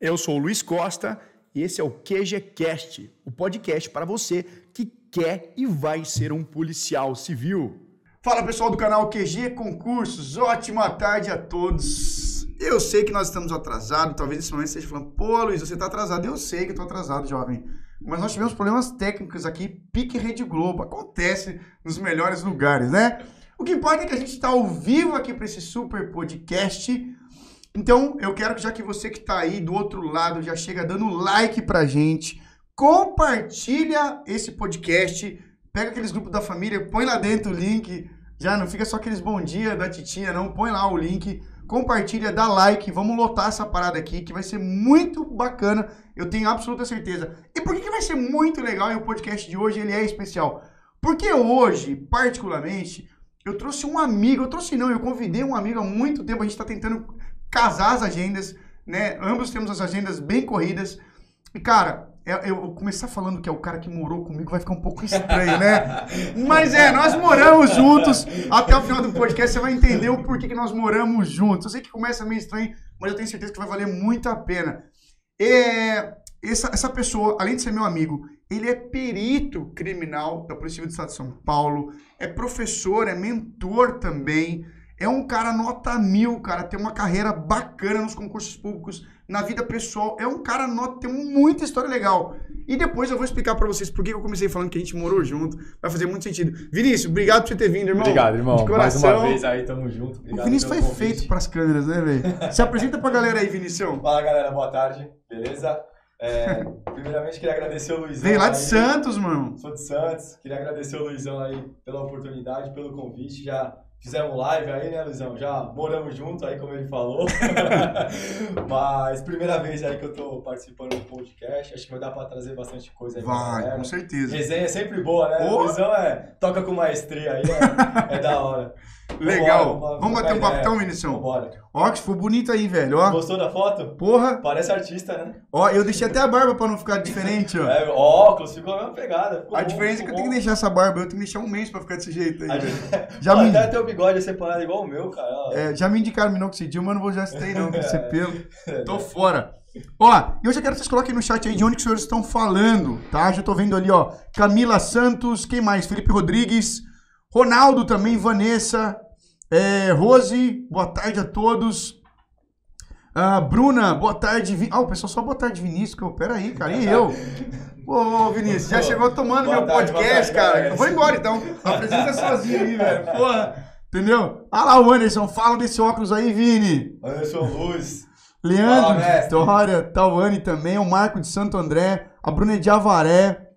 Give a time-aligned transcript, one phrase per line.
[0.00, 1.18] Eu sou o Luiz Costa
[1.52, 6.44] e esse é o QGCast, o podcast para você que quer e vai ser um
[6.44, 7.84] policial civil.
[8.22, 12.46] Fala pessoal do canal QG Concursos, ótima tarde a todos.
[12.60, 15.74] Eu sei que nós estamos atrasados, talvez nesse momento você esteja falando, pô Luiz, você
[15.74, 16.24] está atrasado.
[16.24, 17.64] Eu sei que estou atrasado, jovem.
[18.00, 20.84] Mas nós tivemos problemas técnicos aqui, pique Rede Globo.
[20.84, 23.18] Acontece nos melhores lugares, né?
[23.58, 27.16] O que importa é que a gente está ao vivo aqui para esse super podcast.
[27.74, 30.84] Então, eu quero que já que você que está aí do outro lado já chega
[30.84, 32.40] dando like pra gente,
[32.74, 35.42] compartilha esse podcast,
[35.72, 39.20] pega aqueles grupos da família, põe lá dentro o link, já não fica só aqueles
[39.20, 43.66] bom dia da titia, não, põe lá o link, compartilha, dá like, vamos lotar essa
[43.66, 47.36] parada aqui que vai ser muito bacana, eu tenho absoluta certeza.
[47.54, 50.04] E por que, que vai ser muito legal e o podcast de hoje ele é
[50.04, 50.62] especial?
[51.00, 53.08] Porque hoje, particularmente,
[53.44, 56.44] eu trouxe um amigo, eu trouxe não, eu convidei um amigo há muito tempo, a
[56.44, 57.06] gente está tentando
[57.50, 58.54] casar as agendas,
[58.86, 59.18] né?
[59.20, 60.98] Ambos temos as agendas bem corridas.
[61.54, 64.74] E, cara, eu, eu começar falando que é o cara que morou comigo vai ficar
[64.74, 66.06] um pouco estranho, né?
[66.46, 68.26] Mas é, nós moramos juntos.
[68.50, 71.64] Até o final do podcast você vai entender o porquê que nós moramos juntos.
[71.64, 74.36] Eu sei que começa meio estranho, mas eu tenho certeza que vai valer muito a
[74.36, 74.84] pena.
[75.40, 80.76] É, essa, essa pessoa, além de ser meu amigo, ele é perito criminal da Polícia
[80.76, 84.66] Civil do Estado de São Paulo, é professor, é mentor também.
[85.00, 89.62] É um cara nota mil, cara, tem uma carreira bacana nos concursos públicos, na vida
[89.62, 90.16] pessoal.
[90.18, 92.34] É um cara nota, tem muita história legal.
[92.66, 94.96] E depois eu vou explicar para vocês por que eu comecei falando que a gente
[94.96, 95.56] morou junto.
[95.80, 96.52] Vai fazer muito sentido.
[96.72, 98.02] Vinícius, obrigado por você ter vindo, irmão.
[98.02, 98.56] Obrigado, irmão.
[98.56, 99.00] De coração.
[99.02, 100.18] Mais uma vez aí, tamo junto.
[100.18, 100.98] Obrigado o Vinícius foi convite.
[100.98, 102.52] feito pras câmeras, né, velho?
[102.52, 104.00] Se apresenta pra galera aí, Vinicius.
[104.02, 105.08] Fala, galera, boa tarde.
[105.30, 105.80] Beleza?
[106.20, 108.24] É, primeiramente, queria agradecer o Luizão.
[108.24, 108.62] Veio lá de aí.
[108.62, 109.56] Santos, mano.
[109.56, 110.36] Sou de Santos.
[110.42, 113.44] Queria agradecer o Luizão aí pela oportunidade, pelo convite.
[113.44, 115.36] Já Fizemos live aí, né, Luizão?
[115.36, 117.26] Já moramos junto aí, como ele falou.
[118.68, 121.74] Mas primeira vez aí que eu tô participando do podcast.
[121.74, 123.24] Acho que vai dar pra trazer bastante coisa aí.
[123.24, 124.36] Vai, com certeza.
[124.36, 125.50] Resenha é sempre boa, né?
[125.50, 127.42] O Luizão é, toca com maestria aí,
[128.10, 128.74] é, é da hora.
[129.18, 129.80] Legal.
[129.80, 131.20] Vamos, vamos bater um papo então, Vinicius?
[131.20, 131.50] Bora.
[131.72, 132.98] Ó, que ficou bonito aí, velho.
[132.98, 133.10] Ó.
[133.10, 133.86] Gostou da foto?
[133.96, 134.36] Porra.
[134.36, 135.34] Parece artista, né?
[135.52, 137.68] Ó, eu deixei até a barba pra não ficar diferente, ó.
[137.78, 139.46] É, óculos, ficou a mesma pegada.
[139.52, 141.38] a bom, diferença é que eu tenho que deixar essa barba, eu tenho que deixar
[141.40, 142.60] um mês pra ficar desse jeito aí.
[142.60, 142.78] Gente...
[143.20, 143.56] Já me...
[143.56, 145.28] Até bigode é separado igual o meu, cara.
[145.52, 148.32] É, já me indicaram minoxidil, mas não vou já citei não, com esse pelo.
[148.84, 149.52] Tô fora.
[149.98, 152.02] Ó, eu já quero que vocês coloquem no chat aí de onde que os senhores
[152.02, 153.30] estão falando, tá?
[153.32, 154.12] Já tô vendo ali, ó.
[154.34, 155.86] Camila Santos, quem mais?
[155.86, 156.82] Felipe Rodrigues,
[157.32, 158.98] Ronaldo também, Vanessa,
[159.50, 161.98] é, Rose, boa tarde a todos.
[163.14, 164.54] Ah, Bruna, boa tarde.
[164.54, 164.68] Vi...
[164.70, 165.94] Ah, o pessoal só boa tarde, Vinícius.
[165.94, 166.72] Que eu, pera aí, cara.
[166.72, 167.12] E eu?
[167.84, 170.68] Ô, Vinícius, já chegou tomando boa meu tarde, podcast, tarde, cara.
[170.68, 171.42] Eu vou embora então.
[171.64, 173.04] Apresenta sozinho aí, velho.
[173.06, 173.67] Porra.
[173.88, 174.46] Entendeu?
[174.50, 175.26] Ah lá, o Anderson.
[175.28, 176.98] Fala desse óculos aí, Vini.
[177.02, 178.06] Anderson Luz.
[178.42, 180.78] Leandro Fala, Vitória, Tauane também.
[180.78, 182.10] O Marco de Santo André.
[182.22, 183.48] A Bruna de Avaré.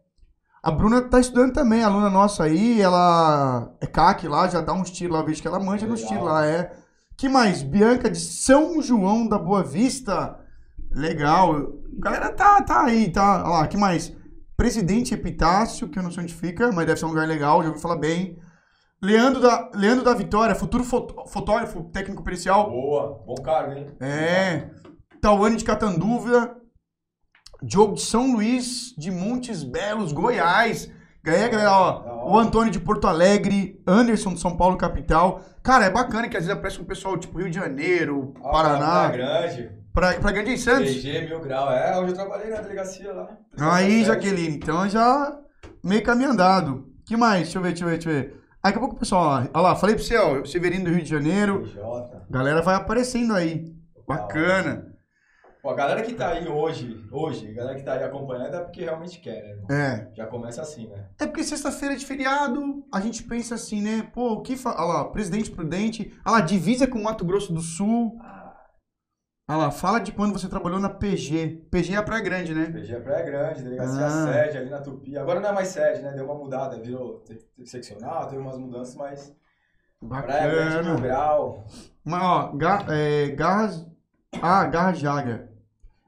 [0.64, 4.84] A Bruna tá estudando também, aluna nossa aí, ela é CAC lá, já dá um
[4.84, 6.72] estilo lá, vejo que ela manja no estilo lá, é.
[7.18, 7.63] Que mais?
[7.63, 10.38] Bianca de São João da Boa Vista.
[10.92, 11.74] Legal.
[11.98, 13.42] Galera tá, tá aí, tá.
[13.44, 14.16] Olha lá, que mais?
[14.56, 17.69] Presidente Epitácio, que eu não sei onde fica, mas deve ser um lugar legal, já
[17.69, 18.38] ouvi falar bem.
[19.03, 22.69] Leandro da, Leandro da Vitória, futuro fotógrafo, técnico pericial.
[22.69, 23.88] Boa, bom cargo, hein?
[24.00, 24.69] É.
[25.19, 26.56] Tauane de Catanduva,
[27.63, 30.91] Diogo de São Luís de Montes Belos, Goiás.
[31.23, 32.31] Ganhei, galera, ó.
[32.31, 35.41] O Antônio de Porto Alegre, Anderson de São Paulo, capital.
[35.63, 39.09] Cara, é bacana que às vezes aparece um pessoal tipo Rio de Janeiro, ah, Paraná.
[39.09, 39.72] Pra grande.
[39.94, 40.94] Pra, pra grande em Santos.
[40.94, 41.72] PG, Mil Grau.
[41.72, 43.38] É, onde eu trabalhei na delegacia lá.
[43.59, 45.38] Aí, Jaqueline, então já
[45.83, 46.88] meio caminho andado.
[47.06, 47.44] que mais?
[47.44, 48.41] Deixa eu ver, deixa eu ver, deixa eu ver.
[48.64, 51.10] Daqui a pouco o pessoal, olha lá, falei pra você, ó, Severino do Rio de
[51.10, 51.64] Janeiro.
[51.64, 52.26] PJ.
[52.30, 53.74] Galera vai aparecendo aí.
[54.08, 54.92] Bacana.
[55.62, 58.60] Pô, a galera que tá aí hoje, hoje, a galera que tá aí acompanhando é
[58.62, 60.10] porque realmente quer, né?
[60.12, 60.16] É.
[60.16, 61.06] Já começa assim, né?
[61.20, 64.08] É porque sexta-feira é de feriado, a gente pensa assim, né?
[64.12, 64.84] Pô, o que fala.
[64.84, 66.14] Olha lá, presidente prudente.
[66.26, 68.18] Olha lá, divisa com Mato Grosso do Sul.
[69.51, 71.67] Olha lá, fala de quando você trabalhou na PG.
[71.69, 72.68] PG é a Praia Grande, né?
[72.68, 74.31] PG é a Praia Grande, delegacia ah.
[74.31, 75.18] sede ali na Tupi.
[75.18, 76.13] Agora não é mais sede, né?
[76.13, 77.21] Deu uma mudada, virou
[77.65, 79.36] seccional, teve umas mudanças, mas.
[80.01, 80.24] Bacana.
[80.24, 81.65] Praia Grande, Mil Grau.
[82.01, 83.86] Mas, ó, gar, é, Garras.
[84.42, 85.50] Ah, Garras Jaga.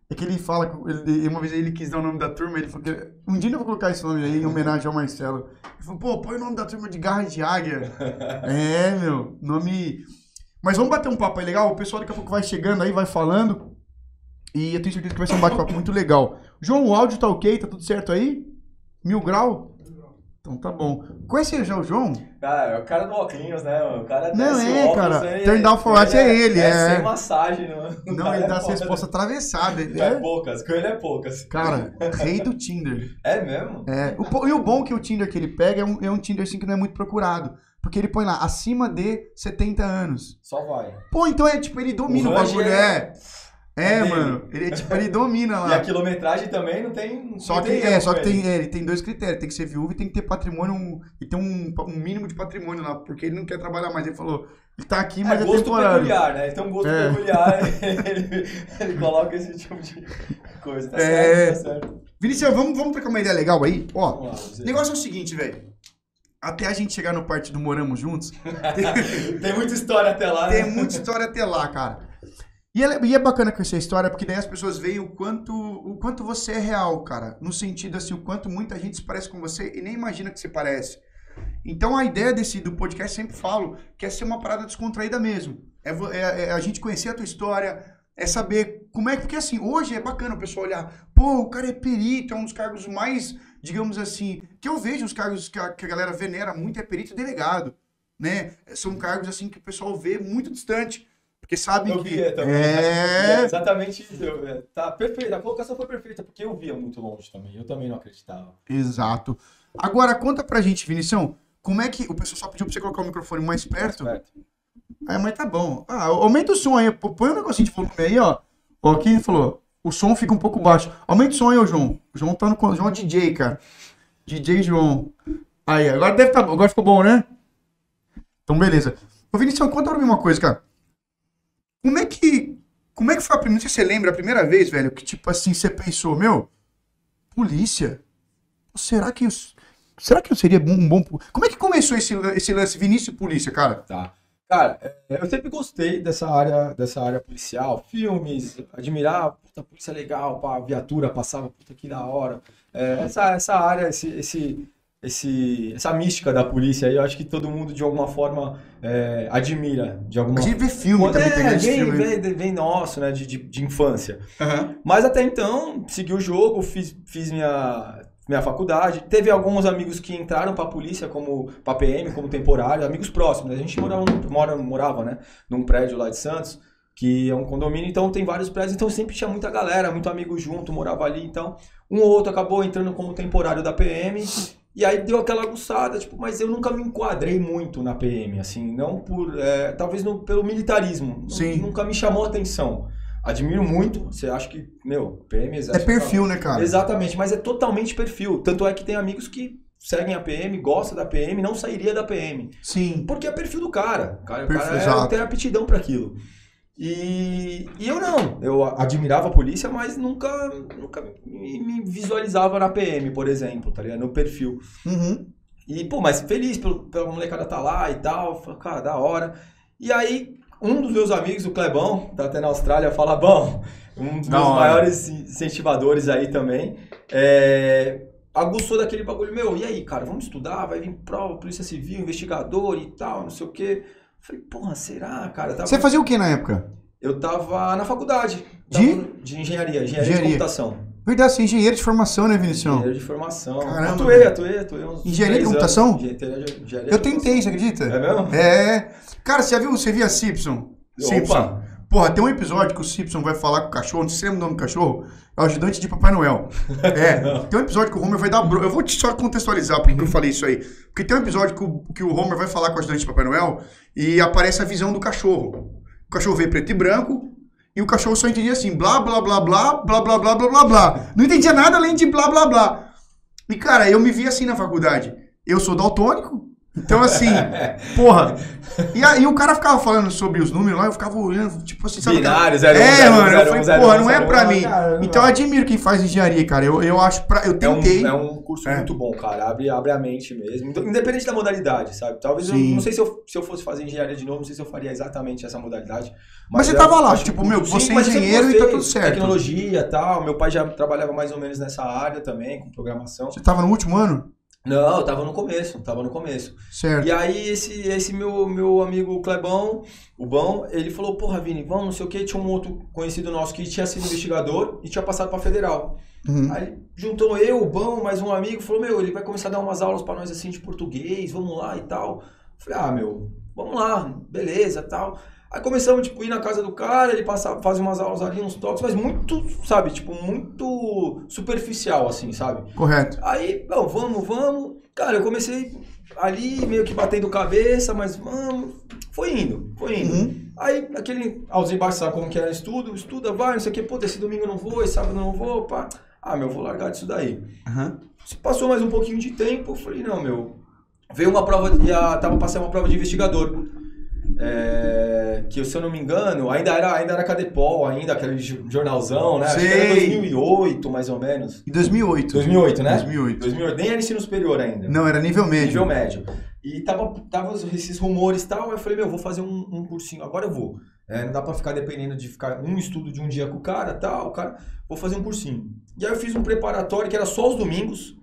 [0.10, 2.70] É que ele fala, ele, uma vez ele quis dar o nome da turma, ele
[2.70, 5.50] falou que, um dia eu vou colocar esse nome aí em homenagem ao Marcelo.
[5.76, 7.92] Ele falou, pô, põe o nome da turma de Garra de Águia.
[8.48, 10.06] é, meu, nome...
[10.64, 11.72] Mas vamos bater um papo aí legal?
[11.72, 13.76] O pessoal daqui a pouco vai chegando aí, vai falando.
[14.56, 16.40] E eu tenho certeza que vai ser um bate-papo muito legal.
[16.62, 17.58] João, o áudio tá ok?
[17.58, 18.46] Tá tudo certo aí?
[19.04, 19.72] Mil grau?
[20.40, 21.04] Então tá bom.
[21.28, 22.12] Conhece já o João?
[22.42, 23.82] Cara, é o cara do óculos, né?
[23.82, 25.32] O cara Não, é, óculos, cara.
[25.38, 26.68] ele- Turn down for what é ele, é.
[26.70, 26.96] é.
[26.96, 27.88] sem massagem, não.
[28.14, 28.74] O Não, ele é dá as foda.
[28.78, 29.80] respostas atravessadas.
[29.80, 31.46] Ele É poucas, com ele é poucas.
[31.46, 33.16] cara, rei do Tinder.
[33.24, 33.86] É mesmo?
[33.88, 36.18] É, o, e o bom que o Tinder que ele pega é um, é um
[36.18, 37.58] Tinder assim que não é muito procurado.
[37.84, 40.40] Porque ele põe lá, acima de 70 anos.
[40.42, 40.96] Só vai.
[41.12, 43.14] Pô, então é tipo, ele domina o, O bagulho, é- é.
[43.76, 44.48] É, mano.
[44.54, 45.76] Ele, é, tipo, ele domina E lá.
[45.78, 47.38] a quilometragem também não tem.
[47.40, 49.40] Só não que, tem é, só que tem, é, ele tem dois critérios.
[49.40, 51.02] Tem que ser viúvo e tem que ter patrimônio.
[51.20, 52.96] e ter um, um mínimo de patrimônio lá.
[52.96, 54.06] Porque ele não quer trabalhar mais.
[54.06, 54.48] Ele falou,
[54.78, 55.96] ele tá aqui, mas É é, gosto temporário.
[56.06, 56.46] peculiar, né?
[56.46, 57.10] Ele tem um gosto É.
[57.10, 58.48] peculiar, ele,
[58.80, 60.06] ele coloca esse tipo de
[60.62, 60.90] coisa.
[60.90, 61.02] Tá É.
[61.56, 62.02] certo, tá certo.
[62.22, 63.88] Vinicius, vamos, vamos trocar uma ideia legal aí?
[63.96, 65.73] Ó, lá, o negócio é o seguinte, velho.
[66.44, 68.32] Até a gente chegar no parte do Moramos Juntos,
[69.42, 70.62] Tem muita história até lá, né?
[70.64, 72.10] tem muita história até lá, cara.
[72.76, 75.54] E é, e é bacana conhecer a história, porque daí as pessoas veem o quanto,
[75.54, 77.38] o quanto você é real, cara.
[77.40, 80.40] No sentido assim, o quanto muita gente se parece com você e nem imagina que
[80.40, 80.98] se parece.
[81.66, 85.60] Então a ideia desse do podcast, sempre falo, que é ser uma parada descontraída mesmo.
[85.84, 87.84] É, é- é a gente conhecer a tua história,
[88.18, 89.22] é saber como é que.
[89.22, 92.44] Porque assim, hoje é bacana o pessoal olhar, pô, o cara é perito, é um
[92.44, 96.12] dos cargos mais, digamos assim, que eu vejo os cargos que a, que a galera
[96.12, 97.74] venera muito, é perito e delegado.
[98.20, 98.54] Né?
[98.76, 101.08] São cargos assim que o pessoal vê muito distante.
[101.40, 102.10] Porque sabe Eu que.
[102.10, 102.28] via.
[102.40, 103.42] É.
[103.42, 104.24] É exatamente isso.
[104.24, 105.34] Eu- é, Tá perfeito.
[105.34, 107.56] A colocação foi perfeita, porque eu via muito longe também.
[107.56, 108.54] Eu também não acreditava.
[108.70, 109.38] Exato.
[109.78, 112.04] Agora, conta pra gente, Vinição, como é que.
[112.04, 114.04] O pessoal só pediu pra você colocar o microfone mais perto.
[114.04, 114.32] Certo.
[115.08, 115.84] Ah, mas tá bom.
[115.88, 116.92] Ah, aumenta o som aí.
[116.92, 118.40] Põe um negocinho de volume aí, ó.
[118.82, 119.63] Ó, quem falou?
[119.84, 120.92] O som fica um pouco baixo.
[121.06, 122.00] Aumenta o som aí, ô João.
[122.14, 122.76] O João tá no.
[122.76, 123.60] João é DJ, cara.
[124.26, 125.12] DJ João.
[125.68, 126.40] Aí, agora deve tá.
[126.40, 127.26] Agora ficou bom, né?
[128.44, 128.96] Então, beleza.
[129.32, 130.64] Ô, Vinicius, conta pra mim uma coisa, cara.
[131.84, 132.58] Como é que.
[132.94, 133.56] Como é que foi a primeira.
[133.56, 136.50] Não sei se você lembra a primeira vez, velho, que tipo assim, você pensou, meu,
[137.36, 138.02] polícia?
[138.76, 139.30] Será que eu.
[139.98, 141.04] Será que eu seria um bom.
[141.04, 143.76] Como é que começou esse, esse lance Vinícius Polícia, cara?
[143.76, 144.14] Tá.
[144.50, 144.78] Cara,
[145.10, 150.60] é, eu sempre gostei dessa área, dessa área policial, filmes, admirar, puta, polícia legal, pá,
[150.60, 152.42] viatura passava, puta que da hora.
[152.74, 154.68] É, essa, essa área, esse, esse,
[155.02, 159.28] esse, essa mística da polícia aí, eu acho que todo mundo de alguma forma é,
[159.32, 161.98] admira, de alguma A gente vê filme também, tem é, grande vem, filme.
[161.98, 164.20] vem, vem nosso, né, de, de, de infância.
[164.40, 164.76] Aham.
[164.84, 168.02] Mas até então, segui o jogo, fiz, fiz minha,
[168.34, 169.04] minha faculdade.
[169.10, 173.52] Teve alguns amigos que entraram pra polícia como pra PM, como temporário, amigos próximos.
[173.52, 175.18] A gente morava, num- mora, morava, né,
[175.50, 176.60] num prédio lá de Santos,
[176.96, 180.38] que é um condomínio, então tem vários prédios, então sempre tinha muita galera, muito amigo
[180.38, 181.56] junto, morava ali, então
[181.90, 184.24] um ou outro acabou entrando como temporário da PM.
[184.76, 188.72] E aí deu aquela aguçada, tipo, mas eu nunca me enquadrei muito na PM, assim,
[188.76, 191.58] não por, é, talvez no, pelo militarismo, Sim.
[191.58, 192.88] nunca me chamou a atenção.
[193.24, 195.86] Admiro muito, você acha que, meu, PM É exército.
[195.86, 196.62] perfil, né, cara?
[196.62, 198.40] Exatamente, mas é totalmente perfil.
[198.40, 202.04] Tanto é que tem amigos que seguem a PM, gostam da PM, não sairia da
[202.04, 202.52] PM.
[202.62, 203.06] Sim.
[203.08, 204.20] Porque é perfil do cara.
[204.22, 206.16] O cara, o Perfil, cara é- tem aptidão para aquilo.
[206.78, 208.40] E, e eu não.
[208.42, 210.28] Eu admirava a polícia, mas nunca,
[210.78, 214.00] nunca me, me visualizava na PM, por exemplo, tá ligado?
[214.00, 214.60] No perfil.
[214.86, 215.28] Uhum.
[215.68, 218.42] E, pô, mas feliz pelo, pela molecada tá lá e tal.
[218.44, 219.34] Falei, cara, da hora.
[219.80, 223.62] E aí, um dos meus amigos, o Clebão, tá até na Austrália, fala, bom,
[223.98, 224.60] um dos Da meus hora.
[224.60, 226.78] maiores incentivadores aí também,
[227.12, 228.02] é,
[228.34, 232.78] aguçou daquele bagulho, meu, e aí, cara, vamos estudar, vai vir prova, polícia civil, investigador
[232.78, 233.84] e tal, não sei o quê.
[234.20, 235.54] Falei, porra, será, cara?
[235.54, 236.72] Tava- Você fazia o que na época?
[237.02, 238.44] Eu tava na faculdade.
[238.70, 238.96] De?
[238.96, 240.16] No- de engenharia, engenharia, Engenharia.
[240.16, 240.78] de computação.
[241.06, 242.76] Verdade, você é engenheiro de formação, né, Vinicius?
[242.76, 243.60] Engenharia de formação.
[243.60, 245.96] Caramba, atuei, atuei, atuei uns Engenharia de três computação?
[245.98, 247.84] Engenharia de- engenharia de Eu tentei, você acredita?
[247.86, 248.34] É mesmo?
[248.36, 248.92] É.
[249.24, 250.74] Cara, você já viu, você via Simpson?
[250.98, 251.34] Simpson.
[251.34, 251.64] Opa!
[251.90, 254.24] Porra, tem um episódio que o Simpson vai falar com o cachorro, não sei se
[254.26, 255.06] lembra o nome do cachorro,
[255.38, 256.50] é o ajudante de Papai Noel.
[256.82, 258.64] É, tem um episódio que o Homer vai dar bro...
[258.64, 260.58] Eu vou te só contextualizar porque eu falei isso aí.
[260.88, 263.06] Porque tem um episódio que o, que o Homer vai falar com o ajudante de
[263.06, 263.62] Papai Noel
[263.96, 265.70] e aparece a visão do cachorro.
[266.08, 267.32] O cachorro vê preto e branco
[267.76, 270.64] e o cachorro só entendia assim, blá, blá, blá, blá, blá, blá, blá, blá, blá,
[270.66, 271.08] blá.
[271.16, 272.94] Não entendia nada além de blá, blá, blá.
[273.50, 275.14] E, cara, eu me vi assim na faculdade.
[275.46, 277.28] Eu sou daltônico, então assim,
[277.96, 278.36] porra.
[278.96, 282.02] E aí o cara ficava falando sobre os números lá, eu ficava olhando, tipo assim,
[282.02, 282.18] sabe?
[282.18, 284.26] Binário, zero, um, É, zero, mano, eu zero, falei, um, zero, porra, não é zero,
[284.28, 284.62] pra mim.
[284.64, 286.66] cara, Então eu admiro quem faz engenharia, cara.
[286.66, 287.42] Eu, eu acho pra.
[287.46, 288.04] Eu É um, tentei.
[288.04, 288.78] é um curso É.
[288.78, 289.48] muito bom, cara.
[289.50, 290.72] Abre, abre a mente mesmo.
[290.72, 292.20] Então, Independente da modalidade, sabe?
[292.20, 292.74] Talvez eu Sim.
[292.74, 294.66] não sei se eu, se eu fosse fazer engenharia de novo, não sei se eu
[294.66, 296.12] faria exatamente essa modalidade.
[296.50, 298.66] Mas você eu tava lá, tipo, meu, você é mas eu sempre engenheiro e tá
[298.66, 299.14] tudo certo.
[299.14, 300.24] Tecnologia e tal.
[300.24, 303.30] Meu pai já trabalhava mais ou menos nessa área também, com programação.
[303.32, 304.32] Você tava no último ano?
[304.66, 306.56] Não, eu tava no começo, tava no começo.
[306.72, 307.06] Certo.
[307.06, 309.84] E aí esse, esse meu, meu amigo Clebão,
[310.18, 313.30] o Bão, ele falou, porra, Vini, vamos, não sei o que, tinha um outro conhecido
[313.30, 315.98] nosso que tinha sido investigador e tinha passado pra federal.
[316.28, 316.50] Uhum.
[316.54, 319.60] Aí juntou eu, o Bão, mais um amigo, falou, meu, ele vai começar a dar
[319.60, 322.24] umas aulas pra nós assim de português, vamos lá e tal.
[322.58, 325.20] Falei, ah, meu, vamos lá, beleza, tal.
[325.54, 328.56] Aí começamos, tipo, ir na casa do cara, ele passava, fazia umas aulas ali, uns
[328.56, 332.74] toques, mas muito, sabe, tipo, muito superficial, assim, sabe?
[332.74, 333.20] Correto.
[333.22, 334.78] Aí, bom, vamos, vamos.
[334.96, 335.78] Cara, eu comecei
[336.18, 338.74] ali, meio que batendo cabeça, mas vamos.
[339.12, 340.14] Foi indo, foi indo.
[340.14, 340.52] Uhum.
[340.58, 342.96] Aí, aquele aos embaixo, sabe como que era estudo?
[342.96, 345.22] Estuda, vai, não sei o que, pô, esse domingo eu não vou, esse sábado eu
[345.22, 345.88] não vou, pá.
[346.20, 347.44] Ah, meu, vou largar disso daí.
[347.68, 347.98] Uhum.
[348.26, 350.56] Se Passou mais um pouquinho de tempo, eu falei, não, meu.
[351.14, 353.68] Veio uma prova, ia, tava passando uma prova de investigador.
[354.46, 358.66] É, que se eu não me engano, ainda era, ainda era Cadepol, ainda aquele jo-
[358.70, 359.46] jornalzão, né?
[359.46, 360.10] Acho que era Sei.
[360.10, 361.64] 2008, mais ou menos.
[361.68, 362.34] Em 2008.
[362.34, 362.92] 2008, né?
[362.98, 363.40] 2008.
[363.40, 364.88] 2008, nem era ensino superior ainda.
[364.90, 365.68] Não, era nível médio.
[365.68, 366.24] Nível médio.
[366.64, 369.86] E tava, tava esses rumores e tal, aí eu falei, meu, vou fazer um, um
[369.86, 370.78] cursinho, agora eu vou.
[371.10, 373.62] É, não dá pra ficar dependendo de ficar um estudo de um dia com o
[373.62, 374.56] cara tal, cara,
[374.88, 375.66] vou fazer um cursinho.
[375.98, 378.16] E aí eu fiz um preparatório que era só os domingos,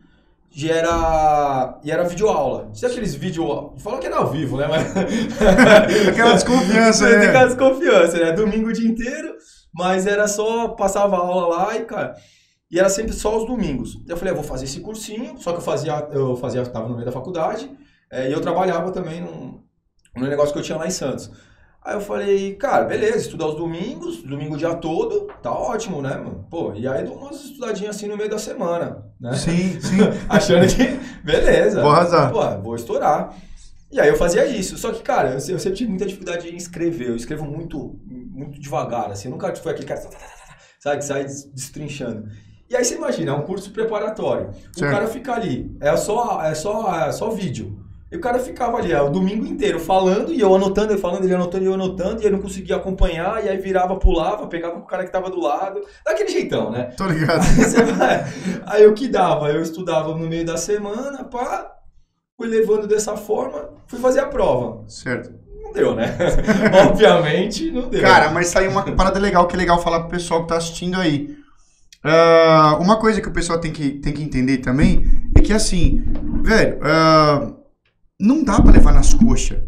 [0.54, 2.70] e era, e era videoaula.
[2.74, 3.74] Sabe aqueles vídeo...
[3.78, 4.66] Falam que era ao vivo, né?
[4.66, 4.90] Mas...
[6.08, 7.26] Aquela desconfiança, né?
[7.28, 8.32] aquela desconfiança, né?
[8.32, 9.34] Domingo o dia inteiro,
[9.72, 12.16] mas era só, passava aula lá e, cara...
[12.70, 14.00] E era sempre só os domingos.
[14.06, 16.94] Eu falei, eu vou fazer esse cursinho, só que eu fazia, eu fazia, tava no
[16.94, 17.68] meio da faculdade,
[18.08, 19.60] é, e eu trabalhava também num,
[20.16, 21.32] num negócio que eu tinha lá em Santos.
[21.82, 26.14] Aí eu falei, cara, beleza, estudar os domingos, domingo o dia todo, tá ótimo, né,
[26.14, 26.46] mano?
[26.50, 29.32] Pô, e aí dou umas estudadinhas assim no meio da semana, né?
[29.32, 29.96] Sim, sim.
[30.28, 30.84] Achando que,
[31.24, 31.80] beleza.
[31.80, 32.30] Vou arrasar.
[32.30, 33.34] Pô, vou estourar.
[33.90, 34.76] E aí eu fazia isso.
[34.76, 37.08] Só que, cara, eu, se- eu sempre tive muita dificuldade em escrever.
[37.08, 39.28] Eu escrevo muito, muito devagar, assim.
[39.28, 40.02] Eu nunca fui aquele cara,
[40.78, 42.28] sabe, que sai des- destrinchando.
[42.68, 44.50] E aí você imagina, é um curso preparatório.
[44.50, 44.92] O Certo.
[44.92, 47.84] cara fica ali, é só, é só, é só vídeo.
[48.10, 51.22] E o cara ficava ali, é, o domingo inteiro falando, e eu anotando, ele falando,
[51.24, 54.78] ele anotando, e eu anotando, e ele não conseguia acompanhar, e aí virava, pulava, pegava
[54.78, 55.80] o cara que tava do lado.
[56.04, 56.90] Daquele jeitão, né?
[56.96, 57.40] Tô ligado.
[57.46, 58.24] Aí vai-
[58.66, 59.50] Aí o que dava?
[59.52, 61.70] Eu estudava no meio da semana, pá,
[62.36, 64.82] fui levando dessa forma, fui fazer a prova.
[64.88, 65.30] Certo.
[65.62, 66.16] Não deu, né?
[66.88, 68.00] Obviamente, não deu.
[68.02, 70.96] Cara, mas saiu uma parada legal que é legal falar pro pessoal que tá assistindo
[70.98, 71.36] aí.
[72.02, 75.04] Ah, uma coisa que o pessoal tem que, tem que entender também
[75.36, 76.02] é que assim,
[76.42, 77.52] velho, ah,
[78.20, 79.58] não dá pra levar nas coxas.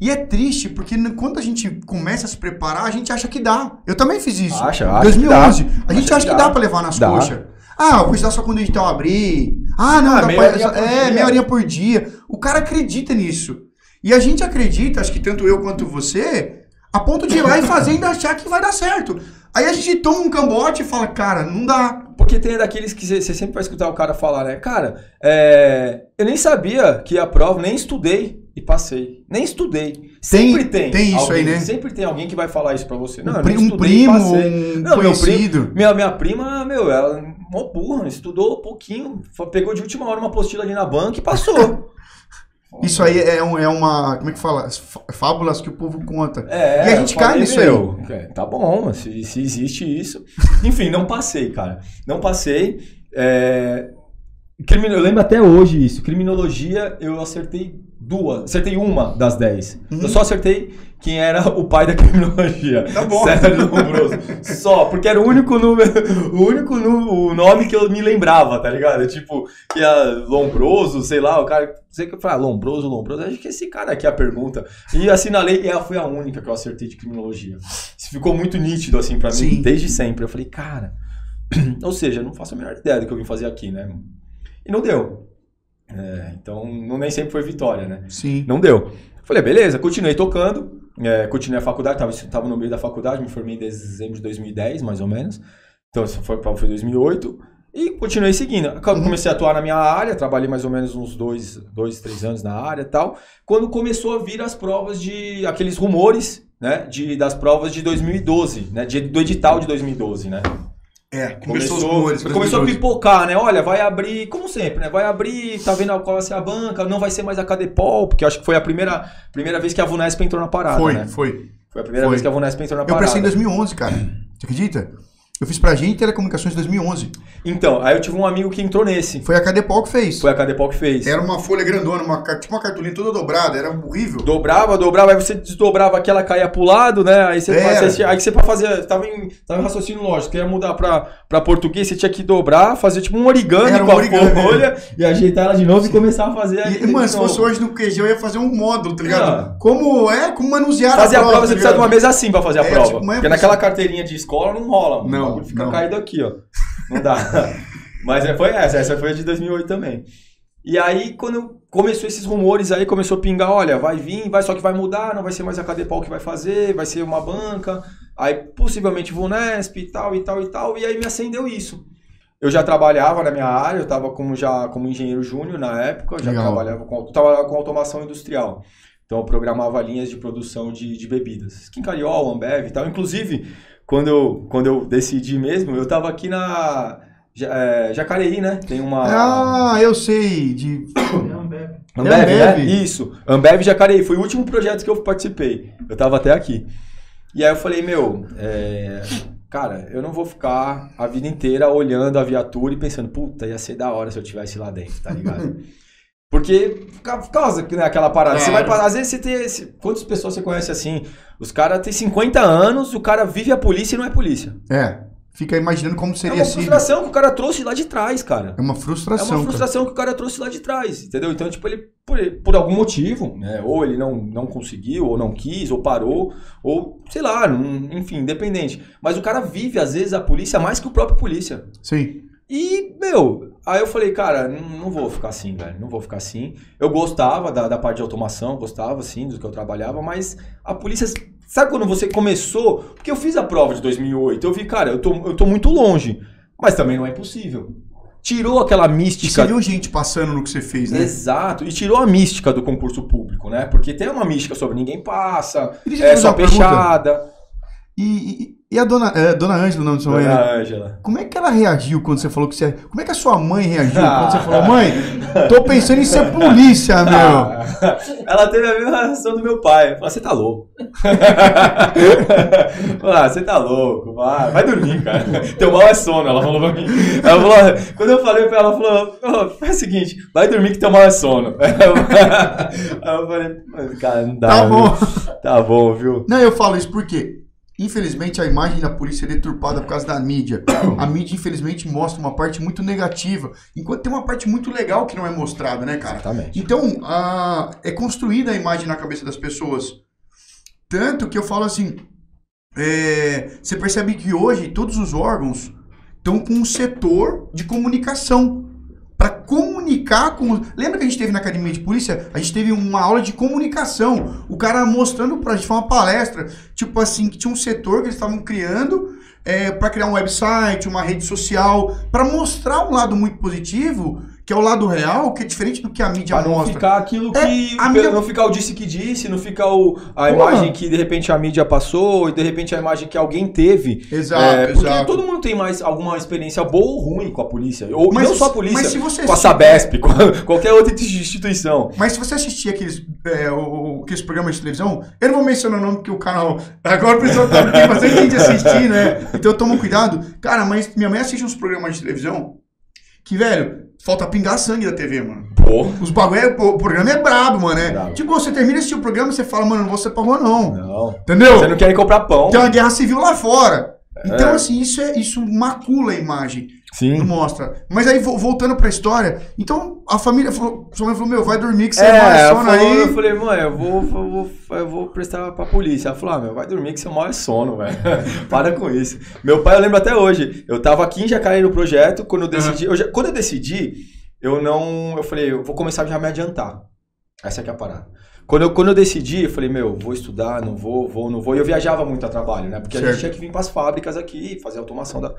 [0.00, 3.40] E é triste porque quando a gente começa a se preparar, a gente acha que
[3.40, 3.72] dá.
[3.86, 4.62] Eu também fiz isso.
[4.62, 5.64] Acha, acha 2011.
[5.64, 5.84] que dá.
[5.88, 6.44] A gente Acha acha que que dá.
[6.44, 7.08] dá pra levar nas Dá.
[7.08, 7.38] coxas.
[7.76, 9.56] Ah, vou estudar só quando o edital abrir.
[9.78, 12.12] Ah, não, Ah, dá meia pra- horinha é, meia horinha por dia.
[12.28, 13.58] O cara acredita nisso.
[14.02, 16.60] E a gente acredita, acho que tanto eu quanto você,
[16.92, 19.18] a ponto de ir lá e fazer e achar que vai dar certo.
[19.54, 22.03] Aí a gente toma um cambote e fala, cara, não dá.
[22.16, 24.56] Porque tem daqueles que você sempre vai escutar o cara falar, né?
[24.56, 29.24] Cara, é, eu nem sabia que ia prova, nem estudei e passei.
[29.28, 30.12] Nem estudei.
[30.22, 30.90] Sempre tem.
[30.90, 31.60] tem isso alguém, aí, né?
[31.60, 33.22] Sempre tem alguém que vai falar isso pra você.
[33.22, 35.70] Não, um, eu pri- um primo, um Não, meu conhecido.
[35.74, 40.18] Minha, minha prima, meu, ela é mó burra, estudou pouquinho, fa- pegou de última hora
[40.20, 41.92] uma apostila ali na banca e passou.
[42.82, 44.16] Isso aí é, um- é uma.
[44.18, 44.64] Como é que fala?
[44.66, 46.44] As fá- Fábulas que o povo conta.
[46.48, 47.68] É, E a gente cai nisso aí.
[48.10, 50.24] é, Tá bom, se, se existe isso.
[50.62, 51.80] Enfim, não passei, cara.
[52.06, 52.78] Não passei.
[53.16, 53.90] É,
[54.66, 56.02] crimino- eu lembro até hoje isso.
[56.02, 58.44] Criminologia, eu acertei duas.
[58.44, 59.78] Acertei uma das dez.
[59.90, 60.00] Uhum.
[60.02, 60.74] Eu só acertei
[61.04, 62.86] quem era o pai da criminologia.
[62.90, 63.22] Tá bom.
[63.24, 64.14] Sérgio Lombroso.
[64.42, 65.92] Só, porque era o único número,
[66.32, 69.06] o único o nome que eu me lembrava, tá ligado?
[69.06, 71.74] Tipo, que é Lombroso, sei lá, o cara.
[71.90, 73.22] Sei que eu falei, ah, Lombroso, Lombroso.
[73.22, 74.64] Acho que esse cara aqui é a pergunta.
[74.94, 77.58] E assinalei, e ela foi a única que eu acertei de criminologia.
[77.60, 79.60] Isso ficou muito nítido, assim, pra mim, Sim.
[79.60, 80.24] desde sempre.
[80.24, 80.94] Eu falei, cara.
[81.84, 83.94] Ou seja, não faço a menor ideia do que eu vim fazer aqui, né?
[84.64, 85.28] E não deu.
[85.86, 88.04] É, então, não, nem sempre foi vitória, né?
[88.08, 88.42] Sim.
[88.48, 88.90] Não deu.
[89.22, 93.28] Falei, beleza, continuei tocando, é, continuei a faculdade, tava, tava no meio da faculdade, me
[93.28, 95.40] formei em dezembro de 2010, mais ou menos.
[95.90, 97.38] Então, isso foi, foi 2008.
[97.74, 98.68] E continuei seguindo.
[98.68, 99.02] Uhum.
[99.02, 102.42] Comecei a atuar na minha área, trabalhei mais ou menos uns dois, dois três anos
[102.42, 103.18] na área e tal.
[103.44, 105.44] Quando começou a vir as provas de...
[105.44, 106.86] aqueles rumores, né?
[106.86, 108.86] De, das provas de 2012, né?
[108.86, 110.40] De, do edital de 2012, né?
[111.14, 112.02] É, começou, Começou,
[112.32, 112.72] começou a 2012.
[112.74, 113.36] pipocar, né?
[113.36, 114.90] Olha, vai abrir, como sempre, né?
[114.90, 118.08] Vai abrir, tá vendo qual vai ser a banca, não vai ser mais a Cadepol,
[118.08, 120.78] porque eu acho que foi a primeira, primeira vez que a Vunesp entrou na parada,
[120.78, 121.06] Foi, né?
[121.06, 121.50] foi.
[121.70, 122.10] Foi a primeira Foi.
[122.12, 123.00] vez que a Vunesp entrou na Eu parada.
[123.02, 123.92] prestei em 2011, cara.
[123.92, 124.90] Você acredita?
[125.40, 127.10] Eu fiz pra gente telecomunicações em 2011.
[127.44, 129.20] Então, aí eu tive um amigo que entrou nesse.
[129.20, 130.20] Foi a Cadepol que fez.
[130.20, 131.08] Foi a Cadepol que fez.
[131.08, 134.22] Era uma folha grandona, uma, tipo uma cartolina toda dobrada, era horrível.
[134.22, 137.24] Dobrava, dobrava, aí você desdobrava aquela, caía pro lado, né?
[137.24, 140.74] Aí você, fazia, aí você pra fazer, tava em, tava em raciocínio lógico, queria mudar
[140.74, 144.30] pra, pra português, você tinha que dobrar, fazer tipo um origami era com um origami,
[144.30, 144.82] a folha é.
[144.96, 146.80] e ajeitar ela de novo e começar a fazer.
[146.80, 149.28] E, mano, se fosse hoje no QG, eu ia fazer um módulo, tá ligado?
[149.28, 149.56] Ah.
[149.58, 151.24] Como é, como manusear fazer a prova.
[151.24, 152.86] Fazer a prova, você tá precisa de uma mesa assim pra fazer a é, prova.
[152.86, 155.36] Tipo, porque naquela carteirinha de escola não rola, mano.
[155.38, 155.72] Não, fica não.
[155.72, 156.32] caído aqui, ó.
[156.90, 157.16] Não dá.
[158.04, 160.04] Mas é, foi essa, essa foi a de 2008 também.
[160.64, 164.54] E aí, quando começou esses rumores aí, começou a pingar, olha, vai vir, vai, só
[164.54, 167.20] que vai mudar, não vai ser mais a Cadepol que vai fazer, vai ser uma
[167.20, 167.82] banca,
[168.16, 171.84] aí possivelmente Vunesp e tal, e tal, e tal, e aí me acendeu isso.
[172.40, 176.22] Eu já trabalhava na minha área, eu estava como, já, como engenheiro júnior na época,
[176.22, 176.46] já Legal.
[176.46, 178.62] trabalhava com, tava com automação industrial.
[179.06, 181.68] Então eu programava linhas de produção de, de bebidas.
[181.68, 182.86] Quincariol, Ambev e tal.
[182.86, 183.54] Inclusive,
[183.94, 186.98] quando eu, quando eu decidi mesmo, eu estava aqui na
[187.40, 188.56] é, Jacareí, né?
[188.56, 189.74] Tem uma.
[189.74, 190.52] Ah, eu sei.
[190.52, 190.86] De.
[190.98, 191.70] Ambev.
[191.96, 192.58] Ambev, Ambev.
[192.58, 192.64] Né?
[192.64, 193.12] Isso.
[193.24, 194.02] Ambev Jacareí.
[194.02, 195.72] Foi o último projeto que eu participei.
[195.88, 196.66] Eu tava até aqui.
[197.36, 199.00] E aí eu falei, meu, é...
[199.48, 203.58] cara, eu não vou ficar a vida inteira olhando a viatura e pensando, puta, ia
[203.58, 205.56] ser da hora se eu tivesse lá dentro, tá ligado?
[206.34, 210.42] Porque, por causa né, aquela parada, você vai, às vezes você tem, quantas pessoas você
[210.42, 211.06] conhece assim?
[211.38, 214.56] Os caras têm 50 anos, o cara vive a polícia e não é polícia.
[214.68, 214.98] É
[215.30, 218.54] fica imaginando como seria É uma frustração que o cara trouxe lá de trás, cara.
[218.56, 219.28] É uma frustração.
[219.28, 219.86] É uma frustração cara.
[219.86, 221.30] que o cara trouxe lá de trás, entendeu?
[221.30, 223.60] Então, tipo, ele, por, por algum motivo, né?
[223.64, 228.18] Ou ele não, não conseguiu, ou não quis, ou parou, ou sei lá, não, enfim,
[228.18, 228.82] independente.
[229.00, 231.64] Mas o cara vive, às vezes, a polícia mais que o próprio polícia.
[231.80, 232.22] Sim.
[232.48, 236.18] E, meu, aí eu falei, cara, não, não vou ficar assim, velho, não vou ficar
[236.18, 236.54] assim.
[236.78, 240.74] Eu gostava da, da parte de automação, gostava, sim, do que eu trabalhava, mas a
[240.74, 241.06] polícia
[241.54, 242.78] Sabe quando você começou?
[242.96, 245.68] Porque eu fiz a prova de 2008, eu vi, cara, eu tô, eu tô muito
[245.68, 246.20] longe,
[246.60, 247.76] mas também não é impossível.
[248.20, 249.26] Tirou aquela mística.
[249.26, 251.00] E você viu gente passando no que você fez, né?
[251.00, 251.62] Exato.
[251.62, 253.66] E tirou a mística do concurso público, né?
[253.66, 257.30] Porque tem uma mística sobre ninguém passa, é só fechada.
[257.96, 260.24] E, e, a dona, é, dona Ângela, o nome de sua mãe?
[260.24, 260.52] Dona?
[260.54, 260.98] Ângela.
[261.02, 262.72] Como é que ela reagiu quando você falou que você.
[262.72, 264.92] Como é que a sua mãe reagiu quando você falou, mãe,
[265.48, 267.14] tô pensando em ser polícia, meu?
[268.26, 269.94] ela teve a mesma reação do meu pai.
[269.94, 270.68] Falou, você tá louco.
[273.04, 275.24] ah, você tá louco, vai, vai dormir, cara.
[275.58, 276.86] Teu mal é sono, ela falou pra mim.
[277.22, 277.56] Ela falou,
[277.96, 280.90] quando eu falei pra ela, ela falou, oh, faz o seguinte, vai dormir que teu
[280.90, 281.54] mal é sono.
[281.60, 281.74] Aí
[283.20, 283.56] eu falei,
[284.00, 284.48] cara, não dá.
[284.48, 284.88] Tá bom.
[284.88, 285.34] Viu?
[285.42, 286.26] Tá bom, viu?
[286.28, 287.43] Não, eu falo isso porque
[287.78, 290.62] Infelizmente, a imagem da polícia é deturpada por causa da mídia.
[290.96, 295.16] A mídia, infelizmente, mostra uma parte muito negativa, enquanto tem uma parte muito legal que
[295.16, 296.16] não é mostrada, né, cara?
[296.16, 296.58] Exatamente.
[296.58, 299.86] Então, a, é construída a imagem na cabeça das pessoas.
[300.88, 301.96] Tanto que eu falo assim:
[302.76, 305.72] é, você percebe que hoje todos os órgãos
[306.16, 308.70] estão com um setor de comunicação
[309.18, 309.73] para comunicar
[310.36, 310.60] com.
[310.76, 312.28] Lembra que a gente teve na academia de polícia?
[312.32, 314.44] A gente teve uma aula de comunicação.
[314.48, 318.06] O cara mostrando pra gente, foi uma palestra, tipo assim, que tinha um setor que
[318.08, 323.14] eles estavam criando é, para criar um website, uma rede social, para mostrar um lado
[323.14, 326.44] muito positivo que é o lado real, que é diferente do que a mídia pra
[326.44, 326.74] não mostra.
[326.74, 327.76] Ficar aquilo é, que.
[327.80, 328.10] É, mídia...
[328.10, 331.38] Não ficar o disse que disse, não ficar o, a imagem que de repente a
[331.38, 334.06] mídia passou, e de repente a imagem que alguém teve.
[334.12, 334.42] Exato.
[334.42, 335.06] É, porque exato.
[335.06, 337.88] todo mundo tem mais alguma experiência boa ou ruim com a polícia.
[337.90, 340.10] Ou mas, não só a polícia, mas se você com a Sabesp, com
[340.44, 341.90] qualquer outra instituição.
[341.96, 345.80] Mas se você assistir aqueles, é, o, aqueles programas de televisão, eu não vou mencionar
[345.80, 346.58] o nome porque o canal.
[346.82, 349.26] Agora o pessoal tá, tem bastante gente assistir, né?
[349.32, 350.20] Então toma cuidado.
[350.38, 352.58] Cara, mas minha mãe assiste uns programas de televisão
[353.24, 355.46] que, velho, Falta pingar sangue da TV, mano.
[355.56, 355.86] Pô.
[355.98, 357.80] Os bagulho, é, o programa é brabo, mano.
[357.80, 357.90] É.
[357.90, 358.12] Brabo.
[358.12, 360.74] Tipo, você termina esse programa e você fala, mano, não vou ser pra rua, não.
[360.74, 361.16] Não.
[361.22, 361.58] Entendeu?
[361.58, 362.50] Você não quer comprar pão.
[362.50, 363.93] Tem uma guerra civil lá fora.
[364.16, 364.28] É.
[364.28, 366.68] Então, assim, isso, é, isso macula a imagem.
[366.92, 367.18] Sim.
[367.18, 367.84] Não mostra.
[367.90, 371.88] Mas aí, voltando pra história, então a família falou, sua mãe falou, meu, vai dormir
[371.88, 372.98] que você é, é sono aí.
[372.98, 376.08] Eu falei, mãe, eu vou, eu vou, eu vou prestar pra polícia.
[376.08, 377.96] Ela falou, ah, meu, vai dormir que você é sono, velho.
[378.48, 379.18] Para com isso.
[379.42, 382.48] Meu pai, eu lembro até hoje, eu tava aqui em Jacareí no projeto, quando eu
[382.48, 382.92] decidi, uhum.
[382.92, 383.94] eu já, quando eu decidi,
[384.40, 386.80] eu não, eu falei, eu vou começar já a me adiantar.
[387.42, 388.06] Essa é que é a parada.
[388.46, 391.54] Quando eu, quando eu decidi, eu falei, meu, vou estudar, não vou, vou, não vou.
[391.54, 392.78] E eu viajava muito a trabalho, né?
[392.78, 393.08] Porque certo.
[393.08, 395.34] a gente tinha que vir para as fábricas aqui, fazer automação da.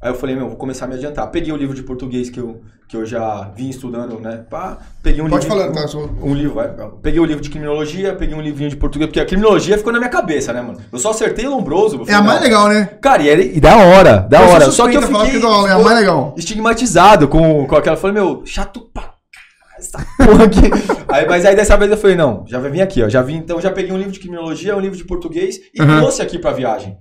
[0.00, 1.30] Aí eu falei, meu, vou começar a me adiantar.
[1.30, 4.44] Peguei o livro de português que eu, que eu já vim estudando, né?
[4.48, 5.58] Pá, peguei um Pode livro.
[5.58, 5.98] Pode falar, tá?
[5.98, 6.70] Um, um livro, vai.
[7.02, 9.98] Peguei o livro de criminologia, peguei um livrinho de português, porque a criminologia ficou na
[9.98, 10.78] minha cabeça, né, mano?
[10.92, 12.04] Eu só acertei Lombroso.
[12.06, 12.84] É a mais legal, né?
[13.00, 14.70] Cara, e, era, e da hora, da eu hora.
[14.70, 16.34] Só que eu fiquei que é a mais legal.
[16.36, 17.96] estigmatizado com, com aquela.
[17.96, 19.15] Eu falei, meu, chato pra
[19.78, 20.70] essa porra aqui.
[21.08, 23.08] aí, mas aí dessa vez eu falei, não, já vai vir aqui, ó.
[23.08, 25.98] Já vim, então já peguei um livro de criminologia, um livro de português e uhum.
[25.98, 26.96] trouxe aqui pra viagem.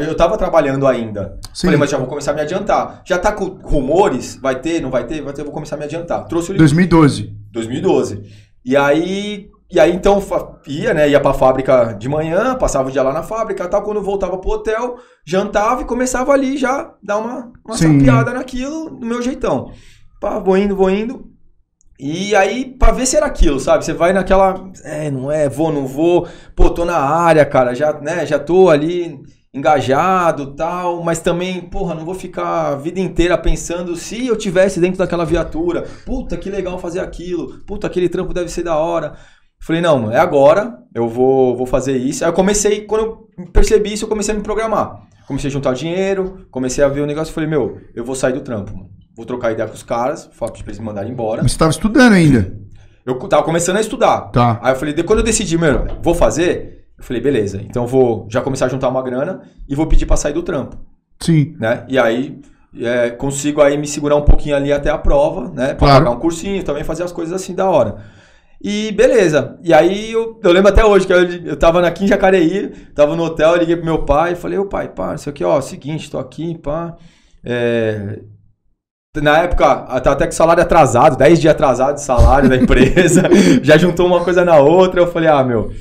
[0.00, 1.38] Eu tava trabalhando ainda.
[1.54, 1.68] Sim.
[1.68, 3.02] Falei, mas já vou começar a me adiantar.
[3.06, 4.36] Já tá com rumores?
[4.36, 5.22] Vai ter, não vai ter?
[5.22, 6.26] Vai ter, eu vou começar a me adiantar.
[6.26, 7.34] Trouxe o 2012.
[7.50, 8.22] 2012.
[8.62, 10.22] E aí, e aí então
[10.66, 11.08] ia, né?
[11.08, 13.82] Ia pra fábrica de manhã, passava o dia lá na fábrica tal.
[13.82, 19.06] Quando voltava pro hotel, jantava e começava ali já dar uma, uma sapiada naquilo, do
[19.06, 19.72] meu jeitão.
[20.20, 21.30] Pá, vou indo, vou indo.
[22.02, 23.84] E aí, pra ver se era aquilo, sabe?
[23.84, 24.70] Você vai naquela.
[24.84, 26.26] É, não é, vou, não vou.
[26.56, 29.20] Pô, tô na área, cara, já, né, já tô ali
[29.52, 34.80] engajado tal, mas também, porra, não vou ficar a vida inteira pensando se eu tivesse
[34.80, 39.14] dentro daquela viatura, puta, que legal fazer aquilo, puta, aquele trampo deve ser da hora.
[39.60, 42.24] Falei, não, é agora, eu vou, vou fazer isso.
[42.24, 45.06] Aí eu comecei, quando eu percebi isso, eu comecei a me programar.
[45.26, 48.40] Comecei a juntar dinheiro, comecei a ver o negócio, falei, meu, eu vou sair do
[48.40, 48.72] trampo,
[49.20, 51.42] Vou trocar ideia com os caras, falar pra eles me mandarem embora.
[51.42, 52.56] Mas você tava estudando ainda?
[53.04, 54.30] Eu tava começando a estudar.
[54.30, 54.58] Tá.
[54.62, 58.40] Aí eu falei, quando eu decidi, meu, vou fazer, eu falei, beleza, então vou já
[58.40, 60.78] começar a juntar uma grana e vou pedir para sair do trampo.
[61.18, 61.54] Sim.
[61.60, 61.84] Né?
[61.86, 62.40] E aí
[62.80, 65.74] é, consigo aí me segurar um pouquinho ali até a prova, né?
[65.74, 66.04] Pra claro.
[66.04, 67.96] pagar um cursinho, também fazer as coisas assim da hora.
[68.58, 69.58] E beleza.
[69.62, 73.14] E aí eu, eu lembro até hoje que eu, eu tava aqui em Jacareí, tava
[73.14, 76.10] no hotel, liguei pro meu pai e falei, ô pai, pá, isso aqui, ó, seguinte,
[76.10, 76.96] tô aqui, pá.
[77.44, 78.20] É,
[79.16, 83.22] na época, tá até com salário atrasado, 10 dias atrasado de salário da empresa,
[83.62, 85.00] já juntou uma coisa na outra.
[85.00, 85.72] Eu falei, ah, meu,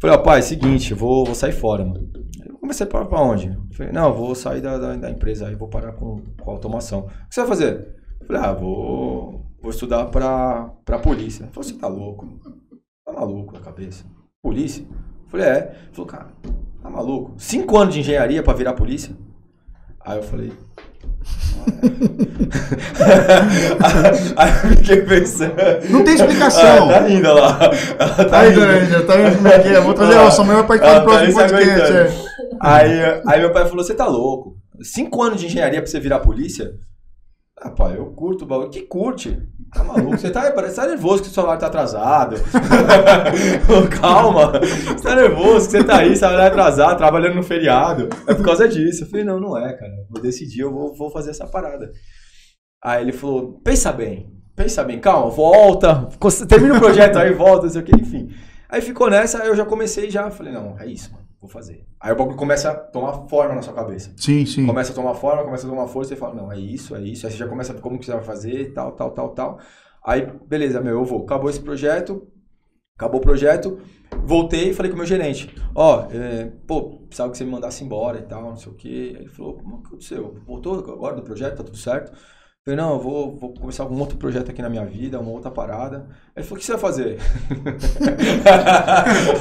[0.00, 2.08] Falei, é seguinte, vou, vou sair fora, mano.
[2.46, 3.50] Eu comecei para pra onde?
[3.72, 7.00] Falei, não, vou sair da, da, da, empresa aí, vou parar com, com automação.
[7.00, 7.96] O que você vai fazer?
[8.24, 11.42] Falei, ah, vou, vou estudar pra, pra polícia.
[11.42, 12.28] Ele falou, você tá louco?
[13.04, 14.04] Tá maluco na cabeça?
[14.40, 14.86] Polícia?
[15.26, 15.58] Falei, é.
[15.58, 16.28] Ele falou, cara,
[16.80, 17.34] tá maluco?
[17.36, 19.16] Cinco anos de engenharia pra virar polícia?
[20.04, 20.52] Aí eu falei,
[24.36, 25.54] Aí eu fiquei pensando.
[25.90, 26.88] Não tem explicação.
[26.88, 27.58] Ah, tá linda lá.
[27.98, 29.02] Ela tá aí, linda.
[29.04, 29.80] Tá vendo como é que é?
[29.80, 31.92] Vou trazer a sua mãe vai participar do tá próximo podcast.
[31.92, 32.12] É.
[32.60, 34.56] Aí, aí meu pai falou: Você tá louco?
[34.82, 36.72] Cinco anos de engenharia pra você virar polícia?
[37.60, 38.70] Ah, pai, eu curto o bagulho.
[38.70, 39.36] Que curte?
[39.72, 40.16] Tá maluco?
[40.16, 42.36] Você tá, você tá nervoso que o celular tá atrasado.
[44.00, 44.52] Calma.
[44.60, 48.08] Você tá nervoso que você tá aí, celular atrasado, trabalhando no feriado.
[48.26, 49.04] É por causa disso.
[49.04, 49.92] Eu falei, não, não é, cara.
[50.10, 51.90] Vou decidir, eu vou, vou fazer essa parada.
[52.82, 54.32] Aí ele falou, pensa bem.
[54.56, 56.08] Pensa bem, calma, volta.
[56.48, 58.28] Termina o projeto aí, volta, não sei o que, enfim.
[58.68, 60.30] Aí ficou nessa, eu já comecei já.
[60.30, 61.86] Falei, não, é isso, mano vou fazer.
[62.00, 64.12] Aí o bagulho começa a tomar forma na sua cabeça.
[64.16, 64.66] Sim, sim.
[64.66, 67.26] Começa a tomar forma, começa a tomar força e fala, não, é isso, é isso.
[67.26, 69.58] Aí você já começa a como que você vai fazer, tal, tal, tal, tal.
[70.04, 71.24] Aí, beleza, meu, eu vou.
[71.24, 72.26] Acabou esse projeto,
[72.96, 73.80] acabou o projeto,
[74.24, 77.50] voltei e falei com o meu gerente, ó, oh, é, pô, precisava que você me
[77.50, 79.14] mandasse embora e tal, não sei o quê.
[79.16, 80.36] Aí ele falou, como aconteceu?
[80.46, 82.12] Voltou agora do projeto, tá tudo certo?
[82.68, 85.50] Falei, não, eu vou, vou começar algum outro projeto aqui na minha vida, uma outra
[85.50, 86.06] parada.
[86.36, 87.18] Ele falou, o que você vai fazer?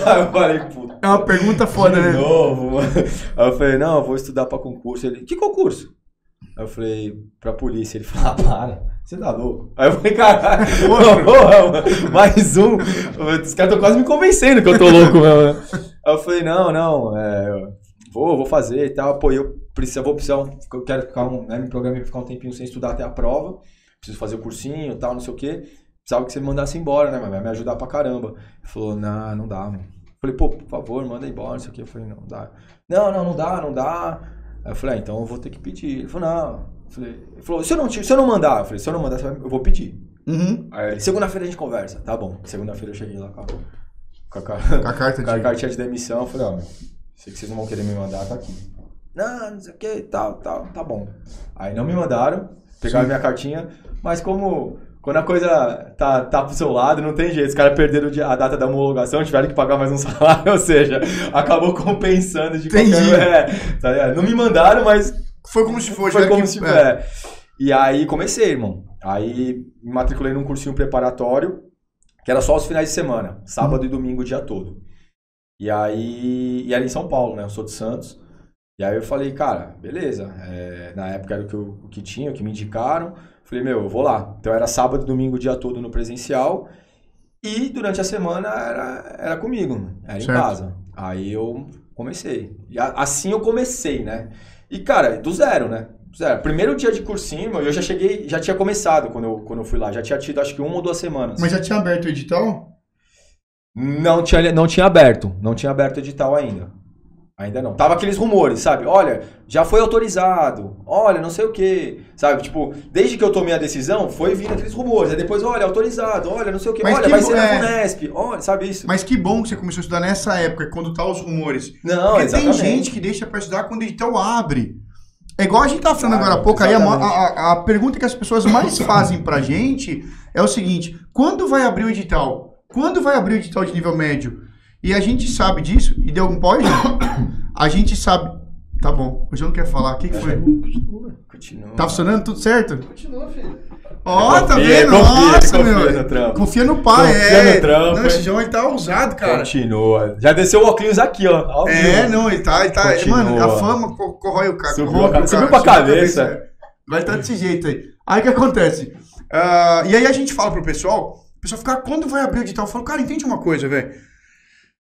[0.06, 0.98] Aí eu falei, puta.
[1.02, 2.14] É uma pergunta foda, de né?
[2.14, 2.88] novo, mano.
[3.36, 5.08] Aí eu falei, não, eu vou estudar pra concurso.
[5.08, 5.94] Ele, que concurso?
[6.58, 7.98] Aí eu falei, pra polícia.
[7.98, 9.74] Ele falou, ah, para, você tá louco.
[9.76, 10.68] Aí eu falei, caralho,
[12.14, 12.78] mais um.
[12.78, 15.62] Os caras estão quase me convencendo que eu tô louco mesmo.
[16.06, 17.74] Aí eu falei, não, não, é,
[18.18, 19.20] vou, vou fazer e tal.
[19.20, 22.26] Pô, eu preciso, vou precisar, eu quero ficar um, né, me programei pra ficar um
[22.26, 23.60] tempinho sem estudar até a prova,
[24.00, 25.70] preciso fazer o cursinho e tal, não sei o quê.
[26.00, 28.30] Precisava que você me mandasse embora, né, mas vai me ajudar pra caramba.
[28.30, 29.86] Ele falou, não, não dá, mano.
[30.22, 31.82] Falei, pô, por favor, manda embora, não sei o quê.
[31.82, 32.50] Eu falei, não, dá.
[32.90, 34.20] Não, não, não dá, não dá.
[34.64, 36.00] Aí eu falei, ah, então eu vou ter que pedir.
[36.00, 36.78] Ele falou, não.
[36.86, 38.94] Eu falei, ele falou, se eu não, se eu não mandar, eu falei, se eu
[38.94, 40.02] não mandar, eu vou pedir.
[40.26, 40.68] Uhum.
[40.72, 42.00] Aí segunda-feira a gente conversa.
[42.00, 42.40] Tá bom.
[42.44, 43.46] Segunda-feira eu cheguei lá com a,
[44.30, 46.22] com a, com a carta com a cartinha de demissão.
[46.22, 48.54] Eu falei, ó, oh, sei que vocês não vão querer me mandar, tá aqui
[49.18, 51.08] não, não sei o que, tal, tal, tá bom.
[51.56, 52.50] Aí não me mandaram,
[52.80, 53.08] pegaram Sim.
[53.08, 53.68] minha cartinha,
[54.04, 57.50] mas como quando a coisa tá, tá pro seu lado, não tem jeito.
[57.50, 61.02] Os caras perderam a data da homologação, tiveram que pagar mais um salário, ou seja,
[61.34, 62.92] acabou compensando de Entendi.
[62.92, 63.50] qualquer...
[63.50, 65.12] É, tá Não me mandaram, mas...
[65.48, 66.12] Foi como se fosse.
[66.12, 66.64] Foi como que, se...
[66.64, 66.70] É.
[66.70, 67.08] é.
[67.60, 68.84] E aí comecei, irmão.
[69.02, 71.64] Aí me matriculei num cursinho preparatório,
[72.24, 73.86] que era só os finais de semana, sábado hum.
[73.86, 74.78] e domingo o dia todo.
[75.60, 77.44] E aí, e era em São Paulo, né?
[77.44, 78.20] Eu sou de Santos.
[78.80, 80.32] E aí eu falei, cara, beleza.
[80.48, 83.16] É, na época era o que, eu, o que tinha, o que me indicaram.
[83.44, 84.36] Falei, meu, eu vou lá.
[84.40, 86.70] Então era sábado e domingo o dia todo no presencial.
[87.44, 90.32] E durante a semana era, era comigo, era certo.
[90.32, 90.76] em casa.
[90.96, 92.56] Aí eu comecei.
[92.70, 94.30] E a, assim eu comecei, né?
[94.70, 95.88] E, cara, do zero, né?
[96.16, 96.42] Zero.
[96.42, 99.80] Primeiro dia de cursinho, eu já cheguei, já tinha começado quando eu, quando eu fui
[99.80, 99.92] lá.
[99.92, 101.40] Já tinha tido acho que uma ou duas semanas.
[101.40, 102.77] Mas já tinha aberto o edital?
[103.78, 105.36] Não tinha, não tinha aberto.
[105.42, 106.76] Não tinha aberto o edital ainda.
[107.38, 107.76] Ainda não.
[107.76, 108.88] Tava aqueles rumores, sabe?
[108.88, 110.78] Olha, já foi autorizado.
[110.88, 112.00] Olha, não sei o quê.
[112.16, 112.42] Sabe?
[112.42, 115.12] Tipo, desde que eu tomei a decisão, foi vindo aqueles rumores.
[115.12, 116.32] Aí depois, olha, autorizado.
[116.32, 116.82] Olha, não sei o quê.
[116.82, 117.60] Mas olha, que vai ser na é.
[117.60, 118.10] Unesp.
[118.12, 118.88] Olha, sabe isso?
[118.88, 121.74] Mas que bom que você começou a estudar nessa época, quando tá os rumores.
[121.84, 122.60] Não, Porque exatamente.
[122.60, 124.76] tem gente que deixa pra estudar quando o edital abre.
[125.38, 128.06] É igual a gente tava falando agora há pouco, aí a- a- a pergunta que
[128.06, 132.47] as pessoas mais fazem pra gente é o seguinte: quando vai abrir o edital?
[132.68, 134.42] Quando vai abrir o edital de nível médio?
[134.84, 136.64] E a gente sabe disso, e deu algum pós?
[137.56, 138.38] A gente sabe.
[138.82, 139.94] Tá bom, hoje eu não quero falar.
[139.94, 140.36] O que, que foi?
[140.36, 141.16] Continua.
[141.32, 141.70] Continua.
[141.76, 142.78] Tá funcionando tudo certo?
[142.78, 143.58] Continua, filho.
[144.06, 144.92] Ó, tá Confia, vendo?
[144.92, 145.92] confia, Nossa, confia meu.
[145.94, 146.34] no trampo.
[146.40, 147.56] Confia no pai, Confia é.
[147.56, 148.08] no trampo, Não, é.
[148.08, 149.40] esse João ele tá ousado, cara.
[149.40, 150.16] Continua.
[150.20, 151.38] Já desceu o óculos aqui, ó.
[151.50, 152.64] Ao É, não, ele tá.
[152.64, 153.18] Ele tá Continua.
[153.24, 154.76] mano, a fama co- corrói o cara.
[154.76, 156.22] Subiu corrói o subiu cara, pra subiu a cabeça.
[156.24, 156.44] é.
[156.88, 157.82] Vai estar desse jeito aí.
[158.06, 158.94] Aí o que acontece?
[159.34, 162.40] Ah, e aí a gente fala pro pessoal, o pessoal fica, "Ah, quando vai abrir
[162.40, 162.66] o edital?
[162.66, 163.94] Eu falo, cara, entende uma coisa, velho.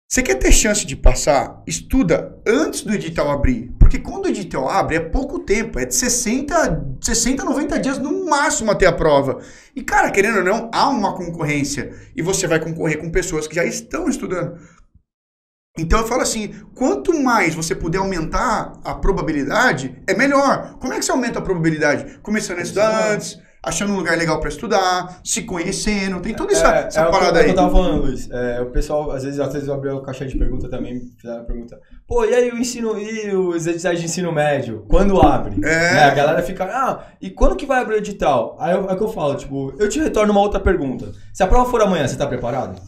[0.10, 1.62] Você quer ter chance de passar?
[1.68, 3.74] Estuda antes do edital abrir.
[3.78, 5.78] Porque quando o edital abre, é pouco tempo.
[5.78, 9.40] É de 60, 60 90 dias no máximo até a prova.
[9.76, 11.94] E, cara, querendo ou não, há uma concorrência.
[12.16, 14.58] E você vai concorrer com pessoas que já estão estudando.
[15.78, 20.78] Então eu falo assim, quanto mais você puder aumentar a probabilidade, é melhor.
[20.80, 22.18] Como é que você aumenta a probabilidade?
[22.24, 26.68] Começando a estudar antes, achando um lugar legal pra estudar, se conhecendo, tem toda essa,
[26.76, 27.50] essa é o que- parada é o que aí.
[27.52, 28.30] eu tava falando, Luiz.
[28.32, 31.42] É, o pessoal, às vezes, às vezes eu abri a caixa de pergunta também, fizeram
[31.42, 31.80] a pergunta.
[32.08, 34.86] Pô, e aí o ensino e os editais de ensino médio?
[34.88, 35.56] Quando abre?
[35.66, 35.94] É.
[35.94, 38.56] Né, A galera fica, ah, e quando que vai abrir o edital?
[38.60, 41.12] Aí eu- é o que eu falo, tipo, eu te retorno uma outra pergunta.
[41.34, 42.82] Se a prova for amanhã, você tá preparado?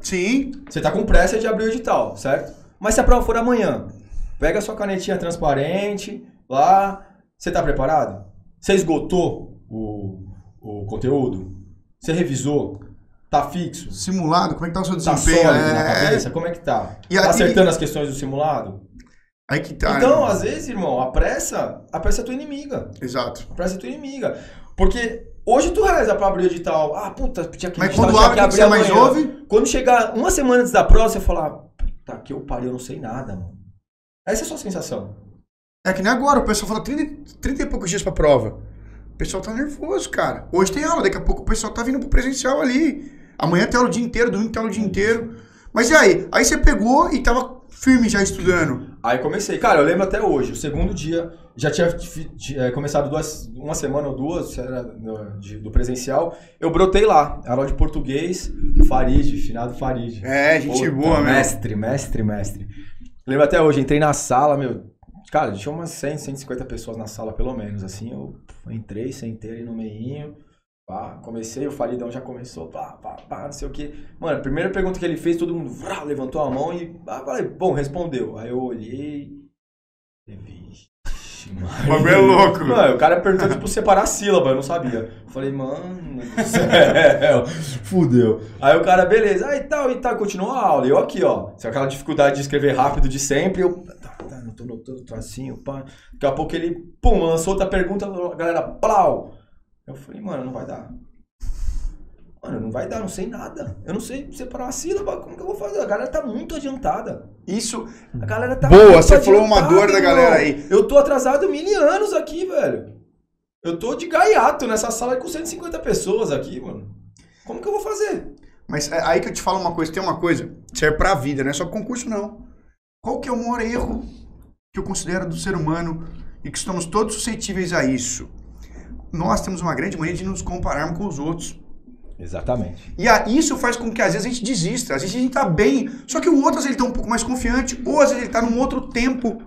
[0.00, 2.52] Sim, Você tá com pressa de abrir o edital, certo?
[2.78, 3.86] Mas se a prova for amanhã,
[4.38, 7.04] pega a sua canetinha transparente lá,
[7.36, 8.24] você tá preparado?
[8.60, 10.26] Você esgotou o,
[10.60, 11.56] o conteúdo?
[12.00, 12.80] Você revisou?
[13.28, 13.90] Tá fixo?
[13.90, 15.48] simulado, como é que tá o seu Tá desempenho?
[15.48, 16.30] sólido na é, cabeça?
[16.30, 16.96] Como é que tá?
[17.10, 18.80] E tá acertando as questões do simulado?
[19.48, 19.96] Aí que tá.
[19.96, 20.32] então, né?
[20.32, 22.90] às vezes, irmão, a pressa, a pressa é tua inimiga.
[23.00, 23.46] Exato.
[23.50, 24.38] A pressa é tua inimiga.
[24.76, 26.94] Porque hoje tu reza pra abrir o edital.
[26.96, 29.44] Ah, puta, tinha que Mas edital quando abre, o que você mais ouve?
[29.48, 32.78] Quando chegar uma semana antes da prova, você fala, puta que eu pariu, eu não
[32.78, 33.56] sei nada, mano.
[34.26, 35.14] Essa é a sua sensação.
[35.86, 38.58] É que nem agora, o pessoal fala 30, 30 e poucos dias pra prova.
[39.14, 40.46] O pessoal tá nervoso, cara.
[40.52, 43.10] Hoje tem aula, daqui a pouco o pessoal tá vindo pro presencial ali.
[43.38, 45.36] Amanhã tem aula o dia inteiro, domingo tem aula o dia inteiro.
[45.72, 46.26] Mas e aí?
[46.32, 48.96] Aí você pegou e tava firme já estudando.
[49.02, 49.58] Aí comecei.
[49.58, 51.94] Cara, eu lembro até hoje, o segundo dia, já tinha
[52.56, 56.36] eh, começado duas, uma semana ou duas, era no- de- do presencial.
[56.58, 58.50] Eu brotei lá, aula de português,
[58.88, 60.20] Farid, finado Farid.
[60.24, 61.32] É, gente boa, meu.
[61.32, 62.66] Mestre, mestre, mestre.
[63.26, 64.94] Lembro até hoje, entrei na sala, meu.
[65.30, 67.82] Cara, tinha umas 100, 150 pessoas na sala, pelo menos.
[67.82, 68.36] Assim, eu
[68.68, 70.36] entrei, sentei ali no meinho.
[70.86, 74.06] Pá, comecei, o Faridão já começou, pá, pá, pá, não sei o que.
[74.20, 76.96] Mano, a primeira pergunta que ele fez, todo mundo vrá, levantou a mão e.
[77.08, 78.38] Ah, falei, bom, respondeu.
[78.38, 79.32] Aí eu olhei.
[80.28, 81.66] e, mano.
[81.84, 82.64] O bagulho é louco.
[82.64, 85.10] Mano, o cara perguntou, tipo, separar a sílaba, eu não sabia.
[85.24, 87.46] Eu falei, mano do céu,
[87.84, 88.40] fudeu.
[88.60, 90.86] Aí o cara, beleza, aí tal e tal, continuou a aula.
[90.86, 94.15] E eu aqui, ó, se aquela dificuldade de escrever rápido de sempre, eu, tá,
[94.56, 95.84] tô notando o tracinho, pá.
[96.14, 99.34] Daqui a pouco ele, pum, lançou outra pergunta, a galera, plau.
[99.86, 100.92] Eu falei, mano, não vai dar.
[102.42, 103.76] Mano, não vai dar, não sei nada.
[103.84, 105.80] Eu não sei separar a sílaba, como que eu vou fazer?
[105.80, 107.28] A galera tá muito adiantada.
[107.46, 107.88] Isso.
[108.20, 110.66] A galera tá Boa, você falou uma dor da galera aí.
[110.70, 112.96] Eu tô atrasado mil anos aqui, velho.
[113.64, 116.88] Eu tô de gaiato nessa sala com 150 pessoas aqui, mano.
[117.44, 118.34] Como que eu vou fazer?
[118.68, 121.42] Mas é aí que eu te falo uma coisa, tem uma coisa, serve pra vida,
[121.42, 122.46] não é só concurso, não.
[123.02, 124.04] Qual que é o maior erro
[124.76, 126.06] que eu considero do ser humano
[126.44, 128.28] e que estamos todos suscetíveis a isso?
[129.10, 131.58] Nós temos uma grande mania de nos compararmos com os outros.
[132.18, 132.94] Exatamente.
[132.98, 134.94] E a- isso faz com que às vezes a gente desista.
[134.94, 136.92] Às vezes a gente tá bem, só que o outro às vezes ele tá um
[136.92, 139.38] pouco mais confiante, ou às vezes ele tá num outro tempo.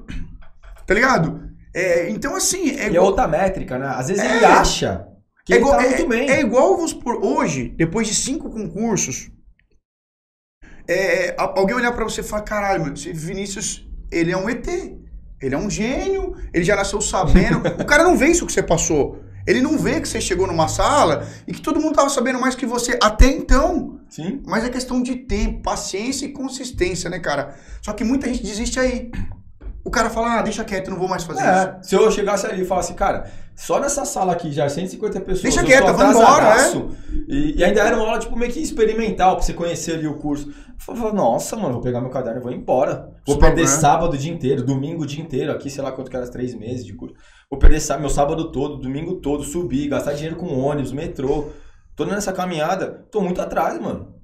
[0.88, 1.48] Tá ligado?
[1.76, 3.06] É, então, assim, é E é igual.
[3.06, 3.88] outra métrica, né?
[3.88, 4.36] Às vezes É.
[4.38, 5.08] ele acha
[5.46, 6.30] que é ele igual, tá é- muito bem.
[6.30, 9.30] é igual, vamos supor, hoje, depois de cinco concursos,
[10.88, 14.68] é, alguém olhar pra você e falar, caralho, meu, esse Vinícius, ele é um ET.
[15.42, 17.60] Ele é um gênio, ele já nasceu sabendo.
[17.80, 19.20] o cara não vê isso que você passou.
[19.48, 22.56] Ele não vê que você chegou numa sala e que todo mundo tava sabendo mais
[22.56, 24.00] que você até então.
[24.10, 24.42] Sim.
[24.46, 27.56] Mas é questão de tempo, paciência e consistência, né, cara?
[27.82, 29.10] Só que muita gente desiste aí.
[29.84, 31.50] O cara fala, ah, deixa quieto, eu não vou mais fazer isso.
[31.50, 35.42] É, se eu chegasse ali e falasse, cara, só nessa sala aqui já 150 pessoas.
[35.42, 36.52] Deixa quieto, vai embora, é.
[36.52, 36.90] atrasadaço,
[37.28, 40.16] E, e ainda era uma aula, tipo, meio que experimental, pra você conhecer ali o
[40.16, 40.54] curso.
[40.80, 43.14] Eu falava, nossa, mano, vou pegar meu caderno e vou embora.
[43.26, 43.68] Vou Só, perder né?
[43.68, 46.56] sábado o dia inteiro, domingo o dia inteiro, aqui, sei lá quanto que era, três
[46.56, 47.16] meses de curso.
[47.50, 51.50] Vou perder meu sábado todo, domingo todo, subir, gastar dinheiro com ônibus, metrô.
[51.96, 54.16] Tô nessa caminhada, tô muito atrás, mano.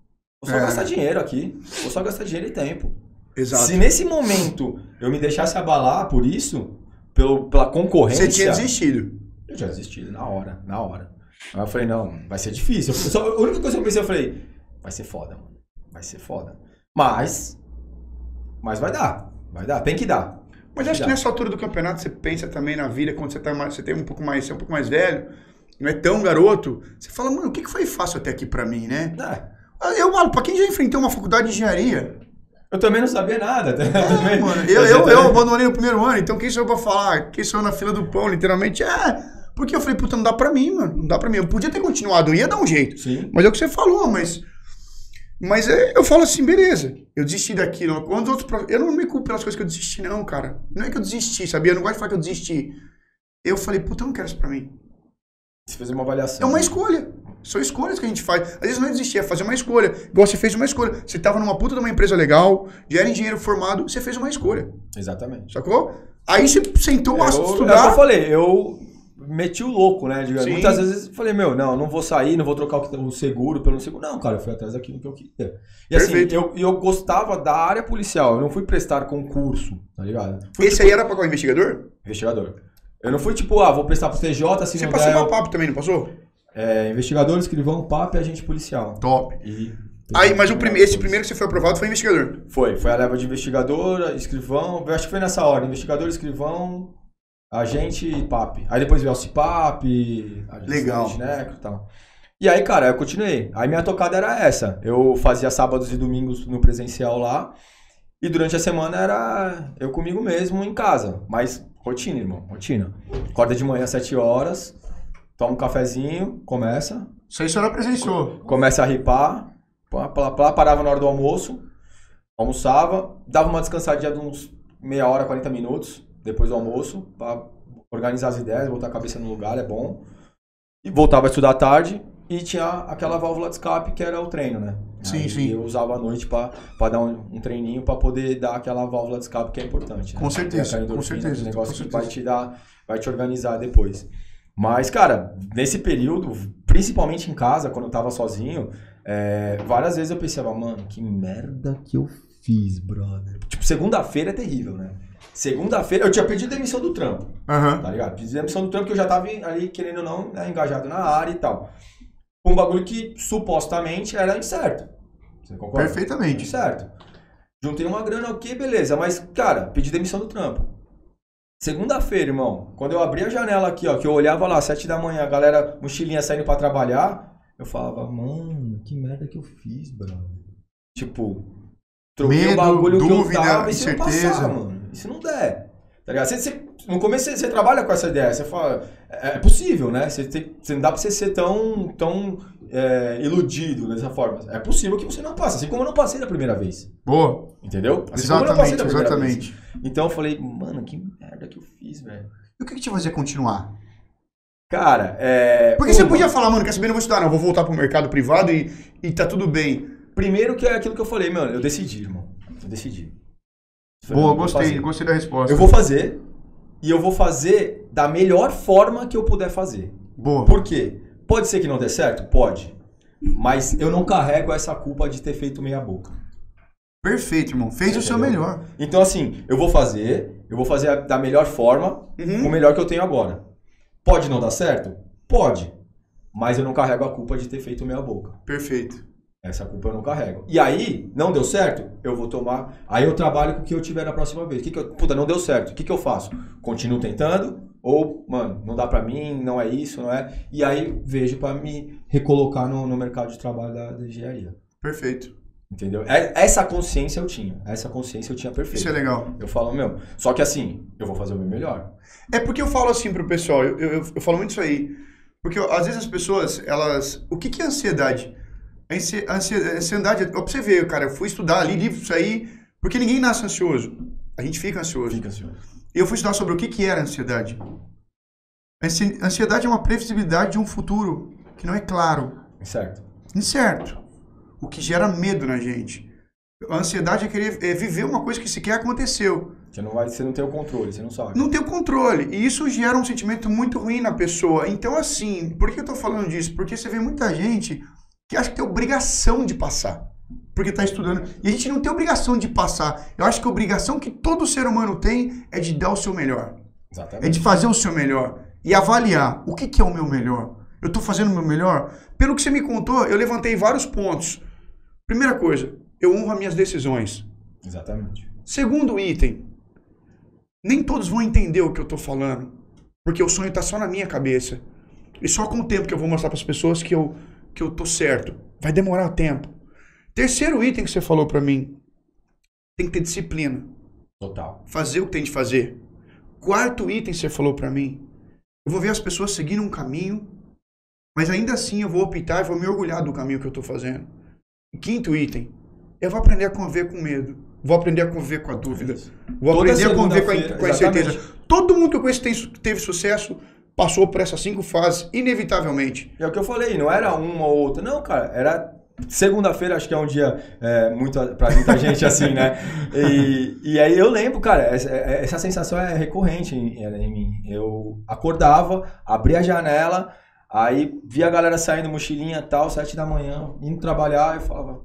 [0.41, 0.61] Vou só É.
[0.61, 1.59] gastar dinheiro aqui.
[1.81, 2.95] Vou só gastar dinheiro e tempo.
[3.35, 3.63] Exato.
[3.63, 6.77] Se nesse momento eu me deixasse abalar por isso,
[7.13, 8.25] pelo, pela concorrência.
[8.25, 9.19] Você tinha desistido.
[9.47, 11.11] Eu tinha desistido, na hora, na hora.
[11.53, 12.93] Aí eu falei, não, vai ser difícil.
[12.93, 14.45] Eu só, a única coisa que eu pensei, eu falei,
[14.81, 15.54] vai ser foda, mano.
[15.95, 16.58] Vai ser foda.
[16.93, 17.58] Mas.
[18.62, 19.31] Mas vai dar.
[19.53, 19.79] Vai dar.
[19.79, 20.43] Tem que dar.
[20.75, 23.53] Mas acho que nessa altura do campeonato você pensa também na vida, quando você, tá
[23.53, 25.29] mais, você tem um pouco mais, você é um pouco mais velho,
[25.79, 28.88] não é tão garoto, você fala, mano, o que, foi fácil até aqui pra mim,
[28.88, 29.15] né?
[29.81, 30.01] É.
[30.01, 32.19] Eu falo, pra quem já enfrentou uma faculdade de engenharia.
[32.69, 33.81] Eu também não sabia nada.
[33.81, 37.31] É, mano, eu, eu, eu abandonei no primeiro ano, então quem sou eu pra falar?
[37.31, 38.84] Quem sou eu na fila do pão, literalmente?
[38.84, 39.23] É.
[39.55, 40.97] Porque eu falei, puta, não dá pra mim, mano.
[40.97, 41.38] Não dá pra mim.
[41.38, 42.99] Eu podia ter continuado, eu ia dar um jeito.
[42.99, 43.29] Sim.
[43.34, 44.41] Mas é o que você falou, mas.
[45.39, 46.95] Mas é, eu falo assim, beleza.
[47.15, 48.03] Eu desisti daquilo.
[48.03, 48.49] Quando outros.
[48.69, 50.61] Eu não me culpo pelas coisas que eu desisti, não, cara.
[50.73, 51.71] Não é que eu desisti, sabia?
[51.71, 52.71] Eu não gosto de falar que eu desisti.
[53.43, 54.71] Eu falei, puta, eu não quero isso pra mim.
[55.67, 56.47] Você fez uma avaliação.
[56.47, 57.11] É uma escolha.
[57.43, 58.53] São escolhas que a gente faz.
[58.53, 59.93] Às vezes não é desistir, é fazer uma escolha.
[60.09, 61.03] Igual você fez uma escolha.
[61.05, 64.29] Você tava numa puta de uma empresa legal, já era engenheiro formado, você fez uma
[64.29, 64.71] escolha.
[64.97, 65.53] Exatamente.
[65.53, 65.93] Sacou?
[66.27, 67.93] Aí você sentou lá eu, É o que eu estudar.
[67.93, 68.79] falei, eu
[69.27, 70.25] meti o louco, né?
[70.25, 70.51] Sim.
[70.51, 73.11] Muitas vezes eu falei, meu, não, não vou sair, não vou trocar o que- o
[73.11, 74.01] seguro pelo seguro.
[74.01, 75.55] Não, cara, eu fui atrás daquilo que eu queria.
[75.89, 76.35] E assim, Perfeito.
[76.35, 80.47] eu, eu gostava da área policial, eu não fui prestar concurso, tá ligado?
[80.55, 81.89] Fui Esse aí era pra qual investigador?
[82.05, 82.55] investigador.
[83.03, 85.17] Eu não fui tipo, ah, vou prestar pro TJ, se Você passou der...
[85.17, 86.09] uma papo também, não passou?
[86.55, 88.95] É, investigador, escrivão, papo e agente policial.
[88.99, 89.35] Top.
[89.43, 89.73] E...
[90.13, 92.41] Aí, mas o prime esse primeiro que você foi aprovado foi investigador.
[92.47, 96.93] Foi, foi a leva de investigador, escrivão, acho que foi nessa ordem, investigador, escrivão,
[97.51, 98.65] agente e PAP.
[98.69, 99.84] Aí depois veio o CIPAP,
[100.67, 101.17] Legal.
[101.17, 101.88] necro e tal.
[102.39, 103.49] E aí, cara, eu continuei.
[103.55, 104.79] Aí minha tocada era essa.
[104.84, 107.53] Eu fazia sábados e domingos no presencial lá.
[108.21, 111.23] E durante a semana era eu comigo mesmo em casa.
[111.29, 112.93] Mas rotina, irmão, rotina.
[113.29, 114.77] Acorda de manhã às 7 horas,
[115.38, 118.39] toma um cafezinho, começa, Isso aí você não presenciou.
[118.39, 119.55] começa a ripar,
[119.89, 121.62] pá, pá, pá, parava na hora do almoço,
[122.38, 127.43] almoçava, dava uma descansadinha de uns meia hora, 40 minutos depois do almoço, pra
[127.91, 130.01] organizar as ideias, botar a cabeça no lugar, é bom.
[130.83, 134.27] E voltava a estudar à tarde e tinha aquela válvula de escape que era o
[134.27, 134.75] treino, né?
[135.03, 135.47] Sim, Aí sim.
[135.51, 136.51] Eu usava à noite pra
[136.89, 140.15] dar um, um treininho pra poder dar aquela válvula de escape que é importante.
[140.15, 140.19] né?
[140.19, 141.97] Com certeza, com certeza, aquele negócio com que certeza.
[141.99, 144.07] vai te dar, vai te organizar depois.
[144.57, 146.31] Mas, cara, nesse período,
[146.65, 148.71] principalmente em casa, quando eu tava sozinho,
[149.03, 152.07] é, várias vezes eu pensava, mano, que merda que eu
[152.45, 153.39] fiz, brother.
[153.49, 154.95] Tipo, segunda-feira é terrível, né?
[155.34, 157.81] Segunda-feira, eu tinha pedido demissão do trampo, Aham.
[157.81, 158.15] tá ligado?
[158.15, 160.95] Pedi demissão do trampo que eu já tava ali, querendo ou não, né, engajado na
[160.95, 161.73] área e tal.
[162.45, 164.88] Um bagulho que supostamente era incerto.
[165.43, 165.86] Você concorda?
[165.86, 166.45] Perfeitamente.
[166.45, 166.89] Certo.
[167.63, 168.95] Juntei uma grana, ok, beleza.
[168.95, 170.65] Mas, cara, pedi demissão do trampo.
[171.62, 174.99] Segunda-feira, irmão, quando eu abri a janela aqui, ó, que eu olhava lá, sete da
[174.99, 179.91] manhã, a galera, mochilinha saindo pra trabalhar, eu falava, mano, que merda que eu fiz,
[179.91, 180.29] brother.
[180.95, 181.43] Tipo,
[182.15, 184.82] troquei Medo, o bagulho dúvida, que eu tava e se não passar, mano.
[184.93, 185.69] Se não der.
[186.06, 186.28] Tá ligado?
[186.28, 189.91] Você, você- no começo você, você trabalha com essa ideia, você fala, é, é possível,
[189.91, 190.08] né?
[190.10, 192.38] Você, tem, você não dá pra você ser tão, tão
[192.69, 194.39] é, iludido dessa forma.
[194.51, 196.89] É possível que você não passe, assim como eu não passei da primeira vez.
[197.04, 197.47] Boa.
[197.63, 198.06] Entendeu?
[198.12, 199.51] Assim Exatamente, exatamente.
[199.51, 199.84] vez.
[199.84, 202.28] Então eu falei, mano, que merda que eu fiz, velho.
[202.60, 203.73] E o que, que te fazia continuar?
[204.69, 205.75] Cara, é.
[205.75, 207.73] Porque você uma- podia falar, mano, quer saber, não vou estudar, não, vou voltar pro
[207.73, 209.89] mercado privado e, e tá tudo bem.
[210.15, 212.30] Primeiro que é aquilo que eu falei, mano, eu decidi, irmão.
[212.63, 213.13] Eu decidi.
[214.04, 215.51] Falei, Boa, gostei, gostei da resposta.
[215.54, 216.19] Eu vou fazer
[216.82, 219.91] e eu vou fazer da melhor forma que eu puder fazer.
[220.17, 220.45] Boa.
[220.45, 221.01] Por quê?
[221.28, 222.30] Pode ser que não dê certo?
[222.30, 222.73] Pode.
[223.21, 226.12] Mas eu não carrego essa culpa de ter feito meia boca.
[227.04, 227.71] Perfeito, irmão.
[227.71, 228.65] Fez o seu melhor.
[228.80, 232.47] Então, assim, eu vou fazer, eu vou fazer da melhor forma, Uhum.
[232.47, 233.43] o melhor que eu tenho agora.
[234.04, 234.95] Pode não dar certo?
[235.28, 235.73] Pode.
[236.34, 238.32] Mas eu não carrego a culpa de ter feito meia boca.
[238.45, 239.04] Perfeito.
[239.45, 240.43] Essa culpa eu não carrego.
[240.47, 241.91] E aí, não deu certo?
[242.03, 242.79] Eu vou tomar.
[242.88, 244.63] Aí eu trabalho com o que eu tiver na próxima vez.
[244.63, 244.89] Que que eu...
[244.95, 245.69] Puta, não deu certo.
[245.69, 246.31] O que, que eu faço?
[246.63, 247.62] Continuo tentando?
[247.81, 250.34] Ou, mano, não dá pra mim, não é isso, não é?
[250.51, 254.55] E aí vejo pra me recolocar no, no mercado de trabalho da, da engenharia.
[254.81, 255.36] Perfeito.
[255.71, 256.03] Entendeu?
[256.08, 257.62] É- Essa consciência eu tinha.
[257.67, 258.79] Essa consciência eu tinha perfeita.
[258.79, 259.36] Isso é legal.
[259.39, 259.97] Eu falo, meu.
[260.17, 261.91] Só que assim, eu vou fazer o meu melhor.
[262.34, 264.95] É porque eu falo assim pro pessoal, eu, eu, eu falo muito isso aí.
[265.43, 267.23] Porque às vezes as pessoas, elas.
[267.29, 268.36] O que, que é ansiedade?
[268.89, 272.49] Ansiedade, ó, pra você ver, cara, eu fui estudar ali, livro, isso aí,
[272.81, 273.95] porque ninguém nasce ansioso.
[274.37, 275.15] A gente fica ansioso.
[275.15, 275.55] Fica ansioso.
[275.93, 277.57] E eu fui estudar sobre o que, que era ansiedade.
[278.83, 283.01] Ansi- Ansiedade é uma previsibilidade de um futuro que não é claro, Certo.
[283.33, 283.97] incerto,
[284.61, 286.11] o que gera medo na gente.
[286.69, 289.55] A ansiedade é querer é viver uma coisa que sequer aconteceu.
[289.71, 291.37] Você não, vai, você não tem o controle, você não sabe.
[291.37, 292.33] Não tem o controle.
[292.35, 294.67] E isso gera um sentimento muito ruim na pessoa.
[294.67, 296.55] Então, assim, por que eu tô falando disso?
[296.55, 297.83] Porque você vê muita gente
[298.27, 300.11] que acha que tem obrigação de passar.
[300.55, 301.27] porque está estudando.
[301.43, 303.09] E a gente não tem obrigação de passar.
[303.17, 306.13] Eu acho que a obrigação que todo ser humano tem é de dar o seu
[306.13, 306.55] melhor.
[306.91, 307.25] Exatamente.
[307.25, 308.39] É de fazer o seu melhor.
[308.63, 310.55] E avaliar o que, que é o meu melhor.
[310.81, 311.93] Eu estou fazendo o meu melhor?
[312.17, 314.41] Pelo que você me contou, eu levantei vários pontos.
[315.05, 317.26] Primeira coisa, eu honro as minhas decisões.
[317.65, 318.30] Exatamente.
[318.45, 319.45] Segundo item,
[320.63, 322.51] nem todos vão entender o que eu estou falando,
[323.03, 324.61] porque o sonho está só na minha cabeça.
[325.21, 327.15] E só com o tempo que eu vou mostrar para as pessoas que eu,
[327.56, 328.36] que eu tô certo.
[328.62, 329.49] Vai demorar tempo.
[330.14, 331.78] Terceiro item que você falou para mim,
[332.78, 333.66] tem que ter disciplina.
[334.22, 334.64] Total.
[334.68, 335.78] Fazer o que tem de fazer.
[336.39, 338.08] Quarto item que você falou para mim,
[338.66, 340.28] eu vou ver as pessoas seguindo um caminho,
[341.18, 343.62] mas ainda assim eu vou optar e vou me orgulhar do caminho que eu tô
[343.62, 344.08] fazendo.
[344.74, 345.51] E quinto item,
[346.01, 347.38] eu vou aprender a conviver com medo.
[347.64, 348.95] Vou aprender a conviver com a dúvida.
[349.41, 351.34] Vou Toda aprender a conviver com a, com a incerteza.
[351.47, 353.38] Todo mundo que eu conheço tem, teve sucesso
[353.76, 356.13] passou por essas cinco fases, inevitavelmente.
[356.19, 357.84] É o que eu falei, não era uma ou outra.
[357.84, 358.76] Não, cara, era
[359.09, 362.57] Segunda-feira acho que é um dia é, muito para muita gente assim, né?
[362.93, 367.34] E, e aí eu lembro, cara, essa, essa sensação é recorrente em, em, mim.
[367.45, 370.13] Eu acordava, abria a janela,
[370.49, 374.80] aí via a galera saindo mochilinha tal, sete da manhã, indo trabalhar, e falava.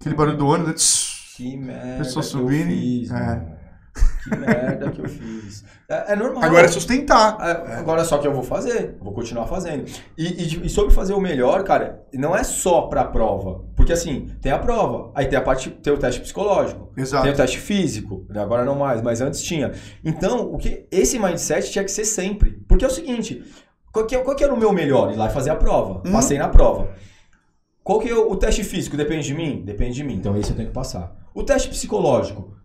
[0.00, 1.36] Aquele barulho do ônibus, né?
[1.36, 1.98] Que merda.
[1.98, 2.70] Pessoa subindo.
[2.70, 3.42] Fiz, é.
[4.24, 5.64] Que merda que eu fiz.
[5.90, 6.44] É, é normal.
[6.44, 7.36] Agora é sustentar.
[7.40, 8.96] É, agora só que eu vou fazer.
[9.00, 9.90] Vou continuar fazendo.
[10.16, 13.64] E, e, e, sobre fazer o melhor, cara, não é só pra prova.
[13.74, 15.10] Porque assim, tem a prova.
[15.16, 16.92] Aí tem a parte, tem o teste psicológico.
[16.96, 17.24] Exato.
[17.24, 18.24] Tem o teste físico.
[18.36, 19.72] Agora não mais, mas antes tinha.
[20.04, 22.62] Então, o que esse mindset tinha que ser sempre.
[22.68, 23.42] Porque é o seguinte,
[23.92, 25.12] qual que, qual que era o meu melhor?
[25.12, 26.02] Ir lá e fazer a prova.
[26.06, 26.12] Hum.
[26.12, 26.88] Passei na prova.
[27.82, 28.96] Qual que é o, o teste físico?
[28.96, 29.62] Depende de mim?
[29.64, 30.14] Depende de mim.
[30.14, 31.16] Então esse eu tenho que passar.
[31.34, 32.60] O teste psicológico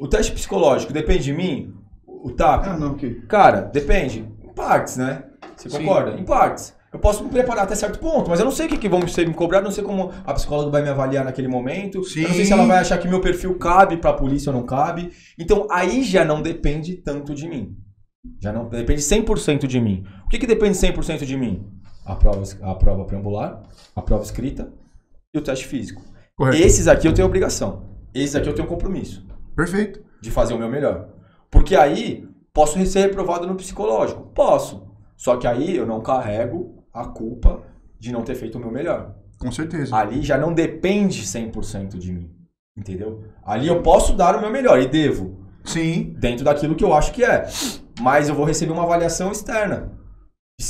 [0.00, 1.74] o teste psicológico depende de mim?
[2.22, 2.66] O TAP?
[2.66, 3.22] Ah, não, que.
[3.26, 4.28] Cara, depende.
[4.44, 5.24] Em partes, né?
[5.56, 5.78] Você Sim.
[5.78, 6.18] concorda?
[6.18, 6.74] Em partes.
[6.92, 9.06] Eu posso me preparar até certo ponto, mas eu não sei o que, que vão
[9.06, 12.02] ser me cobrar, não sei como a psicóloga vai me avaliar naquele momento.
[12.02, 12.22] Sim.
[12.22, 14.58] Eu não sei se ela vai achar que meu perfil cabe para a polícia ou
[14.58, 15.12] não cabe.
[15.38, 17.76] Então aí já não depende tanto de mim.
[18.42, 20.04] Já não depende 100% de mim.
[20.26, 21.64] O que, que depende 100% de mim?
[22.04, 23.62] A prova, a prova preambular,
[23.94, 24.72] a prova escrita
[25.32, 26.02] e o teste físico.
[26.36, 26.56] Correto.
[26.56, 27.88] Esses aqui eu tenho obrigação.
[28.12, 29.24] Esses aqui eu tenho compromisso.
[29.54, 30.02] Perfeito.
[30.20, 31.08] De fazer o meu melhor.
[31.50, 34.22] Porque aí posso ser reprovado no psicológico.
[34.34, 34.88] Posso.
[35.16, 37.62] Só que aí eu não carrego a culpa
[37.98, 39.14] de não ter feito o meu melhor.
[39.38, 39.94] Com certeza.
[39.96, 42.30] Ali já não depende 100% de mim.
[42.76, 43.24] Entendeu?
[43.44, 45.38] Ali eu posso dar o meu melhor e devo.
[45.64, 46.14] Sim.
[46.18, 47.46] Dentro daquilo que eu acho que é.
[48.00, 49.92] Mas eu vou receber uma avaliação externa.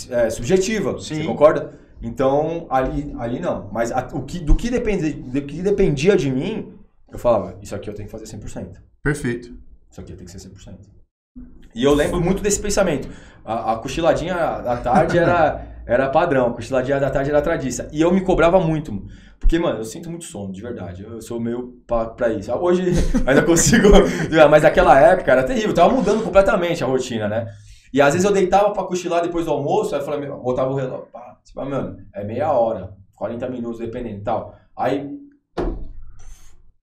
[0.09, 0.99] É, subjetiva.
[0.99, 1.17] Sim.
[1.17, 1.79] Você concorda?
[2.03, 3.69] Então, ali, ali não.
[3.73, 6.73] Mas a, o que, do, que depende, do que dependia de mim,
[7.11, 8.77] eu falava, isso aqui eu tenho que fazer 100%.
[9.03, 9.55] Perfeito.
[9.91, 10.77] Isso aqui tem que ser 100%.
[11.75, 13.09] E eu lembro muito desse pensamento.
[13.45, 17.89] A, a cochiladinha da tarde era, era padrão, a cochiladinha da tarde era tradiça.
[17.93, 19.05] E eu me cobrava muito.
[19.39, 21.03] Porque, mano, eu sinto muito sono, de verdade.
[21.03, 22.53] Eu sou meio pra, pra isso.
[22.53, 22.93] Hoje
[23.27, 23.89] ainda consigo.
[24.51, 25.75] mas naquela época era terrível.
[25.75, 27.47] Tava mudando completamente a rotina, né?
[27.93, 30.77] E às vezes eu deitava pra cochilar depois do almoço, aí eu falei, botava o
[30.77, 31.07] relógio.
[31.13, 34.55] Pá, você fala, mano, é meia hora, 40 minutos, dependendo e tal.
[34.77, 35.20] Aí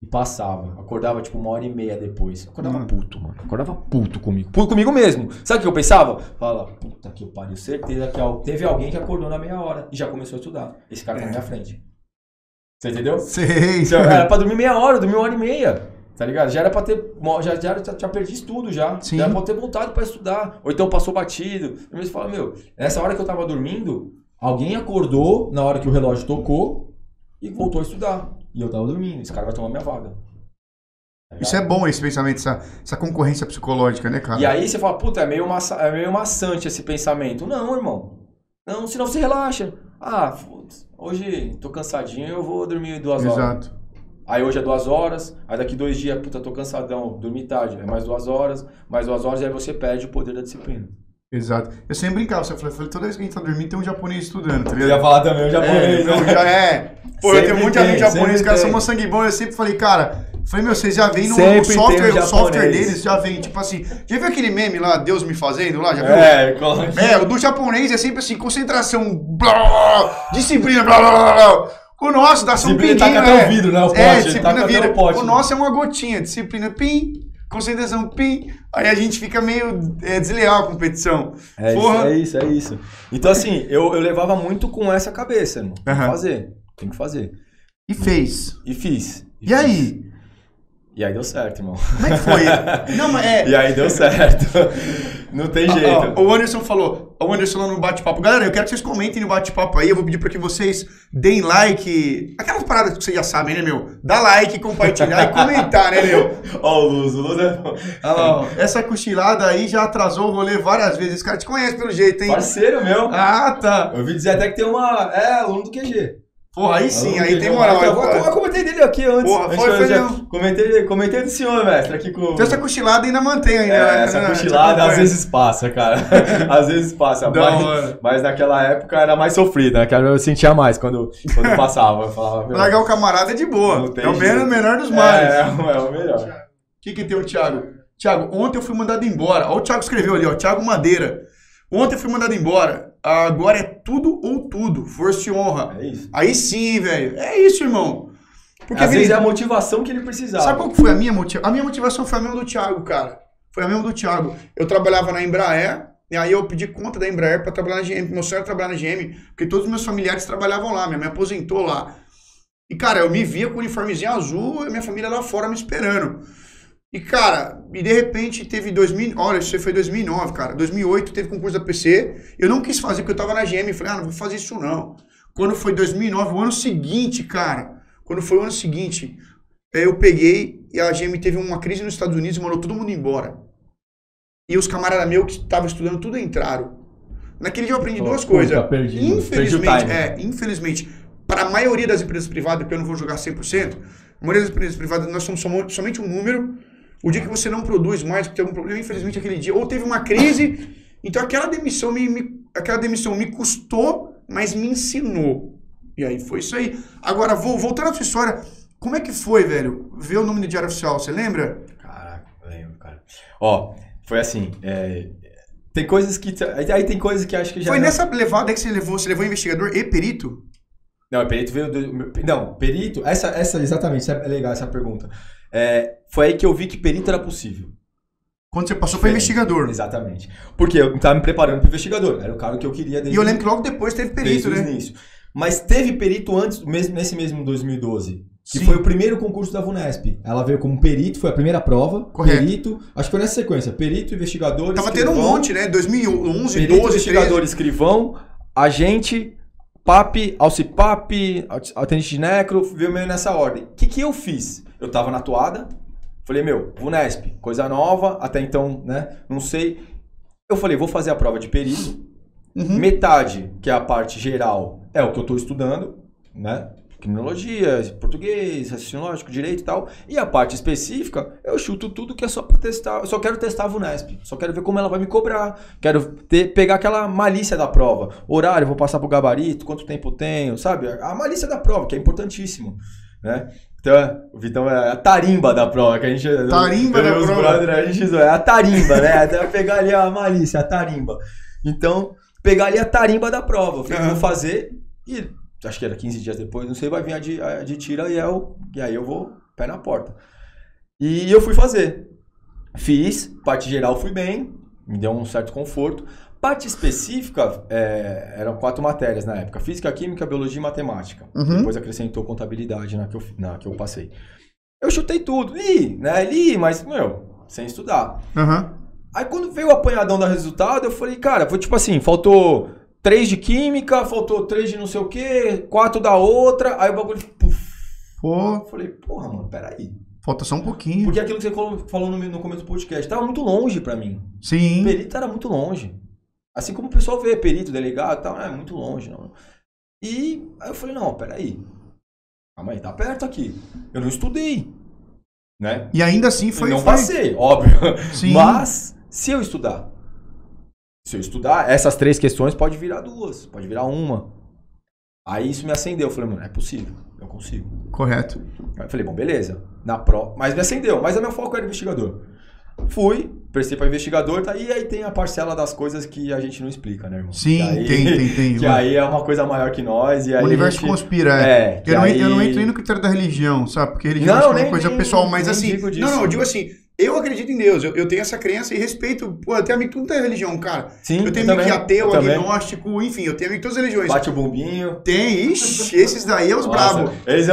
[0.06, 0.80] e passava.
[0.80, 2.47] Acordava tipo uma hora e meia depois.
[2.47, 2.86] Acordava hum.
[2.86, 3.36] puto, mano.
[3.43, 4.49] Acordava puto comigo.
[4.51, 5.30] Puto comigo mesmo.
[5.43, 6.20] Sabe o que eu pensava?
[6.39, 7.58] Fala, puta que pariu.
[7.58, 10.76] Certeza que teve alguém que acordou na meia hora e já começou a estudar.
[10.89, 11.45] Esse cara tá na minha é.
[11.45, 11.84] frente.
[12.80, 13.20] Você entendeu?
[13.20, 13.82] Sei.
[13.82, 15.89] Então, era pra dormir meia hora, dormir uma hora e meia.
[16.16, 16.49] Tá ligado?
[16.49, 17.14] Já era pra ter.
[17.41, 18.99] Já, já, já, já perdi estudo já.
[19.01, 19.18] Sim.
[19.18, 20.60] Já era pra ter voltado pra estudar.
[20.64, 21.80] Ou então passou batido.
[21.91, 25.88] E você fala, meu, nessa hora que eu tava dormindo, alguém acordou na hora que
[25.88, 26.93] o relógio tocou
[27.41, 28.36] e voltou a estudar.
[28.56, 30.14] E eu tava dormindo, esse cara vai tomar minha vaga.
[31.30, 34.39] Tá Isso é bom, esse pensamento, essa, essa concorrência psicológica, né, cara?
[34.39, 37.45] E aí você fala, puta, é meio, massa, é meio maçante esse pensamento.
[37.45, 38.18] Não, irmão.
[38.66, 39.74] Não, senão você relaxa.
[39.99, 40.38] Ah,
[40.97, 43.38] hoje tô cansadinho, eu vou dormir duas horas.
[43.38, 43.76] Exato.
[44.26, 47.86] Aí hoje é duas horas, aí daqui dois dias, puta, tô cansadão, dormi tarde, é
[47.86, 50.88] mais duas horas, mais duas horas, e aí você perde o poder da disciplina.
[51.36, 51.71] Exato.
[51.88, 54.23] Eu sempre brincava, você falou, toda vez que a gente tá dormindo tem um japonês
[54.23, 54.89] estudando, tá ligado?
[54.89, 55.99] Eu ia falar também, o japonês.
[55.99, 56.95] É, não, já é.
[57.21, 59.75] Pô, sempre eu tenho muitos amigos japoneses, os caras são sangue bom, eu sempre falei,
[59.75, 63.41] cara, falei, meu, vocês já vêm no, no software, um o software deles já vem,
[63.41, 66.15] tipo assim, já viu aquele meme lá, Deus me fazendo lá, já viu?
[66.15, 66.55] É.
[67.11, 71.69] É, o do japonês é sempre assim, concentração, blá, blá, disciplina, blá, blá, blá.
[72.01, 73.17] O nosso dá só um pinguinho, taca é.
[73.17, 74.93] até o vidro, né, o pote, é, disciplina vira.
[74.93, 77.13] O nosso é uma gotinha, disciplina, pim,
[77.50, 78.52] concentração, pim.
[78.74, 81.34] Aí a gente fica meio é, desleal a competição.
[81.58, 82.12] É Porra.
[82.12, 82.80] isso, é isso, é isso.
[83.12, 85.76] Então, assim, eu, eu levava muito com essa cabeça, irmão.
[85.76, 87.32] Tem que fazer, tem que fazer.
[87.89, 88.56] E fez.
[88.66, 89.26] E fiz.
[89.39, 89.54] E, e fiz.
[89.54, 90.05] aí?
[90.96, 91.76] E aí deu certo, irmão.
[91.76, 92.46] Como é que foi?
[92.96, 93.50] Não, mas é.
[93.50, 94.46] E aí deu certo.
[95.34, 96.14] Não tem jeito.
[96.16, 98.22] Ó, o Anderson falou, o Anderson lá no bate-papo.
[98.22, 99.89] Galera, eu quero que vocês comentem no bate-papo aí.
[99.89, 102.34] Eu vou pedir para que vocês deem like.
[102.39, 103.89] Aquelas paradas que vocês já sabem, né, meu?
[104.02, 106.38] Dá like, compartilhar e comentar, né, meu?
[106.64, 107.60] Ó, o Luz, o Luz é.
[107.62, 108.46] Olha lá, ó.
[108.58, 111.16] Essa cochilada aí já atrasou o rolê várias vezes.
[111.16, 112.30] Esse cara te conhece pelo jeito, hein?
[112.30, 113.10] Parceiro meu.
[113.12, 113.91] Ah, tá.
[113.93, 115.12] Eu ouvi dizer até que tem uma.
[115.14, 116.24] É, aluno do QG.
[116.56, 117.84] Porra, aí sim, aí tem moral.
[117.84, 119.30] Eu, eu, comentei dele aqui antes.
[119.30, 120.26] Porra, Antes foi, foi já mesmo.
[120.28, 122.22] comentei, comentei do senhor, mestre, aqui com.
[122.32, 123.74] Então essa cochilada ainda mantém ainda.
[123.76, 124.03] É, né?
[124.06, 124.30] essa Né?
[124.30, 124.95] cochilada às acompanha.
[124.95, 125.97] vezes passa, cara.
[126.49, 127.30] às vezes passa.
[127.30, 127.99] Mas, hora.
[128.01, 129.86] mas naquela época era mais sofrida, né?
[129.86, 132.03] Que eu sentia mais quando, quando passava.
[132.03, 133.80] Eu falava, Largar o camarada é de boa.
[133.80, 134.45] Não É o menor, jeito.
[134.47, 135.34] menor dos é, males.
[135.34, 135.39] é,
[135.76, 136.20] é o melhor.
[136.20, 136.32] O
[136.82, 137.64] que, que tem o Thiago?
[137.99, 139.47] Thiago, ontem eu fui mandado embora.
[139.47, 140.36] Olha o Thiago escreveu ali, ó.
[140.36, 141.22] Thiago Madeira.
[141.70, 142.84] Ontem eu fui mandado embora.
[143.06, 144.84] Agora é tudo ou tudo.
[144.84, 145.78] Força e honra.
[145.80, 146.10] É isso.
[146.12, 147.16] Aí sim, velho.
[147.20, 148.10] É isso, irmão.
[148.68, 150.43] Porque Às vezes é a motivação que ele precisava.
[150.43, 151.47] sabe qual que foi a minha motivação?
[151.47, 153.20] A minha motivação foi a mesma do Thiago, cara.
[153.53, 154.36] Foi a mesma do Thiago.
[154.56, 155.88] Eu trabalhava na Embraer.
[156.10, 158.10] E aí eu pedi conta da Embraer para trabalhar na GM.
[158.12, 160.88] Meu sonho era trabalhar na GM, porque todos os meus familiares trabalhavam lá.
[160.88, 161.95] Minha mãe aposentou lá.
[162.70, 165.53] E, cara, eu me via com o uniformezinho azul e minha família lá fora me
[165.53, 166.22] esperando.
[166.96, 170.56] E, cara, e de repente teve 2000, olha, isso aí foi 2009, cara.
[170.56, 172.36] 2008 teve concurso da PC.
[172.39, 173.74] Eu não quis fazer porque eu tava na GM.
[173.74, 174.96] Falei, ah, não vou fazer isso não.
[175.34, 179.18] Quando foi 2009, o ano seguinte, cara, quando foi o ano seguinte,
[179.74, 182.89] eu peguei e a GM teve uma crise nos Estados Unidos e mandou todo mundo
[182.89, 183.38] embora.
[184.50, 186.80] E os camaradas meus que estavam estudando tudo entraram.
[187.41, 188.52] Naquele dia eu aprendi Pô, duas coisas.
[189.18, 190.89] infelizmente, é, infelizmente,
[191.28, 193.76] para a maioria das empresas privadas, porque eu não vou jogar 100%,
[194.22, 196.56] a maioria das empresas privadas nós somos somo- somente um número.
[197.06, 199.66] O dia que você não produz mais, porque tem algum problema, infelizmente aquele dia, ou
[199.68, 200.45] teve uma crise,
[201.03, 205.60] então aquela demissão me, me- aquela demissão me custou, mas me ensinou.
[205.97, 206.68] E aí foi isso aí.
[207.01, 208.41] Agora, vou, voltando à sua história,
[208.80, 209.91] como é que foi, velho?
[209.97, 211.62] Ver o nome do Diário Oficial, você lembra?
[211.80, 213.01] Caraca, lembro, cara.
[213.39, 213.76] Ó,
[214.08, 214.51] foi assim.
[214.64, 215.10] é,
[215.74, 216.34] Tem coisas que.
[216.74, 217.68] Aí tem coisas que acho que já.
[217.68, 220.43] foi não- nessa levada que você levou, você levou investigador e perito?
[221.12, 222.12] Não, perito veio do.
[222.26, 223.06] Não, perito.
[223.06, 225.08] Essa, essa exatamente, essa é legal essa pergunta.
[225.58, 227.70] É, foi aí que eu vi que perito era possível.
[228.51, 229.70] Quando você passou para investigador.
[229.70, 230.30] Exatamente.
[230.58, 232.22] Porque eu tava me preparando para investigador.
[232.22, 234.49] Era o cara que eu queria desde E eu lembro que logo depois teve perito,
[234.49, 234.70] né?
[234.70, 234.95] início.
[235.34, 238.26] Mas teve perito antes, mesmo, nesse mesmo 2012.
[238.51, 238.66] Que Sim.
[238.66, 240.20] foi o primeiro concurso da VUNESP.
[240.26, 242.03] Ela veio como perito, foi a primeira prova.
[242.06, 242.38] Correto.
[242.38, 243.72] Perito, acho que foi nessa sequência.
[243.72, 245.68] Perito, investigador, Tava tendo um escrivão, monte, né?
[245.70, 247.43] 2011, Perito, 12, investigador, 13.
[247.43, 248.16] escrivão,
[248.53, 249.38] agente,
[249.86, 251.12] PAP, Alcipap,
[251.76, 253.64] atendente de necro, veio meio nessa ordem.
[253.64, 254.64] O que, que eu fiz?
[254.80, 255.67] Eu tava na toada,
[256.26, 259.82] falei, meu, VUNESP, coisa nova, até então, né, não sei.
[260.49, 262.03] Eu falei, vou fazer a prova de perito,
[262.55, 262.78] Uhum.
[262.78, 265.99] metade, que é a parte geral, é o que eu tô estudando,
[266.34, 266.69] né,
[267.01, 272.23] criminologia, português, raciocínio lógico, direito e tal, e a parte específica, eu chuto tudo que
[272.23, 274.88] é só pra testar, eu só quero testar a VUNESP, só quero ver como ela
[274.88, 279.65] vai me cobrar, quero ter, pegar aquela malícia da prova, horário, vou passar pro gabarito,
[279.65, 282.78] quanto tempo eu tenho, sabe, a malícia da prova, que é importantíssimo,
[283.21, 283.51] né,
[283.86, 286.49] então, o Vitão é a tarimba da prova, que a gente...
[286.49, 287.36] Tarimba da prova.
[287.36, 291.17] brother, a gente é a tarimba, né, até pegar ali a malícia, a tarimba,
[291.63, 294.09] então, pegar ali a tarimba da prova, eu falei, Aham.
[294.09, 294.71] vou fazer,
[295.07, 295.29] e
[295.63, 298.09] acho que era 15 dias depois, não sei, vai vir a de, a de tira
[298.09, 300.15] e, é o, e aí eu vou pé na porta.
[300.99, 302.07] E eu fui fazer.
[302.77, 304.53] Fiz, parte geral fui bem,
[304.88, 306.05] me deu um certo conforto.
[306.46, 311.28] Parte específica, é, eram quatro matérias na época: física, química, biologia e matemática.
[311.34, 311.58] Uhum.
[311.58, 314.12] Depois acrescentou contabilidade na que, eu, na que eu passei.
[314.80, 316.24] Eu chutei tudo, li, né?
[316.24, 318.22] Li, mas, meu, sem estudar.
[318.38, 318.76] Aham.
[319.12, 322.70] Aí quando veio o apanhadão do resultado, eu falei, cara, foi tipo assim, faltou
[323.02, 326.96] três de química, faltou três de não sei o quê, quatro da outra, aí o
[326.96, 327.58] bagulho, puf.
[328.22, 329.93] Pô, Eu falei, porra, mano, peraí.
[330.24, 331.06] falta só um pouquinho.
[331.06, 331.52] Porque aquilo que você
[331.88, 334.22] falou, no, no começo do podcast, tava muito longe pra mim.
[334.39, 334.84] Sim.
[334.84, 336.05] Perito era muito longe.
[336.58, 339.10] Assim como o pessoal vê perito, delegado e tal, é muito longe.
[339.10, 339.32] Não.
[340.03, 341.60] E aí eu falei, não, peraí.
[342.58, 343.53] Calma aí, tá perto aqui.
[343.93, 344.74] Eu não estudei.
[345.62, 345.89] Né?
[345.93, 346.70] E ainda assim foi.
[346.70, 346.86] não foi...
[346.86, 347.78] passei, óbvio.
[348.14, 348.34] Sim.
[348.34, 349.91] Mas, se eu estudar,
[351.08, 354.34] se eu estudar, essas três questões pode virar duas, pode virar uma.
[355.28, 356.08] Aí isso me acendeu.
[356.08, 357.89] Eu falei, mano, é possível, eu consigo.
[357.91, 358.41] Correto.
[358.78, 359.64] Aí eu falei, bom, beleza.
[359.84, 360.36] Na pro...
[360.38, 362.22] Mas me acendeu, mas o meu foco era investigador.
[362.89, 364.55] Fui, prestei pra investigador, tá?
[364.55, 367.34] E aí tem a parcela das coisas que a gente não explica, né, irmão?
[367.34, 368.57] Sim, aí- tem, tem, tem.
[368.59, 370.28] Que aí é uma coisa maior que nós.
[370.28, 370.89] O universo gente...
[370.89, 371.45] conspira, é.
[371.45, 373.93] É, Eu não, aí- eu não entro nem no critério da religião, sabe?
[373.93, 375.76] Porque religião Não, é uma nem- coisa nem- pessoal, mas assim.
[375.78, 376.69] Não, não, eu digo assim.
[376.98, 379.38] Eu acredito em Deus, eu, eu tenho essa crença e respeito.
[379.46, 380.88] Pô, eu tenho amigo que não tem religião, cara.
[381.04, 382.36] Sim, Eu tenho eu amigo que é também, ateu, eu também.
[382.36, 384.08] agnóstico, enfim, eu tenho amigo de todas as religiões.
[384.10, 384.96] Bate o bumbinho.
[385.04, 387.12] Tem, ixi, esses daí é os bravos.
[387.28, 387.46] Eles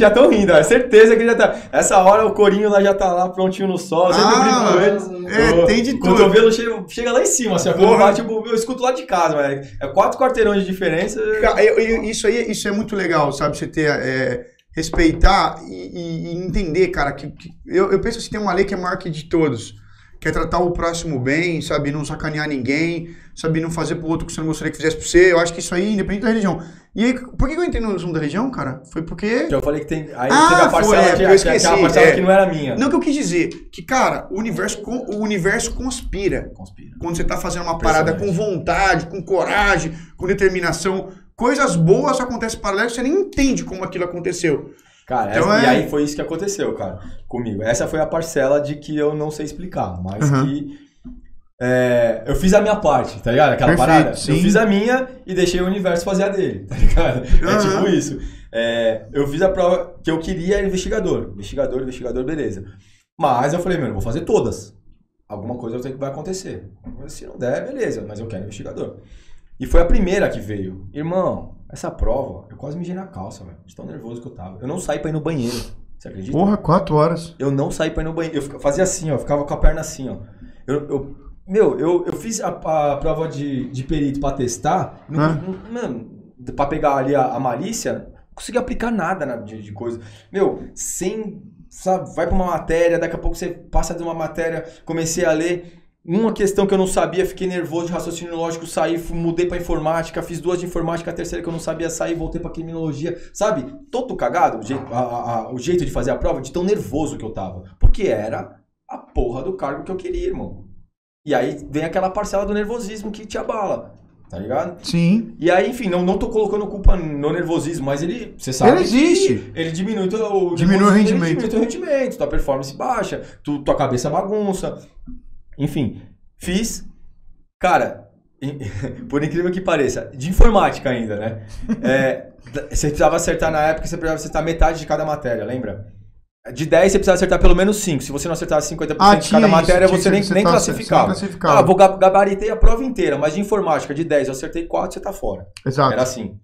[0.00, 1.56] já estão rindo, é certeza que já tá.
[1.72, 4.08] Essa hora o corinho lá já tá lá prontinho no sol.
[4.08, 4.80] Eu sempre Ah, brinco com
[5.20, 5.32] eles.
[5.36, 6.16] é, O- tem de o tudo.
[6.16, 9.02] cotovelo chega, chega lá em cima, assim, quando bate o bumbum, eu escuto lá de
[9.04, 11.20] casa, mas é quatro quarteirões de diferença.
[11.40, 11.62] Cara,
[12.04, 13.56] isso aí isso é muito legal, sabe?
[13.56, 13.88] Você ter.
[13.88, 18.52] é, respeitar e, e- e entender, cara, que, que- eu, eu penso assim, tem uma
[18.52, 19.74] lei que é maior que de todos.
[20.20, 21.92] Que é tratar o próximo bem, sabe?
[21.92, 23.60] Não sacanear ninguém, sabe?
[23.60, 25.30] Não fazer pro outro o que você não gostaria que fizesse pra você.
[25.32, 26.60] Eu acho que isso aí, independente da religião.
[26.92, 28.82] E aí, por que que eu entrei no assunto da religião, cara?
[28.92, 29.44] Foi porque.
[29.44, 30.08] Que eu falei que tem.
[30.16, 32.12] Aí Ah, teve a foi, parcela é, que, eu que- esqueci, aquela parcela é.
[32.16, 32.74] que não era minha.
[32.74, 36.50] Não que eu quis dizer, que, cara, o universo, o universo conspira.
[36.52, 36.96] Conspira.
[36.98, 42.58] Quando você tá fazendo uma parada com vontade, com coragem, com determinação, coisas boas acontecem
[42.60, 44.74] paralelo, você nem entende como aquilo aconteceu.
[45.06, 47.62] Cara, Então essa- é- e aí foi isso que aconteceu, cara, comigo.
[47.62, 50.44] Essa foi a parcela de que eu não sei explicar, mas Uhum.
[50.44, 50.78] que
[51.60, 53.52] é, eu fiz a minha parte, tá ligado?
[53.52, 54.16] Aquela Perfeito, parada.
[54.16, 54.32] sim.
[54.32, 57.22] Eu fiz a minha e deixei o universo fazer a dele, tá ligado?
[57.24, 57.58] É Uhum.
[57.82, 58.18] tipo isso.
[58.52, 61.30] É, eu fiz a prova que eu queria era investigador.
[61.34, 62.64] Investigador, investigador, beleza.
[63.18, 64.74] Mas eu falei, meu, eu vou fazer todas.
[65.28, 66.70] Alguma coisa eu sei que vai acontecer.
[67.08, 68.96] Se não der, beleza, mas eu quero investigador.
[69.58, 70.88] E foi a primeira que veio.
[70.92, 73.56] Irmão, essa prova, eu quase mijei na calça, velho.
[73.66, 74.58] De tão nervoso que eu tava.
[74.60, 75.56] Eu não saí pra ir no banheiro.
[75.98, 76.32] Você acredita?
[76.36, 77.34] Porra, quatro horas.
[77.38, 78.36] Eu não saí pra ir no banheiro.
[78.52, 79.14] Eu fazia assim, ó.
[79.14, 80.18] eu Ficava com a perna assim, ó.
[80.66, 85.04] Eu, eu- meu, eu, eu fiz a, a prova de, de perito pra testar.
[85.08, 85.28] Não, Ah.
[85.34, 86.10] não- mano,
[86.54, 89.98] pra pegar ali a, a malícia, não consegui aplicar nada na, de, de coisa.
[90.32, 91.42] Meu, sem.
[91.70, 95.32] Sabe, vai pra uma matéria, daqui a pouco você passa de uma matéria, comecei a
[95.32, 95.74] ler.
[96.10, 100.22] Uma questão que eu não sabia, fiquei nervoso de raciocínio lógico, saí, mudei pra informática,
[100.22, 103.20] fiz duas de informática, a terceira que eu não sabia sair, voltei pra criminologia.
[103.34, 106.64] Sabe, todo cagado, o jeito, a- a- o jeito de fazer a prova, de tão
[106.64, 107.64] nervoso que eu tava.
[107.78, 108.56] Porque era
[108.88, 110.64] a porra do cargo que eu queria, irmão.
[111.26, 113.92] E aí vem aquela parcela do nervosismo que te abala,
[114.30, 114.82] tá ligado?
[114.86, 115.34] Sim.
[115.38, 118.80] E aí, enfim, não, não tô colocando culpa no nervosismo, mas ele, você sabe Ele
[118.80, 119.52] existe.
[119.54, 121.28] ele diminui o Diminui o rendimento.
[121.38, 124.78] Diminui teu rendimento, tua performance baixa, tu, tua cabeça bagunça.
[125.58, 126.00] Enfim,
[126.38, 126.86] fiz.
[127.60, 128.08] Cara,
[129.08, 131.46] por incrível que pareça, de informática ainda, né?
[131.82, 132.28] É,
[132.70, 135.92] você precisava acertar na época, você precisava acertar metade de cada matéria, lembra?
[136.54, 138.02] De 10 você precisava acertar pelo menos 5.
[138.02, 140.50] Se você não acertasse 50% Ah, de cada isso, matéria, tinha você nem, nem tá-
[140.52, 141.04] classificava.
[141.06, 141.58] classificava.
[141.58, 144.94] Ah, vou ga- gabaritei a prova inteira, mas de informática, de 10 eu acertei 4,
[144.94, 145.46] você tá fora.
[145.66, 145.92] Exato.
[145.92, 146.38] Era assim.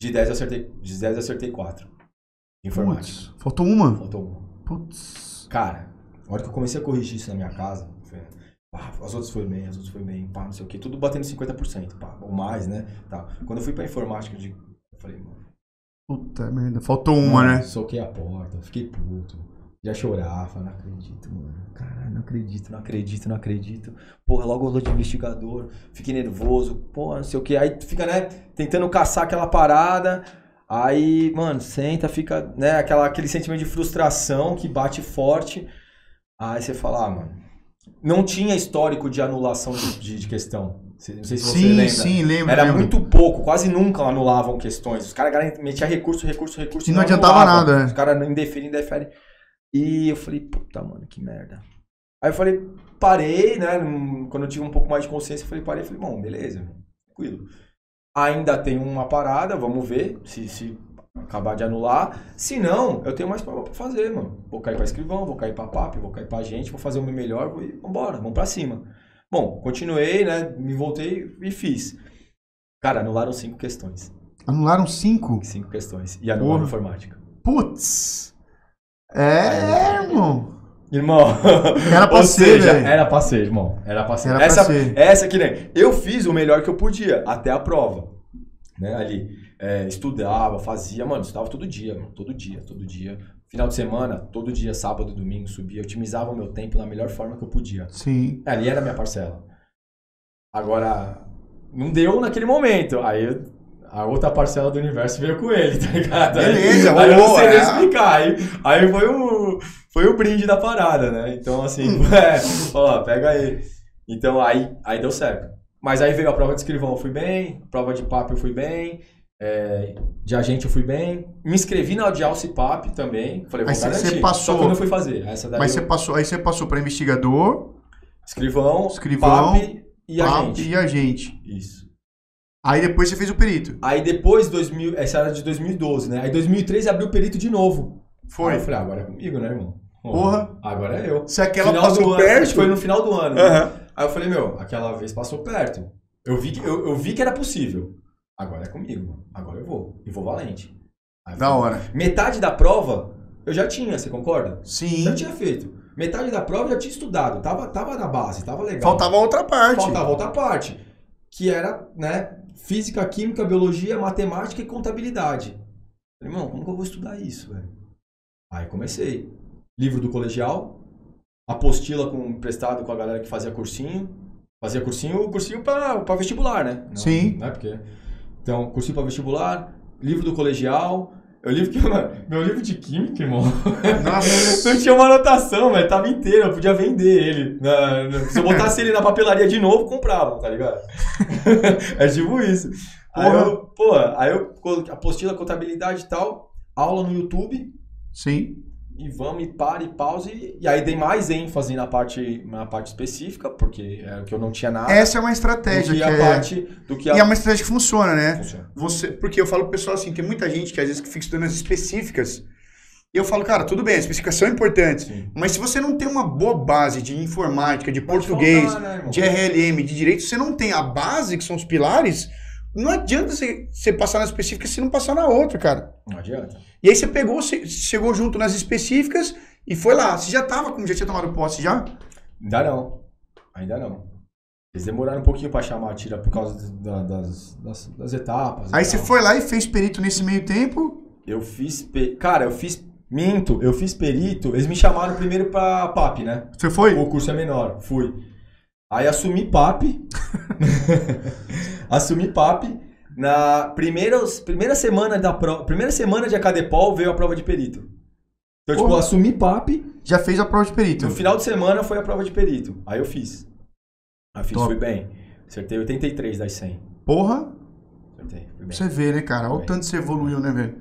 [0.00, 1.88] De 10 eu acertei, de 10 eu acertei 4.
[2.64, 3.02] Informática.
[3.30, 3.96] Putz, faltou uma.
[3.96, 4.40] Faltou uma.
[4.64, 5.46] Putz.
[5.50, 5.88] Cara,
[6.30, 8.18] na hora que eu comecei a corrigir isso na minha casa, foi,
[8.70, 10.96] pá, as outras foram bem, as outras foram bem, pá, não sei o que, tudo
[10.96, 12.86] batendo 50%, pá, ou mais, né?
[13.08, 13.26] Tá.
[13.44, 14.56] Quando eu fui pra informática, eu, digo,
[14.92, 15.40] eu falei, mano,
[16.08, 16.80] Puta merda.
[16.80, 17.62] Faltou uma, mano, né?
[17.62, 19.38] soquei a porta, fiquei puto,
[19.82, 21.54] já chorava, não acredito, mano.
[21.74, 23.94] Caralho, não acredito, não acredito, não acredito.
[24.26, 27.56] Porra, logo eu de investigador, fiquei nervoso, porra, não sei o que.
[27.56, 28.22] Aí tu fica, né,
[28.54, 30.24] tentando caçar aquela parada.
[30.68, 35.68] Aí, mano, senta, fica, né, aquela, aquele sentimento de frustração que bate forte.
[36.40, 37.30] Aí você fala, ah, mano,
[38.02, 40.80] não tinha histórico de anulação de, de- de questão.
[40.84, 41.88] Não sei se você Sim, lembra.
[41.88, 42.50] sim, lembro.
[42.50, 42.78] Era lembro.
[42.78, 45.06] muito pouco, quase nunca anulavam questões.
[45.06, 46.90] Os caras metiam recurso, recurso, recurso.
[46.90, 47.66] E não adiantava anulavam.
[47.66, 47.86] nada, é.
[47.86, 49.08] Os caras não indeferem, indeferem.
[49.72, 51.62] E eu falei, puta, mano, que merda.
[52.22, 52.60] Aí eu falei,
[52.98, 53.78] parei, né?
[54.30, 56.66] Quando eu tive um pouco mais de consciência, eu falei, parei, falei, bom, beleza,
[57.06, 57.46] tranquilo.
[58.16, 60.76] Ainda tem uma parada, vamos ver se, se
[61.24, 62.20] acabar de anular.
[62.36, 64.44] Se não, eu tenho mais prova pra fazer, mano.
[64.50, 67.02] Vou cair pra escrivão, vou cair pra PAP, vou cair pra gente, vou fazer o
[67.02, 68.82] meu melhor, vou e vambora, vamos pra cima.
[69.30, 70.54] Bom, continuei, né?
[70.58, 71.96] Me voltei e fiz.
[72.82, 74.12] Cara, anularam cinco questões.
[74.46, 75.38] Anularam cinco?
[75.44, 76.18] Cinco questões.
[76.22, 76.64] E anularam Porra.
[76.68, 77.18] informática.
[77.44, 78.34] Putz.
[79.14, 80.58] É, irmão.
[80.92, 81.20] Irmão,
[81.94, 82.86] Era pra ou ser, seja, velho.
[82.86, 83.78] era pra ser, irmão.
[83.84, 84.28] Era pra ser.
[84.30, 84.98] Era pra essa, ser.
[84.98, 85.70] essa que nem.
[85.74, 88.08] Eu fiz o melhor que eu podia, até a prova.
[88.80, 89.28] Né, ali.
[89.62, 93.18] É, estudava, fazia, mano, estudava todo dia, mano, todo dia, todo dia.
[93.50, 97.36] Final de semana, todo dia, sábado, domingo, subia, otimizava o meu tempo da melhor forma
[97.36, 97.86] que eu podia.
[97.90, 98.42] Sim.
[98.46, 99.44] Ali era a minha parcela.
[100.52, 101.26] Agora,
[101.72, 103.00] não deu naquele momento.
[103.00, 103.38] Aí
[103.90, 106.38] a outra parcela do universo veio com ele, tá ligado?
[106.38, 107.60] Aí- Beleza, aí, eu não sei é.
[107.60, 108.14] explicar.
[108.16, 109.58] Aí, aí foi, o,
[109.92, 111.34] foi o brinde da parada, né?
[111.34, 112.02] Então, assim, Hum.
[112.14, 112.40] é,
[112.74, 113.60] ó, pega aí.
[114.08, 115.50] Então, aí, aí deu certo.
[115.82, 117.62] Mas aí veio a prova de escrivão, eu fui bem.
[117.70, 119.00] Prova de papo, eu fui bem.
[119.40, 121.26] É, de agente, eu fui bem.
[121.44, 123.44] Me inscrevi na de Alcipap também.
[123.46, 124.06] Falei, vou garantir.
[124.06, 124.54] cê passou.
[124.54, 125.26] Só que eu não fui fazer.
[125.26, 127.74] Essa daí Mas eu- você passou, aí você passou para investigador,
[128.26, 130.68] Escrivão, Escrivão, PAP e PAP agente.
[130.68, 131.42] e agente.
[131.44, 131.88] Isso.
[132.64, 133.78] Aí depois você fez o perito.
[133.80, 136.20] Aí depois, 2000, essa era de 2012, né?
[136.20, 138.04] Aí 2013 abriu o perito de novo.
[138.28, 138.52] Foi.
[138.52, 139.80] Aí eu falei, ah, agora é comigo, né, irmão?
[140.02, 140.58] Porra.
[140.62, 141.26] Agora é eu.
[141.26, 142.54] Se aquela Final passou ano, perto.
[142.54, 143.34] Foi no final do ano.
[143.34, 143.42] né?
[143.42, 143.72] Aham.
[143.96, 145.90] Aí eu falei, meu, aquela vez passou perto.
[146.24, 147.94] Eu vi que, eu, eu vi que era possível.
[148.40, 149.22] Agora é comigo.
[149.34, 150.00] Agora eu vou.
[150.06, 150.74] E vou valente.
[151.26, 151.78] Aí Da hora.
[151.92, 153.14] Metade da prova
[153.44, 154.62] eu já tinha, você concorda?
[154.64, 155.02] Sim.
[155.02, 155.70] Já tinha feito.
[155.94, 157.42] Metade da prova eu já tinha estudado.
[157.42, 158.80] Tava, tava na base, tava legal.
[158.80, 159.82] Faltava outra parte.
[159.82, 160.80] Faltava outra parte.
[161.30, 162.42] Que era, né?
[162.56, 165.50] Física, química, biologia, matemática e contabilidade.
[166.18, 167.68] Falei, irmão, como que eu vou estudar isso, velho?
[168.50, 169.30] Aí comecei.
[169.78, 170.80] Livro do colegial,
[171.46, 174.08] apostila com, emprestado com a galera que fazia cursinho.
[174.64, 176.86] Fazia cursinho, cursinho pra, pra vestibular, né?
[176.88, 177.36] Não, Sim.
[177.36, 177.78] Não é porque...
[178.42, 181.14] Então, cursinho pra vestibular, livro do colegial.
[181.42, 181.78] Eu livro que,
[182.28, 183.42] meu livro de química, irmão,
[184.04, 184.68] Nossa.
[184.74, 187.58] não tinha uma anotação, mas tava inteiro, eu podia vender ele.
[187.60, 190.78] Na- na- se eu botasse ele na papelaria de novo, comprava, tá ligado?
[191.98, 192.70] é tipo isso.
[193.14, 194.54] Aí eu, pô, aí eu
[194.90, 197.72] apostila, contabilidade e tal, aula no YouTube,
[198.12, 198.56] Sim.
[199.00, 200.56] E vamos, e para, e pause.
[200.60, 204.38] E aí dei mais ênfase na parte, na parte específica, porque era o que eu
[204.38, 204.92] não tinha nada.
[204.92, 206.18] Essa é uma do estratégia que que a é...
[206.18, 207.16] parte do que a...
[207.16, 208.36] E é uma estratégia que funciona, né?
[208.36, 208.70] Funciona.
[208.74, 211.20] Você, porque eu falo pro pessoal assim, tem muita gente que às vezes que fica
[211.20, 212.44] estudando as específicas.
[213.12, 215.06] E eu falo, cara, tudo bem, as específicas são importantes.
[215.06, 215.30] Sim.
[215.34, 219.10] Mas se você não tem uma boa base de informática, de Pode português, faltar, né,
[219.10, 222.28] de RLM, de direito, você não tem a base, que são os pilares,
[222.74, 225.94] não adianta você, você passar na específica se não passar na outra, cara.
[226.08, 226.56] Não adianta.
[226.82, 229.34] E aí você pegou, você chegou junto nas específicas
[229.66, 230.16] e foi lá.
[230.16, 231.84] Você já tava, como já tinha tomado posse já?
[232.42, 233.00] Ainda não.
[233.54, 234.08] Ainda não.
[234.74, 238.72] Eles demoraram um pouquinho pra chamar a tira por causa da- das, das, das etapas.
[238.72, 241.02] Aí você foi lá e fez perito nesse meio tempo.
[241.26, 241.82] Eu fiz.
[241.82, 242.82] pe- Cara, eu fiz.
[243.10, 244.50] Minto, eu fiz perito.
[244.50, 246.46] Eles me chamaram primeiro pra PAP, né?
[246.56, 246.94] Você foi?
[246.94, 247.80] O curso é menor.
[247.80, 248.14] Fui.
[248.92, 249.82] Aí assumi PAP.
[251.90, 252.64] assumi PAP.
[253.16, 255.64] Na primeira, primeira semana da prova.
[255.64, 257.80] Primeira semana de Acadepol veio a prova de perito.
[258.62, 259.00] Então, tipo, eu Porra.
[259.00, 259.84] assumi PAP.
[260.04, 261.06] Já fez a prova de perito.
[261.06, 262.80] No final de semana foi a prova de perito.
[262.86, 263.46] Aí eu fiz.
[264.34, 264.66] Aí eu fiz, Top.
[264.68, 265.08] fui bem.
[265.46, 266.80] Acertei 83 das 100.
[267.04, 267.52] Porra,
[268.16, 269.48] Acertei, você vê, né, cara?
[269.48, 270.76] Olha o tanto que você evoluiu, né, velho?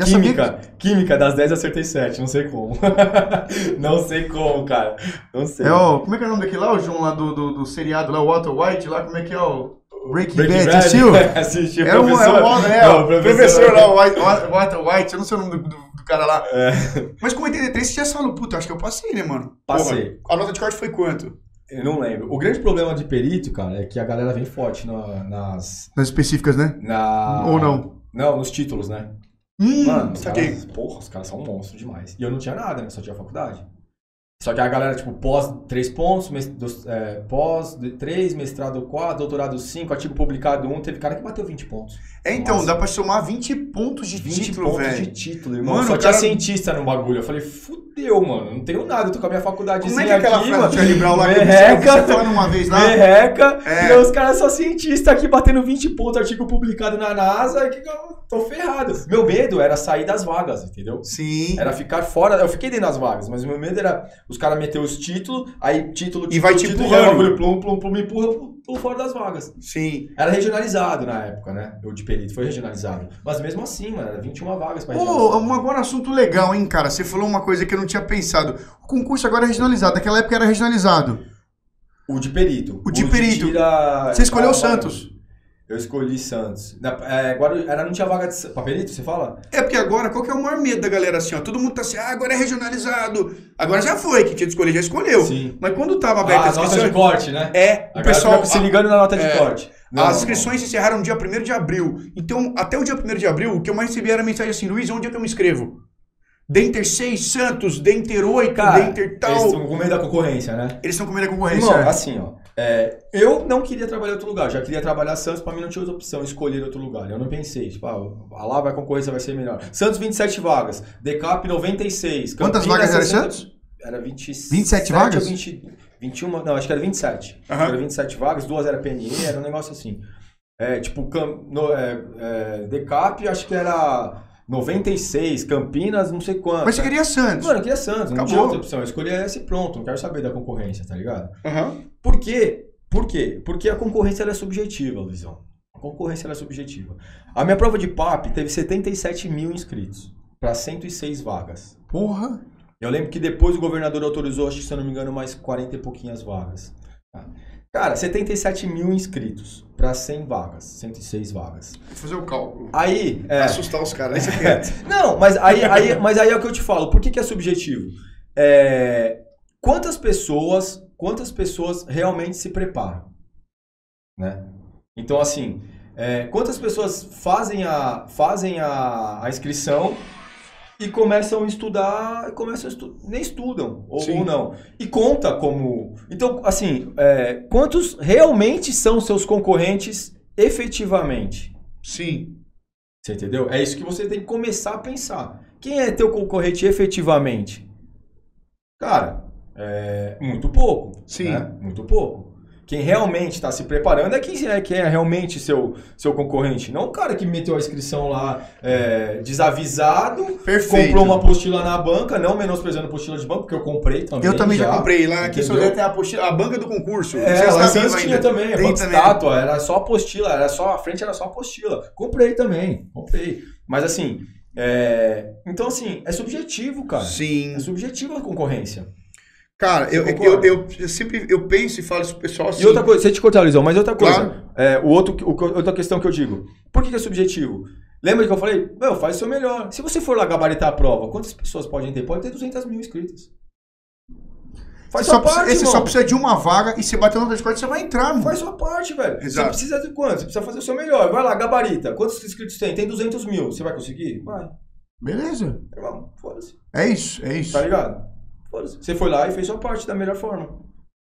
[0.00, 2.72] Já sabia Química, química, das 10 eu acertei 7, não sei como.
[3.78, 4.96] não sei como, cara.
[5.34, 5.66] Não sei.
[5.66, 7.52] É, ó, como é que é o nome daquele lá, o João lá do, do,
[7.52, 10.76] do seriado lá, o Walter White lá, como é que é o Breaking, Breaking Bad,
[10.76, 11.14] assistiu?
[11.36, 15.18] Assisti, É o, é o, é, Não, o professor lá, o White, Walter White, eu
[15.18, 16.44] não sei o nome do, do, cara lá.
[16.52, 16.72] É.
[17.20, 19.56] Mas com 83 você já falou, puta, acho que eu passei, né, mano?
[19.66, 20.18] Passei.
[20.22, 21.38] Porra, a nota de corte foi quanto?
[21.70, 22.32] Eu não lembro.
[22.32, 25.88] O grande problema de perito, cara, é que a galera vem forte na- nas...
[25.96, 26.76] Nas específicas, né?
[26.82, 27.44] Na...
[27.46, 28.00] Ou não?
[28.12, 29.10] Não, nos títulos, né?
[29.60, 32.16] Hum, Mano, os caras, porra, os caras são monstros demais.
[32.18, 32.90] E eu não tinha nada, né?
[32.90, 33.64] Só tinha faculdade.
[34.42, 39.58] Só que a galera, tipo, pós 3 pontos, dos- é, pós 3, mestrado 4, doutorado
[39.58, 41.98] 5, artigo publicado 1, teve cara que bateu 20 pontos.
[42.24, 42.68] É, então, Nossa.
[42.68, 45.02] dá pra somar 20 pontos de 20 título, pontos velho.
[45.04, 45.74] de título, irmão.
[45.74, 47.18] Mano, Só o tinha cara- cientista no bagulho.
[47.18, 48.50] Eu falei, fudeu, mano.
[48.52, 49.08] Não tenho nada.
[49.08, 50.76] Eu tô com a minha faculdade Como é que é aquela aqui, frase lá que
[50.76, 50.82] eu
[51.44, 52.80] Merreca, falando uma vez lá?
[52.80, 53.58] merreca.
[53.66, 53.88] É.
[53.92, 57.68] E os caras são cientistas aqui batendo 20 pontos, artigo publicado na NASA.
[57.68, 58.94] Que eu tô ferrado.
[59.06, 61.02] Meu medo era sair das vagas, entendeu?
[61.04, 61.58] Sim.
[61.58, 62.36] Era ficar fora.
[62.36, 65.52] Eu fiquei dentro das vagas, mas o meu medo era os caras meter os títulos,
[65.60, 67.02] aí título, título, E vai te título, empurrando.
[67.02, 68.28] e aí o bagulho, plum, plum, plum, empurra,
[68.64, 69.52] pulo fora das vagas.
[69.60, 70.06] Sim.
[70.16, 71.72] Era regionalizado na época, né?
[71.84, 73.08] O de perito foi regionalizado.
[73.24, 76.88] Mas mesmo assim, mano, era 21 vagas pra Pô, um agora assunto legal, hein, cara?
[76.88, 78.54] Você falou uma coisa que eu não tinha pensado.
[78.82, 79.94] O concurso agora é regionalizado.
[79.96, 81.18] Naquela época era regionalizado.
[82.08, 82.80] O de perito.
[82.84, 83.46] O de perito.
[83.46, 85.10] tira- Você escolheu Ah, o Santos.
[85.70, 86.76] Eu escolhi Santos.
[86.80, 89.40] Na, é, Guaru- era, não tinha vaga de, pra perito, você fala?
[89.52, 91.40] É porque agora, qual que é o maior medo da galera assim, ó?
[91.40, 93.36] Todo mundo tá assim, ah, agora é regionalizado.
[93.56, 95.24] Agora já foi, quem tinha de escolher já escolheu.
[95.24, 95.56] Sim.
[95.60, 97.52] Mas quando tava aberta Ah, as nota de corte, né?
[97.54, 98.44] É, A o pessoal...
[98.44, 99.70] se ligando na nota de é, corte.
[99.92, 100.16] Não, as não.
[100.16, 101.98] inscrições encerraram no dia 1 de abril.
[102.16, 104.66] Então, até o dia 1 de abril, o que eu mais recebi era mensagem assim,
[104.66, 105.76] Luiz, onde é que eu me inscrevo?
[106.48, 109.30] Denter 6, Santos, Denter 8, Cara, Denter tal.
[109.30, 110.80] eles Eles estão com medo da concorrência, né?
[110.82, 111.64] estão com medo da concorrência.
[111.64, 111.88] Irmão, é.
[111.88, 112.40] assim, ó.
[112.62, 115.70] É, eu não queria trabalhar em outro lugar, já queria trabalhar Santos, pra mim não
[115.70, 117.10] tinha outra opção, escolher outro lugar.
[117.10, 119.62] Eu não pensei, tipo, ah, lá vai a concorrência vai ser melhor.
[119.72, 122.34] Santos 27 vagas, Decap 96.
[122.34, 123.56] Quantas Campinas, vagas era 60 Santos?
[123.82, 125.24] Era 20, 27 vagas?
[125.24, 125.62] Ou 20,
[126.02, 127.42] 21, não, acho que era 27.
[127.48, 127.64] Aham.
[127.64, 129.98] Era 27 vagas, duas era PNE, era um negócio assim.
[130.60, 131.08] É, tipo,
[131.50, 136.66] no, é, é, Decap, acho que era 96, Campinas, não sei quanto.
[136.66, 137.46] Mas você queria Santos.
[137.46, 138.26] Mano, eu queria Santos, não Acabou.
[138.26, 138.80] tinha outra opção.
[138.80, 141.30] Eu escolhi essa e pronto, não quero saber da concorrência, tá ligado?
[141.42, 141.89] Aham.
[142.02, 142.66] Por quê?
[142.88, 143.40] Por quê?
[143.44, 145.44] Porque a concorrência ela é subjetiva, Luizão.
[145.74, 146.96] A concorrência ela é subjetiva.
[147.34, 151.78] A minha prova de PAP teve 77 mil inscritos para 106 vagas.
[151.88, 152.40] Porra.
[152.80, 155.34] Eu lembro que depois o governador autorizou, acho que se eu não me engano, mais
[155.34, 156.74] 40 e pouquinhas vagas.
[157.12, 157.26] tá?
[157.72, 161.74] Cara, 77 mil inscritos para 100 vagas, 106 vagas.
[161.86, 162.68] Vou fazer o cálculo.
[162.72, 163.42] Aí, é...
[163.42, 164.26] assustar os caras.
[164.42, 164.60] É.
[164.88, 166.90] Não, mas aí, aí, mas aí é o que eu te falo.
[166.90, 167.90] Por que, que é subjetivo?
[168.34, 169.20] É...
[169.60, 173.10] Quantas pessoas, quantas pessoas realmente se preparam,
[174.18, 174.46] né?
[174.94, 175.62] Então, assim,
[175.96, 176.26] é...
[176.26, 179.96] quantas pessoas fazem a, fazem a, a inscrição
[180.78, 184.54] e começam a estudar, começam a estu nem estudam, ou, ou, não.
[184.78, 185.96] E conta como.
[186.10, 191.56] Então, assim, é, quantos realmente são seus concorrentes efetivamente?
[191.82, 192.36] Sim.
[193.02, 193.48] Você entendeu?
[193.48, 195.42] É isso que você tem que começar a pensar.
[195.60, 197.66] Quem é teu concorrente efetivamente?
[198.78, 199.29] Cara,
[199.60, 201.02] é muito pouco.
[201.06, 201.30] Sim.
[201.30, 201.52] Né?
[201.60, 202.30] Muito pouco.
[202.70, 206.70] Quem realmente está se preparando é quem é, quem é realmente seu, seu concorrente.
[206.70, 210.86] Não o cara que meteu a inscrição lá é, desavisado, Perfeito.
[210.86, 214.24] comprou uma apostila na banca, não menosprezando a apostila de banco, porque eu comprei também.
[214.24, 215.04] Eu também já, já comprei.
[215.08, 217.18] Lá aqui só tem a, apostila, a banca do concurso.
[217.18, 218.46] É, lá em tinha também.
[218.46, 218.72] Tem também.
[218.72, 221.90] estátua, era só apostila, era só, a frente era só apostila.
[221.96, 223.40] Comprei também, comprei.
[223.66, 224.20] Mas assim,
[224.56, 227.04] é, então assim, é subjetivo, cara.
[227.04, 227.56] Sim.
[227.56, 228.86] É subjetivo a concorrência.
[229.60, 232.62] Cara, eu, eu, eu, eu, sempre eu penso e falo isso pro pessoal assim.
[232.62, 234.14] E outra coisa, você te cortar, Luizão, mas outra coisa.
[234.14, 234.50] Claro.
[234.56, 236.46] É, o outro, o, outra questão que eu digo.
[236.72, 237.64] Por que, que é subjetivo?
[238.02, 238.70] Lembra que eu falei?
[238.80, 239.70] Meu, faz o seu melhor.
[239.70, 242.04] Se você for lá gabaritar a prova, quantas pessoas podem ter?
[242.04, 243.30] Pode ter 200 mil inscritos.
[244.90, 247.28] Faz você sua só, parte, Você só precisa de uma vaga e você bateu no
[247.28, 248.22] Discord, você vai entrar, mano.
[248.22, 249.22] Faz sua parte, velho.
[249.22, 249.48] Exato.
[249.48, 250.20] Você precisa de quanto?
[250.20, 251.12] Você precisa fazer o seu melhor.
[251.12, 251.92] Vai lá, gabarita.
[251.92, 252.74] Quantos inscritos tem?
[252.74, 253.52] Tem 200 mil.
[253.52, 254.22] Você vai conseguir?
[254.24, 254.48] Vai.
[255.02, 255.60] Beleza.
[255.76, 256.54] Irmão, foda-se.
[256.74, 257.52] É isso, é isso.
[257.52, 258.09] Tá ligado?
[258.50, 260.58] Você foi lá e fez sua parte da melhor forma.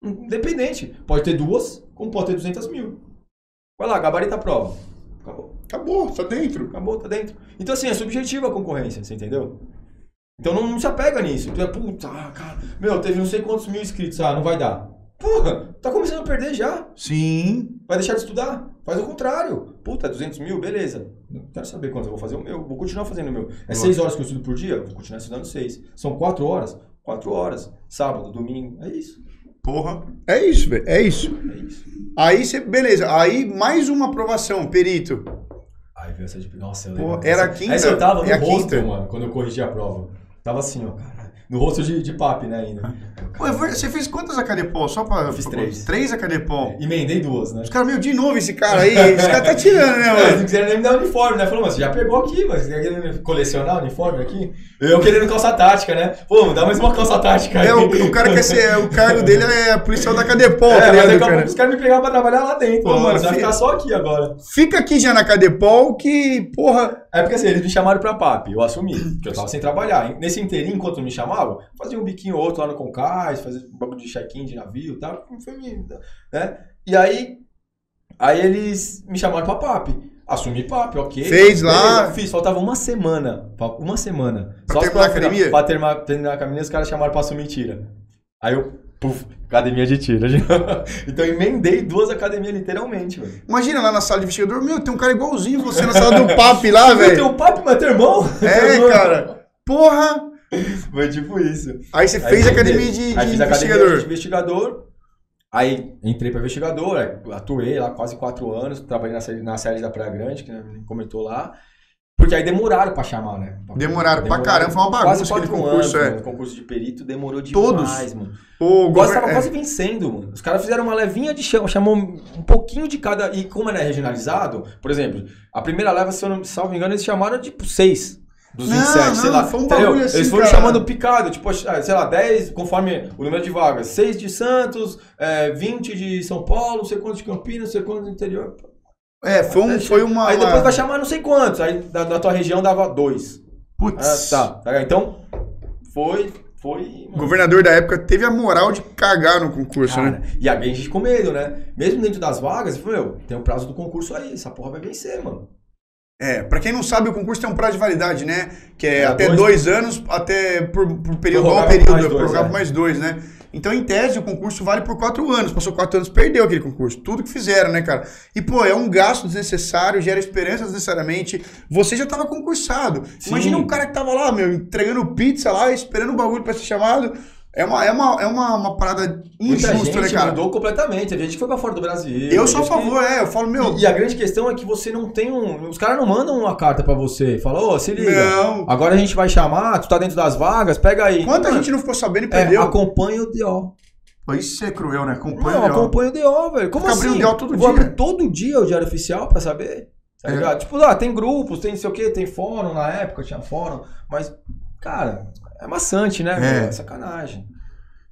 [0.03, 0.87] Independente.
[1.07, 2.99] Pode ter duas, como pode ter 200 mil.
[3.79, 4.77] Vai lá, gabarita a prova.
[5.21, 5.55] Acabou.
[5.65, 6.65] Acabou, tá dentro.
[6.67, 7.35] Acabou, tá dentro.
[7.59, 9.59] Então, assim, é subjetiva a concorrência, você entendeu?
[10.39, 11.51] Então não, não se apega nisso.
[11.51, 14.57] Tu é, puta, ah, cara, meu, teve não sei quantos mil inscritos, ah, não vai
[14.57, 14.93] dar.
[15.17, 16.89] Porra, tá começando a perder já.
[16.95, 17.79] Sim.
[17.87, 18.69] Vai deixar de estudar?
[18.83, 19.75] Faz o contrário.
[19.81, 21.09] Puta, 200 mil, beleza.
[21.29, 22.67] Não quero saber quantos eu vou fazer o meu.
[22.67, 23.49] Vou continuar fazendo o meu.
[23.67, 24.83] É 6 horas que eu estudo por dia?
[24.83, 25.81] Vou continuar estudando 6.
[25.95, 26.77] São 4 horas?
[27.05, 27.71] Quatro horas.
[27.87, 28.83] Sábado, domingo.
[28.83, 29.23] É isso.
[29.61, 30.03] Porra.
[30.27, 30.83] É isso, velho.
[30.87, 31.39] É isso.
[31.53, 31.85] É isso.
[32.17, 32.59] Aí você.
[32.59, 33.15] Beleza.
[33.15, 35.23] Aí mais uma aprovação, perito.
[35.95, 36.57] Aí veio essa de.
[36.57, 37.19] Nossa, eu lembro.
[37.19, 37.73] Pô, era a quinta.
[37.73, 40.07] Aí eu tava no é rosto, mano, quando eu corrigi a prova.
[40.43, 41.14] Tava assim, ó, cara.
[41.49, 42.93] No rosto de, de papi, né, ainda.
[43.37, 44.87] Pô, você fez quantas Acadepol?
[44.87, 45.23] Só pra.
[45.23, 45.83] Eu fiz três.
[45.83, 46.75] Três Acadepol.
[46.79, 47.63] É, emendei duas, né?
[47.63, 48.95] Os caras, meu, de novo esse cara aí.
[48.97, 50.19] esse cara tá tirando, né, mano?
[50.21, 51.45] Eles não quiseram nem me dar uniforme, né?
[51.45, 54.53] Falou, mas você já pegou aqui, mas você quer querendo colecionar uniforme aqui?
[54.79, 56.15] Eu querendo calça tática, né?
[56.27, 57.67] Pô, dá mais uma calça tática aí.
[57.67, 58.77] É, o, o cara quer ser.
[58.77, 61.45] O cargo dele é policial da Acadepol, é, tá ligado, mas cara?
[61.45, 62.83] Os caras me pegaram pra trabalhar lá dentro.
[62.83, 64.35] Pô, mano, você vai ficar só aqui agora.
[64.53, 67.04] Fica aqui já na Acadepol que, porra.
[67.15, 70.19] É porque assim, eles me chamaram pra PAP, eu assumi, porque eu tava sem trabalhar.
[70.19, 73.77] Nesse inteirinho, enquanto me chamavam, fazia um biquinho ou outro lá no Concais, fazia um
[73.77, 75.25] bagulho de check-in de navio e tal.
[75.41, 75.53] Foi
[76.33, 76.57] né?
[76.85, 77.37] E aí,
[78.19, 79.89] aí eles me chamaram pra PAP.
[80.27, 81.23] Assumi PAP, ok.
[81.23, 82.11] Fez lá.
[82.11, 83.49] Fiz, faltava uma semana.
[83.79, 84.61] Uma semana.
[84.67, 85.49] Pra Só terminar a academia?
[85.49, 87.87] Pra terminar, terminar a academia, os caras chamaram pra assumir tira.
[88.43, 88.77] Aí eu,
[89.07, 90.27] puf, academia de tira.
[91.07, 93.41] então eu emendei duas academias literalmente, velho.
[93.47, 96.35] Imagina lá na sala de investigador, meu, tem um cara igualzinho você na sala do
[96.35, 97.15] PAP lá, velho.
[97.15, 98.27] Tem um PAP, mas teu irmão?
[98.41, 99.47] É, cara.
[99.65, 100.31] Porra!
[100.91, 101.79] Foi tipo isso.
[101.91, 103.75] Aí você aí fez academia de, de aí fiz investigador.
[103.75, 104.85] Academia de investigador.
[105.51, 109.89] Aí entrei para investigador, atuei lá quase quatro anos, trabalhei na sede, na sede da
[109.89, 110.51] Praia Grande, que
[110.85, 111.53] comentou lá.
[112.17, 113.57] Porque aí demoraram pra chamar, né?
[113.75, 116.09] Demoraram, demoraram pra caramba, foi uma bagunça quase aquele concurso, anos, é.
[116.11, 118.13] Mano, concurso de perito demorou demais, Todos.
[118.13, 118.31] mano.
[118.59, 119.33] O quase tava é.
[119.33, 120.31] quase vencendo, mano.
[120.33, 123.35] Os caras fizeram uma levinha de chão, chamou um pouquinho de cada.
[123.35, 127.03] E como era regionalizado, por exemplo, a primeira leva, se eu não salvo engano, eles
[127.03, 128.21] chamaram tipo seis
[128.55, 129.47] dos 27, não, sei não, lá.
[129.47, 130.55] Foi um bagulho assim, Eles foram cara.
[130.55, 133.87] chamando picado, tipo, ah, sei lá, 10, conforme o número de vagas.
[133.87, 137.81] 6 de Santos, é, 20 de São Paulo, não sei quantos de Campinas, não sei
[137.81, 138.55] quantos do interior.
[139.25, 140.29] É, foi, um, foi uma.
[140.29, 141.59] Aí depois vai chamar não sei quantos.
[141.59, 143.41] Aí da, da tua região dava dois.
[143.77, 144.31] Putz.
[144.31, 144.81] Ah, tá.
[144.81, 145.17] Então,
[145.93, 146.31] foi.
[146.61, 147.07] Foi.
[147.13, 150.21] O governador da época teve a moral de cagar no concurso, Cara, né?
[150.39, 151.65] E a gente com medo, né?
[151.77, 154.81] Mesmo dentro das vagas, falou, meu, tem o prazo do concurso aí, essa porra vai
[154.81, 155.47] vencer, mano.
[156.19, 158.49] É, pra quem não sabe, o concurso tem um prazo de validade, né?
[158.77, 162.33] Que é, é até dois, dois anos, até por, por período, igual período, mais dois,
[162.33, 162.49] é.
[162.49, 163.21] mais dois, né?
[163.55, 165.53] Então, em tese, o concurso vale por quatro anos.
[165.53, 166.97] Passou quatro anos, perdeu aquele concurso.
[166.97, 168.05] Tudo que fizeram, né, cara?
[168.35, 171.41] E, pô, é um gasto desnecessário, gera esperança desnecessariamente.
[171.69, 173.03] Você já tava concursado.
[173.17, 173.29] Sim.
[173.29, 176.65] Imagina um cara que tava lá, meu, entregando pizza lá, esperando o bagulho pra ser
[176.65, 177.13] chamado.
[177.55, 180.31] É uma, é uma, é uma, uma parada injusta, né, cara?
[180.31, 181.13] mudou completamente.
[181.13, 182.29] A gente foi pra fora do Brasil.
[182.29, 183.05] Eu sou a favor, que...
[183.05, 183.21] é.
[183.21, 183.77] Eu falo, meu...
[183.77, 185.69] E, e, a grande questão é que você não tem um...
[185.69, 187.39] Os caras não mandam uma carta pra você.
[187.39, 188.11] Fala, ô, oh, se liga.
[188.11, 188.65] Não.
[188.67, 191.23] Agora a gente vai chamar, tu tá dentro das vagas, pega aí.
[191.23, 192.61] Quanta Mano, gente não ficou sabendo e perdeu?
[192.61, 193.73] É, acompanha o DO.
[194.37, 195.13] Isso é cruel, né?
[195.13, 195.73] Acompanha não, o DO.
[195.73, 196.69] acompanha o DO, velho.
[196.69, 197.21] Como Fica assim?
[197.23, 197.81] o DO todo Vou dia.
[197.81, 199.95] abrir todo dia o Diário Oficial pra saber?
[200.21, 200.55] Tá é.
[200.57, 203.81] Tipo, lá, tem grupos, tem não sei o quê, tem fórum na época, tinha fórum,
[204.09, 204.33] mas,
[204.85, 205.25] cara,
[205.59, 206.67] é maçante, né?
[206.67, 206.71] É.
[206.71, 207.47] sacanagem.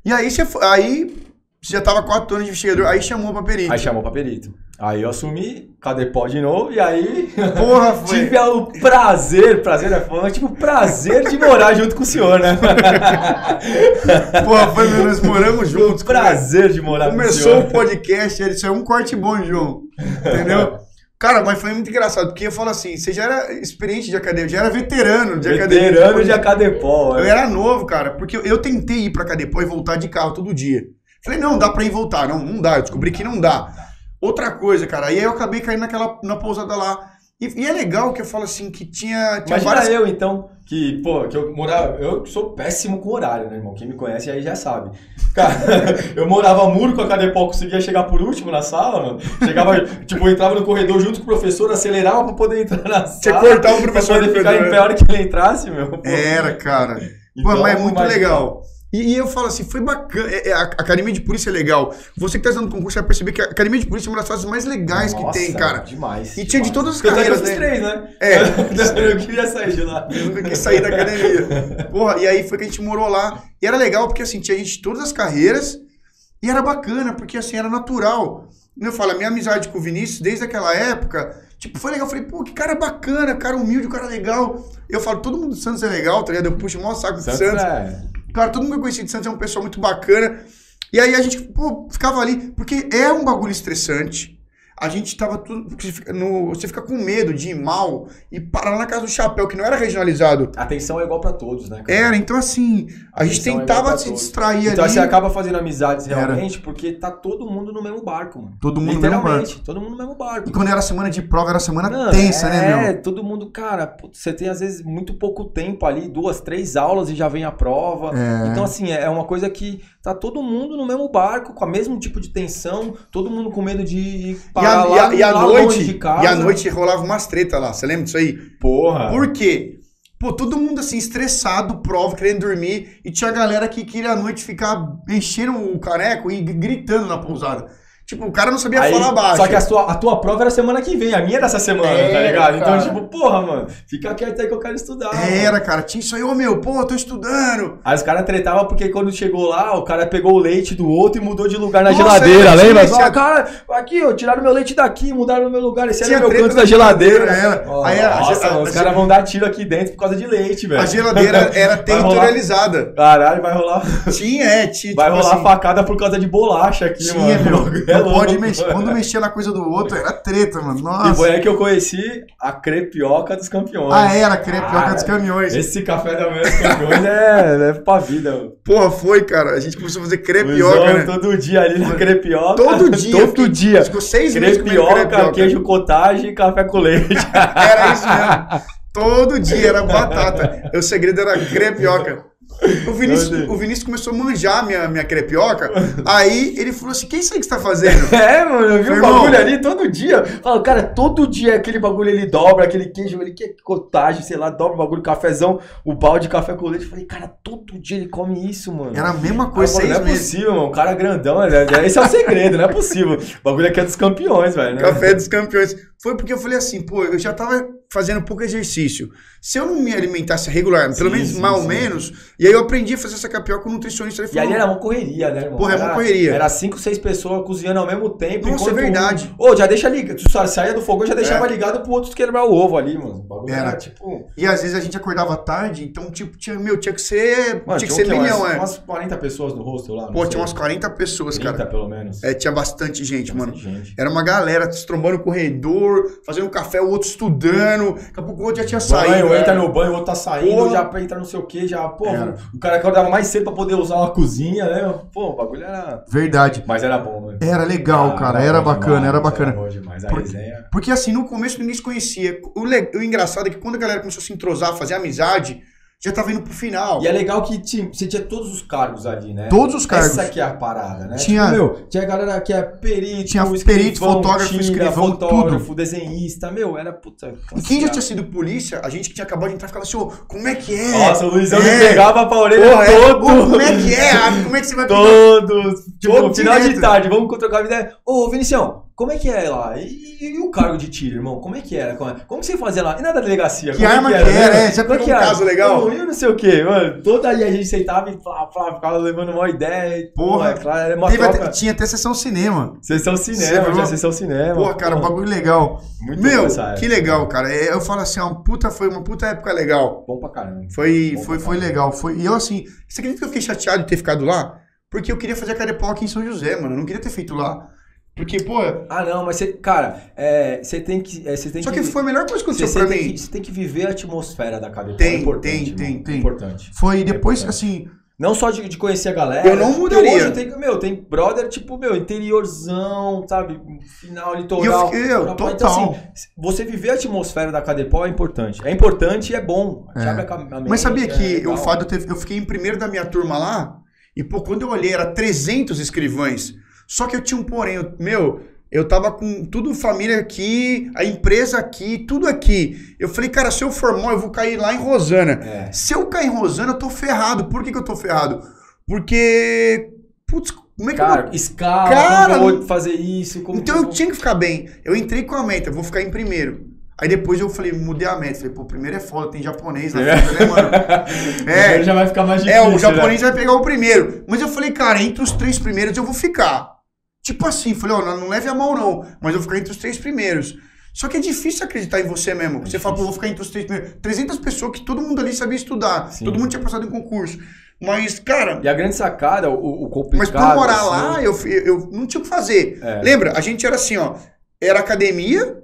[0.04, 1.16] E aí você aí
[1.62, 3.72] você já tava quatro anos de investigador, aí chamou pra perito.
[3.72, 4.52] Aí chamou pra perito.
[4.80, 6.74] Aí eu assumi, cadê pó de novo?
[6.74, 7.32] E aí.
[7.56, 8.18] Porra, foi.
[8.18, 10.00] tive o prazer, prazer é
[10.32, 12.58] tipo, o prazer de morar junto com o senhor, né?
[14.44, 16.02] Porra, foi, nós moramos juntos.
[16.02, 17.56] Prazer de morar Começou com o senhor.
[17.56, 19.84] Começou o podcast, ele saiu um corte bom, João.
[20.26, 20.80] Entendeu?
[21.20, 24.50] Cara, mas foi muito engraçado, porque eu falo assim, você já era experiente de academia,
[24.50, 25.92] já era veterano de veterano academia.
[25.92, 26.80] Veterano de academia.
[26.82, 27.30] Eu é.
[27.30, 30.84] era novo, cara, porque eu tentei ir pra academia e voltar de carro todo dia.
[31.24, 32.28] Falei, não, dá pra ir voltar.
[32.28, 32.76] Não, não dá.
[32.76, 33.74] Eu descobri que não dá.
[34.20, 37.13] Outra coisa, cara, aí eu acabei caindo naquela, na pousada lá.
[37.44, 39.42] E, e, é legal que eu falo assim, que tinha.
[39.42, 39.90] tinha Imagina várias...
[39.90, 41.98] eu, então, que, pô, que eu morava.
[41.98, 43.74] Eu sou péssimo com horário, né, irmão?
[43.74, 44.92] Quem me conhece aí já sabe.
[45.36, 45.54] Cara,
[46.16, 49.20] eu morava muro com a Cadepol, conseguia chegar por último na sala, mano.
[49.44, 53.06] Chegava, tipo, eu entrava no corredor junto com o professor, acelerava pra poder entrar na
[53.06, 53.40] sala.
[53.42, 54.18] Que cortar o professor.
[54.20, 55.90] Pra poder ficar em pé hora que ele entrasse, meu.
[55.90, 56.00] Pô.
[56.06, 56.98] Era, cara.
[57.36, 58.64] Então, pô, mas é muito legal.
[58.94, 60.30] E, e, eu falo assim, foi bacana.
[60.30, 61.96] É, é, a Academia de Polícia é legal.
[62.16, 64.28] Você que tá fazendo concurso vai perceber que a Academia de Polícia é uma das
[64.28, 65.80] coisas mais legais Nossa, que tem, cara.
[65.80, 66.34] Demais.
[66.34, 66.52] E demais.
[66.52, 67.40] tinha de todas as carreiras.
[67.40, 67.56] Eu né?
[67.56, 68.10] três, né?
[68.20, 68.38] É.
[69.12, 70.08] eu queria sair de lá.
[70.12, 71.90] Eu nunca quis sair da academia.
[71.92, 73.44] Porra, e aí foi que a gente morou lá.
[73.60, 75.80] E era legal porque assim, tinha gente de todas as carreiras.
[76.44, 78.48] E era bacana, porque assim, era natural.
[78.80, 82.06] Eu falo, a minha amizade com o Vinícius, desde aquela época, tipo, foi legal.
[82.06, 84.70] Eu falei, pô, que cara bacana, cara humilde, cara legal.
[84.88, 86.46] Eu falo, todo mundo do Santos é legal, tá ligado?
[86.46, 87.40] Eu puxo o maior saco do Santos.
[87.40, 87.64] Santos.
[87.64, 88.13] É.
[88.34, 90.44] Cara, todo mundo que eu conheci de Santos é um pessoal muito bacana.
[90.92, 94.43] E aí a gente, pô, ficava ali, porque é um bagulho estressante
[94.78, 95.76] a gente tava tudo.
[96.14, 99.56] No, você fica com medo de ir mal e parar na casa do chapéu, que
[99.56, 100.52] não era regionalizado.
[100.56, 101.84] A atenção é igual para todos, né?
[101.84, 102.00] Cara?
[102.00, 104.74] Era, então assim, a, gente é tentava é se distrair então, ali.
[104.74, 106.64] Então você acaba fazendo amizades realmente era.
[106.64, 108.58] porque tá todo mundo no mesmo barco, mano.
[108.60, 109.60] Todo mundo no mesmo barco.
[109.64, 110.50] todo mundo no mesmo barco.
[110.50, 112.78] E quando era semana de prova, era semana não, tensa, é, né, meu?
[112.88, 117.10] É, todo mundo, cara, você tem às vezes muito pouco tempo ali, duas, três aulas
[117.10, 118.12] e já vem a prova.
[118.18, 118.48] É.
[118.48, 121.98] Então, assim, é uma coisa que tá todo mundo no mesmo barco, com o mesmo
[122.00, 125.32] tipo de tensão, todo mundo com medo de ir parar e a, lá, e a,
[125.32, 126.24] lá noite, de casa.
[126.24, 128.34] E à noite rolava umas treta lá, você lembra disso aí?
[128.60, 129.10] Porra!
[129.10, 129.80] Por quê?
[130.20, 134.44] Pô, todo mundo assim, estressado, prova, querendo dormir, e tinha galera que queria à noite
[134.44, 137.68] ficar enchendo o caneco e gritando na pousada.
[138.06, 139.38] Tipo, o cara não sabia Aí, falar baixo.
[139.38, 141.58] Só que a, sua, a tua prova era semana que vem, a minha era essa
[141.58, 142.56] semana, tá é, tá ligado?
[142.58, 142.82] Então, cara.
[142.82, 145.12] Então, tipo, porra, mano, fica quieto aí que eu quero estudar.
[145.14, 145.66] Era, mano.
[145.66, 147.80] cara, tinha isso aí, ô meu, pô, tô estudando.
[147.84, 151.22] Aí os caras tretavam porque quando chegou lá, o cara pegou o leite do outro
[151.22, 152.86] e mudou de lugar na Nossa, geladeira, lembra?
[152.86, 153.10] Tinha...
[153.10, 156.56] cara, aqui, ó, tiraram meu leite daqui, mudaram no meu lugar, esse era meu canto
[156.58, 157.26] da geladeira.
[157.26, 157.66] Era.
[157.70, 160.28] Oh, aí, nossa, a, a, os caras vão dar tiro aqui dentro por causa de
[160.28, 160.82] leite, velho.
[160.82, 162.94] A geladeira era territorializada.
[162.94, 163.82] Caralho, vai rolar.
[164.12, 164.94] Tinha, é, tinha.
[164.94, 165.44] Vai tipo rolar assim...
[165.44, 167.72] facada por causa de bolacha aqui, tinha, mano.
[167.72, 170.82] Meu, não pode mexer quando mexia na coisa do outro, era treta, mano.
[170.82, 171.12] Nossa.
[171.12, 173.94] E foi aí que eu conheci a crepioca dos campeões.
[173.94, 175.56] Ah, era a crepioca ah, dos caminhões.
[175.56, 178.52] Esse café da manhã dos campeões é, é pra vida, mano.
[178.64, 179.52] Porra, foi, cara.
[179.52, 181.04] A gente começou a fazer crepioca, né?
[181.04, 182.56] Todo dia ali na crepioca.
[182.56, 183.12] Todo dia.
[183.18, 183.84] Todo fiquei, dia.
[183.84, 187.16] Ficou seis meses crepioca, queijo cottage e café com leite.
[187.34, 188.74] era isso mesmo.
[188.94, 190.70] Todo dia era batata.
[190.76, 192.33] O segredo era crepioca.
[192.88, 195.72] O Vinícius, o Vinícius começou a manjar minha, minha crepioca.
[196.06, 198.04] aí ele falou assim: que é isso aí que você tá fazendo?
[198.14, 200.24] É, mano, eu vi o um bagulho ali todo dia.
[200.42, 204.50] Fala, cara, todo dia aquele bagulho ele dobra, aquele queijo, ele quer cotagem, sei lá,
[204.50, 206.86] dobra o bagulho, cafezão, o balde de café com leite.
[206.86, 208.96] Eu falei, cara, todo dia ele come isso, mano.
[208.96, 210.68] Era a mesma coisa, aí, Não é possível, mano.
[210.68, 211.66] O cara é grandão, né?
[211.86, 213.16] esse é o segredo, não é possível.
[213.16, 214.76] O bagulho aqui é dos campeões, velho.
[214.76, 214.82] Né?
[214.82, 215.76] Café dos campeões.
[216.02, 219.12] Foi porque eu falei assim, pô, eu já tava fazendo pouco exercício.
[219.40, 222.54] Se eu não me alimentasse regular, sim, pelo menos sim, mal ou menos, e aí
[222.54, 224.22] eu aprendi a fazer essa capioca com o nutricionista.
[224.22, 225.58] Ele falou, e ali era uma correria, né, irmão?
[225.58, 226.34] Porra, é uma correria.
[226.34, 228.50] Era cinco, seis pessoas cozinhando ao mesmo tempo.
[228.50, 229.34] Nossa, é verdade.
[229.38, 229.52] Ô, um...
[229.52, 230.18] oh, já deixa ligado.
[230.18, 231.50] Tu saia do fogo, já deixava é.
[231.50, 233.26] ligado pro outro quebrar o ovo ali, mano.
[233.48, 233.70] Era.
[233.70, 233.78] era.
[233.78, 234.28] tipo...
[234.36, 237.64] E às vezes a gente acordava tarde, então, tipo, tinha, meu, tinha que ser...
[237.66, 238.58] Mano, tinha que ser milhão, umas, é.
[238.58, 240.30] Umas 40 pessoas no hostel lá, Pô, sei.
[240.30, 241.70] tinha umas 40 pessoas, 30, cara.
[241.70, 242.24] pelo menos.
[242.24, 243.54] É, tinha bastante gente, tinha mano.
[243.54, 243.94] Bastante gente.
[243.98, 247.94] Era uma galera se trombando no corredor, fazendo café, o outro estudando.
[247.94, 249.28] Daqui a pouco o outro já tinha saído.
[249.28, 251.88] Banho, entra no banho, o outro tá saindo, já entra não sei o que, já,
[251.90, 252.56] pô, é.
[252.56, 254.94] o cara acordava mais cedo pra poder usar uma cozinha, né?
[255.14, 256.04] Pô, o bagulho era.
[256.10, 256.64] Verdade.
[256.66, 257.38] Mas era bom, né?
[257.42, 259.52] Era legal, ah, cara, era, era bacana, demais, era bacana.
[259.52, 260.66] Era bom demais, a porque, resenha.
[260.72, 262.40] Porque assim, no começo ninguém se conhecia.
[262.56, 262.92] O, le...
[262.96, 265.62] o engraçado é que quando a galera começou a se entrosar, fazer amizade
[266.04, 267.02] já tava indo pro final.
[267.02, 269.48] E é legal que tinha, você tinha todos os cargos ali, né?
[269.50, 270.10] Todos os cargos.
[270.10, 271.16] Essa aqui é a parada, né?
[271.16, 275.74] Tinha- Tipo, meu, tinha a galera que é perito, Tinha perito, fotógrafo, tira, escrivão, fotógrafo,
[275.74, 277.34] desenhista, meu, era puta.
[277.56, 279.96] E quem já tinha sido polícia, a gente que tinha acabado de entrar ficava assim,
[279.98, 280.92] ô, como é que é?
[280.92, 281.64] Nossa, o Luizão É.
[281.78, 283.26] me pegava pra orelha Porra, é, todo.
[283.26, 284.12] ô, como é que é?
[284.12, 284.88] Ah, Como é que você vai?
[284.88, 285.82] Todos.
[286.00, 286.82] Tipo, final de direto.
[286.82, 287.94] tarde, vamos trocar ideia.
[288.06, 289.74] Ô, Vinicião, como é que é lá?
[289.78, 291.40] E, e o cargo de tiro, irmão?
[291.40, 291.96] Como é que era?
[291.96, 292.98] Como, é- como que você fazia lá?
[293.00, 293.72] E na da delegacia?
[293.74, 294.66] Que como arma é que era, né?
[294.68, 294.72] é?
[294.72, 295.20] Já pegou um era?
[295.20, 295.84] caso legal?
[295.84, 297.02] Ô, Eu não sei o quê, mano.
[297.02, 299.98] Toda aí a gente sentava e flá, flá, ficava levando uma ideia.
[300.00, 300.52] e, Porra.
[300.52, 302.78] é claro, era uma Teve até- tinha até sessão cinema.
[302.82, 304.56] Sessão cinema, já sessão cinema.
[304.56, 305.82] Porra, cara, um bagulho legal.
[306.02, 307.52] Muito Meu, que legal, cara.
[307.54, 310.04] É, Eu falo assim, é uma puta, foi uma puta época legal.
[310.08, 310.68] Bom pra caramba.
[310.74, 311.68] Foi, Bom foi, foi caramba.
[311.68, 311.92] legal.
[311.94, 314.60] Foi, e eu, assim, você acredita que eu fiquei chateado de ter ficado lá?
[314.90, 316.76] Porque eu queria fazer a aqui em São José, mano.
[316.76, 317.68] Eu não queria ter feito lá.
[318.16, 318.60] Porque, pô,
[318.90, 321.28] Ah, não, mas você, cara, é, você tem que.
[321.28, 323.04] é, você tem só que, que foi a melhor coisa que aconteceu você pra tem
[323.08, 323.12] mim.
[323.14, 324.96] que, você tem que viver a atmosfera da cadeia.
[324.98, 326.20] Tem, é importante, tem, tem, é tem.
[326.20, 326.70] importante.
[326.76, 327.66] Foi depois, importante.
[327.66, 327.90] assim,
[328.20, 329.48] Não só de, de conhecer a galera.
[329.50, 330.14] Eu não mudaria.
[330.14, 333.60] Hoje tem, meu, tem brother, tipo, meu, interiorzão, sabe?
[334.00, 334.94] Final, e eu litoral.
[334.94, 335.96] eu, Então, total.
[336.14, 338.62] assim, você viver a atmosfera da Cadepol é importante.
[338.64, 339.88] É importante e é bom.
[339.96, 340.08] É.
[340.08, 342.88] a mente, Mas sabia é que o fato de eu, eu fiquei em primeiro da
[342.88, 343.80] minha turma lá,
[344.16, 346.62] e pô, quando eu olhei era 300 escrivães.
[346.88, 351.04] Só que eu tinha um porém, eu- meu, eu tava com tudo família aqui, a
[351.04, 352.96] empresa aqui, tudo aqui.
[353.00, 355.34] Eu falei, cara, se eu for mal, eu vou cair lá em Rosana.
[355.44, 355.72] É.
[355.72, 357.46] Se eu cair em Rosana, eu tô ferrado.
[357.46, 358.42] Por que, que eu tô ferrado?
[358.88, 359.90] Porque,
[360.28, 363.40] putz, como é que eu Cara, escala, Cara, como eu vou fazer isso?
[363.50, 364.70] Então eu vou- tinha que ficar bem.
[364.84, 366.73] Eu entrei com a meta, eu vou ficar em primeiro.
[367.00, 368.36] Aí depois eu falei, mudei a meta.
[368.36, 370.16] Falei, pô, primeiro é foda, tem japonês na É.
[370.16, 370.70] né, mano?
[371.48, 372.68] É, já vai ficar mais é, difícil.
[372.70, 372.78] o né?
[372.80, 374.24] japonês vai pegar o primeiro.
[374.28, 376.72] Mas eu falei, cara, entre os três primeiros eu vou ficar.
[377.24, 379.72] Tipo assim, falei, ó, não, não leve a mão não, mas eu vou ficar entre
[379.72, 380.56] os três primeiros.
[380.94, 382.60] Só que é difícil acreditar em você mesmo.
[382.68, 383.96] você fala, pô, eu vou ficar entre os três primeiros.
[384.02, 386.12] 300 pessoas que todo mundo ali sabia estudar.
[386.12, 386.26] Sim.
[386.26, 387.40] Todo mundo tinha passado em concurso.
[387.82, 390.20] Mas, cara, E a grande sacada, o, o complicado...
[390.20, 392.80] mas por morar assim, lá, eu, fui- eu não tinha o que fazer.
[392.84, 393.02] É.
[393.02, 393.34] Lembra?
[393.36, 394.16] A gente era assim, ó.
[394.62, 395.63] Era academia, É.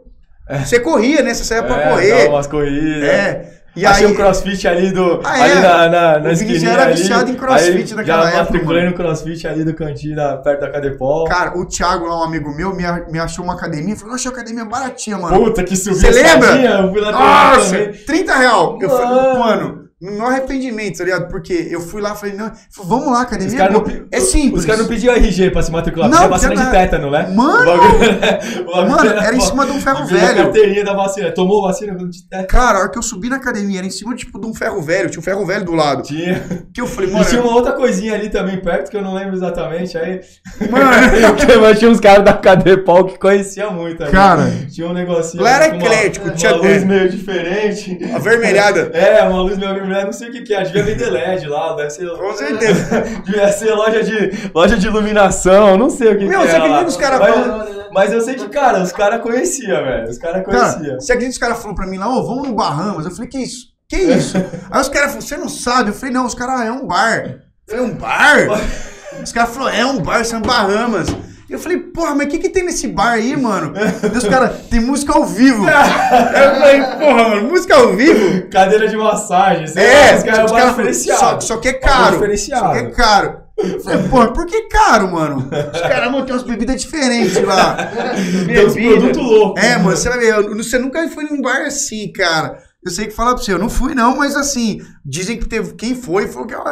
[0.58, 1.34] você corria, né?
[1.34, 2.18] Você saía pra é, correr.
[2.24, 3.04] dava umas corridas.
[3.10, 3.60] É.
[3.76, 5.22] E Achei aí, um crossfit ali do.
[5.24, 5.56] Ah, ali é?
[5.62, 6.96] na, na, O na Vini já era ali.
[6.96, 8.92] viciado em crossfit naquela já época, matriculei mano.
[8.92, 11.26] no crossfit ali do cantinho da, perto da Cadepol.
[11.26, 13.96] cara, o Thiago lá, um amigo meu, me, me achou uma academia.
[13.96, 15.38] Falou, eu achei a academia baratinha, mano.
[15.46, 16.50] Puta que subiu Você lembra?
[16.58, 17.94] Eu fui lá Nossa, também.
[17.94, 18.80] 30 real.
[18.82, 19.40] Eu falei, Mano.
[19.40, 21.28] mano, no meu arrependimento, tá ligado?
[21.30, 22.52] Porque eu fui lá e falei, não,
[22.86, 23.58] vamos lá, academia.
[23.58, 24.62] caras é não, é simples.
[24.62, 27.32] Os caras não pediam RG pra se matricular, Não, pedia vacina tinha de tétano, né?
[27.36, 30.36] Mano, bagulho- mano, era em cima de um ferro velho.
[30.36, 31.32] carteirinha da vacina.
[31.32, 32.48] Tomou vacina de tétano?
[32.48, 34.82] Cara, a hora que eu subi na academia, era em cima, tipo, de um ferro
[34.82, 35.10] velho.
[35.10, 36.04] Tinha um ferro velho do lado.
[36.04, 36.42] Tinha.
[36.74, 39.14] Que eu falei, E mano, tinha uma outra coisinha ali também perto que eu não
[39.14, 39.98] lembro exatamente.
[39.98, 40.22] Aí.
[40.72, 40.86] mano,
[41.62, 44.02] Mas tinha uns caras da Cadepol que conhecia muito.
[44.02, 44.12] ali.
[44.12, 44.50] Cara.
[44.72, 45.44] Tinha um negocinho.
[45.44, 46.86] Lá era uma- eclético, Uma, tinha- luz é.
[46.86, 48.00] meio diferente.
[48.16, 48.92] avermelhada.
[48.94, 50.64] É, uma luz meio vermelha, não sei o que que é.
[50.64, 52.10] Devia vender LED lá, deve ser.
[52.10, 53.02] Com certeza.
[53.26, 56.66] Devia ser loja de, loja de iluminação, não sei o que Meu, que você era
[56.66, 60.10] acredita que os caras mas, mas eu sei que, cara, os carais conheciam, velho.
[60.10, 61.00] Os caras Cara, conheciam.
[61.00, 63.06] você acredita que os caras falaram pra mim lá, ô, vamos no Bahamas?
[63.06, 63.68] Eu falei, que isso?
[63.88, 64.38] Que isso?
[64.70, 65.90] Aí os caras falaram, você não sabe?
[65.90, 67.26] Eu falei, não, os caras, é um bar.
[67.26, 68.38] Eu falei, um bar?
[69.22, 71.10] Os caras falaram, é um bar, são Bahamas.
[71.50, 73.74] E eu falei, porra, mas o que que tem nesse bar aí, mano?
[74.16, 75.66] Os caras, tem música ao vivo.
[75.66, 78.48] Eu falei, porra, mano, música ao vivo?
[78.50, 81.20] Cadeira de massagem, É, os caras é caras- diferenciado.
[81.20, 82.14] só, só que é caro.
[82.14, 82.66] diferenciado.
[82.68, 83.40] Só que é caro.
[83.58, 85.50] Eu falei, porra, por que caro, mano?
[85.74, 87.76] Os caras, mano, tem umas bebidas diferentes lá.
[88.46, 89.64] Tem uns produtos loucos.
[89.64, 92.58] É, mano, você vai ver, você nunca foi num bar assim, cara.
[92.84, 95.74] Eu sei que falar pra você, eu não fui não, mas assim, dizem que teve,
[95.74, 96.64] quem foi, falou que ó,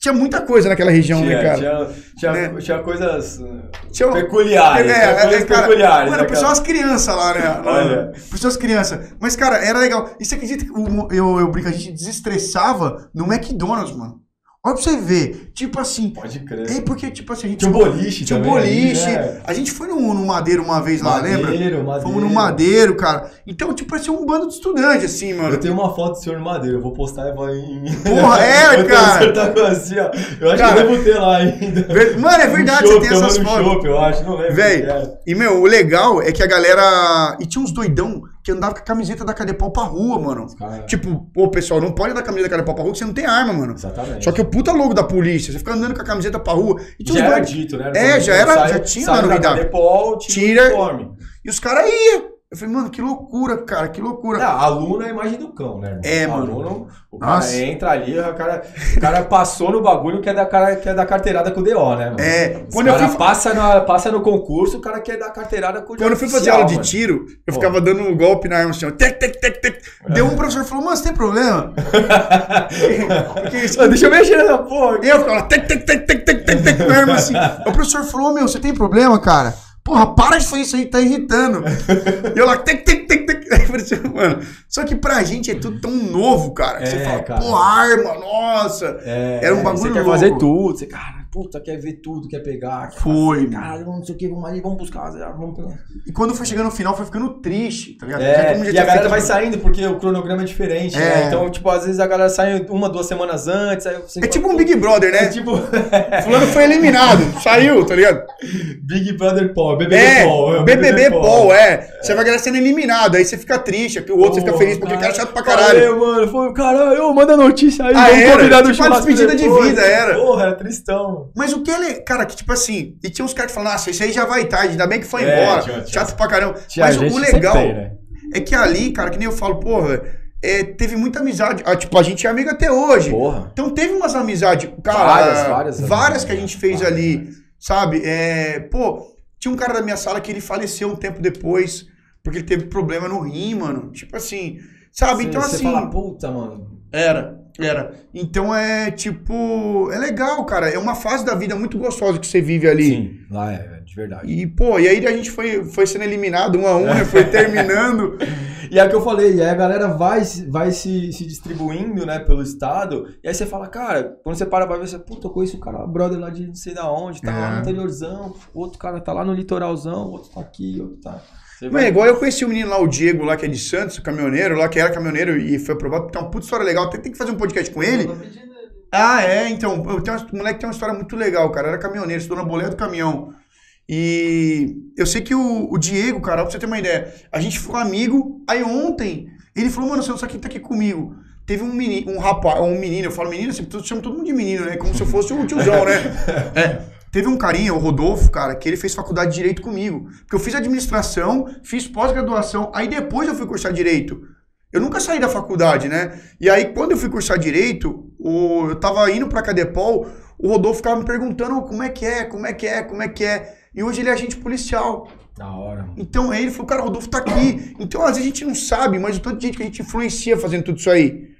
[0.00, 1.56] tinha muita coisa naquela região, Tinha, né, cara?
[1.58, 2.60] tinha, tinha, Né?
[2.60, 4.88] tinha coisas uh, Tinha- peculiares.
[4.88, 6.10] É, tinha é, coisas é, cara, peculiares.
[6.12, 7.62] Mano, né, pessoal, as crianças lá, né?
[7.66, 8.12] Olha.
[8.30, 9.12] Pessoas crianças.
[9.20, 10.14] Mas, cara, era legal.
[10.20, 14.20] E você acredita que o- eu, eu brinco, a gente desestressava no McDonald's, mano.
[14.66, 15.50] Olha pra você ver.
[15.54, 16.10] Tipo assim.
[16.10, 16.68] Pode crer.
[16.68, 17.60] É porque, tipo assim, a gente.
[17.60, 19.06] Tinha boliche Tinha também boliche.
[19.06, 19.40] né?
[19.44, 21.50] A gente foi no, no Madeiro uma vez lá, lembra?
[21.52, 22.02] Madeiro, Madeiro.
[22.02, 23.30] Fomos no Madeiro, cara.
[23.46, 25.50] Então, tipo, parecia um bando de estudante, assim, mano.
[25.54, 27.84] Eu tenho uma foto do senhor Madeiro, eu vou postar e vou em.
[28.02, 29.18] Porra, é, eu cara.
[29.18, 30.10] Certa coisa assim, ó.
[30.40, 30.74] Eu acho Cara.
[30.74, 31.82] que eu devo ter lá ainda.
[31.82, 33.84] Ver- Mano, é verdade, Um você chopp, tem essas fotos.
[33.84, 34.54] eu acho, não lembro.
[34.56, 35.20] Véi, era.
[35.24, 37.36] E, meu, o legal é que a galera.
[37.40, 40.46] E tinha uns doidão que andava com a camiseta da Cadepau pra rua, mano.
[40.56, 43.12] Cara, Tipo, pô, pessoal, não pode dar camiseta da Cadepau pra rua porque você não
[43.12, 43.74] tem arma, mano.
[43.74, 44.22] Exatamente.
[44.22, 46.80] Só que o puta logo da polícia, você fica andando com a camiseta pra rua.
[46.96, 47.90] E, tinha já era doidos- dito, né?
[47.92, 49.40] É, já era- Sai- já tinha sai lá no da.
[49.40, 51.08] Cadepol, tira Tira-
[51.44, 52.35] e os caras iam.
[52.48, 54.38] Eu falei, mano, que loucura, cara, que loucura.
[54.38, 55.98] Não, aluno é a imagem do cão, né?
[56.00, 56.00] Irmão?
[56.04, 56.52] É, mano.
[56.52, 57.56] Aluno, o cara Nossa.
[57.60, 58.62] entra ali, o cara,
[58.96, 61.64] o cara passou no bagulho que é da, cara, que é da carteirada com o
[61.64, 62.20] DO, né, mano?
[62.20, 65.30] É, Os quando eu cara fui, passa, na, passa no concurso, o cara quer dar
[65.30, 66.84] carteirada com o quando eu fui fazer aula de mano.
[66.84, 69.82] tiro, eu ficava dando um golpe na arma assim, ó, tec, tec, tec, tec.
[70.10, 71.74] Deu um professor e falou, mano, você tem problema?
[73.42, 75.00] Porque isso Deixa eu mexer nessa porra.
[75.02, 77.34] E eu ficava tec, tec, tec, tec, tec, tec, tec, com a arma assim.
[77.66, 79.65] O professor falou, meu, você tem problema, cara?
[79.86, 81.62] Porra, para de fazer isso aí, tá irritando.
[82.34, 82.62] E eu lá.
[83.52, 86.84] Aí eu falei assim, mano, só que pra gente é tudo tão novo, cara.
[86.84, 87.40] Você É, fala, cara.
[87.40, 88.98] pô, arma, nossa.
[89.04, 90.10] É, Era um bagulho Você quer louco.
[90.10, 92.88] fazer tudo, você, cara, puta, quer ver tudo, quer pegar.
[92.88, 95.78] Quer Foi, fazer, Caralho, não sei o que, vamos ali, vamos buscar, vamos pegar.
[96.06, 98.22] E quando foi chegando no final, foi ficando triste, tá ligado?
[98.22, 100.98] É, e a galera vai saindo porque o cronograma é diferente, É.
[101.00, 101.24] né?
[101.26, 104.48] Então, tipo, às vezes a galera sai uma, duas semanas antes, aí você É tipo
[104.50, 105.28] um Big Brother, É né?
[105.28, 105.52] tipo
[106.24, 108.22] Fulano foi eliminado, saiu, tá ligado?
[108.82, 110.56] Big Brother Paul, BBB É, Paul.
[110.56, 111.90] é, BBB Paul, é.
[112.00, 114.94] Você vai galera sendo eliminado, aí você fica triste, o outro você fica feliz porque
[114.94, 115.78] o cara é chato pra caralho.
[115.80, 116.28] Valeu, mano.
[116.28, 118.36] Foi, caralho, manda notícia aí, Ah, vamos era?
[118.38, 120.14] convidar do Tipo uma despedida de vida, era.
[120.14, 121.25] Porra, era tristão.
[121.34, 123.72] Mas o que é, le- cara, que tipo assim, e tinha uns caras que falavam,
[123.74, 126.16] nossa, isso aí já vai tarde, ainda bem que foi É, embora, tinha- tinha- chato
[126.16, 126.54] pra caramba.
[126.68, 127.92] Tinha Mas o- legal tem, né?
[128.34, 130.02] é que ali, cara, que nem eu falo, porra,
[130.42, 133.10] é, teve muita amizade, ah, tipo, a gente é amigo até hoje.
[133.10, 133.50] Porra.
[133.52, 136.98] Então teve umas amizades, cara, Várias, várias várias que a gente fez várias.
[136.98, 137.28] ali,
[137.58, 138.02] sabe?
[138.04, 141.86] É, pô, tinha um cara da minha sala que ele faleceu um tempo depois,
[142.22, 143.90] porque ele teve problema no rim, mano.
[143.92, 144.58] Tipo assim,
[144.92, 145.24] sabe?
[145.24, 146.80] então você assim, fala, puta, mano.
[146.92, 147.92] era, era.
[148.12, 152.40] Então é tipo, é legal, cara, é uma fase da vida muito gostosa que você
[152.40, 152.84] vive ali.
[152.84, 154.30] Sim, lá é, de verdade.
[154.30, 157.04] E, pô, e aí a gente foi, foi sendo eliminado um a um, né?
[157.04, 158.18] Foi terminando.
[158.70, 161.24] E é o que eu falei, e aí a galera vai, se- vai se, se
[161.24, 164.98] distribuindo, né, pelo estado, e aí você fala, cara, quando você para pra ver, você,
[164.98, 167.54] puta, eu conheço o cara, brother lá de não sei da onde, tá lá É.
[167.54, 171.22] no interiorzão, outro cara tá lá no litoralzão, outro tá aqui, outro tá...
[171.58, 173.58] Você Não é igual eu conheci o menino lá, o Diego, lá que é de
[173.58, 176.08] Santos, o caminhoneiro, lá que era caminhoneiro e foi aprovado.
[176.10, 176.90] Tem uma puta história legal.
[176.90, 178.06] Tem, tem que fazer um podcast com ele.
[178.92, 179.82] Ah, é, então.
[179.88, 181.68] Eu tenho uma, o moleque tem uma história muito legal, cara.
[181.68, 183.32] Era caminhoneiro, estudou na boleia do caminhão.
[183.88, 187.58] E eu sei que o, o Diego, cara, pra você ter uma ideia, a gente
[187.58, 188.44] ficou amigo.
[188.46, 191.16] Aí ontem, ele falou, mano, você não sabe quem tá aqui comigo.
[191.46, 194.26] Teve um menino, um rapaz, um menino, eu falo menino, assim, eu chamo todo mundo
[194.26, 194.76] de menino, né?
[194.76, 196.02] Como se eu fosse o tiozão, né?
[196.54, 196.95] É.
[197.16, 200.10] Teve um carinha, o Rodolfo, cara, que ele fez faculdade de Direito comigo.
[200.18, 204.20] Porque eu fiz administração, fiz pós-graduação, aí depois eu fui cursar Direito.
[204.70, 206.20] Eu nunca saí da faculdade, né?
[206.38, 210.06] E aí, quando eu fui cursar Direito, o, eu tava indo pra Cadepol,
[210.38, 213.08] o Rodolfo ficava me perguntando como é que é, como é que é, como é
[213.08, 213.56] que é.
[213.74, 215.08] E hoje ele é agente policial.
[215.38, 215.88] Da hora.
[215.96, 217.74] Então aí ele falou, cara, o Rodolfo tá aqui.
[217.80, 219.80] Então às vezes a gente não sabe, mas o tanto de gente que a gente
[219.80, 221.34] influencia fazendo tudo isso aí.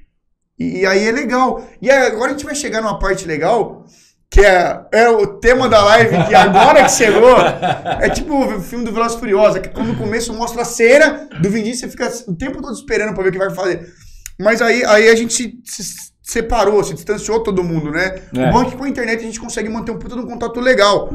[0.59, 1.62] E, e aí é legal.
[1.82, 3.85] E aí, agora a gente vai chegar numa parte legal,
[4.31, 7.36] que é, é o tema da live, que agora que chegou,
[8.01, 11.62] é tipo o filme do Velozes Furiosa, que no começo mostra a cena do Vin
[11.62, 13.89] Diesel, você fica o tempo todo esperando pra ver o que vai fazer.
[14.39, 18.20] Mas aí, aí a gente se, se separou, se distanciou todo mundo, né?
[18.36, 18.48] É.
[18.48, 20.27] O bom é que com a internet a gente consegue manter um puta de um
[20.27, 21.11] contato legal.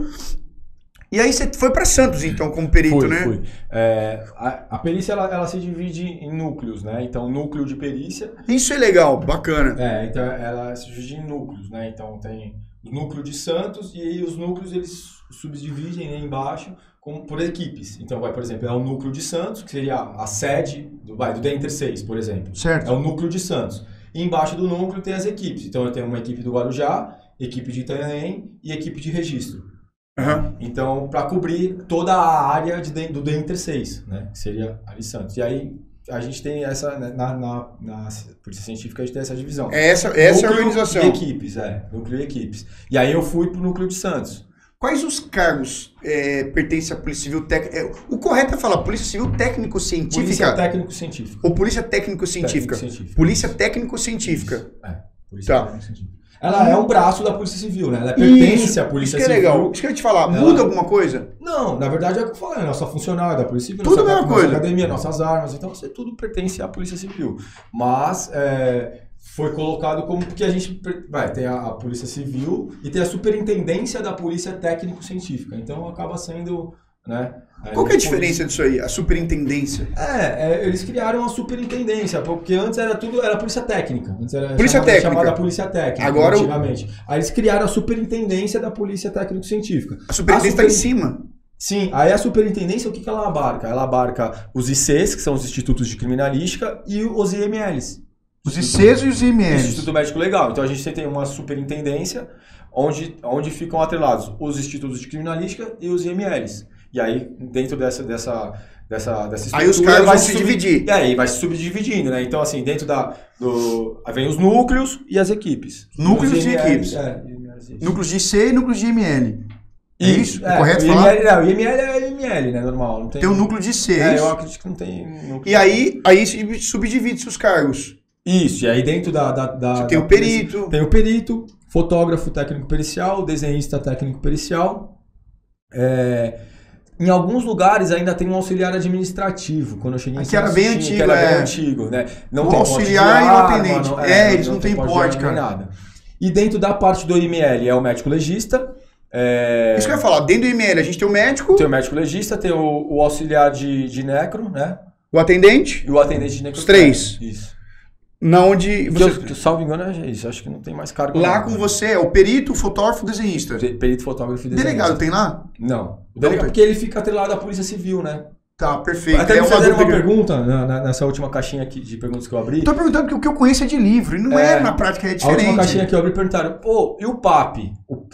[1.12, 3.24] E aí você foi pra Santos, então, como perito, Fui, né?
[3.24, 3.42] fui.
[3.70, 7.04] É, a, a perícia, ela, ela se divide em núcleos, né?
[7.04, 9.76] Então, núcleo de perícia, Isso é legal, bacana.
[9.78, 11.90] É, então ela se divide em núcleos, né?
[11.94, 17.42] Então tem núcleo de Santos e aí os núcleos eles subdividem né, embaixo com, por
[17.42, 18.00] equipes.
[18.00, 21.34] Então vai, por exemplo, é o núcleo de Santos, que seria a sede do, vai,
[21.34, 22.56] do Denter 6, por exemplo.
[22.56, 22.88] Certo.
[22.88, 23.86] É o núcleo de Santos.
[24.14, 25.66] E embaixo do núcleo tem as equipes.
[25.66, 29.72] Então eu tenho uma equipe do Guarujá, equipe de Itanhaém e equipe de registro.
[30.18, 30.56] Aham.
[30.60, 34.30] Então, para cobrir toda a área de, do Denter 6, né?
[34.32, 35.38] Que seria ali Santos.
[35.38, 35.74] E aí
[36.12, 38.10] a gente tem essa, né, na, na, na
[38.44, 39.72] Polícia Científica, a gente tem essa divisão.
[39.72, 41.04] É Essa, essa é a Núcleo organização.
[41.04, 41.86] E equipes, é.
[41.92, 42.66] Núcleo e equipes.
[42.90, 44.46] E aí eu fui pro núcleo de Santos.
[44.78, 47.92] Quais os cargos é, pertencem à Polícia Civil Técnica?
[48.10, 51.40] O correto é falar Polícia Civil Técnico-Científica Polícia técnico-científica.
[51.48, 52.76] ou Polícia Técnico-Científica?
[52.76, 53.16] Técnico-científica.
[53.16, 54.72] Polícia Técnico-Científica.
[54.84, 54.96] É.
[55.30, 55.64] Polícia Tá.
[55.66, 56.21] técnico-científica.
[56.42, 58.00] Ela é um braço da Polícia Civil, né?
[58.02, 59.52] Ela pertence Isso, à Polícia Isso que é Civil.
[59.52, 59.72] legal.
[59.72, 60.22] Isso que eu ia te falar.
[60.24, 61.30] Ela- Muda alguma coisa?
[61.40, 64.02] Não, na verdade é o que eu falei, nossa funcionária da Polícia Civil, Tudo nossa,
[64.02, 64.58] a mesma nossa coisa.
[64.58, 67.38] academia, nossas armas, então isso tudo pertence à Polícia Civil.
[67.72, 72.90] Mas é, foi colocado como porque a gente vai tem a, a Polícia Civil e
[72.90, 75.56] tem a Superintendência da Polícia Técnico-Científica.
[75.56, 76.74] Então acaba sendo,
[77.08, 77.34] né?
[77.74, 78.80] Qual que é a diferença disso aí?
[78.80, 79.88] A superintendência.
[79.96, 84.18] É, é, eles criaram a superintendência, porque antes era tudo, era polícia técnica.
[84.20, 85.10] Antes era Polícia chamada, técnica.
[85.16, 86.90] chamada polícia técnica, Agora antigamente.
[87.08, 89.96] Aí eles criaram a superintendência da polícia técnico-científica.
[90.10, 91.22] A superintendência está A em super- cima.
[91.56, 93.68] Sim, aí a superintendência, o que, que ela abarca?
[93.68, 98.02] Ela abarca os ICs, que são os Institutos de Criminalística, e os IMLs.
[98.44, 99.66] Os ICs e os IMLs.
[99.66, 100.50] Instituto Médico Legal.
[100.50, 102.28] Então a gente tem uma superintendência
[102.74, 106.66] onde, onde ficam atrelados os Institutos de Criminalística e os IMLs.
[106.94, 108.54] E aí, dentro dessa, dessa,
[108.90, 110.90] dessa, dessa Aí os estrutura, cargos vai vão se dividir.
[110.90, 112.22] É, e vai se subdividindo, né?
[112.22, 113.16] Então, assim, dentro da.
[113.40, 115.88] Do, aí vem os núcleos e as equipes.
[115.98, 116.94] Núcleos Os e IML, equipes.
[116.94, 117.24] É,
[117.60, 117.78] isso.
[117.82, 119.40] Núcleos de C e núcleos de ML.
[120.00, 120.46] É isso?
[120.46, 121.16] É, correto o falar?
[121.16, 122.62] IML, não, o IML é IML, né?
[122.62, 123.00] Normal.
[123.02, 124.24] Não tem, Tem o núcleo de C, é É, isso?
[124.24, 125.52] eu acredito que não tem núcleo.
[125.52, 127.96] E aí, aí se subdivide-se os cargos.
[128.26, 129.32] Isso, e aí dentro da.
[129.32, 130.70] da, da Você tem da o perito.
[130.70, 135.00] Tem o perito, fotógrafo técnico pericial, desenhista técnico pericial.
[135.74, 136.40] É,
[137.00, 139.78] em alguns lugares ainda tem um auxiliar administrativo.
[139.78, 141.28] Quando eu cheguei em Aqui era bem antigo, que era é.
[141.28, 142.06] bem antigo, né?
[142.32, 144.12] Não O tem auxiliar e o atendente.
[144.12, 145.34] É, eles não têm de porte, cara.
[145.34, 145.70] nada.
[146.20, 148.72] E dentro da parte do IML é o médico legista.
[149.12, 151.66] É, Isso que eu ia falar, dentro do ML a gente tem o médico, tem
[151.66, 154.78] o médico legista, tem o, o auxiliar de, de necro, né?
[155.12, 156.60] o atendente, E o atendente de necro.
[156.60, 157.18] Os três.
[157.20, 157.54] Isso.
[158.22, 159.04] Na onde Que você...
[159.06, 160.28] eu, que, salvo engano, é isso.
[160.28, 161.18] Acho que não tem mais cargo.
[161.20, 161.46] Lá não.
[161.48, 163.56] com você é o perito, fotógrafo, desenhista.
[163.56, 164.68] Pe- Perito, fotógrafo e desenhista.
[164.78, 165.44] Delegado tem lá?
[165.60, 166.00] Não.
[166.16, 168.26] O delegado, porque ele fica atrelado à Polícia Civil, né?
[168.58, 169.20] Tá, perfeito.
[169.20, 169.98] Até é me uma fizeram uma dúvida.
[170.04, 172.62] pergunta na- na- nessa última caixinha aqui de perguntas que eu abri.
[172.62, 174.60] Tô perguntando porque o que eu conheço é de livro, e não é, É.
[174.60, 175.56] na prática, é A última diferente.
[175.56, 177.58] caixinha que eu abri perguntaram, pô, e o PAP?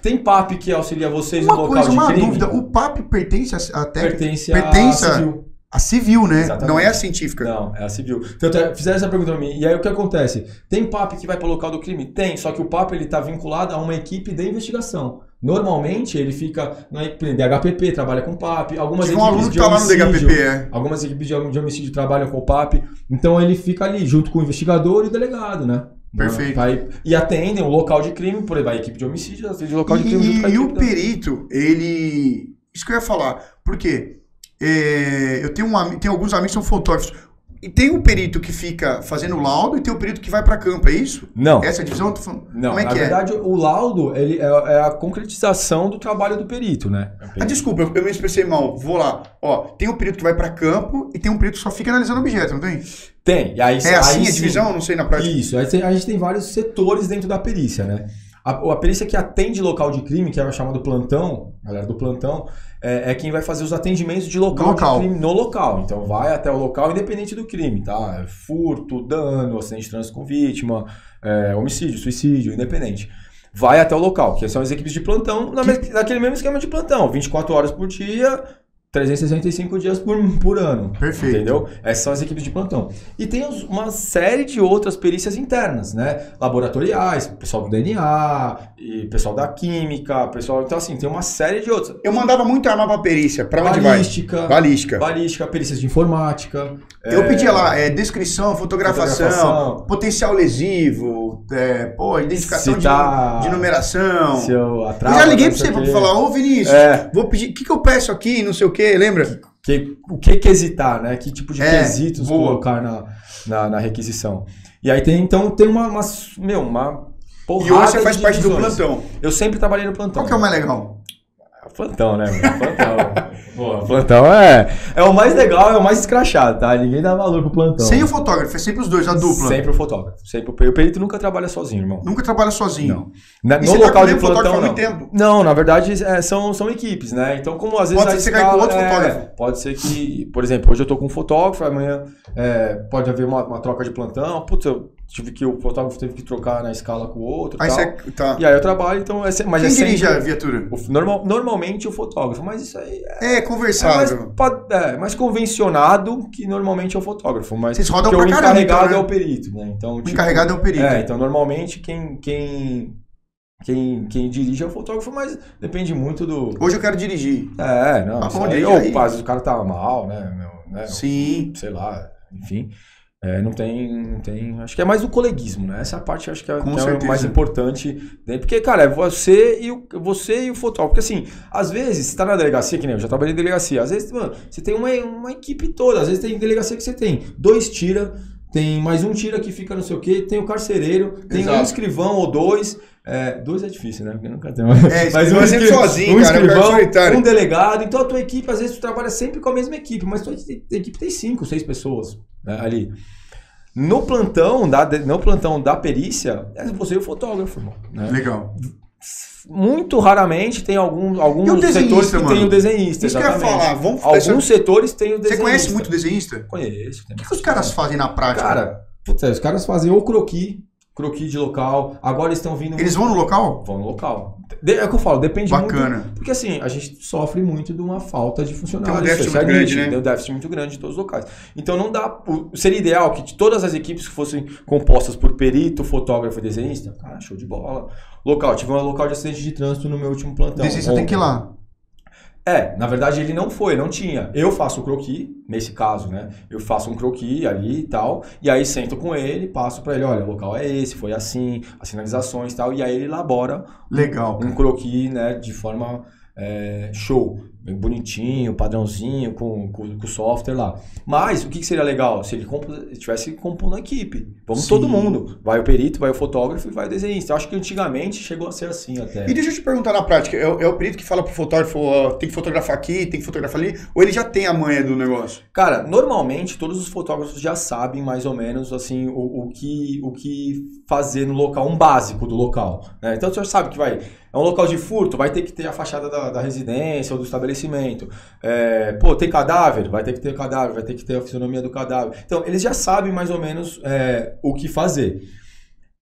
[0.02, 2.26] Tem PAP que auxilia vocês Uma no local coisa, de uma crime?
[2.28, 4.18] dúvida, o PAP pertence a, a técnica?
[4.20, 5.47] Pertence, pertence à a- civil.
[5.70, 6.44] A civil, né?
[6.44, 6.68] Exatamente.
[6.68, 7.44] Não é a científica.
[7.44, 8.22] Não, é a civil.
[8.38, 9.60] Então, fizeram essa pergunta pra mim.
[9.60, 10.46] E aí, o que acontece?
[10.70, 12.06] Tem PAP que vai para o local do crime?
[12.06, 15.24] Tem, só que o PAP ele tá vinculado a uma equipe de investigação.
[15.42, 18.78] Normalmente, ele fica na equipe de HPP, trabalha com PAP.
[18.78, 20.68] Algumas Tive um equipes que de tá homicídio, DHPP, é.
[20.72, 22.82] Algumas equipes de, homicídio trabalham com o PAP.
[23.12, 25.84] Então, ele fica ali junto com o investigador e o delegado, né?
[26.16, 26.58] Perfeito.
[27.04, 29.98] E atendem o local de crime, por exemplo, a equipe de homicídio atende o local
[29.98, 32.56] de crime junto com a E, e o perito, ele.
[32.74, 33.44] Isso que eu ia falar.
[33.66, 34.17] Por quê?
[34.60, 37.14] É, eu tenho, um, tenho alguns amigos que são fotógrafos.
[37.60, 40.44] E tem o perito que fica fazendo o laudo e tem o perito que vai
[40.44, 41.28] pra campo, é isso?
[41.36, 41.64] Não.
[41.64, 42.14] Essa é a divisão?
[42.54, 43.02] Não, Como é na que é?
[43.02, 47.14] verdade, o laudo ele é, é a concretização do trabalho do perito, né?
[47.40, 48.78] Ah, desculpa, eu, eu me expressei mal.
[48.78, 49.24] Vou lá.
[49.42, 51.90] Ó, tem um perito que vai pra campo e tem um perito que só fica
[51.90, 52.80] analisando objeto, não tem?
[53.24, 53.56] Tem.
[53.56, 54.32] E aí, É assim aí a sim.
[54.34, 54.72] divisão?
[54.72, 55.28] Não sei na prática.
[55.32, 55.58] Isso.
[55.66, 58.06] Tem- a gente tem vários setores dentro da perícia, né?
[58.46, 61.96] A, a perícia que atende local de crime, que é o chamado plantão, galera do
[61.96, 62.48] plantão,
[62.82, 64.96] é, é quem vai fazer os atendimentos de local, No local.
[65.00, 65.82] de crime no local.
[65.84, 68.22] Então vai até o local independente do crime, tá?
[68.24, 70.86] É Furto, dano, acidente de trânsito com vítima,
[71.24, 73.10] é, homicídio, suicídio, independente.
[73.54, 76.68] Vai até o local, que são as equipes de plantão, na naquele mesmo esquema de
[76.68, 78.44] plantão, 24 horas por dia,
[78.98, 80.92] 365 dias por, por ano.
[80.98, 81.36] Perfeito.
[81.36, 81.68] Entendeu?
[81.84, 82.88] Essas são as equipes de plantão.
[83.20, 86.28] E tem os- uma série de outras perícias internas, né?
[86.40, 90.64] Laboratoriais, pessoal do DNA, e pessoal da química, pessoal.
[90.64, 91.98] Então, assim, tem uma série de outras.
[92.02, 93.44] Eu mandava muito arma pra perícia.
[93.44, 93.92] Pra onde vai?
[93.98, 94.98] Balística, Balística.
[94.98, 96.76] balística, perícias de informática.
[97.04, 99.86] Eu é, pedia lá, é, descrição, fotografação, Fotografação.
[99.88, 104.38] potencial lesivo, é, pô, identificação de, tá- de numeração.
[104.38, 107.10] Se eu Eu atraso, já liguei pra você o pra falar, ô Vinícius, É.
[107.14, 109.40] vou pedir, o que, que eu peço aqui, não sei o que, lembra?
[109.64, 111.16] Que, o que quesitar, né?
[111.18, 112.48] Que tipo de É, quesitos boa.
[112.48, 113.04] colocar na,
[113.46, 114.46] na, na requisição.
[114.82, 116.02] E aí tem, então, tem uma, uma,
[116.38, 117.08] meu, uma
[117.46, 119.04] porrada E hoje você faz parte do plantão.
[119.22, 120.22] Eu sempre trabalhei no plantão.
[120.22, 120.97] Qual que é o mais legal?
[121.78, 122.26] Plantão, né?
[122.26, 122.58] mano?
[122.58, 123.28] Plantão.
[123.56, 126.76] Pô, plantão é, é o mais legal, é o mais escrachado, tá?
[126.76, 127.86] Ninguém dá valor pro plantão.
[127.86, 129.48] Sem o fotógrafo, é sempre os dois, a dupla.
[129.48, 130.18] Sempre o fotógrafo.
[130.26, 130.72] Sempre o perito.
[130.72, 132.02] O perito nunca trabalha sozinho, irmão.
[132.06, 132.94] Nunca trabalha sozinho.
[132.96, 133.12] Não.
[133.44, 134.62] Na- E no você tá local de plantão, há não.
[134.62, 135.10] muito tempo?
[135.12, 137.38] Não, na verdade é, são, são equipes, né?
[137.40, 139.36] Então, como às vezes Pode ser que você caia com outro é, fotógrafo.
[139.36, 142.04] Pode ser que, por exemplo, hoje eu tô com um fotógrafo, amanhã
[142.36, 144.42] é, pode haver uma, uma troca de plantão.
[144.46, 147.58] Putz, eu tive que o fotógrafo teve que trocar na escala com o outro.
[147.62, 148.36] Aí tal.
[148.36, 148.38] Tá.
[148.40, 150.68] E aí eu trabalho, então é, mas Quem é sempre dirige a viatura?
[150.70, 153.42] o- normal, normalmente o fotógrafo, mas isso aí é É, É
[153.96, 154.12] mais,
[154.70, 158.86] é, mais convencionado que normalmente é o fotógrafo, mas Vocês rodam pra o caramba, encarregado
[158.86, 158.96] então, né?
[158.96, 159.74] é o perito, né?
[159.76, 160.84] Então, O tipo, encarregado é o perito.
[160.86, 162.94] É, então normalmente quem, quem,
[163.64, 166.54] quem, quem dirige é o fotógrafo, mas depende muito do.
[166.60, 167.50] Hoje eu quero dirigir.
[167.58, 168.20] É, não.
[168.20, 168.90] Bom, aí, ou aí.
[168.98, 170.34] às vezes o cara tá mal, né?
[170.38, 171.54] meu, né Sim.
[171.56, 172.70] sei lá, enfim.
[173.28, 174.58] É, não tem, não tem.
[174.62, 175.82] Acho que é mais o coleguismo, né?
[175.82, 178.18] Essa parte eu acho que é, que é mais importante.
[178.26, 178.38] Né?
[178.38, 180.90] Porque, cara, é você e, o, você e o fotógrafo.
[180.90, 183.82] Porque assim, às vezes, você tá na delegacia, que nem eu já trabalhei em delegacia.
[183.82, 186.00] Às vezes, mano, você tem uma, uma equipe toda.
[186.00, 188.16] Às vezes tem delegacia que você tem dois tira,
[188.52, 191.60] tem mais um tira que fica não sei o quê, tem o carcereiro, tem Exato.
[191.60, 192.80] um escrivão ou dois.
[193.06, 194.12] É, dois é difícil, né?
[194.12, 194.66] Porque nunca tem.
[194.66, 197.18] É, escrivão é sempre escri- sozinho, um cara, é um escrivão, solitário.
[197.18, 197.84] um delegado.
[197.84, 200.34] Então a tua equipe, às vezes, tu trabalha sempre com a mesma equipe, mas tua
[200.34, 202.92] equipe tem cinco, seis pessoas né, ali.
[203.76, 207.74] No plantão, da, no plantão da perícia, é você e o fotógrafo, irmão.
[207.94, 208.10] né?
[208.12, 208.56] Legal.
[209.50, 212.28] Muito raramente tem algum, alguns o setores que mano?
[212.30, 213.06] tem o desenhista.
[213.08, 213.60] Isso que eu ia exatamente.
[213.62, 213.74] falar.
[213.76, 215.44] Vamos Alguns setores têm o Você desenhista.
[215.44, 216.40] conhece muito desenhista?
[216.50, 217.06] Conheço.
[217.08, 218.46] tem O que, que os caras fazem na prática?
[218.46, 220.58] Cara, putz, é, os caras fazem ou croquis,
[220.98, 221.96] croquis de local.
[222.02, 222.80] Agora eles estão vindo.
[222.80, 223.64] Eles vão no local?
[223.64, 224.40] Vão no local.
[224.66, 225.98] É o que eu falo, depende Bacana.
[225.98, 226.14] muito.
[226.16, 228.98] Porque assim, a gente sofre muito de uma falta de funcionários.
[228.98, 229.90] Tem um déficit muito grande, né?
[229.90, 231.26] Tem um déficit muito grande em todos os locais.
[231.56, 232.20] Então não dá.
[232.56, 236.96] Seria ideal que todas as equipes fossem compostas por perito, fotógrafo e desenhista.
[237.00, 237.90] Cara, show de bola.
[238.26, 240.66] Local, tive um local de acidente de trânsito no meu último plantão.
[240.66, 241.52] Desenhista tem que ir lá.
[242.48, 244.32] É, na verdade ele não foi, não tinha.
[244.34, 246.30] Eu faço o croquis, nesse caso, né?
[246.50, 250.06] Eu faço um croquis ali e tal, e aí sento com ele, passo para ele,
[250.06, 253.66] olha, o local é esse, foi assim, as sinalizações e tal, e aí ele elabora
[253.92, 256.06] Legal, um croquis, né, de forma
[256.38, 257.38] é, show
[257.76, 260.80] bonitinho, padrãozinho, com, com, com, o software lá.
[261.06, 262.24] Mas o que, que seria legal?
[262.24, 262.48] Se ele
[262.98, 264.28] tivesse compondo a equipe.
[264.46, 264.70] Vamos Sim.
[264.70, 265.40] todo mundo.
[265.44, 267.34] Vai o perito, vai o fotógrafo e vai o desenhista.
[267.34, 269.30] Eu acho que antigamente chegou a ser assim até.
[269.30, 271.80] E deixa eu te perguntar na prática, é, é o perito que fala pro fotógrafo,
[271.80, 274.84] ó, tem que fotografar aqui, tem que fotografar ali, ou ele já tem a manha
[274.84, 275.44] do negócio?
[275.54, 280.12] Cara, normalmente todos os fotógrafos já sabem mais ou menos assim o, o, que, o
[280.12, 282.86] que fazer no local, um básico do local.
[283.02, 283.16] Né?
[283.16, 284.00] Então você sabe que vai
[284.38, 287.20] é um local de furto, vai ter que ter a fachada da, da residência ou
[287.20, 288.08] do estabelecimento.
[288.42, 289.90] É, pô, tem cadáver?
[289.90, 292.18] Vai ter que ter cadáver, vai ter que ter a fisionomia do cadáver.
[292.26, 295.22] Então, eles já sabem mais ou menos é, o que fazer.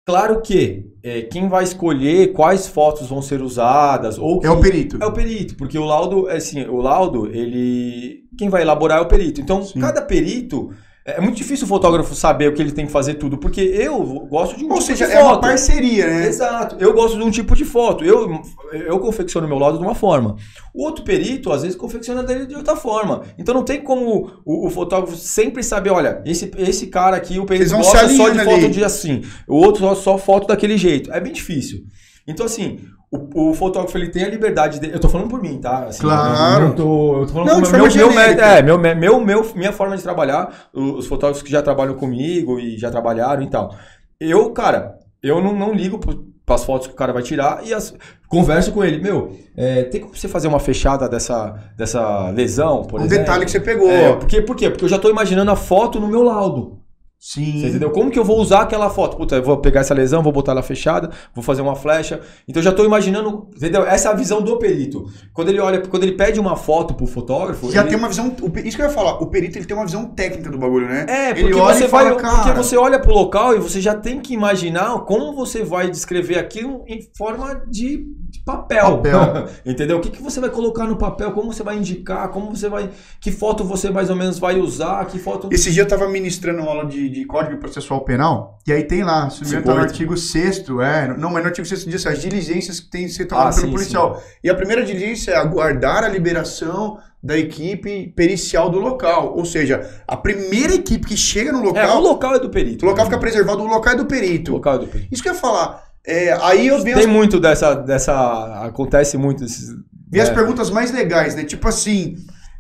[0.06, 5.02] Claro que é, quem vai escolher quais fotos vão ser usadas ou é o perito.
[5.02, 9.08] É o perito, porque o laudo, assim, o laudo, ele quem vai elaborar é o
[9.08, 9.42] perito.
[9.42, 9.80] Então, Sim.
[9.80, 10.72] cada perito
[11.08, 14.04] é muito difícil o fotógrafo saber o que ele tem que fazer tudo, porque eu
[14.28, 15.22] gosto de um Ou tipo seja, de foto.
[15.22, 16.28] é uma parceria, né?
[16.28, 16.78] Exato.
[16.80, 18.04] Eu gosto de um tipo de foto.
[18.04, 18.42] Eu,
[18.74, 20.36] eu confecciono meu lado de uma forma.
[20.74, 23.22] O outro perito, às vezes, confecciona dele de outra forma.
[23.38, 27.46] Então não tem como o, o fotógrafo sempre saber, olha, esse, esse cara aqui, o
[27.46, 31.14] perito gosta só de foto de assim, o outro só, só foto daquele jeito.
[31.14, 31.84] É bem difícil.
[32.28, 32.80] Então, assim,
[33.16, 34.90] o, o, fotógrafo ele tem a liberdade de.
[34.90, 35.86] Eu tô falando por mim, tá?
[35.86, 36.66] Assim, claro.
[36.66, 39.96] Eu, tô, eu tô falando não, por meu, meu, é, meu, meu, meu, minha forma
[39.96, 43.74] de trabalhar, os fotógrafos que já trabalham comigo e já trabalharam e tal.
[44.20, 47.74] Eu, cara, eu não, não ligo para as fotos que o cara vai tirar e
[47.74, 47.94] as,
[48.28, 49.02] converso com ele.
[49.02, 53.18] Meu, é, tem como você fazer uma fechada dessa, dessa lesão, por um exemplo?
[53.18, 53.90] Um detalhe que você pegou.
[53.90, 54.70] É, porque, por quê?
[54.70, 56.85] Porque eu já tô imaginando a foto no meu laudo.
[57.26, 57.60] Sim.
[57.60, 57.90] Você entendeu?
[57.90, 59.18] Como que eu vou usar aquela foto?
[59.18, 62.22] Puta, eu vou pegar essa lesão, vou botar ela fechada, vou fazer uma flecha.
[62.48, 63.84] Então eu já estou imaginando, entendeu?
[63.84, 65.12] Essa é a visão do perito.
[65.34, 67.90] Quando ele olha, quando ele pede uma foto pro fotógrafo, já ele...
[67.90, 68.28] tem uma visão,
[68.64, 71.08] isso que eu ia falar, o perito ele tem uma visão técnica do bagulho, né?
[71.10, 73.96] É, porque ele olha você vai, fala, porque você olha pro local e você já
[73.96, 78.06] tem que imaginar como você vai descrever aquilo em forma de
[78.46, 78.98] papel.
[78.98, 79.48] papel.
[79.66, 79.98] Entendeu?
[79.98, 81.32] O que, que você vai colocar no papel?
[81.32, 82.30] Como você vai indicar?
[82.30, 82.92] Como você vai.
[83.20, 85.06] Que foto você mais ou menos vai usar?
[85.06, 85.50] Que foto.
[85.52, 89.30] Esse dia eu tava ministrando aula de, de Código Processual Penal, e aí tem lá,
[89.30, 91.08] se não tá no artigo 6 é.
[91.18, 93.72] Não, mas no artigo 6 diz as diligências que tem que ser tomadas ah, pelo
[93.72, 94.16] sim, policial.
[94.18, 94.24] Sim.
[94.44, 99.34] E a primeira diligência é aguardar a liberação da equipe pericial do local.
[99.36, 101.84] Ou seja, a primeira equipe que chega no local.
[101.84, 102.86] É, o local é do perito.
[102.86, 104.52] O local fica preservado, o local é do perito.
[104.52, 105.14] O local é do perito.
[105.14, 105.84] Isso que eu ia falar.
[106.06, 108.66] É, aí eu Tem muito dessa, dessa.
[108.66, 109.74] Acontece muito esses.
[110.12, 110.34] Vi as é.
[110.34, 111.46] perguntas mais legais, né?
[111.46, 112.18] Tipo assim.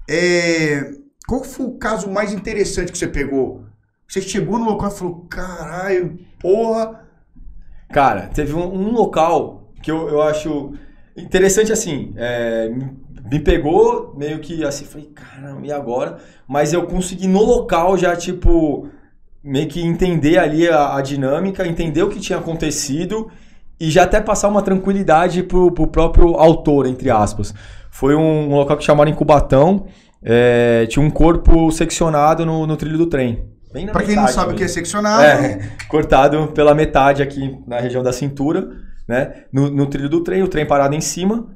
[0.09, 0.91] É,
[1.27, 3.64] qual foi o caso mais interessante que você pegou?
[4.07, 7.03] Você chegou no local e falou: caralho, porra.
[7.91, 10.73] Cara, teve um, um local que eu, eu acho
[11.15, 12.13] interessante assim.
[12.17, 12.69] É,
[13.29, 16.17] me pegou meio que assim, falei, caramba, e agora?
[16.47, 18.89] Mas eu consegui no local já, tipo
[19.43, 23.29] meio que entender ali a, a, dinâmica, entender o que tinha acontecido
[23.79, 27.53] e já até passar uma tranquilidade pro, pro próprio autor, entre aspas.
[27.91, 29.85] Foi um, um local que chamaram Incubatão,
[30.23, 33.54] é, tinha um corpo seccionado no, no trilho do trem.
[33.91, 35.23] Para quem não sabe o que é seccionado...
[35.23, 38.69] É, cortado pela metade aqui na região da cintura,
[39.07, 39.45] né?
[39.51, 41.47] No, no trilho do trem, o trem parado em cima,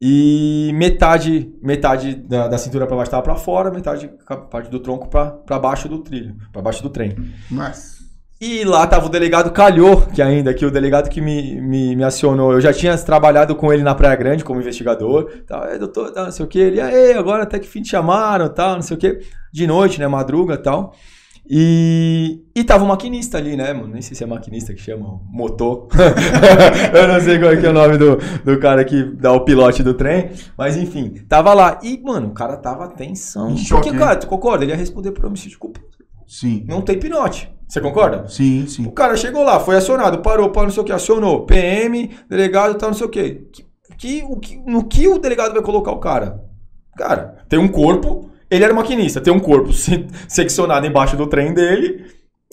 [0.00, 4.08] e metade metade da, da cintura para baixo estava para fora, metade
[4.50, 7.16] parte do tronco para baixo do trilho, para baixo do trem.
[7.50, 7.98] Mas...
[8.40, 12.04] E lá tava o delegado Calhou, que ainda que o delegado que me, me, me,
[12.04, 16.12] acionou, eu já tinha trabalhado com ele na Praia Grande como investigador, tal, é, doutor,
[16.12, 18.82] tal, não sei o que, ele, aí, agora até que fim te chamaram, tal, não
[18.82, 19.18] sei o que,
[19.52, 20.94] de noite, né, madruga, tal.
[21.50, 23.88] E, e tava o maquinista ali, né, mano?
[23.88, 25.88] Nem sei se é maquinista que chama, motor.
[26.92, 29.40] eu não sei qual é, que é o nome do, do cara que dá o
[29.40, 30.30] pilote do trem.
[30.58, 31.80] Mas enfim, tava lá.
[31.82, 33.54] E, mano, o cara tava tensão.
[33.70, 34.62] Porque, cara, tu concorda?
[34.62, 35.86] Ele ia responder por homicídio culposo.
[36.26, 36.66] Sim.
[36.68, 37.50] Não tem pinote.
[37.66, 38.28] Você concorda?
[38.28, 38.86] Sim, sim.
[38.86, 41.46] O cara chegou lá, foi acionado, parou, parou, não sei o que, acionou.
[41.46, 43.46] PM, delegado, tal, não sei o que.
[43.96, 44.58] Que, o que.
[44.66, 46.42] No que o delegado vai colocar o cara?
[46.96, 49.70] Cara, tem um corpo ele era maquinista, tem um corpo
[50.28, 52.06] seccionado embaixo do trem dele,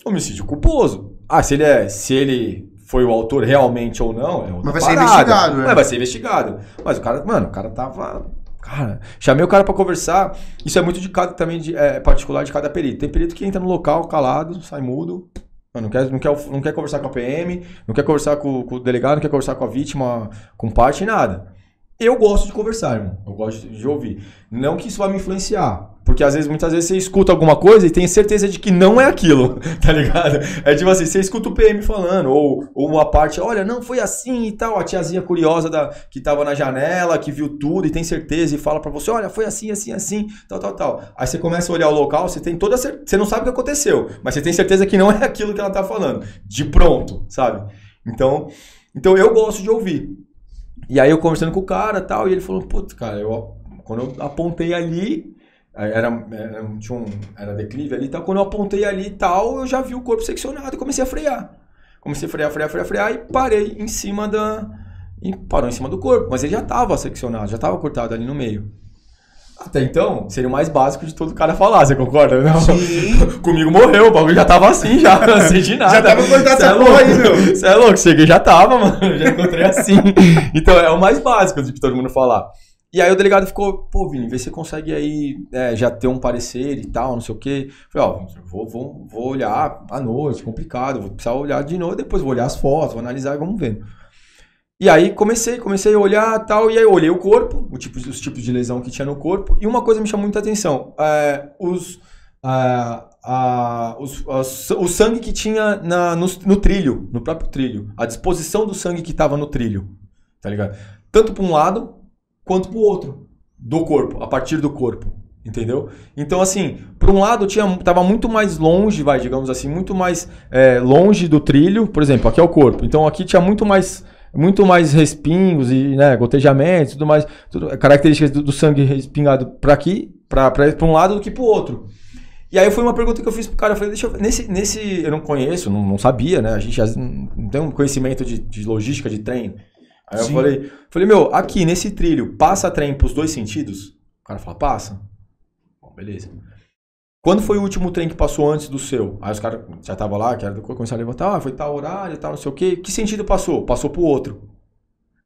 [0.04, 1.16] homicídio culposo.
[1.28, 4.80] Ah, se ele é, se ele foi o autor realmente ou não, é Mas vai
[4.80, 4.82] parada.
[4.82, 5.64] ser investigado, né?
[5.66, 6.60] Mas vai ser investigado.
[6.84, 8.26] Mas o cara, mano, o cara tava
[8.66, 10.36] Cara, chamei o cara para conversar.
[10.64, 12.98] Isso é muito de cada também de, é, particular de cada perito.
[12.98, 15.30] Tem perito que entra no local calado, sai mudo.
[15.72, 18.76] Não quer, não, quer, não quer conversar com a PM, não quer conversar com, com
[18.76, 21.54] o delegado, não quer conversar com a vítima, com parte, nada.
[21.98, 23.18] Eu gosto de conversar, irmão.
[23.26, 24.22] Eu gosto de ouvir.
[24.50, 25.96] Não que isso vá me influenciar.
[26.04, 29.00] Porque às vezes, muitas vezes você escuta alguma coisa e tem certeza de que não
[29.00, 30.38] é aquilo, tá ligado?
[30.64, 33.98] É tipo assim, você escuta o PM falando, ou, ou uma parte, olha, não, foi
[33.98, 37.90] assim e tal, a tiazinha curiosa da, que tava na janela, que viu tudo e
[37.90, 41.02] tem certeza e fala para você, olha, foi assim, assim, assim, tal, tal, tal.
[41.16, 43.44] Aí você começa a olhar o local, você tem toda certeza, você não sabe o
[43.44, 46.66] que aconteceu, mas você tem certeza que não é aquilo que ela tá falando, de
[46.66, 47.68] pronto, sabe?
[48.06, 48.46] Então,
[48.94, 50.25] então eu gosto de ouvir.
[50.88, 54.02] E aí eu conversando com o cara tal, e ele falou, putz, cara, eu, quando
[54.02, 55.36] eu apontei ali,
[55.74, 57.04] era, era, tinha um,
[57.36, 58.22] era declive ali e tal.
[58.22, 61.06] Quando eu apontei ali e tal, eu já vi o corpo seccionado e comecei a
[61.06, 61.54] frear.
[62.00, 64.68] Comecei a frear, frear, frear, frear e parei em cima da.
[65.20, 66.28] E parou em cima do corpo.
[66.30, 68.72] Mas ele já estava seccionado, já estava cortado ali no meio.
[69.58, 72.42] Até então, seria o mais básico de todo cara falar, você concorda?
[72.42, 72.60] Não?
[72.60, 73.16] Sim.
[73.42, 75.94] Comigo morreu, o bagulho já tava assim, já, não sei de nada.
[75.94, 77.36] Já tava cortado essa é porra aí, meu.
[77.36, 79.18] Você é louco, cheguei já tava, mano.
[79.18, 79.94] Já encontrei assim.
[80.54, 82.50] Então, é o mais básico de todo mundo falar.
[82.92, 86.06] E aí o delegado ficou, pô, Vini, vê se você consegue aí é, já ter
[86.06, 87.68] um parecer e tal, não sei o quê.
[87.90, 92.22] Falei, ó, vou, vou, vou olhar à noite, complicado, vou precisar olhar de novo, depois
[92.22, 93.82] vou olhar as fotos, vou analisar e vamos ver.
[94.78, 98.20] E aí comecei, comecei a olhar tal, e aí olhei o corpo, o tipo, os
[98.20, 101.48] tipos de lesão que tinha no corpo, e uma coisa me chamou muita atenção, é,
[101.58, 101.98] os,
[103.98, 108.66] os, os, o sangue que tinha na, no, no trilho, no próprio trilho, a disposição
[108.66, 109.88] do sangue que estava no trilho,
[110.42, 110.76] tá ligado?
[111.10, 111.94] Tanto para um lado
[112.44, 113.28] quanto para o outro
[113.58, 115.12] do corpo, a partir do corpo.
[115.46, 115.90] Entendeu?
[116.16, 120.28] Então, assim, por um lado, tinha, tava muito mais longe, vai, digamos assim, muito mais
[120.50, 121.86] é, longe do trilho.
[121.86, 122.84] Por exemplo, aqui é o corpo.
[122.84, 124.04] Então, aqui tinha muito mais
[124.34, 129.72] muito mais respingos e né, gotejamentos, tudo mais, tudo, características do, do sangue respingado para
[129.72, 131.88] aqui, para um lado do que para o outro.
[132.50, 134.50] E aí foi uma pergunta que eu fiz pro cara, eu falei, deixa eu nesse,
[134.50, 136.50] nesse eu não conheço, não, não sabia, né?
[136.50, 139.56] A gente não tem um conhecimento de, de logística de trem.
[140.08, 140.28] Aí Sim.
[140.28, 143.88] eu falei, falei, meu, aqui nesse trilho, passa trem pros dois sentidos?
[144.22, 145.00] O cara fala, passa.
[145.82, 146.30] Bom, beleza.
[147.26, 149.18] Quando foi o último trem que passou antes do seu?
[149.20, 152.14] Aí os caras já estavam lá, que era começaram a levantar, ah, foi tal horário
[152.14, 152.76] e tal, não sei o quê.
[152.76, 153.66] Que sentido passou?
[153.66, 154.48] Passou pro outro.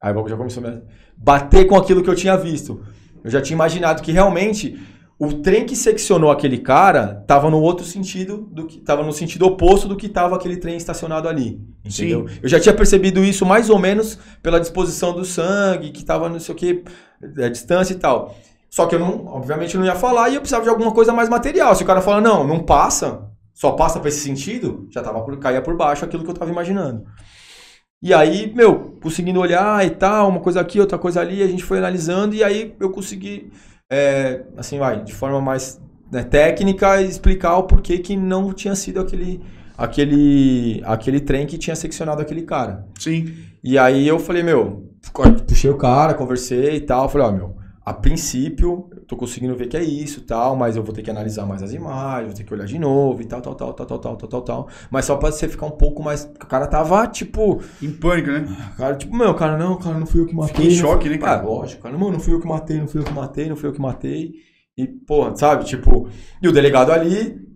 [0.01, 0.81] Aí já começou a
[1.15, 2.81] bater com aquilo que eu tinha visto.
[3.23, 4.81] Eu já tinha imaginado que realmente
[5.19, 9.45] o trem que seccionou aquele cara estava no outro sentido do que estava no sentido
[9.45, 12.27] oposto do que estava aquele trem estacionado ali, entendeu?
[12.27, 12.39] Sim.
[12.41, 16.39] Eu já tinha percebido isso mais ou menos pela disposição do sangue, que estava não
[16.39, 16.83] sei o que,
[17.37, 18.35] a distância e tal.
[18.71, 21.27] Só que eu não, obviamente, não ia falar e eu precisava de alguma coisa mais
[21.27, 21.75] material.
[21.75, 25.37] Se o cara fala não, não passa, só passa para esse sentido, já tava por
[25.37, 27.03] caía por baixo aquilo que eu estava imaginando.
[28.01, 31.63] E aí, meu, conseguindo olhar e tal, uma coisa aqui, outra coisa ali, a gente
[31.63, 33.51] foi analisando e aí eu consegui
[33.91, 35.79] é, assim, vai, de forma mais
[36.09, 39.41] né, técnica, explicar o porquê que não tinha sido aquele,
[39.77, 42.87] aquele, aquele trem que tinha seccionado aquele cara.
[42.97, 43.35] Sim.
[43.61, 44.89] E aí eu falei, meu,
[45.45, 49.67] puxei o cara, conversei e tal, falei, ó, meu, a princípio, eu tô conseguindo ver
[49.67, 52.37] que é isso e tal, mas eu vou ter que analisar mais as imagens, vou
[52.37, 54.67] ter que olhar de novo e tal, tal, tal, tal, tal, tal, tal, tal, tal.
[54.91, 56.23] Mas só pra você ficar um pouco mais.
[56.23, 57.59] O cara tava, tipo.
[57.81, 58.45] Em pânico, né?
[58.77, 60.53] Cara, tipo, meu, cara, não, cara, não fui eu que matei.
[60.53, 61.41] Fiquei em choque, né, cara?
[61.41, 63.55] Ah, lógico, cara, mano, não fui eu que matei, não fui eu que matei, não
[63.55, 64.33] fui eu que matei.
[64.77, 66.07] E, porra, sabe, tipo.
[66.39, 67.49] E o delegado ali.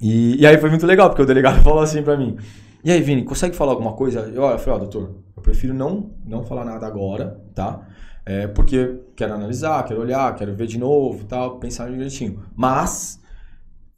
[0.00, 2.38] E, e aí foi muito legal, porque o delegado falou assim pra mim.
[2.82, 4.20] E aí, Vini, consegue falar alguma coisa?
[4.20, 7.86] Eu, eu falei, ó, oh, doutor, eu prefiro não, não falar nada agora, tá?
[8.28, 12.42] É, porque quero analisar, quero olhar, quero ver de novo tal, pensar direitinho.
[12.54, 13.18] Mas,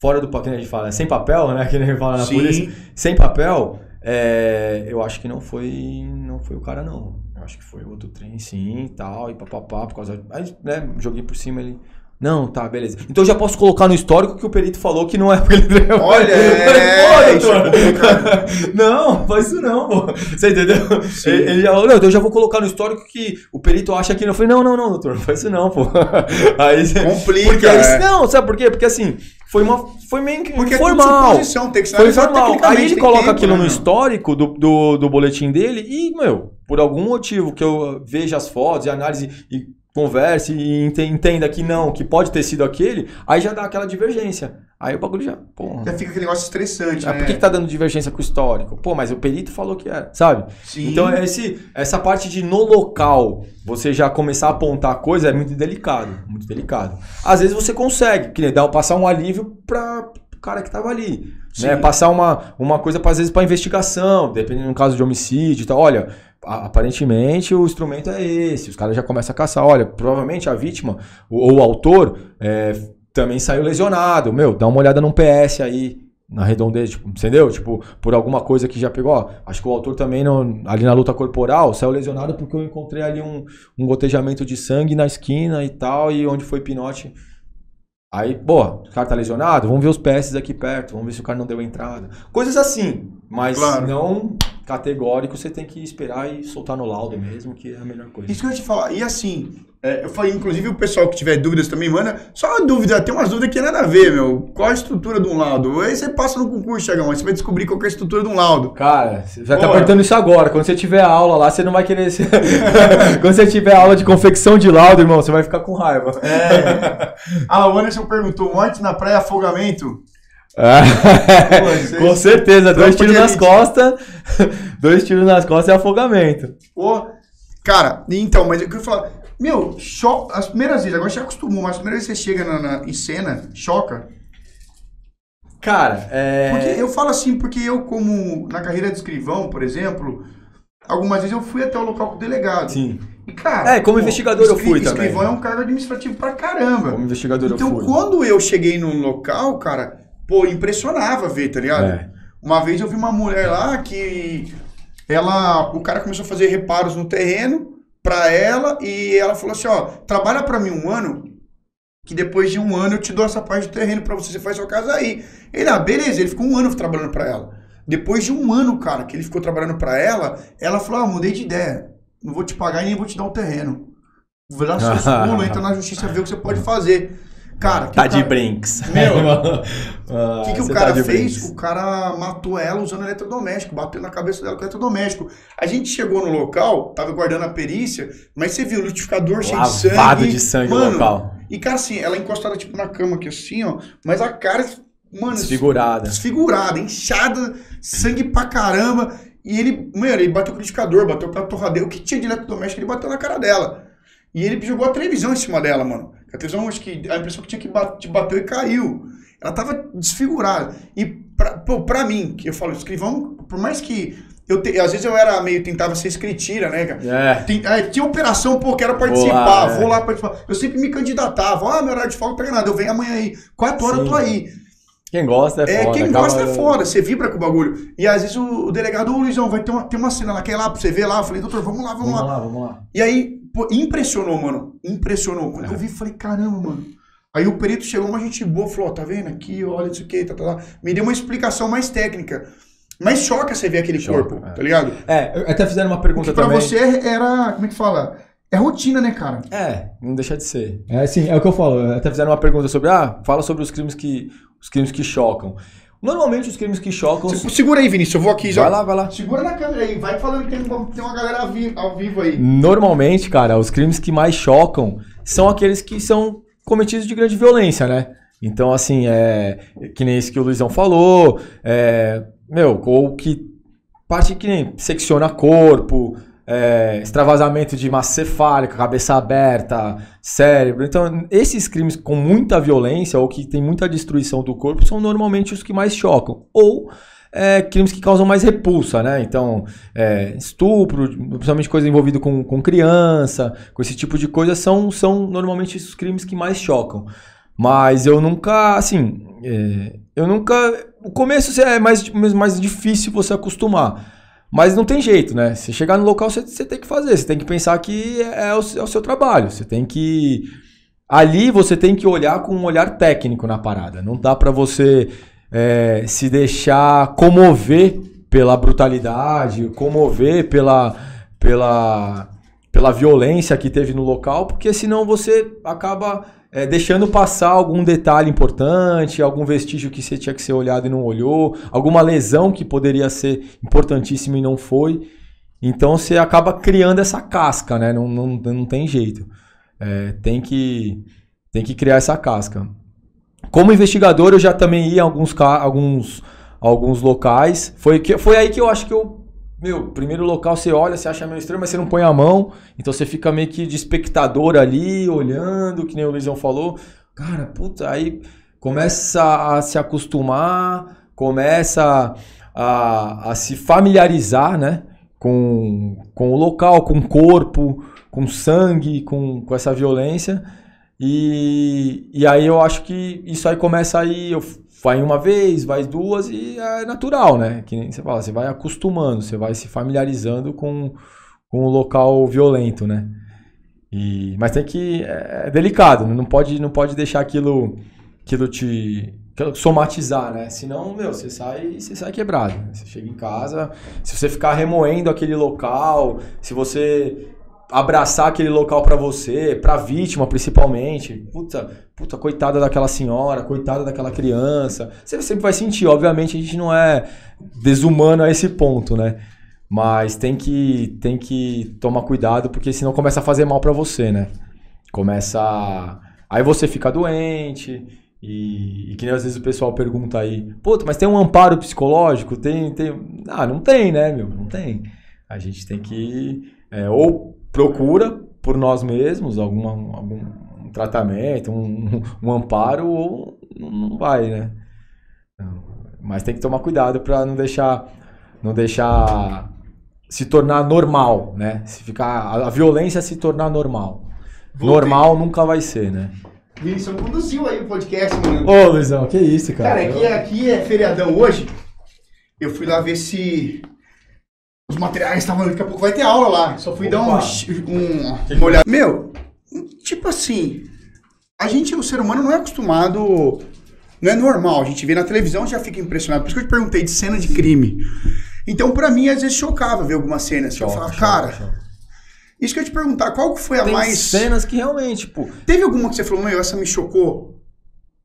[0.00, 1.66] fora do papel, a gente fala, sem papel, né?
[1.68, 2.36] Que nem fala na Sim.
[2.36, 7.18] polícia, sem papel, é, eu acho que não foi, não foi o cara, não.
[7.34, 10.24] Eu acho que foi outro trem, sim, e tal, e papapá, por causa.
[10.30, 11.76] Aí, né, joguei por cima ele.
[12.20, 12.98] Não, tá, beleza.
[13.08, 15.54] Então eu já posso colocar no histórico que o perito falou que não é porque
[15.54, 17.38] ele Olha, é, é
[18.74, 20.12] Não, faz isso não, pô.
[20.12, 21.02] Você entendeu?
[21.02, 21.30] Sim.
[21.30, 24.14] Ele já falou, não, então eu já vou colocar no histórico que o perito acha
[24.14, 24.32] que não.
[24.32, 25.86] Eu falei, não, não, não, doutor, não faz isso não, pô.
[26.58, 27.98] Aí, Complica, porque é.
[27.98, 28.70] Não, sabe por quê?
[28.70, 29.16] Porque assim,
[29.50, 31.38] foi uma foi meio que Porque informal.
[31.38, 32.58] É tem que foi formal.
[32.62, 36.52] Aí ele coloca tempo, aquilo né, no histórico do, do, do boletim dele e, meu,
[36.68, 41.62] por algum motivo que eu veja as fotos e análise e converse e entenda que
[41.62, 44.58] não, que pode ter sido aquele, aí já dá aquela divergência.
[44.78, 45.36] Aí o bagulho já.
[45.54, 45.84] Porra.
[45.84, 47.06] Já fica aquele negócio estressante.
[47.06, 47.18] Ah, né?
[47.18, 48.78] Por que, que tá dando divergência com o histórico?
[48.78, 50.50] Pô, mas o perito falou que era, sabe?
[50.64, 50.88] Sim.
[50.88, 55.54] Então, esse, essa parte de no local você já começar a apontar coisa é muito
[55.54, 56.20] delicado.
[56.26, 56.98] Muito delicado.
[57.22, 61.34] Às vezes você consegue, que dá passar um alívio para o cara que tava ali.
[61.58, 61.76] Né?
[61.76, 65.78] Passar uma, uma coisa, às vezes, para investigação, dependendo do caso de homicídio e tal.
[65.78, 66.08] Olha,
[66.42, 68.70] aparentemente o instrumento é esse.
[68.70, 69.64] Os caras já começam a caçar.
[69.64, 70.98] Olha, provavelmente a vítima
[71.28, 72.72] ou o autor é,
[73.12, 74.32] também saiu lesionado.
[74.32, 75.98] Meu, dá uma olhada num PS aí.
[76.28, 77.50] na redondeza, tipo, entendeu?
[77.50, 79.12] Tipo, por alguma coisa que já pegou.
[79.12, 82.62] Ó, acho que o autor também, não, ali na luta corporal, saiu lesionado porque eu
[82.62, 83.44] encontrei ali um,
[83.78, 87.12] um gotejamento de sangue na esquina e tal, e onde foi pinote.
[88.12, 91.20] Aí, pô, o cara tá lesionado, vamos ver os PS aqui perto, vamos ver se
[91.20, 92.10] o cara não deu entrada.
[92.32, 93.86] Coisas assim, mas claro.
[93.86, 94.36] não
[94.70, 98.30] categórico, você tem que esperar e soltar no laudo mesmo, que é a melhor coisa.
[98.30, 98.92] Isso que eu ia te falar.
[98.92, 99.52] E assim,
[99.82, 102.20] é, eu falei, inclusive o pessoal que tiver dúvidas também, manda.
[102.32, 104.50] Só uma dúvida, tem umas dúvidas que nada a ver, meu.
[104.54, 105.80] Qual a estrutura de um laudo?
[105.80, 108.28] Aí você passa no concurso, Chagão, aí você vai descobrir qual é a estrutura de
[108.28, 108.70] um laudo.
[108.70, 110.50] Cara, você já tá apertando isso agora.
[110.50, 112.08] Quando você tiver aula lá, você não vai querer.
[113.20, 116.12] Quando você tiver aula de confecção de laudo, irmão, você vai ficar com raiva.
[116.22, 117.14] É.
[117.48, 120.04] ah, o Anderson perguntou: morte na praia, afogamento?
[120.60, 123.94] Pô, Com certeza, dois tiros nas costas,
[124.78, 126.54] dois tiros nas costas é afogamento.
[126.74, 127.06] Pô,
[127.64, 131.72] cara, então, mas eu queria falar, meu, choca, as primeiras vezes, agora você acostumou, mas
[131.72, 134.08] as primeiras vezes que você chega na, na, em cena, choca.
[135.62, 136.50] Cara, é.
[136.50, 140.24] Porque eu falo assim, porque eu, como na carreira de escrivão, por exemplo,
[140.86, 142.70] algumas vezes eu fui até o local com o delegado.
[142.70, 142.98] Sim.
[143.26, 143.76] E, cara.
[143.76, 145.06] É, como pô, investigador eu fui também.
[145.06, 146.92] Escrivão é um cargo administrativo pra caramba.
[146.92, 147.82] Como investigador então, eu fui.
[147.82, 151.86] Então, quando eu cheguei num local, cara, pô, impressionava ver, tá ligado?
[151.86, 152.08] É.
[152.40, 154.54] Uma vez eu vi uma mulher lá que
[155.08, 159.66] ela, o cara começou a fazer reparos no terreno para ela e ela falou assim,
[159.66, 161.24] ó, trabalha para mim um ano
[162.06, 164.38] que depois de um ano eu te dou essa parte do terreno para você, você
[164.38, 165.24] faz sua casa aí.
[165.52, 167.58] Ele, ah, beleza, ele ficou um ano trabalhando para ela.
[167.86, 171.32] Depois de um ano, cara, que ele ficou trabalhando para ela, ela falou, ah, mudei
[171.32, 171.90] de ideia,
[172.22, 173.88] não vou te pagar e nem vou te dar um terreno.
[174.48, 177.18] Vou dar seus pulos, entra na justiça, ver o que você pode fazer.
[177.60, 178.80] Cara, tá de brinks.
[178.88, 179.12] Meu,
[180.08, 181.06] o que, que o cara tá fez?
[181.06, 181.50] Brinks.
[181.50, 185.30] O cara matou ela usando eletrodoméstico, bateu na cabeça dela com eletrodoméstico.
[185.60, 189.60] A gente chegou no local, tava guardando a perícia, mas você viu o liquidificador cheio
[189.60, 189.94] de sangue.
[189.94, 191.34] Lavado de sangue mano, no local.
[191.50, 194.64] E, cara, assim, ela encostada tipo na cama aqui assim, ó, mas a cara,
[195.12, 195.36] mano.
[195.36, 196.08] Desfigurada.
[196.08, 199.14] Desfigurada, inchada, sangue pra caramba.
[199.44, 201.86] E ele, mano, ele bateu com o liquidificador, bateu com a torradeira.
[201.86, 203.84] O que tinha de eletrodoméstico, ele bateu na cara dela.
[204.34, 206.12] E ele jogou a televisão em cima dela, mano.
[206.32, 209.06] A televisão, acho que a impressão que tinha que bateu e caiu.
[209.42, 210.74] Ela tava desfigurada.
[210.96, 214.18] E pra, pô, pra mim, que eu falo, escrivão, por mais que
[214.50, 217.00] eu te, às vezes eu era meio, tentava ser escritira, né, cara?
[217.04, 217.34] É.
[217.44, 219.78] Tem, é, tinha operação, pô, quero participar, vou lá, é.
[219.78, 220.44] vou lá participar.
[220.48, 223.38] Eu sempre me candidatava, ah, meu horário de folga tá ganhado, eu venho amanhã aí,
[223.56, 224.04] quatro horas Sim.
[224.04, 224.48] eu tô aí.
[225.10, 225.98] Quem gosta é, é foda.
[225.98, 227.92] Quem gosta é foda, você vibra com o bagulho.
[227.98, 230.42] E às vezes o, o delegado, ô Luizão, vai ter uma, tem uma cena lá,
[230.42, 231.18] quer ir lá pra você ver lá?
[231.18, 232.26] Eu falei, doutor, vamos lá, vamos, vamos lá.
[232.26, 232.38] lá.
[232.38, 234.78] Vamos lá, E aí, pô, impressionou, mano.
[234.84, 235.52] Impressionou.
[235.52, 235.74] Quando é.
[235.74, 236.86] eu vi, falei, caramba, mano.
[237.32, 240.34] Aí o perito chegou, uma gente boa, falou, tá vendo aqui, olha isso aqui, tá,
[240.34, 240.64] tá, tá.
[240.82, 242.48] Me deu uma explicação mais técnica.
[243.00, 244.50] Mas choca você ver aquele choca, corpo, é.
[244.50, 244.92] tá ligado?
[245.06, 246.58] É, até fizeram uma pergunta Porque também.
[246.58, 248.18] Pra você era, como é que fala?
[248.50, 249.42] É rotina, né, cara?
[249.50, 250.84] É, não deixa de ser.
[250.88, 251.92] É assim, é o que eu falo.
[251.92, 254.28] Até fizeram uma pergunta sobre, ah, fala sobre os crimes que,
[254.60, 255.56] os crimes que chocam.
[256.02, 257.28] Normalmente os crimes que chocam.
[257.28, 258.62] Segura aí, Vinícius, eu vou aqui já.
[258.62, 259.10] Vai lá, vai lá.
[259.10, 261.40] Segura na câmera aí, vai falando que tem, tem uma galera
[261.76, 262.38] ao vivo aí.
[262.38, 267.86] Normalmente, cara, os crimes que mais chocam são aqueles que são cometidos de grande violência,
[267.86, 268.12] né?
[268.40, 269.58] Então, assim, é.
[269.94, 272.24] Que nem esse que o Luizão falou, é.
[272.48, 273.48] Meu, ou que.
[274.08, 276.16] Parte que nem secciona corpo,
[276.50, 280.84] é, extravasamento de massa cefálica, cabeça aberta, cérebro.
[280.84, 285.54] Então, esses crimes com muita violência ou que tem muita destruição do corpo são normalmente
[285.54, 286.46] os que mais chocam.
[286.52, 286.90] Ou
[287.32, 289.22] é, crimes que causam mais repulsa, né?
[289.22, 289.64] Então,
[289.94, 295.28] é, estupro, principalmente coisa envolvida com, com criança, com esse tipo de coisa, são, são
[295.28, 297.06] normalmente os crimes que mais chocam.
[297.56, 300.54] Mas eu nunca, assim, é, eu nunca.
[301.04, 304.19] O começo é mais, mais difícil você acostumar.
[304.52, 305.54] Mas não tem jeito, né?
[305.54, 307.16] Você chegar no local, você, você tem que fazer.
[307.16, 309.50] Você tem que pensar que é o, é o seu trabalho.
[309.50, 310.44] Você tem que.
[311.08, 314.02] Ali você tem que olhar com um olhar técnico na parada.
[314.02, 315.08] Não dá para você
[315.50, 320.94] é, se deixar comover pela brutalidade, comover pela,
[321.38, 322.28] pela,
[322.70, 328.28] pela violência que teve no local, porque senão você acaba é, deixando passar algum detalhe
[328.28, 332.64] importante, algum vestígio que você tinha que ser olhado e não olhou, alguma lesão que
[332.64, 335.08] poderia ser importantíssima e não foi.
[335.62, 337.92] Então você acaba criando essa casca, né?
[337.92, 339.26] Não, não, não tem jeito.
[339.78, 341.04] É, tem, que,
[341.52, 342.68] tem que criar essa casca.
[343.50, 346.22] Como investigador, eu já também ia em alguns, alguns,
[346.60, 347.74] alguns locais.
[347.76, 349.19] Foi, que, foi aí que eu acho que eu
[349.60, 352.52] meu, primeiro local você olha, você acha meio estranho, mas você não põe a mão.
[352.78, 356.78] Então você fica meio que de espectador ali, olhando, que nem o Luizão falou.
[357.14, 358.22] Cara, puta, aí
[358.58, 362.14] começa a se acostumar, começa
[362.54, 364.84] a, a se familiarizar, né?
[365.18, 370.42] Com, com o local, com o corpo, com sangue, com, com essa violência.
[370.98, 374.32] E, e aí eu acho que isso aí começa aí.
[374.32, 374.42] Eu
[374.82, 377.62] vai uma vez, vai duas e é natural, né?
[377.66, 380.94] Que nem você fala, você vai acostumando, você vai se familiarizando com,
[381.48, 383.08] com o local violento, né?
[383.92, 385.02] E, mas tem que.
[385.02, 387.76] É, é delicado, não pode, não pode deixar aquilo,
[388.24, 389.14] aquilo te.
[389.54, 390.48] somatizar, né?
[390.48, 392.54] Senão, meu, você sai, você sai quebrado.
[392.54, 392.68] Né?
[392.72, 397.28] Você chega em casa, se você ficar remoendo aquele local, se você
[397.70, 401.14] abraçar aquele local para você, pra vítima principalmente.
[401.32, 404.90] Puta, puta, coitada daquela senhora, coitada daquela criança.
[405.04, 407.08] Você sempre vai sentir, obviamente a gente não é
[407.62, 409.20] desumano a esse ponto, né?
[409.68, 414.10] Mas tem que, tem que tomar cuidado, porque senão começa a fazer mal para você,
[414.10, 414.28] né?
[414.92, 415.40] Começa.
[415.40, 416.00] A...
[416.28, 417.86] Aí você fica doente.
[418.22, 421.56] E, e, que nem às vezes o pessoal pergunta aí, puta, mas tem um amparo
[421.56, 422.36] psicológico?
[422.36, 423.22] Tem, tem.
[423.28, 424.28] Ah, não tem, né, meu?
[424.28, 424.82] Não tem.
[425.28, 426.52] A gente tem que.
[426.70, 428.10] É, ou procura
[428.42, 430.20] por nós mesmos alguma, algum
[430.72, 434.50] tratamento, um, um amparo, ou não vai, né?
[436.00, 437.88] Mas tem que tomar cuidado para não deixar,
[438.42, 439.50] não deixar
[440.08, 441.62] se tornar normal, né?
[441.66, 444.08] Se ficar a, violência se tornar normal.
[444.54, 444.68] Voltei.
[444.68, 446.10] Normal nunca vai ser, né?
[446.60, 448.50] Vinícius conduziu aí o podcast, mano.
[448.50, 449.70] Ô, Luizão, que isso, cara?
[449.70, 451.46] Cara, aqui, aqui é feriadão hoje.
[452.38, 453.62] Eu fui lá ver se
[454.70, 455.46] os materiais estavam.
[455.46, 456.58] Daqui a pouco vai ter aula lá.
[456.58, 456.96] Só fui Opa.
[456.96, 458.64] dar um, um, uma olhada.
[458.66, 459.12] Meu,
[459.84, 460.64] tipo assim,
[461.38, 463.40] a gente, o ser humano, não é acostumado.
[464.00, 464.62] Não é normal.
[464.62, 466.22] A gente vê na televisão já fica impressionado.
[466.22, 467.78] Por isso que eu te perguntei de cena de crime.
[468.46, 470.56] Então, para mim, às vezes chocava ver algumas cenas.
[470.56, 471.60] Choca, eu falava, cara.
[472.40, 473.98] Isso que eu ia te perguntar, qual que foi a Tem mais.
[473.98, 475.28] cenas que realmente, tipo.
[475.44, 477.29] Teve alguma que você falou, meu, essa me chocou?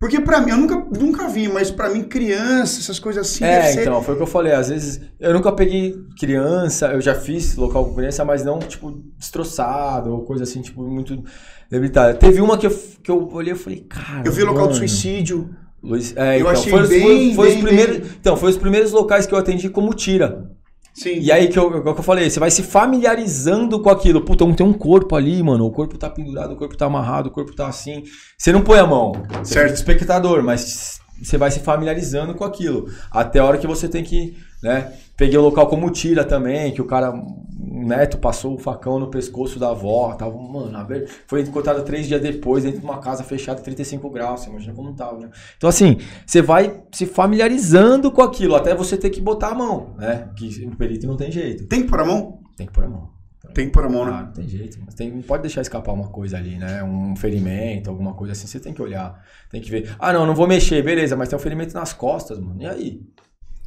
[0.06, 3.44] Porque para mim, eu nunca, nunca vi, mas para mim, criança, essas coisas assim.
[3.44, 4.54] É, então, foi o que eu falei.
[4.54, 9.02] Às vezes, eu nunca peguei criança, eu já fiz local com criança, mas não, tipo,
[9.18, 11.24] destroçado ou coisa assim, tipo, muito
[11.72, 12.14] debilitada.
[12.14, 14.22] Teve uma que eu, que eu olhei e falei, cara.
[14.24, 15.50] Eu vi o local do suicídio.
[15.82, 18.10] Luiz, é, eu então, achei foi, bem, foi, foi bem, os primeiros, bem...
[18.20, 20.52] Então, foi os primeiros locais que eu atendi como tira.
[20.96, 21.20] Sim.
[21.20, 24.22] E aí que eu, que eu falei, você vai se familiarizando com aquilo.
[24.22, 25.66] Puta, tem um corpo ali, mano.
[25.66, 28.04] O corpo tá pendurado, o corpo tá amarrado, o corpo tá assim.
[28.38, 29.12] Você não põe a mão.
[29.44, 29.74] Você certo.
[29.74, 32.90] espectador, mas você vai se familiarizando com aquilo.
[33.12, 34.94] Até a hora que você tem que, né?
[35.18, 39.10] Peguei o local como tira também, que o cara, o neto passou o facão no
[39.10, 40.78] pescoço da avó, tava, mano,
[41.26, 44.94] foi encontrado três dias depois dentro de uma casa fechada 35 graus, você imagina como
[44.94, 45.30] tava, né?
[45.58, 49.96] Então assim, você vai se familiarizando com aquilo, até você ter que botar a mão,
[49.98, 50.30] né?
[50.36, 51.66] Que o perito não tem jeito.
[51.68, 52.40] Tem que pôr a mão?
[52.58, 53.16] Tem que pôr a mão.
[53.54, 54.12] Tem que pôr a mão, né?
[54.14, 54.78] Ah, não tem jeito.
[54.86, 56.84] Mas tem, não pode deixar escapar uma coisa ali, né?
[56.84, 58.48] Um ferimento, alguma coisa assim.
[58.48, 59.96] Você tem que olhar, tem que ver.
[59.98, 62.62] Ah, não, não vou mexer, beleza, mas tem um ferimento nas costas, mano.
[62.62, 63.02] E aí?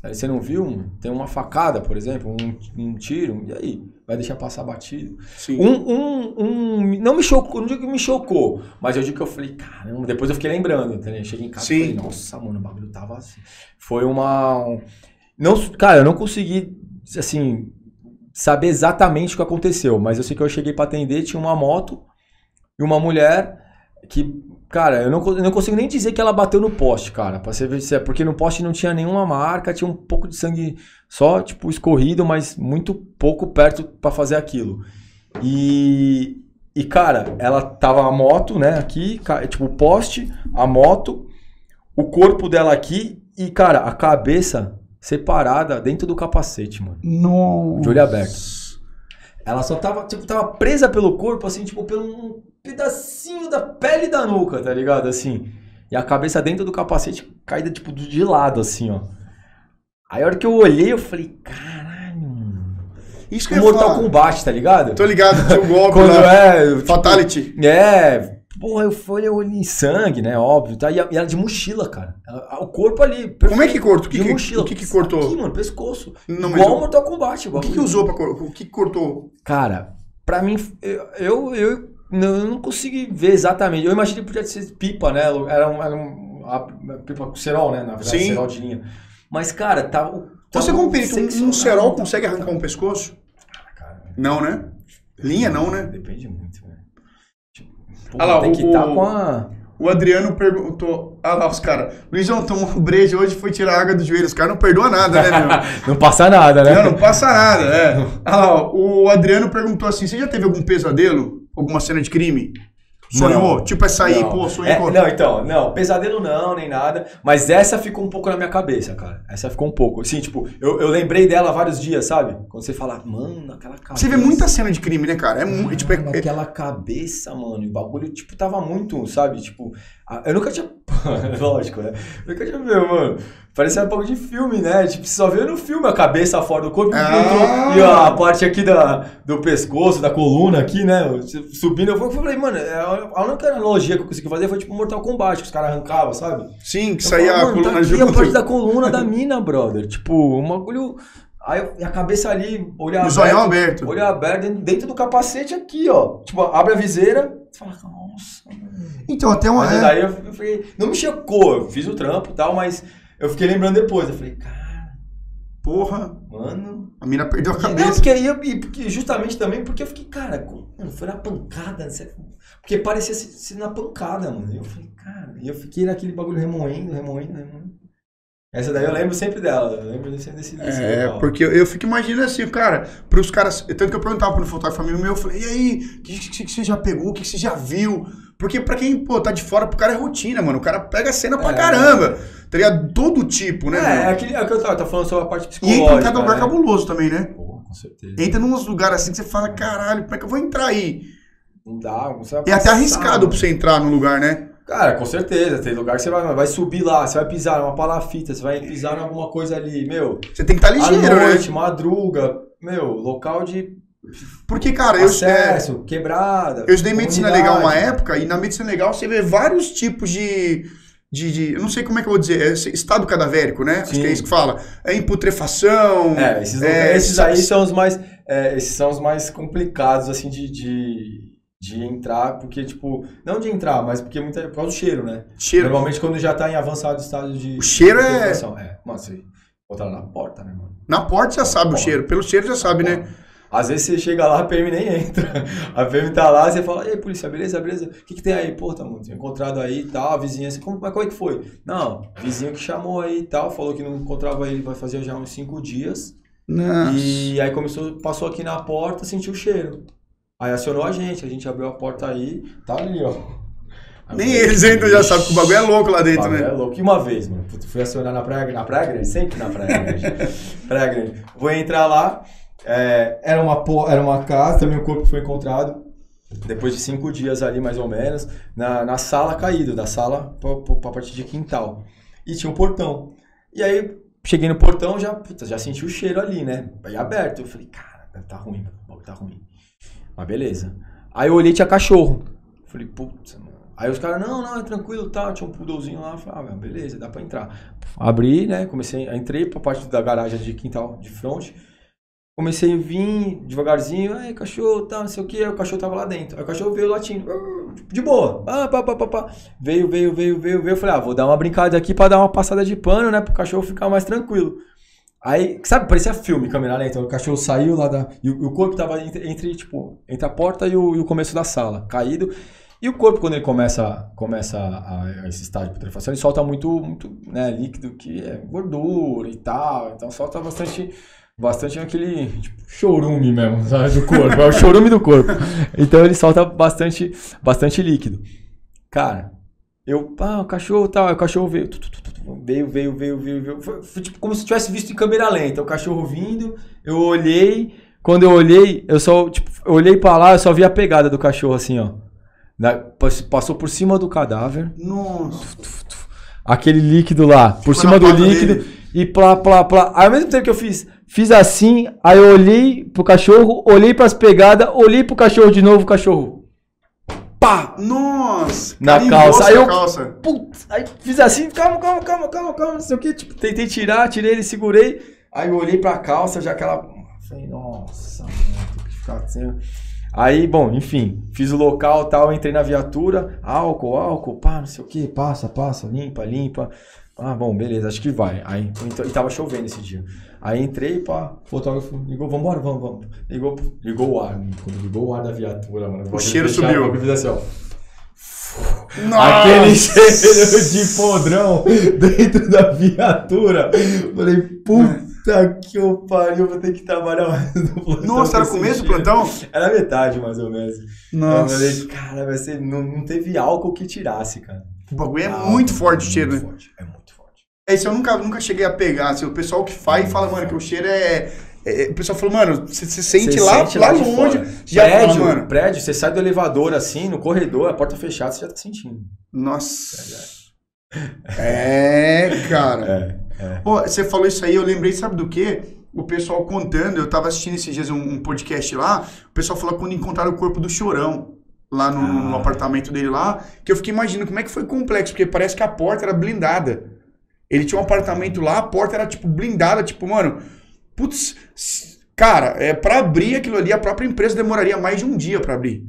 [0.02, 0.90] Aí você não viu?
[1.00, 3.82] Tem uma facada, por exemplo, um, um tiro, e aí?
[4.06, 5.18] Vai deixar passar batido?
[5.36, 5.60] Sim.
[5.60, 9.22] Um, um, um, não me chocou, não digo que me chocou, mas eu digo que
[9.22, 11.24] eu falei, caramba, depois eu fiquei lembrando, entendeu?
[11.24, 11.74] Cheguei em casa Sim.
[11.74, 13.40] e falei, nossa, mano, o bagulho tava assim.
[13.76, 14.66] Foi uma.
[14.66, 14.80] Um,
[15.36, 16.80] não, cara, eu não consegui,
[17.18, 17.72] assim,
[18.32, 21.56] saber exatamente o que aconteceu, mas eu sei que eu cheguei para atender, tinha uma
[21.56, 22.00] moto
[22.78, 23.58] e uma mulher
[24.08, 24.32] que
[24.68, 27.40] Cara, eu não, eu não consigo nem dizer que ela bateu no poste, cara.
[27.40, 27.98] Pra você ver se é.
[27.98, 30.76] Porque no poste não tinha nenhuma marca, tinha um pouco de sangue
[31.08, 34.84] só, tipo, escorrido, mas muito pouco perto para fazer aquilo.
[35.42, 36.44] E.
[36.76, 41.26] E, cara, ela tava a moto, né, aqui, tipo, o poste, a moto,
[41.96, 46.98] o corpo dela aqui e, cara, a cabeça separada dentro do capacete, mano.
[47.02, 47.80] Nossa.
[47.80, 48.58] De olho aberto.
[49.44, 54.08] Ela só tava, tipo, tava presa pelo corpo, assim, tipo, pelo um pedacinho da pele
[54.08, 55.08] da nuca, tá ligado?
[55.08, 55.50] Assim.
[55.90, 59.00] E a cabeça dentro do capacete caída, tipo, de lado, assim, ó.
[60.10, 62.76] Aí a hora que eu olhei, eu falei, caralho, mano.
[63.30, 63.94] Isso que o Mortal falar.
[63.96, 64.94] Kombat, tá ligado?
[64.94, 66.34] Tô ligado, tinha um golpe Quando lá.
[66.34, 66.66] é...
[66.74, 67.54] Tipo, Fatality.
[67.64, 68.38] É...
[68.58, 70.36] Porra, eu falei, eu olhei em sangue, né?
[70.36, 70.76] Óbvio.
[70.76, 70.90] Tá?
[70.90, 72.16] E ela de mochila, cara.
[72.60, 73.28] O corpo ali.
[73.28, 73.48] Perfeito.
[73.50, 74.10] Como é que cortou?
[74.10, 74.62] Que, de mochila.
[74.62, 75.20] O que, que cortou?
[75.20, 76.12] Aqui, mano, pescoço.
[76.26, 77.46] Não, igual o Mortal Kombat.
[77.46, 78.42] Igual o que, que usou pra cortar?
[78.42, 79.30] O que cortou?
[79.44, 79.94] Cara,
[80.26, 83.86] pra mim, eu, eu, eu não, eu não consegui ver exatamente.
[83.86, 85.22] Eu imaginei que podia ser pipa, né?
[85.22, 86.60] Era um, era um a,
[87.04, 87.80] pipa com cerol, né?
[87.80, 88.28] Na verdade, Sim.
[88.28, 88.82] cerol de linha.
[89.30, 90.06] Mas, cara, tá.
[90.06, 93.14] tá Você, perito, um, um cerol consegue arrancar um pescoço?
[93.76, 94.64] cara, não, né?
[95.18, 95.82] Linha não, né?
[95.82, 96.76] Depende muito, né?
[97.52, 97.70] Tipo,
[98.10, 99.50] pô, lá, tem o, que estar tá com a.
[99.78, 101.20] O Adriano perguntou.
[101.22, 101.94] Ah lá, os caras.
[102.10, 104.26] Luizão tomou um brejo hoje foi tirar a água do joelho.
[104.26, 105.48] Os caras não perdoam nada, né, meu?
[105.94, 106.74] não passa nada, né?
[106.74, 108.06] Não, não passa nada, é.
[108.24, 111.47] Ah lá, o Adriano perguntou assim: você já teve algum pesadelo?
[111.58, 112.52] Alguma cena de crime?
[113.10, 113.56] Sonhou?
[113.56, 113.64] Não.
[113.64, 114.28] Tipo essa aí, Não.
[114.28, 117.06] pô, sonhei É, não, então, não, pesadelo não, nem nada.
[117.24, 119.22] Mas essa ficou um pouco na minha cabeça, cara.
[119.30, 120.02] Essa ficou um pouco.
[120.02, 122.36] Assim, tipo, eu, eu lembrei dela vários dias, sabe?
[122.50, 124.04] Quando você fala, mano, aquela cabeça.
[124.04, 125.40] Você vê muita cena de crime, né, cara?
[125.40, 125.74] É muito.
[125.76, 129.40] Tipo, é- é- aquela cabeça, mano, e o bagulho, tipo, tava muito, sabe?
[129.40, 129.72] Tipo,
[130.24, 130.68] eu nunca tinha.
[131.40, 131.92] Lógico, né?
[132.26, 133.18] Eu nunca tinha visto, mano.
[133.54, 134.86] Parecia um pouco de filme, né?
[134.86, 137.74] Tipo, você só vê no filme a cabeça fora do corpo Ah.
[137.76, 141.08] e a parte aqui da, do pescoço, da coluna aqui, né?
[141.60, 141.90] Subindo.
[141.92, 142.80] Eu falei, mano, é
[143.14, 146.12] a única analogia que eu consegui fazer foi tipo Mortal Kombat, que os caras arrancavam,
[146.12, 146.44] sabe?
[146.62, 148.02] Sim, que Eu saía falo, a mano, coluna tá junto.
[148.04, 149.86] a parte da coluna da mina, brother.
[149.88, 150.96] Tipo, um bagulho.
[151.48, 153.86] Aí eu- a cabeça ali, olhar O zoião aberto.
[153.88, 156.22] Olho aberto dentro, do capacete aqui, ó.
[156.22, 158.42] Tipo, abre a viseira, você fala, nossa.
[159.08, 159.64] Então, até uma.
[159.64, 162.54] Mas é- daí eu, eu falei, não me chocou, eu fiz o trampo e tal,
[162.54, 162.84] mas
[163.18, 164.08] eu fiquei lembrando depois.
[164.10, 164.92] Eu falei, cara,
[165.62, 166.92] Porra, mano.
[167.00, 167.92] a mina perdeu a Não, cabeça.
[167.94, 170.46] porque aí eu, porque justamente também porque eu fiquei, cara,
[170.78, 172.10] mano, foi na pancada, não sei-
[172.60, 174.52] porque parecia ser, ser na pancada, mano.
[174.52, 177.72] E eu falei, cara, e eu fiquei naquele bagulho remoendo, remoendo, remoendo.
[178.50, 181.20] Essa daí eu lembro sempre dela, eu lembro sempre desse, É, local.
[181.20, 183.60] porque eu, eu fico imaginando assim, cara, pros caras.
[183.60, 186.44] Tanto que eu perguntava pro fotógrafo amigo meu, eu falei, e aí, o que, que,
[186.44, 187.10] que você já pegou?
[187.10, 188.06] O que, que você já viu?
[188.38, 190.58] Porque pra quem, pô, tá de fora, pro cara é rotina, mano.
[190.58, 191.54] O cara pega cena pra É.
[191.54, 192.18] caramba.
[192.50, 192.90] Tá ligado?
[192.94, 193.78] Todo tipo, né?
[193.80, 195.82] É, é aquele, é o que eu tava, tava falando sobre a parte E psicológica.
[195.84, 196.40] entra em cada lugar né?
[196.40, 197.24] cabuloso também, né?
[197.36, 198.14] Pô, com certeza.
[198.18, 201.02] Entra nos lugares assim que você fala, caralho, como é que eu vou entrar aí?
[201.66, 203.28] Não dá, você vai É até arriscado mano.
[203.28, 204.47] pra você entrar no lugar, né?
[204.68, 205.58] Cara, com certeza.
[205.60, 208.60] Tem lugar que você vai, vai subir lá, você vai pisar numa palafita, você vai
[208.60, 210.20] pisar em alguma coisa ali, meu.
[210.34, 211.26] Você tem que estar À ligeiro, né?
[211.28, 213.70] noite, madruga, meu, local de
[214.46, 216.64] Porque, cara, eu, é, acesso, quebrada.
[216.68, 220.66] eu estudei medicina legal uma época, e na medicina legal você vê vários tipos de.
[221.10, 223.76] De, de- eu não sei como é que eu vou dizer, é estado cadavérico, né?
[223.80, 224.02] Acho Sim.
[224.02, 224.60] que é isso que fala.
[224.84, 226.14] É em putrefação.
[226.18, 227.98] É, esses, É, esses aí são os mais.
[228.28, 231.27] é, esses são os mais complicados, assim, de, de,
[231.60, 233.04] de entrar, porque, tipo.
[233.24, 235.24] Não de entrar, mas porque muita, por causa do cheiro, né?
[235.38, 235.68] Cheiro.
[235.68, 237.58] Normalmente quando já tá em avançado estágio de.
[237.58, 238.32] O cheiro é-.
[238.32, 239.24] É, mano, você
[239.68, 240.76] botar lá na porta, né, mano?
[240.86, 242.04] Na porta já sabe o cheiro.
[242.04, 243.08] Pelo cheiro já sabe, né?
[243.50, 245.44] Às vezes você chega lá, a PM nem entra.
[245.74, 247.86] A PM tá lá, você fala, e aí, polícia, beleza, beleza?
[247.86, 248.52] O que, que tem aí?
[248.54, 250.60] Pô, tá muito encontrado aí e tal, a vizinhança.
[250.60, 251.42] Como, mas como é que foi?
[251.64, 255.16] Não, vizinho que chamou aí e tal, falou que não encontrava ele, vai fazer já
[255.16, 256.14] uns cinco dias.
[256.46, 256.98] Nossa.
[256.98, 259.84] E aí começou, passou aqui na porta, sentiu o cheiro.
[260.40, 263.10] Aí acionou a gente, a gente abriu a porta aí, tá ali, ó.
[264.06, 266.42] Aí Nem falei, eles entram, já sabem que o bagulho é louco lá dentro, né?
[266.42, 266.78] É louco.
[266.78, 270.04] E uma vez, mano, fui acionar na praia, na praia grande, sempre na praia grande.
[270.68, 271.24] praia grande.
[271.36, 272.22] Vou entrar lá,
[272.64, 275.84] é, era, uma, era uma casa, também o corpo foi encontrado,
[276.46, 280.54] depois de cinco dias ali, mais ou menos, na, na sala caído, da sala pra,
[280.54, 281.82] pra, pra partir de quintal.
[282.24, 283.16] E tinha um portão.
[283.52, 286.70] E aí, cheguei no portão, já, puta, já senti o cheiro ali, né?
[286.84, 288.64] Aí aberto, eu falei, cara, tá ruim,
[289.04, 289.47] tá ruim.
[290.18, 290.74] Mas beleza.
[291.14, 292.24] Aí eu olhei, tinha cachorro.
[292.66, 293.38] Falei, putz.
[293.76, 295.32] Aí os caras, não, não, é tranquilo, tá.
[295.32, 296.16] Tinha um poodlezinho lá.
[296.16, 297.76] Falei, ah, beleza, dá pra entrar.
[297.96, 298.66] Abri, né?
[298.66, 301.54] Comecei, entrei pra parte da garagem de quintal, de frente.
[302.36, 306.04] Comecei a vir devagarzinho, aí cachorro, tá, não sei o que, o cachorro tava lá
[306.04, 306.36] dentro.
[306.36, 309.32] Aí o cachorro veio latindo, "Ah", de boa, ah, pá, pá, pá, pá.
[309.60, 310.76] Veio, veio, veio, veio, veio.
[310.76, 313.34] Falei, ah, vou dar uma brincada aqui pra dar uma passada de pano, né, pro
[313.34, 314.58] cachorro ficar mais tranquilo.
[315.24, 317.00] Aí, sabe, parecia filme, câmera lenta.
[317.00, 318.08] O cachorro saiu lá da.
[318.22, 321.34] E o, corpo tava entre, entre, tipo, entre a porta e o, e o começo
[321.34, 322.30] da sala, caído.
[322.80, 326.44] E o corpo, quando ele começa, começa a, a esse estágio de putrefação, ele solta
[326.44, 329.94] muito, muito né, líquido que é gordura e tal.
[329.96, 330.94] Então solta bastante,
[331.36, 334.40] bastante aquele tipo, chorume mesmo, sabe, do corpo.
[334.40, 335.32] É o chorume do corpo.
[335.76, 337.12] Então ele solta bastante,
[337.42, 338.22] bastante líquido.
[338.88, 339.32] Cara,
[339.84, 343.18] eu, ah, o cachorro tal, aí o cachorro veio, tu, tu, tu, veio, veio, veio,
[343.18, 343.60] veio, veio.
[343.60, 347.74] Foi, foi tipo como se tivesse visto em câmera lenta, o cachorro vindo, eu olhei,
[348.02, 351.08] quando eu olhei, eu só, tipo, eu olhei pra lá, eu só vi a pegada
[351.10, 351.92] do cachorro assim, ó.
[352.98, 355.56] Pass- passou por cima do cadáver, Nossa.
[356.44, 358.66] aquele líquido lá, por Ficou cima do líquido, dele.
[358.94, 359.92] e plá, plá, plá.
[359.94, 363.94] Aí, ao mesmo tempo que eu fiz, fiz assim, aí eu olhei pro cachorro, olhei
[363.94, 366.37] pras pegadas, olhei pro cachorro de novo, o cachorro.
[367.48, 367.76] Pá!
[367.78, 368.76] Nossa.
[368.78, 369.46] Na calça.
[369.46, 370.04] Aí eu- calça.
[370.22, 373.66] Putz, aí fiz assim, calma, calma, calma, calma, calma, não sei o que, tipo, tentei
[373.66, 375.00] tirar, tirei ele, segurei,
[375.32, 376.86] aí eu olhei pra calça, já aquela,
[377.26, 378.34] falei, nossa, mano,
[378.76, 379.54] tem que ficar assim,
[380.12, 384.84] aí, bom, enfim, fiz o local tal, entrei na viatura, álcool, álcool, pá, não sei
[384.84, 386.68] o que, passa, passa, limpa, limpa,
[387.16, 390.04] ah, bom, beleza, acho que vai, aí, então, e tava chovendo esse dia,
[390.40, 395.14] aí entrei, pá, fotógrafo ligou, vambora, vamos, vamos, ligou, ligou o ar, quando ligou o
[395.14, 396.86] ar da viatura, mano, O cheiro subiu.
[396.86, 397.38] Eu fiz assim, ó,
[399.08, 399.42] Nossa.
[399.42, 401.64] Aquele cheiro de podrão
[401.98, 403.70] dentro da viatura.
[404.14, 405.08] Falei, puta.
[405.62, 408.06] Que eu pariu, vou ter que trabalhar mais no plantão.
[408.06, 409.30] Nossa, era o começo do plantão?
[409.52, 410.74] Era metade, mais ou menos.
[411.12, 411.54] Nossa.
[411.54, 414.64] Eu falei, cara, vai ser, não, não teve álcool que tirasse, cara.
[414.90, 416.40] O bagulho é ah, muito forte o cheiro, né?
[416.40, 417.07] Forte, é muito
[417.68, 419.10] É isso eu nunca, nunca cheguei a pegar.
[419.10, 421.30] Assim, o pessoal que faz fala, mano, que o cheiro é.
[421.66, 424.42] é o pessoal falou, mano, você, sente lá, sente lá, lá longe.
[424.64, 425.46] Já prédio, fala, mano.
[425.46, 429.02] prédio, você sai do elevador assim, no corredor, a porta fechada, você já tá sentindo.
[429.30, 430.38] Nossa.
[431.36, 433.20] É, cara.
[433.38, 433.60] É, é.
[433.60, 435.60] Pô, você falou isso aí, eu lembrei, sabe do quê?
[435.92, 439.76] O pessoal contando, eu tava assistindo esses dias um, um podcast lá, o pessoal falou
[439.78, 441.34] quando encontraram o corpo do Chorão
[441.70, 442.30] lá no, ah.
[442.30, 445.54] no, apartamento dele lá, que eu fiquei imaginando como é que foi complexo, porque parece
[445.54, 446.97] que a porta era blindada.
[447.50, 450.42] Ele tinha um apartamento lá, a porta era tipo blindada, tipo, mano,
[450.94, 451.36] putz,
[452.14, 455.54] cara, é para abrir aquilo ali, a própria empresa demoraria mais de um dia para
[455.54, 455.86] abrir.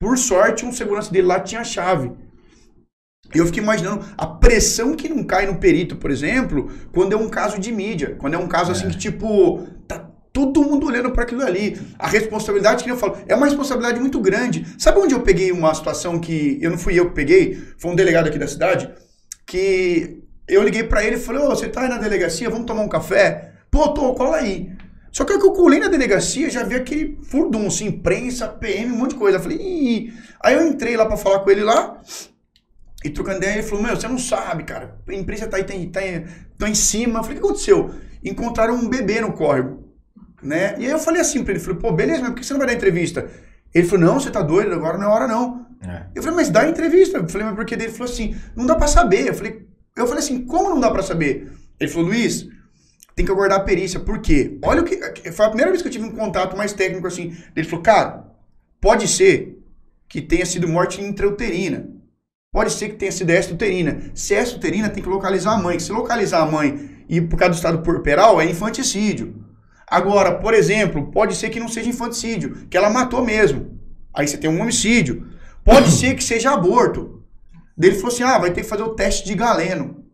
[0.00, 2.12] Por sorte, um segurança dele lá tinha a chave.
[3.34, 7.16] E eu fiquei imaginando a pressão que não cai no perito, por exemplo, quando é
[7.16, 8.14] um caso de mídia.
[8.18, 8.90] Quando é um caso assim é.
[8.90, 11.80] que, tipo, tá todo mundo olhando para aquilo ali.
[11.98, 14.66] A responsabilidade que eu falo, é uma responsabilidade muito grande.
[14.78, 17.54] Sabe onde eu peguei uma situação que eu não fui eu que peguei?
[17.78, 18.90] Foi um delegado aqui da cidade
[19.46, 22.82] que eu liguei para ele e falei: "Ô, você tá aí na delegacia, vamos tomar
[22.82, 24.72] um café?" "Pô, tô, cola aí."
[25.14, 27.20] Só que eu que eu colei na delegacia, já vi aquele
[27.68, 29.38] assim, imprensa, PM, um monte de coisa.
[29.38, 30.12] Eu falei, Ih.
[30.42, 32.00] Aí eu entrei lá para falar com ele lá,
[33.04, 34.98] e trocando ideia, ele falou, meu, você não sabe, cara.
[35.06, 36.06] A imprensa tá aí, tá, tá,
[36.58, 37.20] tá em cima.
[37.20, 37.94] Eu falei, o que aconteceu?
[38.24, 39.84] Encontraram um bebê no córrego,
[40.42, 40.74] né?
[40.78, 42.58] E aí eu falei assim pra ele, falei, pô, beleza, mas por que você não
[42.58, 43.28] vai dar entrevista?
[43.74, 45.66] Ele falou, não, você tá doido, agora não é hora não.
[45.82, 46.06] É.
[46.14, 47.18] Eu falei, mas dá entrevista.
[47.18, 47.74] Eu falei, mas por que?
[47.74, 49.28] Ele falou assim, não dá pra saber.
[49.28, 51.52] Eu falei, eu falei assim, como não dá pra saber?
[51.78, 52.48] Ele falou, Luiz,
[53.14, 54.00] tem que aguardar a perícia.
[54.00, 54.58] Por quê?
[54.62, 54.96] Olha o que...
[55.32, 57.36] Foi a primeira vez que eu tive um contato mais técnico assim.
[57.54, 58.24] Ele falou, cara,
[58.80, 59.58] pode ser
[60.08, 61.88] que tenha sido morte intrauterina.
[62.52, 64.10] Pode ser que tenha sido extra-uterina.
[64.14, 65.78] Se é extra-uterina, tem que localizar a mãe.
[65.78, 69.44] Se localizar a mãe e por causa do estado puerperal, é infanticídio.
[69.86, 73.78] Agora, por exemplo, pode ser que não seja infanticídio, que ela matou mesmo.
[74.12, 75.28] Aí você tem um homicídio.
[75.64, 77.23] Pode ser que seja aborto.
[77.78, 80.04] Ele falou assim: ah, vai ter que fazer o teste de galeno.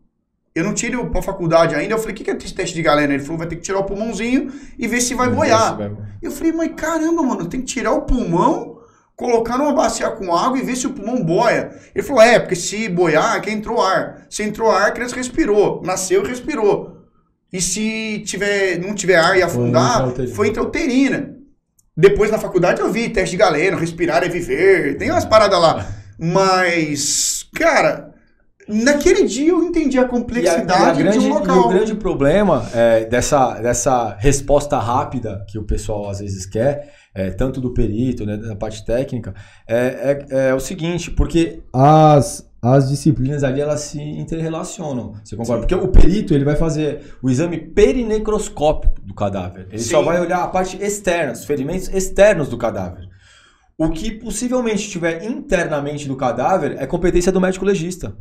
[0.53, 1.93] Eu não tirei para faculdade ainda.
[1.93, 3.13] Eu falei: o que, que é esse teste de galeno?
[3.13, 5.77] Ele falou: vai ter que tirar o pulmãozinho e ver se vai boiar.
[6.21, 8.71] Eu falei: mas caramba, mano, tem que tirar o pulmão
[9.21, 11.71] colocar numa bacia com água e ver se o pulmão boia.
[11.93, 14.25] Ele falou, é, porque se boiar é que entrou ar.
[14.27, 15.79] Se entrou ar, a criança respirou.
[15.85, 16.97] Nasceu e respirou.
[17.53, 21.35] E se tiver, não tiver ar e afundar, foi intrauterina.
[21.95, 25.85] Depois na faculdade eu vi teste de galeno, respirar é viver, tem umas paradas lá.
[26.21, 28.13] Mas, cara,
[28.67, 31.55] naquele dia eu entendi a complexidade e a, e a grande, de um local.
[31.55, 36.93] E o grande problema é, dessa, dessa resposta rápida que o pessoal às vezes quer
[37.13, 39.33] é, tanto do perito, né, da parte técnica,
[39.67, 45.13] é, é, é, o seguinte, porque as, as disciplinas ali elas se interrelacionam.
[45.23, 45.63] Você concorda?
[45.63, 45.67] Sim.
[45.67, 49.67] Porque o perito ele vai fazer o exame perinecroscópico do cadáver.
[49.69, 49.89] Ele Sim.
[49.89, 53.10] só vai olhar a parte externa, os ferimentos externos do cadáver.
[53.81, 58.15] O que possivelmente estiver internamente do cadáver é competência do médico legista.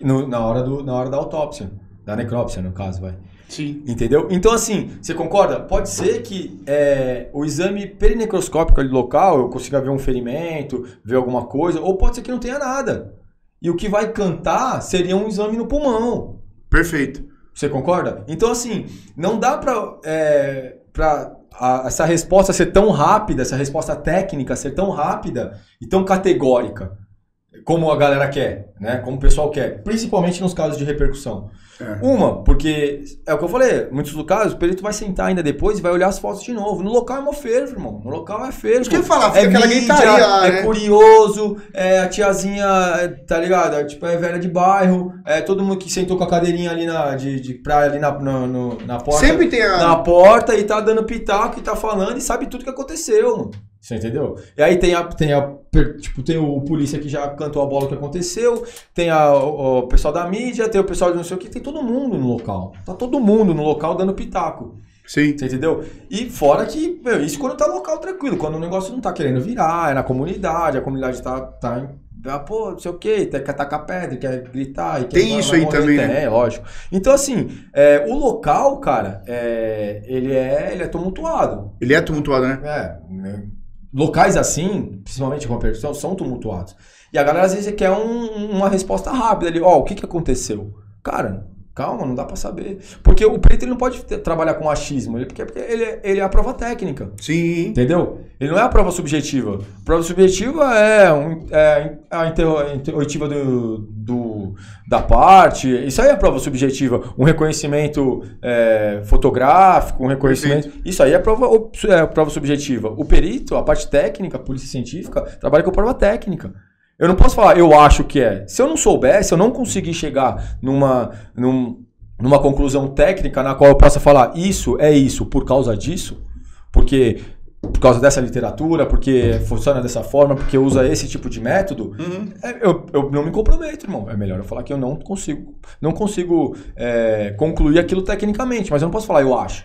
[0.00, 1.70] No, na, hora do, na hora da autópsia,
[2.06, 3.14] da necrópsia, no caso, vai.
[3.50, 3.82] Sim.
[3.86, 4.28] Entendeu?
[4.30, 5.60] Então, assim, você concorda?
[5.60, 11.16] Pode ser que é, o exame perinecroscópico ali local eu consiga ver um ferimento, ver
[11.16, 13.14] alguma coisa, ou pode ser que não tenha nada.
[13.60, 16.40] E o que vai cantar seria um exame no pulmão.
[16.70, 17.22] Perfeito.
[17.52, 18.24] Você concorda?
[18.26, 23.94] Então, assim, não dá pra, é, pra a, essa resposta ser tão rápida, essa resposta
[23.96, 26.98] técnica ser tão rápida e tão categórica
[27.64, 28.98] como a galera quer, né?
[28.98, 31.50] Como o pessoal quer, principalmente nos casos de repercussão.
[31.80, 31.98] É.
[32.04, 35.78] Uma, porque é o que eu falei, muitos casos, o perito vai sentar ainda depois
[35.78, 36.82] e vai olhar as fotos de novo.
[36.82, 38.00] No local é uma fervo, irmão.
[38.04, 38.88] No local é fervo.
[38.88, 40.62] que eu falar, fica é aquela gritaria, É né?
[40.62, 42.66] curioso, é a tiazinha,
[43.26, 43.76] tá ligado?
[43.76, 46.86] É, tipo, é velha de bairro, é todo mundo que sentou com a cadeirinha ali
[46.86, 49.26] na, de, de praia ali na, na, no, na porta.
[49.26, 49.78] Sempre tem a...
[49.78, 53.50] Na porta e tá dando pitaco e tá falando e sabe tudo que aconteceu, mano.
[53.82, 54.36] Você entendeu?
[54.56, 55.54] E aí tem a, tem a
[56.00, 59.88] tipo, tem o polícia que já cantou a bola que aconteceu, tem a, o, o,
[59.88, 62.26] pessoal da mídia, tem o pessoal de não sei o que, tem todo mundo no
[62.26, 62.72] local.
[62.84, 64.74] Tá todo mundo no local dando pitaco.
[65.06, 65.38] Sim.
[65.38, 65.84] Você entendeu?
[66.10, 69.40] E fora que, meu, isso quando tá local tranquilo, quando o negócio não tá querendo
[69.40, 71.88] virar, é na comunidade, a comunidade tá, tá
[72.24, 75.02] ah, pô, não sei o que, quer atacar pedra, quer gritar.
[75.04, 76.24] Tem isso aí também, né?
[76.24, 76.66] É, lógico.
[76.90, 81.72] Então, assim, é, o local, cara, é, ele, é, ele é tumultuado.
[81.80, 82.60] Ele é tumultuado, né?
[82.62, 83.42] É, né?
[83.92, 86.74] locais assim, principalmente com a percussão, são tumultuados.
[87.12, 89.94] E a galera às vezes quer um, uma resposta rápida ali, ó, oh, o que,
[89.94, 90.72] que aconteceu?
[91.02, 92.80] Cara, Calma, não dá pra saber.
[93.02, 96.00] Porque o preto ele não pode ter- trabalhar com achismo, ele, porque, porque ele, é-
[96.04, 97.10] ele é a prova técnica.
[97.18, 97.68] Sim.
[97.68, 98.20] Entendeu?
[98.38, 99.54] Ele não é a prova subjetiva.
[99.80, 104.54] A prova subjetiva é, um- é a interrogativa do, do-
[104.86, 105.68] da parte.
[105.86, 107.14] Isso aí é a prova subjetiva.
[107.16, 110.70] Um reconhecimento é, fotográfico, um reconhecimento.
[110.84, 111.48] Isso aí é a prova,
[111.88, 112.88] é a prova subjetiva.
[112.96, 116.52] O perito, a parte técnica, a polícia científica, trabalha com a prova técnica.
[117.02, 118.46] Eu não posso falar, eu acho que é.
[118.46, 121.82] Se eu não souber, se eu não conseguir chegar numa, num-
[122.20, 126.22] numa conclusão técnica na qual eu possa falar isso é isso por causa disso,
[126.70, 127.20] porque
[127.60, 132.28] por causa dessa literatura, porque funciona dessa forma, porque usa esse tipo de método, Uhum.
[132.42, 134.08] é, eu, eu não me comprometo, irmão.
[134.10, 138.80] É melhor eu falar que eu não consigo, não consigo é, concluir aquilo tecnicamente, mas
[138.82, 139.64] eu não posso falar eu acho.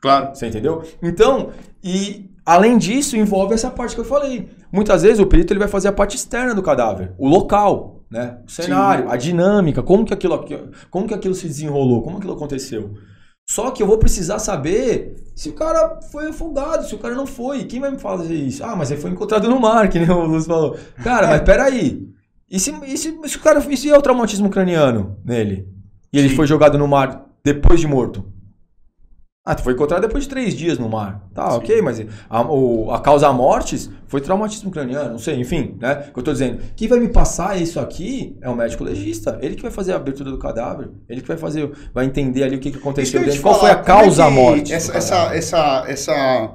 [0.00, 0.34] Claro.
[0.34, 0.82] Você entendeu?
[1.02, 1.50] Então,
[1.82, 4.48] e além disso, envolve essa parte que eu falei.
[4.72, 8.38] Muitas vezes o perito ele vai fazer a parte externa do cadáver, o local, né?
[8.46, 10.58] O cenário, a dinâmica, como que aquilo, aqui-
[10.90, 12.94] como que aquilo se desenrolou, como aquilo aconteceu.
[13.48, 17.26] Só que eu vou precisar saber se o cara foi afogado, se o cara não
[17.26, 17.64] foi.
[17.64, 18.64] Quem vai me fazer isso?
[18.64, 20.76] Ah, mas ele foi encontrado no mar, que nem o Lúcio falou.
[21.02, 22.08] Cara, mas peraí.
[22.50, 23.62] E se, e se, se o cara.
[23.68, 25.68] E se é o traumatismo craniano nele?
[26.10, 26.36] E ele Sim.
[26.36, 28.24] foi jogado no mar depois de morto?
[29.46, 31.22] Ah, tu foi encontrado depois de três dias no mar.
[31.34, 31.56] Tá, Sim.
[31.58, 36.06] ok, mas a, o- a causa mortes foi traumatismo craniano, não sei, enfim, né?
[36.08, 36.60] O que eu tô dizendo.
[36.74, 39.38] Quem vai me passar isso aqui é o médico legista.
[39.42, 40.88] Ele que vai fazer a abertura do cadáver.
[41.06, 43.42] Ele que vai fazer, vai entender ali o que, que aconteceu dentro.
[43.42, 44.72] Qual foi a é causa que morte?
[44.72, 46.50] Essa, essa, essa, essa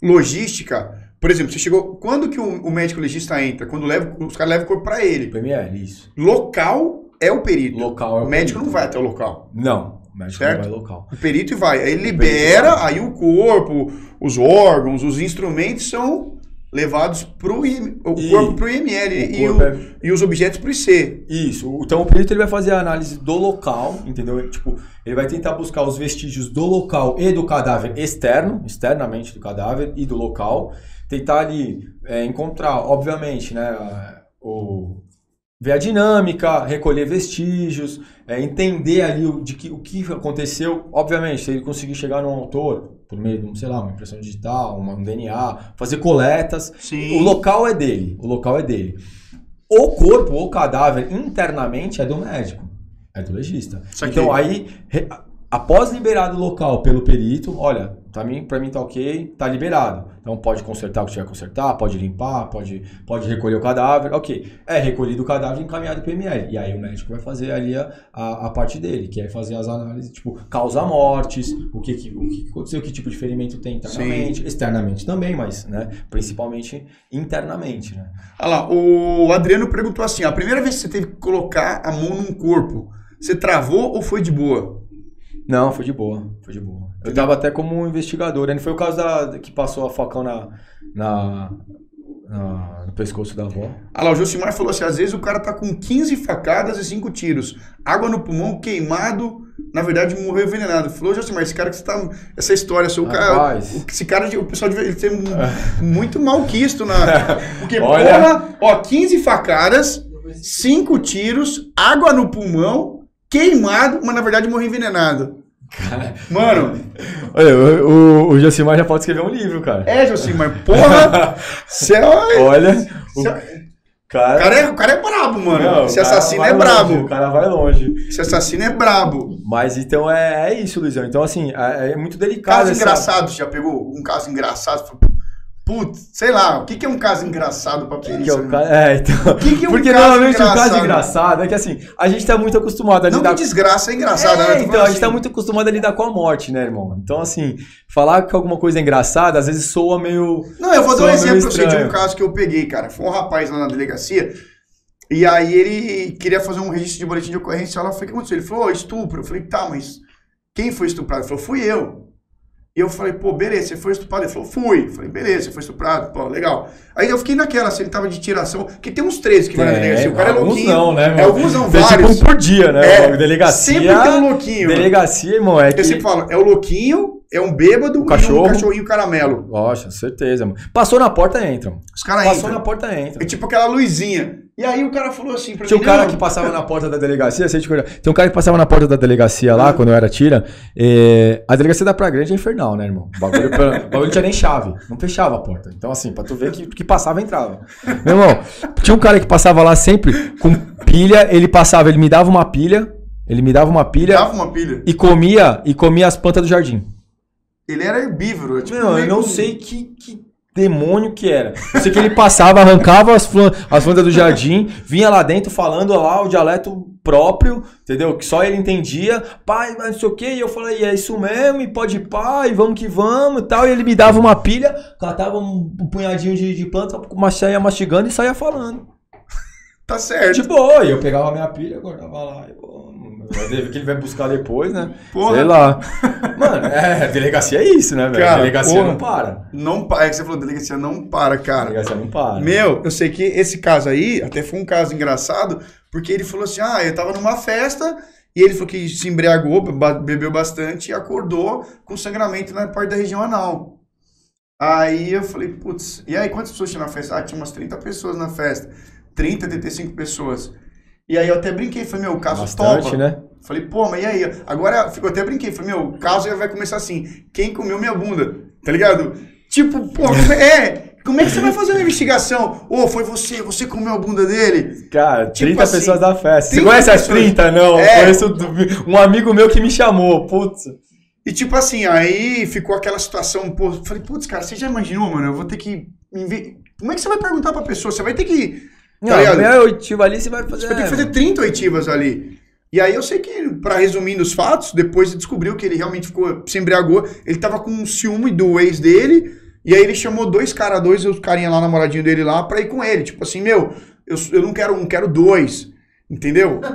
[0.00, 0.96] logística.
[1.20, 1.96] Por exemplo, você chegou.
[1.96, 3.66] Quando que o, o médico legista entra?
[3.66, 5.26] Quando leva, os caras levam o corpo pra ele.
[5.26, 6.12] PML, isso.
[6.16, 7.78] Local é o perito.
[7.78, 8.64] Local é o médico perito.
[8.66, 9.50] não vai até o local.
[9.52, 10.60] Não, o médico Certo?
[10.62, 11.08] vai local.
[11.12, 11.82] O perito vai.
[11.82, 12.94] Aí ele libera, vai.
[12.94, 16.36] aí o corpo, os órgãos, os instrumentos são
[16.70, 20.58] levados pro IM, o E- corpo IML O e, corpo o- é- e os objetos
[20.58, 21.24] pro IC.
[21.28, 21.78] Isso.
[21.82, 24.50] Então o perito ele vai fazer a análise do local, entendeu?
[24.50, 24.76] Tipo,
[25.06, 29.92] ele vai tentar buscar os vestígios do local e do cadáver externo, externamente do cadáver
[29.96, 30.74] e do local.
[31.08, 33.74] Tentar ali é, encontrar, obviamente, né?
[34.42, 35.00] O,
[35.60, 40.88] ver a dinâmica, recolher vestígios, é, entender ali o, de que, o que aconteceu.
[40.92, 44.20] Obviamente, se ele conseguir chegar no autor, por meio de, um, sei lá, uma impressão
[44.20, 47.18] digital, uma- um DNA, fazer coletas, Sim.
[47.18, 48.16] o local é dele.
[48.20, 48.96] O local é dele.
[49.68, 52.68] O corpo ou cadáver internamente é do médico.
[53.14, 53.82] É do legista.
[54.04, 55.08] Então aí, re-
[55.50, 60.10] após liberado o local pelo perito, olha, pra mim, pra mim tá ok, tá liberado.
[60.20, 64.12] Então pode consertar o que tiver que consertar, pode limpar, pode, pode recolher o cadáver,
[64.12, 64.52] ok.
[64.66, 66.52] É recolhido o cadáver e encaminhado pro PML.
[66.52, 69.54] E aí o médico vai fazer ali a, a, a parte dele, que é fazer
[69.54, 73.58] as análises, tipo, causa mortes, o que, que, o que aconteceu, que tipo de ferimento
[73.58, 78.10] tem internamente, externamente também, mas, né, principalmente internamente, né.
[78.38, 81.92] Olha lá, o Adriano perguntou assim: a primeira vez que você teve que colocar a
[81.92, 82.90] mão num corpo,
[83.20, 84.77] você travou ou foi de boa?
[85.48, 86.88] Não, foi de boa, foi de boa.
[87.04, 88.58] Eu tava até como investigador, né?
[88.58, 90.48] Foi o caso da, que passou a facão na,
[90.94, 91.50] na,
[92.28, 93.62] na- no pescoço da avó.
[93.96, 96.84] Olha lá, o Josimar falou assim: às vezes o cara tá com 15 facadas e
[96.84, 99.38] 5 tiros, água no pulmão, queimado,
[99.74, 100.90] na verdade morreu envenenado.
[100.90, 102.08] Falou, Josimar, esse cara que você tá.
[102.36, 103.56] Essa história, seu cara.
[103.56, 105.24] O- Esse cara, o pessoal deve mu-
[105.82, 106.94] muito malquisto na.
[107.60, 108.04] Porque, Olha.
[108.04, 110.04] porra, ó, 15 facadas,
[110.42, 112.97] 5 tiros, água no pulmão,
[113.30, 115.42] queimado, mas na verdade morreu envenenado.
[116.30, 116.80] Mano,
[117.34, 119.84] Olha, o, o, o Josimar já pode escrever um livro, cara.
[119.86, 121.34] é, Josimar, porra!
[121.94, 122.38] É.
[122.40, 122.70] Olha,
[123.16, 124.38] o Cê- O cara...
[124.38, 125.62] cara é, o cara é brabo, mano.
[125.62, 126.94] Não, Esse o cara assassino é longe, brabo.
[126.94, 127.94] O cara vai longe.
[128.08, 129.38] Esse assassino é brabo.
[129.44, 131.04] Mas então é, é isso, Luizão.
[131.04, 132.56] Então, assim, é, é muito delicado.
[132.60, 134.98] Caso essa- engraçado, você já pegou um caso engraçado?
[135.68, 138.32] Falou, Putz, sei lá, o que, que é um caso engraçado pra Que perícia?
[138.32, 138.50] é, o né?
[138.50, 139.36] ca- é, então.
[139.36, 140.84] que que é um Porque caso normalmente o caso engraçado?
[140.84, 143.94] engraçado é que assim, a gente tá muito acostumado a Não lidar que desgraça é
[143.94, 144.54] engraçado, É, né?
[144.62, 146.98] Então, falando a gente tá assim, muito acostumado a lidar com a morte, né, irmão?
[147.02, 147.56] Então, assim,
[147.92, 150.42] falar que alguma coisa é engraçada, às vezes soa meio.
[150.58, 152.88] Não, eu vou dar um exemplo pra você de um caso que eu peguei, cara.
[152.88, 154.32] Foi um rapaz lá na delegacia,
[155.10, 157.78] e aí ele queria fazer um registro de boletim de ocorrência.
[157.78, 158.38] Eu falei, o que aconteceu?
[158.38, 159.20] Ele falou, "Ô, estupro.
[159.20, 159.96] Eu falei, tá, mas
[160.54, 161.22] quem foi estuprado?
[161.22, 162.07] Ele falou, fui eu.
[162.78, 164.22] E eu falei, pô, beleza, você foi estuprado?
[164.22, 164.84] Ele falou, fui.
[164.86, 166.70] Eu falei, beleza, você foi estuprado, pô, legal.
[166.94, 169.66] Aí eu fiquei naquela, se ele tava de tiração, que tem uns 13 que vai
[169.66, 170.10] na delegacia.
[170.10, 170.68] O cara é alguns louquinho.
[170.72, 172.22] não, né, É, alguns não, Tem tipo vários.
[172.22, 172.86] um por dia, né?
[172.86, 173.80] É, delegacia.
[173.80, 174.68] Sempre tem um louquinho.
[174.68, 175.82] Delegacia, irmão, é Eu que.
[175.82, 178.46] sempre falo, é o louquinho, é um bêbado cachorro.
[178.46, 179.46] um cachorrinho caramelo.
[179.48, 180.58] Lógico, certeza, mano.
[180.72, 181.70] Passou na porta, entra.
[181.70, 181.82] mano.
[181.94, 182.54] Os caras Passou entram.
[182.54, 183.22] na porta, entra.
[183.22, 184.38] É tipo aquela luzinha.
[184.56, 186.62] E aí o cara falou assim pra Tinha um mim, cara não, que passava na
[186.62, 187.68] porta da delegacia, você te?
[187.68, 190.44] Tem um cara que passava na porta da delegacia lá, quando eu era tira.
[190.76, 193.08] é, A delegacia da Praia Grande é infernal, né, irmão?
[193.16, 195.70] O bagulho, o bagulho não tinha nem chave, não fechava a porta.
[195.76, 197.60] Então, assim, pra tu ver que, que passava, entrava.
[198.04, 198.40] Meu irmão,
[198.82, 200.52] tinha um cara que passava lá sempre com
[200.84, 202.92] pilha, ele passava, ele me dava uma pilha,
[203.28, 204.14] Ele me dava uma pilha.
[204.16, 204.82] Dava uma pilha.
[204.84, 206.84] E comia, e comia as plantas do jardim.
[207.68, 208.62] Ele era herbívoro.
[208.62, 211.54] Tipo, Meu, eu não sei que, que demônio que era.
[211.74, 215.50] Eu sei que ele passava, arrancava as, flan, as plantas do jardim, vinha lá dentro
[215.50, 218.16] falando lá o dialeto próprio, entendeu?
[218.16, 219.22] Que só ele entendia.
[219.46, 220.26] Pai, mas não sei o que.
[220.26, 223.66] E eu falei, é isso mesmo, e pode ir, pai, vamos que vamos e tal.
[223.66, 227.00] E ele me dava uma pilha, catava um, punhadinho de, de planta,
[227.30, 228.88] saia mastigando e saía falando.
[229.86, 230.42] Tá certo.
[230.42, 232.46] De boa, e eu pegava a minha pilha, guardava lá.
[233.28, 234.94] Que ele vai buscar depois, né?
[235.12, 235.34] Porra.
[235.34, 235.80] Sei lá.
[236.38, 238.36] Mano, é, delegacia é isso, né, velho?
[238.36, 238.86] Delegacia porra.
[238.86, 239.48] não para.
[239.52, 240.06] Não para.
[240.06, 241.70] É que você falou, delegacia não para, cara.
[241.70, 242.40] Delegacia não para.
[242.40, 245.60] Meu, eu sei que esse caso aí até foi um caso engraçado,
[245.90, 247.98] porque ele falou assim: ah, eu tava numa festa
[248.34, 249.60] e ele falou que se embriagou,
[250.00, 253.78] bebeu bastante e acordou com sangramento na parte da região anal.
[254.60, 257.16] Aí eu falei, putz, e aí quantas pessoas tinha na festa?
[257.16, 258.70] Ah, tinha umas 30 pessoas na festa.
[259.14, 260.52] 30, 35 pessoas.
[261.08, 262.96] E aí eu até brinquei, falei, meu, o caso Bastante, topa.
[262.96, 263.18] né?
[263.42, 264.30] Falei, pô, mas e aí?
[264.46, 268.36] Agora eu até brinquei, falei, meu, o caso vai começar assim: quem comeu minha bunda?
[268.64, 269.14] Tá ligado?
[269.48, 270.04] Tipo, pô,
[270.34, 272.66] é, é, como é que você vai fazer uma investigação?
[272.68, 274.88] Ô, foi você, você comeu a bunda dele?
[274.90, 276.50] Cara, Tipo 30 assim, pessoas da festa.
[276.50, 277.18] Você 30 conhece as pessoas.
[277.24, 277.50] 30?
[277.52, 278.00] Não, É.
[278.02, 278.36] conheço
[278.86, 280.64] um amigo meu que me chamou, putz.
[281.24, 285.28] E tipo assim, aí ficou aquela situação, pô, falei, putz, cara, você já imaginou, mano?
[285.28, 285.86] Eu vou ter que.
[286.78, 287.90] Como é que você vai perguntar pra pessoa?
[287.92, 288.68] Você vai ter que.
[289.00, 289.40] Tá Não, ligado?
[289.40, 290.62] a oitiva ali você vai fazer.
[290.62, 292.38] Você vai ter que fazer 30 oitivas ali.
[292.72, 296.42] E aí eu sei que, pra resumir os fatos, depois descobriu que ele realmente ficou,
[296.46, 297.08] se embriagou.
[297.24, 299.36] Ele tava com um ciúme do ex dele.
[299.64, 302.68] E aí ele chamou dois caras, dois os carinha lá, namoradinho dele lá, pra ir
[302.68, 303.04] com ele.
[303.04, 303.72] Tipo assim, meu,
[304.06, 305.70] eu, eu não quero um, quero dois.
[306.10, 306.60] Entendeu?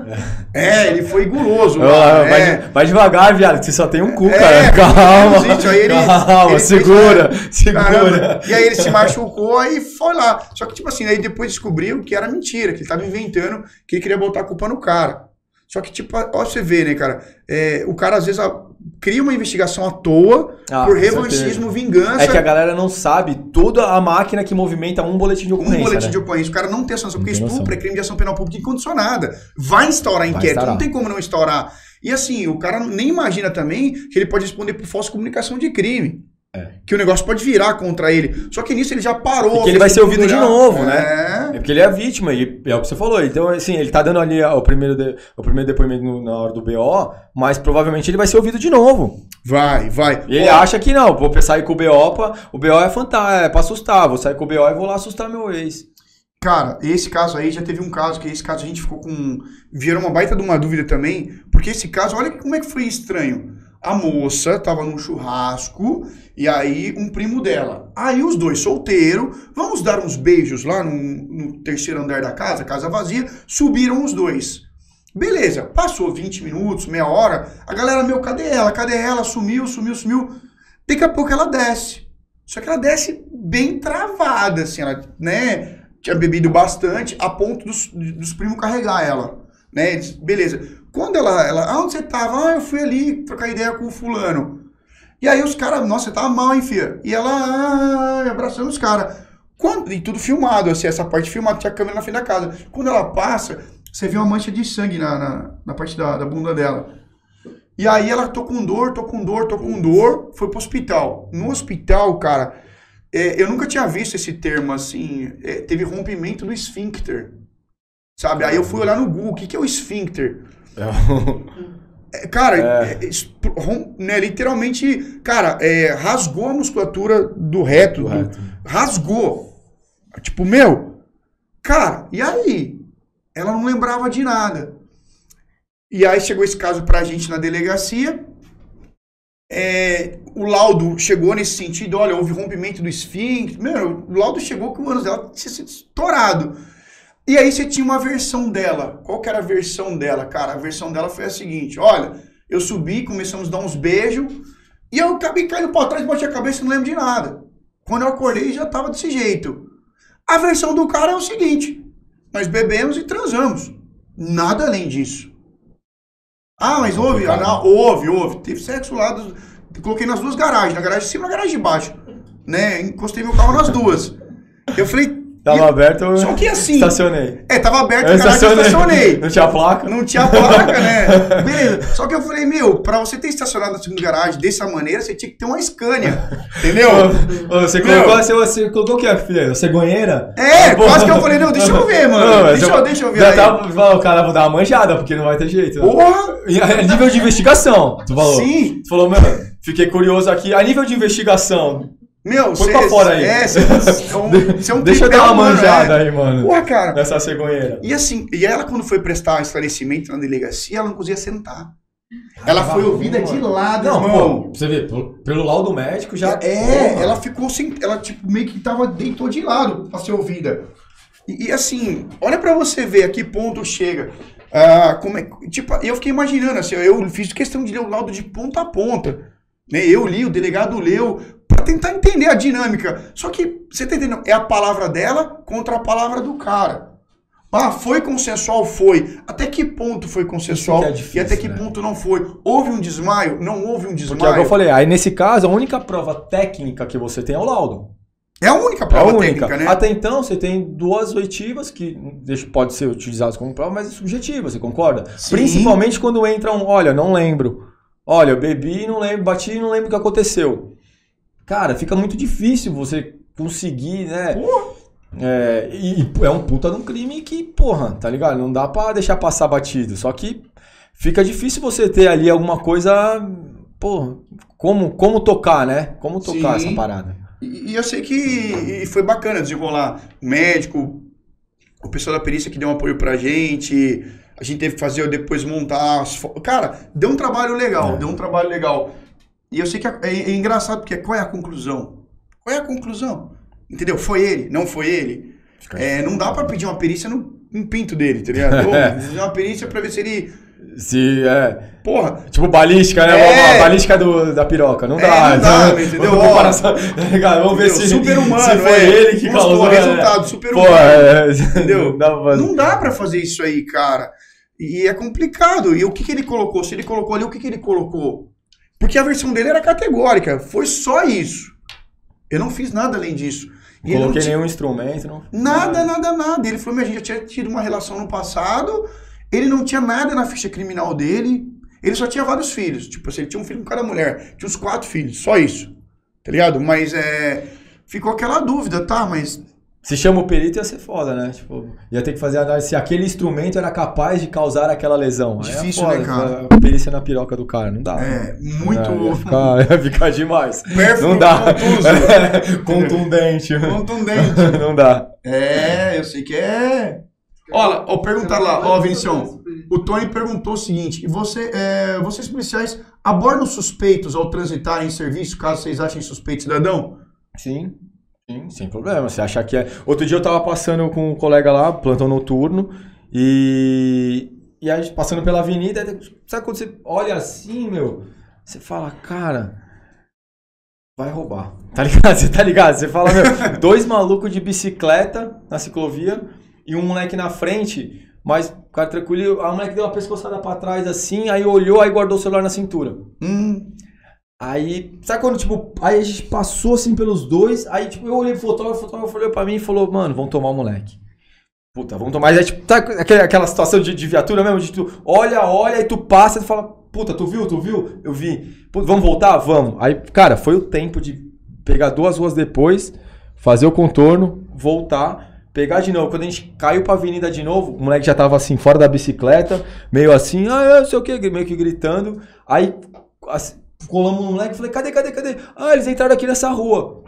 [0.56, 1.82] É, ele foi guloso.
[1.82, 2.56] Ah, lá, vai, é.
[2.58, 4.72] de- vai devagar, viado, que você só tem um cu, É, cara.
[4.72, 5.40] Calma.
[5.40, 7.50] gente, aí ele- calma, ele fez, segura, Caramba.
[7.52, 8.42] segura.
[8.48, 10.48] E aí ele se machucou e foi lá.
[10.54, 13.96] Só que, tipo assim, aí depois descobriu que era mentira, que ele tava inventando, que
[13.96, 15.24] ele queria botar a culpa no cara.
[15.68, 17.24] Só que, tipo, ó, você vê, né, cara?
[17.50, 18.56] É, o cara às vezes a-
[19.00, 22.24] cria uma investigação à toa Ah, por revanchismo, vingança.
[22.24, 25.58] É que a galera não sabe toda a máquina que movimenta um boletim de um
[25.58, 25.84] ocorrência.
[25.84, 26.12] boletim né?
[26.12, 26.52] de ocorrência.
[26.52, 29.36] O cara não tem essa noção, porque estupro é crime de ação penal pública incondicionada.
[29.58, 30.72] Vai instaurar inquérito, instaurar.
[30.72, 31.74] não tem como não instaurar.
[32.02, 35.70] E assim, o cara nem imagina também que ele pode responder por falsa comunicação de
[35.72, 36.22] crime.
[36.56, 36.74] É.
[36.86, 38.48] Que o negócio pode virar contra ele.
[38.52, 39.62] Só que nisso ele já parou.
[39.62, 41.50] E que ele vai ser ouvido de novo, né?
[41.52, 41.56] É.
[41.56, 43.24] É porque ele é a vítima, e é o que você falou.
[43.24, 46.54] Então, assim, ele tá dando ali o primeiro, de- o primeiro depoimento no- na hora
[46.54, 49.18] do BO, mas provavelmente ele vai ser ouvido de novo.
[49.46, 50.26] Vai, vai.
[50.28, 52.90] E ele Ó, acha que não, vou sair com o BO, pra, o BO é
[52.90, 55.86] fantasma, é pra assustar, vou sair com o BO e vou lá assustar meu ex.
[56.44, 59.38] Cara, esse caso aí já teve um caso que esse caso a gente ficou com.
[59.72, 62.84] Vieram uma baita de uma dúvida também, porque esse caso, olha como é que foi
[62.84, 63.56] estranho.
[63.84, 66.08] A moça tava num churrasco
[66.38, 67.92] e aí um primo dela.
[67.94, 72.64] Aí os dois solteiros, vamos dar uns beijos lá no, no terceiro andar da casa,
[72.64, 74.62] casa vazia, subiram os dois.
[75.14, 78.72] Beleza, passou 20 minutos, meia hora, a galera, meu, cadê ela?
[78.72, 79.24] Cadê ela?
[79.24, 80.30] Sumiu, sumiu, sumiu.
[80.88, 82.08] Daqui a pouco ela desce.
[82.46, 85.82] Só que ela desce bem travada, assim, ela, né?
[86.02, 90.00] Tinha bebido bastante, a ponto dos, dos primos carregar ela, né?
[90.22, 90.83] Beleza.
[90.94, 92.50] Quando ela, ela, ah, onde você tava?
[92.50, 94.70] Ah, eu fui ali trocar ideia com o fulano.
[95.20, 97.02] E aí os caras, nossa, você tava mal, hein, filha?
[97.04, 99.18] E ela, ah, abraçando os caras.
[99.58, 102.56] Quando, e tudo filmado, assim, essa parte filmada, tinha câmera na frente da casa.
[102.72, 106.26] Quando ela passa, você vê uma mancha de sangue na, na, na parte da, da
[106.26, 106.94] bunda dela.
[107.76, 111.28] E aí ela tô com dor, tô com dor, tô com dor, foi pro hospital.
[111.34, 112.62] No hospital, cara,
[113.12, 117.34] é, eu nunca tinha visto esse termo assim, é, teve rompimento do esfíncter.
[118.20, 118.44] Sabe?
[118.44, 120.44] Aí eu fui olhar no Google, o que, que é o esfíncter?
[122.14, 128.08] É, cara, é, expl- rom- né, literalmente, cara, é, rasgou a musculatura do reto, do-
[128.08, 128.40] Correto.
[128.66, 129.60] rasgou.
[130.22, 131.00] Tipo, meu,
[131.62, 132.80] cara, e aí?
[133.34, 134.76] Ela não lembrava de nada.
[135.92, 138.24] E aí chegou esse caso pra gente na delegacia.
[139.52, 143.62] É, o laudo chegou nesse sentido, olha, houve rompimento do esfíncter.
[143.62, 146.58] Meu, o laudo chegou que o ânus dela tinha sido estourado.
[147.28, 149.02] E aí você tinha uma versão dela.
[149.06, 150.54] Qual que era a versão dela, cara?
[150.54, 152.14] A versão dela foi a seguinte, olha,
[152.50, 154.32] eu subi, começamos a dar uns beijos,
[154.92, 157.44] e eu acabei caindo pra trás, bati a cabeça e não lembro de nada.
[157.86, 159.70] Quando eu acordei já tava desse jeito.
[160.30, 161.84] A versão do cara é o seguinte,
[162.34, 163.74] nós bebemos e transamos.
[164.18, 165.32] Nada além disso.
[166.60, 167.26] Ah, mas houve?
[167.28, 168.40] Ah, não, houve, houve.
[168.42, 169.34] Teve sexo lá, dos-
[169.82, 171.94] coloquei nas duas garagens, na garagem de cima e na garagem de baixo.
[172.46, 172.82] Né?
[172.82, 174.16] Encostei meu carro nas duas.
[174.78, 176.76] Eu falei, Tava E- aberto, eu Só que assim.
[176.76, 177.42] estacionei.
[177.50, 179.18] É, tava aberto, Eu caraca, eu estacionei.
[179.18, 179.90] Não tinha placa.
[179.90, 181.08] Não tinha placa, né?
[181.44, 181.82] Beleza.
[181.96, 185.14] Só que eu falei, meu, pra você ter estacionado na segunda garagem dessa maneira, você
[185.14, 186.18] tinha que ter uma Scania.
[186.60, 186.90] Entendeu?
[187.52, 188.04] Ô, Você Meu.
[188.04, 189.54] colocou, você, você colocou o que, filha?
[189.54, 190.34] Cegonheira?
[190.38, 190.86] É, Pô.
[190.86, 192.26] quase que eu falei, não, deixa eu ver, mano.
[192.26, 193.36] Não, deixa, eu, deixa eu ver Já aí.
[193.36, 195.82] tava, falou, cara, vou dar uma manjada, porque não vai ter jeito.
[195.82, 196.38] Porra!
[196.88, 198.36] Nível de investigação, tu falou.
[198.36, 198.82] Sim.
[198.84, 199.28] Tu falou, mano,
[199.62, 200.54] fiquei curioso aqui.
[200.54, 201.90] A nível de investigação,
[202.26, 203.24] Meu, Põe cê- pra fora aí.
[203.26, 206.06] É, você é um, é um deixa eu dar uma manjada né?
[206.06, 206.48] aí, mano.
[206.48, 206.94] Porra, cara.
[206.94, 207.80] Nessa cegonheira.
[207.84, 211.72] E assim, e ela quando foi prestar esclarecimento na delegacia, ela não conseguia sentar.
[212.46, 214.42] Ela foi ouvida de lado, Não, irmão.
[214.44, 216.38] pô, você vê, pelo, pelo laudo médico já.
[216.42, 217.04] É, Porra.
[217.04, 217.74] ela ficou sem.
[217.82, 220.66] Ela, tipo, meio que tava deitou de lado pra ser ouvida.
[221.28, 224.12] E, e, assim, olha pra você ver a que ponto chega.
[224.52, 228.12] Ah, como é, tipo, eu fiquei imaginando, assim, eu fiz questão de ler o laudo
[228.12, 229.32] de ponta a ponta.
[229.72, 229.88] Né?
[229.88, 231.20] Eu li, o delegado leu,
[231.64, 233.12] tentar entender a dinâmica.
[233.16, 234.22] Só que, você tá entendendo?
[234.26, 236.94] É a palavra dela contra a palavra do cara.
[237.52, 238.66] Ah, foi consensual?
[238.66, 239.20] Foi.
[239.28, 241.56] Até que ponto foi consensual é difícil, e até que né?
[241.56, 242.26] ponto não foi?
[242.44, 243.40] Houve um desmaio?
[243.40, 244.34] Não houve um Porque o desmaio?
[244.34, 247.44] que eu falei, aí nesse caso, a única prova técnica que você tem é o
[247.46, 247.90] laudo.
[248.42, 249.48] É a única É a prova única.
[249.48, 249.68] técnica, né?
[249.68, 251.96] Até então, você tem duas oitivas que
[252.52, 255.04] pode ser utilizadas como prova, mas é subjetiva, você concorda?
[255.16, 255.36] Sim.
[255.36, 257.68] Principalmente quando entram, olha, não lembro.
[258.06, 260.73] Olha, eu bebi, não lembro, bati e não lembro o que aconteceu.
[261.46, 264.36] Cara, fica muito difícil você conseguir, né?
[265.20, 268.38] É, e e é um puta de um crime que, porra, tá ligado?
[268.38, 269.96] Não dá pra deixar passar batido.
[269.96, 270.42] Só que
[270.94, 273.22] fica difícil você ter ali alguma coisa,
[273.80, 274.18] porra,
[274.58, 275.96] como, como tocar, né?
[276.00, 276.68] Como tocar Sim.
[276.68, 277.16] essa parada.
[277.42, 280.02] E, e eu sei que e foi bacana desenrolar.
[280.22, 281.04] O médico,
[281.84, 284.06] o pessoal da perícia que deu um apoio pra gente.
[284.40, 287.98] A gente teve que fazer depois montar as Cara, deu um trabalho legal, É.
[287.98, 288.96] deu um trabalho legal.
[289.54, 292.00] E eu sei que é, é- é engraçado, porque qual é a conclusão?
[292.44, 293.32] Qual é a conclusão?
[293.70, 293.98] Entendeu?
[293.98, 295.36] Foi ele, não foi ele.
[295.76, 298.70] É, não dá pra pedir uma perícia no, no pinto dele, tá ligado?
[299.02, 300.34] Fazer uma perícia pra ver se ele.
[300.78, 303.20] Se, é, Porra, Tipo balística, né?
[303.20, 303.58] É.
[303.58, 304.88] A balística do, da piroca.
[304.88, 305.30] Não É, dá.
[305.36, 306.12] não dá, Então, entendeu?
[306.12, 306.76] vamos comparação-
[307.22, 307.40] tá?
[307.42, 308.84] Vamos ver se, super-humano, se foi é.
[308.90, 309.66] ele que Mostrou causou.
[309.68, 309.76] o né?
[309.78, 310.76] resultado, super humano.
[310.76, 311.92] é, Entendeu?
[311.92, 312.42] Não dá pra fazer.
[312.42, 314.12] Não dá pra fazer isso aí, cara.
[314.60, 315.76] E é complicado.
[315.76, 316.64] E o que, que ele colocou?
[316.64, 318.32] Se ele colocou ali, o que, que ele colocou?
[318.84, 320.40] Porque a versão dele era categórica.
[320.40, 321.54] Foi só isso.
[322.30, 323.48] Eu não fiz nada além disso.
[323.82, 325.08] E ele não Coloquei tinha- nenhum instrumento.
[325.08, 325.24] Não...
[325.32, 326.46] Nada, nada, nada.
[326.46, 328.90] Ele falou, mas a gente já tinha tido uma relação no passado.
[329.32, 331.48] Ele não tinha nada na ficha criminal dele.
[331.82, 332.90] Ele só tinha vários filhos.
[332.90, 334.36] Tipo assim, ele tinha um filho com cada mulher.
[334.38, 335.18] Tinha uns quatro filhos.
[335.22, 335.74] Só isso.
[336.22, 336.60] Tá ligado?
[336.60, 337.48] Mas é...
[337.86, 339.06] Ficou aquela dúvida, tá?
[339.06, 339.42] Mas
[339.84, 341.32] Se chama o perito ia ser foda, né?
[341.32, 345.42] Tipo, ia ter que fazer análise se aquele instrumento era capaz de causar aquela lesão.
[345.42, 346.48] É Difícil, foda, né, cara?
[346.50, 347.70] A perícia na piroca do cara.
[347.70, 348.00] Não dá.
[348.00, 348.80] é muito...
[348.80, 350.64] É, ia, ficar, ia ficar demais.
[350.64, 351.54] Pérfido, Não dá.
[351.54, 352.64] contuso.
[352.64, 353.60] Contundente.
[353.60, 354.42] Contundente.
[354.58, 355.10] Não dá.
[355.22, 357.02] É, eu sei que é.
[357.52, 359.42] Olha, ó, perguntar lá, ó, Vinicião.
[359.70, 365.38] O Tony perguntou o seguinte: você, é, vocês policiais abordam suspeitos ao transitarem em serviço,
[365.38, 367.00] caso vocês achem suspeito cidadão?
[367.38, 367.74] Sim,
[368.30, 369.10] sim, sem problema.
[369.10, 369.68] Você achar que é.
[369.86, 372.70] Outro dia eu tava passando com um colega lá, plantão noturno,
[373.12, 374.30] e.
[374.62, 378.06] E aí, passando pela avenida, sabe quando você olha assim, meu?
[378.46, 379.62] Você fala, cara.
[380.98, 381.54] Vai roubar.
[381.74, 382.16] Tá ligado?
[382.16, 382.76] Você tá ligado?
[382.76, 383.24] Você fala, meu,
[383.60, 386.22] dois malucos de bicicleta na ciclovia
[386.68, 390.56] e um moleque na frente, mas o cara tranquilo, a moleque deu uma pescoçada pra
[390.56, 392.96] trás assim, aí olhou, aí guardou o celular na cintura.
[393.20, 393.72] Hum,
[394.46, 398.34] Aí, sabe quando, tipo, aí a gente passou assim pelos dois, aí, tipo, eu olhei
[398.34, 401.00] pro fotógrafo, o fotógrafo olhou pra mim e falou, mano, vamos tomar o moleque.
[401.74, 402.28] Puta, vamos tomar.
[402.28, 405.86] Mas é tipo, tá aquela, situação de, de viatura mesmo, de tu olha, olha, e
[405.86, 408.02] tu passa e tu fala, puta, tu viu, tu viu?
[408.04, 408.68] Eu vi.
[408.70, 409.38] Puta, vamos voltar?
[409.38, 409.76] Vamos.
[409.80, 411.24] Aí, cara, foi o tempo de
[411.64, 412.94] pegar duas ruas depois,
[413.38, 416.10] fazer o contorno, voltar, pegar de novo.
[416.10, 418.90] Quando a gente caiu pra avenida de novo, o moleque já tava assim, fora da
[418.90, 422.22] bicicleta, meio assim, ah, eu não sei o que, meio que gritando.
[422.46, 422.74] Aí,
[423.30, 425.36] assim, colamos no moleque e falei, cadê, cadê, cadê?
[425.56, 427.04] Ah, eles entraram aqui nessa rua.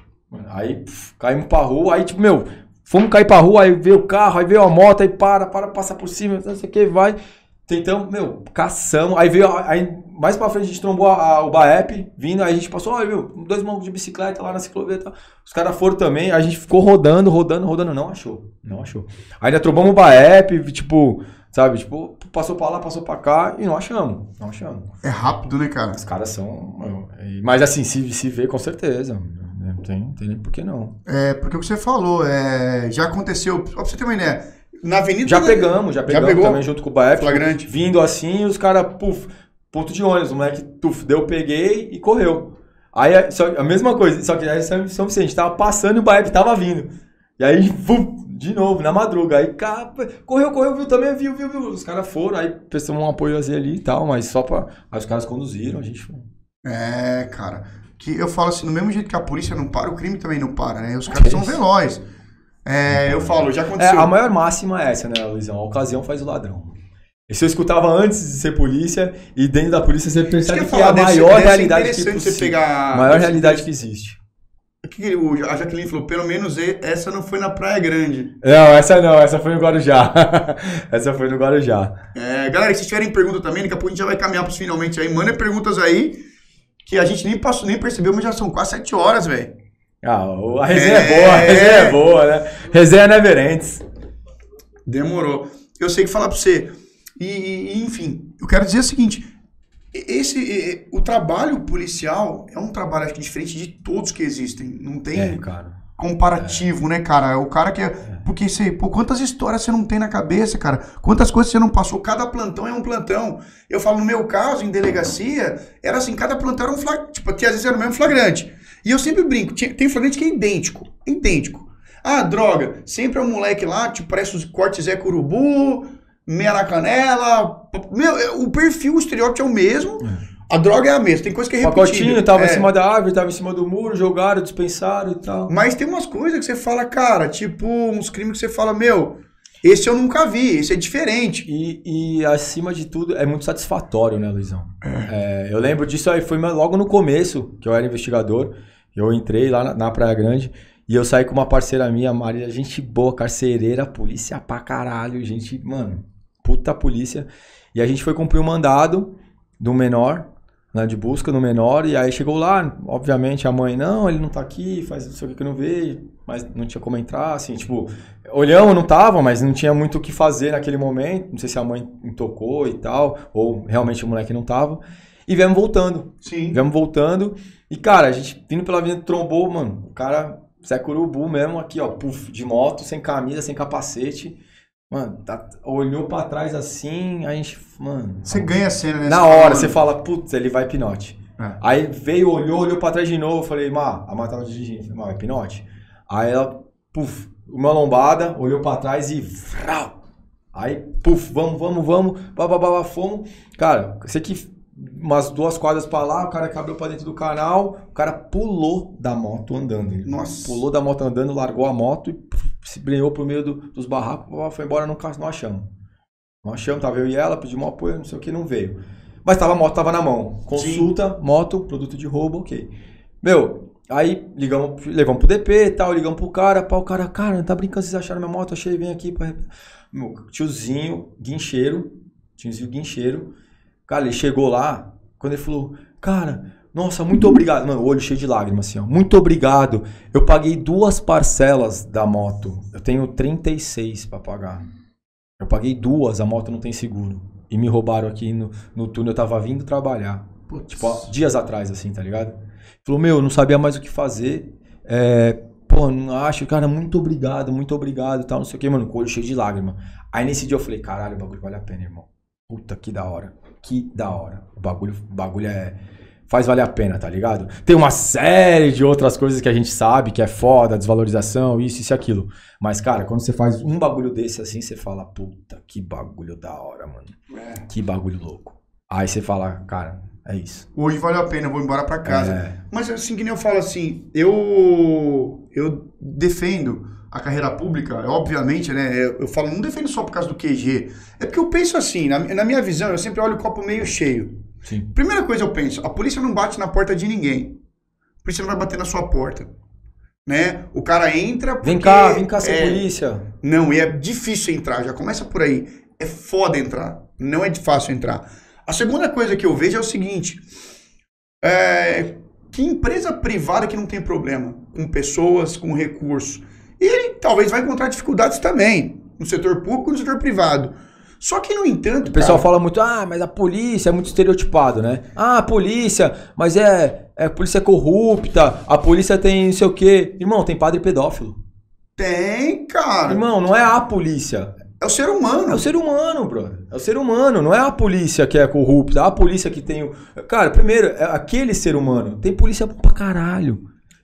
[0.49, 2.45] Aí, pff, caímos pra rua, aí, tipo, meu,
[2.83, 5.67] fomos cair pra rua, aí veio o carro, aí veio a moto, aí para, para,
[5.69, 7.15] passa por cima, não sei o que, vai.
[7.67, 9.17] Tentamos, meu, caçamos.
[9.17, 12.51] Aí veio, aí mais pra frente a gente trombou a- a- o BAEP vindo, aí
[12.51, 15.13] a gente passou, olha, meu, dois malucos de bicicleta lá na ciclovia e tal.
[15.43, 19.07] Os caras foram também, a gente ficou rodando, rodando, rodando, não achou, não achou.
[19.41, 21.23] Ainda trombamos o BAEP, tipo,
[21.55, 24.83] sabe, tipo, passou pra lá, passou pra cá e não achamos, não achamos.
[25.01, 25.91] é rápido, né, cara?
[25.95, 27.07] Os caras são.
[27.41, 29.13] Mas assim, se, se vê com certeza.
[29.13, 30.95] né, Não tem, tem nem por que não.
[31.07, 34.45] É, porque o que você falou, é, já aconteceu, pra você ter uma ideia,
[34.83, 35.29] na avenida...
[35.29, 36.43] Já pegamos, já pegamos pegou?
[36.43, 37.21] também junto com o Baef.
[37.21, 37.65] Flagrante.
[37.65, 39.25] Vindo assim, os caras, puf,
[39.71, 42.57] ponto de ônibus, o moleque, tuf, deu, peguei e correu.
[42.93, 46.03] Aí a- só, a mesma coisa, só que aí São Vicente tava passando e o
[46.03, 46.89] Baef tava vindo.
[47.39, 49.37] E aí, puf, De novo, na madruga.
[49.37, 49.93] Aí, cara,
[50.25, 51.69] correu, correu, viu também, viu, viu, viu.
[51.69, 54.67] Os caras foram, aí prestamos um apoio ali e tal, mas só pra.
[54.91, 56.15] Aí os caras conduziram, a gente foi.
[56.65, 57.63] É, cara.
[57.97, 60.37] Que eu falo assim, do mesmo jeito que a polícia não para, o crime também
[60.39, 60.97] não para, né?
[60.97, 62.01] Os caras são velozes.
[62.65, 63.99] É, eu falo, já É, aconteceu.
[63.99, 65.55] a maior máxima é essa, né, Luizão?
[65.55, 66.73] A ocasião faz o ladrão.
[67.29, 70.81] Isso eu escutava antes de ser polícia, e dentro da polícia você percebe que, ia
[70.85, 72.39] é a maior ser realidade que possível.
[72.39, 74.17] pegar- A maior realidade que existe.
[74.91, 78.35] Que o- a Jaqueline falou, pelo menos essa não foi na Praia Grande.
[78.43, 80.13] Não, essa não, essa foi no Guarujá.
[80.91, 81.93] essa foi no Guarujá.
[82.15, 84.57] É, galera, se tiverem pergunta também, daqui a pouco a gente já vai caminhar pros
[84.57, 85.11] finalmente aí.
[85.13, 86.13] Manda perguntas aí,
[86.85, 89.53] que a gente nem passou, nem percebeu, mas já são quase sete horas, velho.
[90.03, 91.15] Ah, o- a resenha é, É.
[91.21, 92.51] boa, a resenha é boa, né?
[92.71, 93.81] Resenha never ends.
[94.85, 95.49] Demorou.
[95.79, 96.71] Eu sei que falar pra você.
[97.19, 99.25] E, e, enfim, eu quero dizer o seguinte:
[100.07, 104.67] esse, o trabalho policial é um trabalho acho que diferente de todos que existem.
[104.81, 105.37] Não tem É,
[105.95, 107.31] comparativo, né, cara?
[107.31, 107.89] É o cara que é.
[108.25, 110.77] Porque você, pô, quantas histórias você não tem na cabeça, cara?
[111.01, 111.99] Quantas coisas você não passou?
[112.01, 113.39] Cada plantão é um plantão.
[113.69, 117.13] Eu falo, no meu caso, em delegacia, era assim, cada plantão era um flagrante.
[117.13, 118.53] Tipo, às vezes era o mesmo flagrante.
[118.83, 120.87] E eu sempre brinco, tem flagrante que é idêntico.
[121.07, 121.65] Idêntico.
[122.03, 125.87] Ah, droga, sempre é um moleque lá, tipo, parece os cortes Zé Curubu,
[126.27, 127.61] meia na canela.
[127.91, 129.97] Meu, é- o perfil, o estereótipo é o mesmo.
[130.51, 131.23] A droga é a mesma.
[131.23, 131.81] Tem coisa que é repetida.
[131.81, 132.45] pacotinho tava É.
[132.45, 135.49] em cima da árvore, tava em cima do muro, jogaram, dispensaram e tal.
[135.51, 139.17] Mas tem umas coisas que você fala, cara, tipo, uns crimes que você fala, meu,
[139.63, 141.45] esse eu nunca vi, esse é diferente.
[141.49, 144.63] E, e, acima de tudo, é muito satisfatório, né, Luizão?
[145.11, 148.53] É, eu lembro disso aí, foi logo no começo, que eu era investigador.
[148.95, 150.51] Eu entrei lá na, na Praia Grande
[150.87, 155.59] e eu saí com uma parceira minha, Maria, gente boa, carcereira, polícia pra caralho, gente,
[155.63, 156.05] mano,
[156.45, 157.25] puta polícia.
[157.73, 159.15] E a gente foi cumprir um mandado
[159.59, 160.27] do menor,
[160.71, 164.29] né, de busca no menor, e aí chegou lá, obviamente a mãe, não, ele não
[164.29, 166.97] tá aqui, faz não sei o que que eu não vejo, mas não tinha como
[166.97, 167.89] entrar, assim, tipo,
[168.31, 171.57] olhamos, não tava, mas não tinha muito o que fazer naquele momento, não sei se
[171.57, 171.81] a mãe
[172.15, 174.79] tocou e tal, ou realmente o moleque não tava,
[175.27, 176.51] e viemos voltando, Sim.
[176.51, 177.35] viemos voltando,
[177.71, 181.79] e cara, a gente vindo pela avenida trombou, mano, o cara, Zé Curubu mesmo, aqui
[181.79, 184.37] ó, puf, de moto, sem camisa, sem capacete,
[184.95, 188.15] mano, tá- olhou pra trás assim, a gente, mano...
[188.23, 189.09] Você ganha a cena, né?
[189.09, 191.19] Na hora, você fala, putz, ele vai pinote.
[191.37, 191.57] É.
[191.61, 193.39] Aí veio, olhou, olhou pra trás de novo.
[193.39, 194.95] Eu falei, Má, a Má tava dirigindo.
[194.95, 195.67] Má, vai pinote?
[196.09, 196.63] Aí ela,
[196.93, 199.19] puf, uma lombada, olhou pra trás e.
[199.19, 200.03] Vrau!
[200.53, 202.21] Aí, puf, vamos, vamos, vamos.
[202.33, 203.29] Bababá, fomos.
[203.57, 204.49] Cara, sei que
[205.01, 208.13] umas duas quadras pra lá, o cara que abriu pra dentro do canal, o cara
[208.13, 209.93] pulou da moto andando.
[209.93, 210.47] Ele Nossa.
[210.47, 213.85] Pulou da moto andando, largou a moto e puf, se brenhou pro meio do- dos
[213.85, 215.63] barracos, foi embora, não, não achamos.
[216.43, 218.83] Não achamos, tava eu e ela, pedimos um apoio, não sei o que, não veio.
[219.23, 220.41] Mas tava, a moto tava na mão.
[220.45, 222.69] Consulta, moto, produto de roubo, ok.
[223.21, 227.37] Meu, aí ligamos, levamos pro DP e tal, ligamos pro cara, pá, o cara, cara,
[227.37, 229.11] não tá brincando, vocês acharam minha moto, achei, vem aqui.
[229.11, 229.33] Pra...
[229.91, 231.91] Meu, tiozinho, guincheiro,
[232.35, 233.33] tiozinho guincheiro,
[233.87, 237.65] cara, ele chegou lá, quando ele falou, cara, nossa, muito obrigado.
[237.65, 238.83] Mano, o olho cheio de lágrimas, assim, ó.
[238.85, 239.83] Muito obrigado.
[240.13, 242.59] Eu paguei duas parcelas da moto.
[242.73, 244.61] Eu tenho 36 pra pagar.
[245.39, 247.21] Eu paguei duas, a moto não tem seguro.
[247.49, 250.27] E me roubaram aqui no, no túnel, eu tava vindo trabalhar.
[250.49, 250.73] Putz.
[250.73, 252.33] Tipo, há dias atrás, assim, tá ligado?
[252.85, 254.53] Falou, meu, não sabia mais o que fazer.
[254.83, 255.31] É,
[255.69, 258.85] pô, não acho, cara, muito obrigado, muito obrigado e tal, não sei o que, mano,
[258.87, 259.77] com o olho cheio de lágrima.
[260.11, 262.05] Aí nesse dia eu falei, caralho, o bagulho vale a pena, irmão.
[262.49, 263.33] Puta, que da hora.
[263.61, 264.43] Que da hora.
[264.55, 265.73] O bagulho, o bagulho é.
[266.27, 267.47] Faz valer a pena, tá ligado?
[267.63, 271.81] Tem uma série de outras coisas que a gente sabe que é foda, desvalorização, isso,
[271.81, 272.29] isso e aquilo.
[272.59, 276.53] Mas, cara, quando você faz um bagulho desse assim, você fala, puta, que bagulho da
[276.59, 277.07] hora, mano.
[277.35, 277.61] É.
[277.69, 278.55] Que bagulho louco.
[278.89, 280.67] Aí você fala, cara, é isso.
[280.75, 282.31] Hoje valeu a pena, vou embora pra casa.
[282.33, 282.57] É.
[282.71, 288.93] Mas assim, que nem eu falo assim, eu, eu defendo a carreira pública, obviamente, né?
[288.93, 290.91] Eu, eu falo, não defendo só por causa do QG.
[291.19, 293.85] É porque eu penso assim, na, na minha visão, eu sempre olho o copo meio
[293.85, 294.43] cheio.
[294.65, 294.81] Sim.
[294.93, 297.61] Primeira coisa eu penso, a polícia não bate na porta de ninguém.
[298.19, 299.47] A polícia não vai bater na sua porta.
[300.27, 300.65] Né?
[300.73, 301.69] O cara entra porque...
[301.69, 303.21] Vem cá, vem cá, ser é, polícia.
[303.43, 305.85] Não, e é difícil entrar, já começa por aí.
[305.99, 308.29] É foda entrar, não é fácil entrar.
[308.65, 310.41] A segunda coisa que eu vejo é o seguinte:
[311.43, 312.15] é,
[312.51, 316.41] que empresa privada que não tem problema com pessoas, com recursos,
[316.79, 320.73] ele talvez vai encontrar dificuldades também, no setor público e no setor privado.
[321.19, 324.07] Só que, no entanto, O pessoal cara, fala muito, ah, mas a polícia é muito
[324.07, 325.03] estereotipado, né?
[325.15, 329.67] Ah, a polícia, mas é, é a polícia é corrupta, a polícia tem não sei
[329.67, 330.15] o quê.
[330.19, 331.35] Irmão, tem padre pedófilo.
[331.97, 333.13] tem, cara.
[333.13, 334.53] Irmão, não é a polícia.
[334.81, 335.49] É o ser humano.
[335.49, 336.59] É o ser humano, brother.
[336.71, 339.61] É o ser humano, não é a polícia que é corrupta, é a polícia que
[339.61, 339.91] tem o.
[340.27, 342.17] Cara, primeiro, é aquele ser humano.
[342.17, 343.59] Tem polícia pra caralho.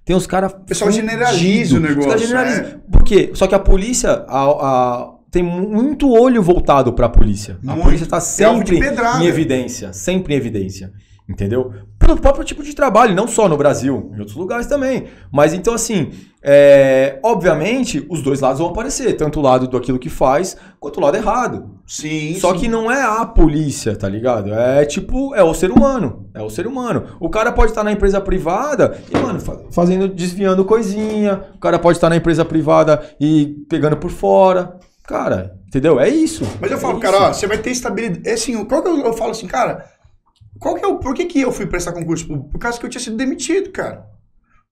[0.05, 0.53] Tem uns caras.
[0.53, 2.15] O pessoal generaliza o negócio.
[2.15, 2.61] Os generaliza.
[2.61, 2.91] É.
[2.91, 3.31] Por quê?
[3.35, 7.57] Só que a polícia a, a, tem muito olho voltado para a polícia.
[7.65, 9.93] A polícia está sempre em evidência.
[9.93, 10.91] Sempre em evidência.
[11.27, 11.71] Entendeu?
[11.97, 15.05] Pelo próprio tipo de trabalho, não só no Brasil, em outros lugares também.
[15.31, 16.11] Mas então, assim,
[16.43, 20.97] é, obviamente, os dois lados vão aparecer, tanto o lado do aquilo que faz, quanto
[20.97, 21.79] o lado errado.
[21.87, 22.35] Sim.
[22.37, 22.59] Só sim.
[22.59, 24.53] que não é a polícia, tá ligado?
[24.53, 26.27] É tipo, é o ser humano.
[26.33, 27.05] É o ser humano.
[27.17, 29.39] O cara pode estar na empresa privada e, mano,
[29.71, 31.41] fazendo, desviando coisinha.
[31.55, 34.77] O cara pode estar na empresa privada e pegando por fora.
[35.11, 35.99] Cara, entendeu?
[35.99, 36.45] É isso.
[36.61, 37.01] Mas eu é falo, isso.
[37.01, 38.27] cara, ó, você vai ter estabilidade.
[38.27, 39.91] É assim, qual que eu, eu falo assim, cara,
[40.57, 40.99] qual que é o.
[40.99, 42.49] Por que, que eu fui prestar concurso público?
[42.49, 44.05] Por causa que eu tinha sido demitido, cara.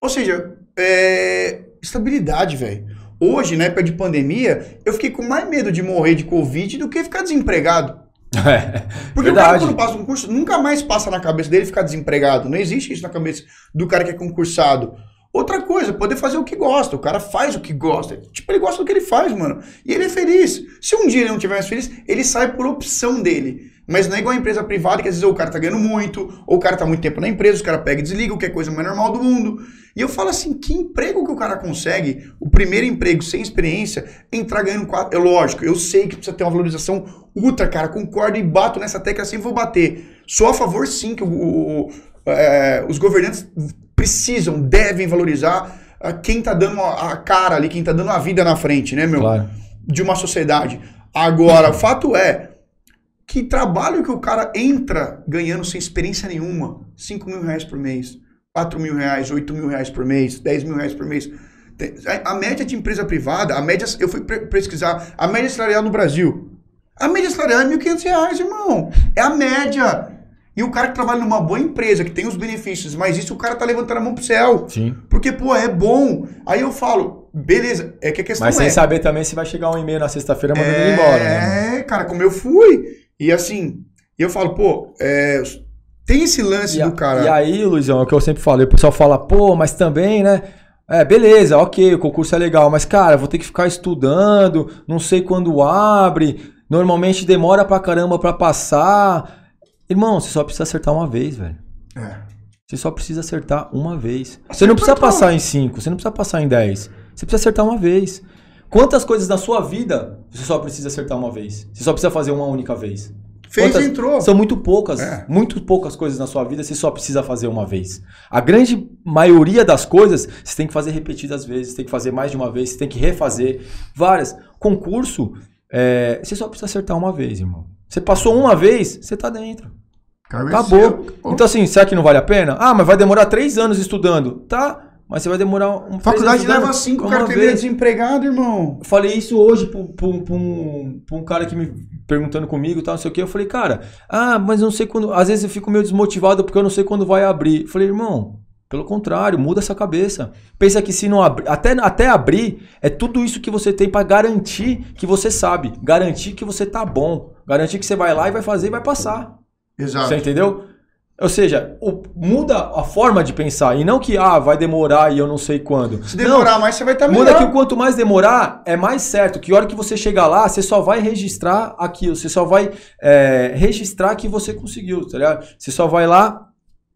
[0.02, 2.86] Ou seja, é, estabilidade, velho.
[3.20, 6.88] Hoje, na época de pandemia, eu fiquei com mais medo de morrer de Covid do
[6.88, 8.00] que ficar desempregado.
[8.38, 8.84] É,
[9.14, 9.32] Porque verdade.
[9.32, 12.48] o cara, quando passa um curso, nunca mais passa na cabeça dele ficar desempregado.
[12.48, 13.44] Não existe isso na cabeça
[13.74, 14.94] do cara que é concursado.
[15.40, 16.98] Outra coisa, poder fazer o que gosta.
[16.98, 18.18] O cara faz o que gosta.
[18.34, 19.62] Tipo, ele gosta do que ele faz, mano.
[19.86, 20.62] E ele é feliz.
[20.82, 23.72] Se um dia ele não estiver mais feliz, ele sai por opção dele.
[23.88, 26.44] Mas não é igual a empresa privada, que às vezes o cara tá ganhando muito,
[26.46, 28.48] ou o cara tá muito tempo na empresa, os cara pega e desliga, o que
[28.48, 29.66] é a coisa mais normal do mundo.
[29.96, 34.06] E eu falo assim, que emprego que o cara consegue, o primeiro emprego sem experiência,
[34.32, 35.18] entrar ganhando quatro.
[35.18, 39.00] É lógico, eu sei que precisa ter uma valorização ultra, cara, concordo e bato nessa
[39.00, 40.22] tecla assim, vou bater.
[40.28, 41.92] Sou a favor sim que o, o, o,
[42.28, 43.48] é, os governantes
[44.00, 48.46] precisam, devem valorizar a quem tá dando a cara ali, quem tá dando a vida
[48.46, 49.20] na frente, né, meu?
[49.20, 49.50] Claro.
[49.86, 50.80] De uma sociedade.
[51.14, 52.52] Agora, o fato é
[53.28, 58.18] que trabalho que o cara entra ganhando sem experiência nenhuma, 5 mil reais por mês,
[58.54, 61.30] 4 mil reais, 8 mil reais por mês, 10 mil reais por mês.
[62.24, 66.58] A média de empresa privada, a média, eu fui pesquisar, a média salarial no Brasil.
[66.96, 68.92] A média salarial é 1.500 reais, irmão.
[69.14, 70.19] É a média.
[70.60, 73.38] E o cara que trabalha numa boa empresa, que tem os benefícios, mas isso o
[73.38, 74.66] cara tá levantando a mão pro céu.
[74.68, 74.94] Sim.
[75.10, 76.28] Porque, pô, é bom.
[76.46, 78.64] Aí eu falo, beleza, é que a questão Mas é...
[78.64, 81.78] sem saber também se vai chegar um e-mail na sexta-feira mandando ele embora, né?
[81.78, 82.84] É, cara, como eu fui.
[83.18, 83.86] E assim,
[84.18, 85.42] eu falo, pô, é,
[86.06, 87.24] tem esse lance E, do cara.
[87.24, 90.24] e aí, Luizão, é o que eu sempre falei, o pessoal fala, pô, mas também,
[90.24, 90.44] né?
[90.90, 95.00] É, beleza, ok, o concurso é legal, mas, cara, vou ter que ficar estudando, não
[95.00, 99.39] sei quando abre, normalmente demora pra caramba pra passar.
[99.90, 101.58] Irmão, você só precisa acertar uma vez, velho.
[101.96, 102.18] É.
[102.68, 104.40] Você só precisa acertar uma vez.
[104.52, 106.90] Você não precisa passar em 5, você não precisa passar em 10.
[107.16, 108.22] Você precisa acertar uma vez.
[108.70, 111.68] Quantas coisas na sua vida você só precisa acertar uma vez?
[111.74, 113.12] Você só precisa fazer uma única vez.
[113.50, 114.22] Fez Quantas- e entrou.
[114.22, 115.26] São muito poucas, É.
[115.28, 118.00] muito poucas coisas na sua vida você só precisa fazer uma vez.
[118.30, 122.30] A grande maioria das coisas você tem que fazer repetidas vezes, tem que fazer mais
[122.30, 124.38] de uma vez, você tem que refazer várias.
[124.60, 125.34] Concurso,
[125.72, 127.66] é, você só precisa acertar uma vez, irmão.
[127.88, 129.72] Você passou uma vez, você tá dentro.
[130.30, 131.08] Acabou.
[131.34, 132.56] Então assim, será que não vale a pena?
[132.60, 134.42] Ah, mas vai demorar três anos estudando.
[134.48, 134.80] Tá,
[135.10, 137.54] mas você vai demorar um Faculdade leva cinco, uma vez.
[137.62, 138.78] desempregado, irmão.
[138.80, 141.74] Eu Falei isso hoje pra, pra- pra um, pra um cara que me
[142.08, 143.22] perguntando comigo e tal, não sei o que.
[143.22, 145.12] Eu falei, cara, ah, mas eu não sei quando.
[145.14, 147.64] Às vezes eu fico meio desmotivado porque eu não sei quando vai abrir.
[147.64, 148.40] Eu falei, irmão,
[148.70, 150.32] pelo contrário, muda essa cabeça.
[150.60, 154.04] Pensa que se não abrir, até, até abrir, é tudo isso que você tem pra
[154.04, 158.32] garantir que você sabe, garantir que você tá bom, garantir que você vai lá e
[158.32, 159.39] vai fazer e vai passar.
[159.80, 160.10] Exato.
[160.10, 160.66] Você entendeu?
[161.22, 165.18] Ou seja, o- muda a forma de pensar e não que ah, vai demorar e
[165.20, 166.02] eu não sei quando.
[166.08, 167.46] Se demorar mais, você vai estar tá Muda melhor.
[167.48, 169.38] que quanto mais demorar, é mais certo.
[169.38, 172.16] Que a hora que você chegar lá, você só vai registrar aquilo.
[172.16, 175.46] Você só vai é, registrar que você conseguiu, tá ligado?
[175.58, 176.48] Você só vai lá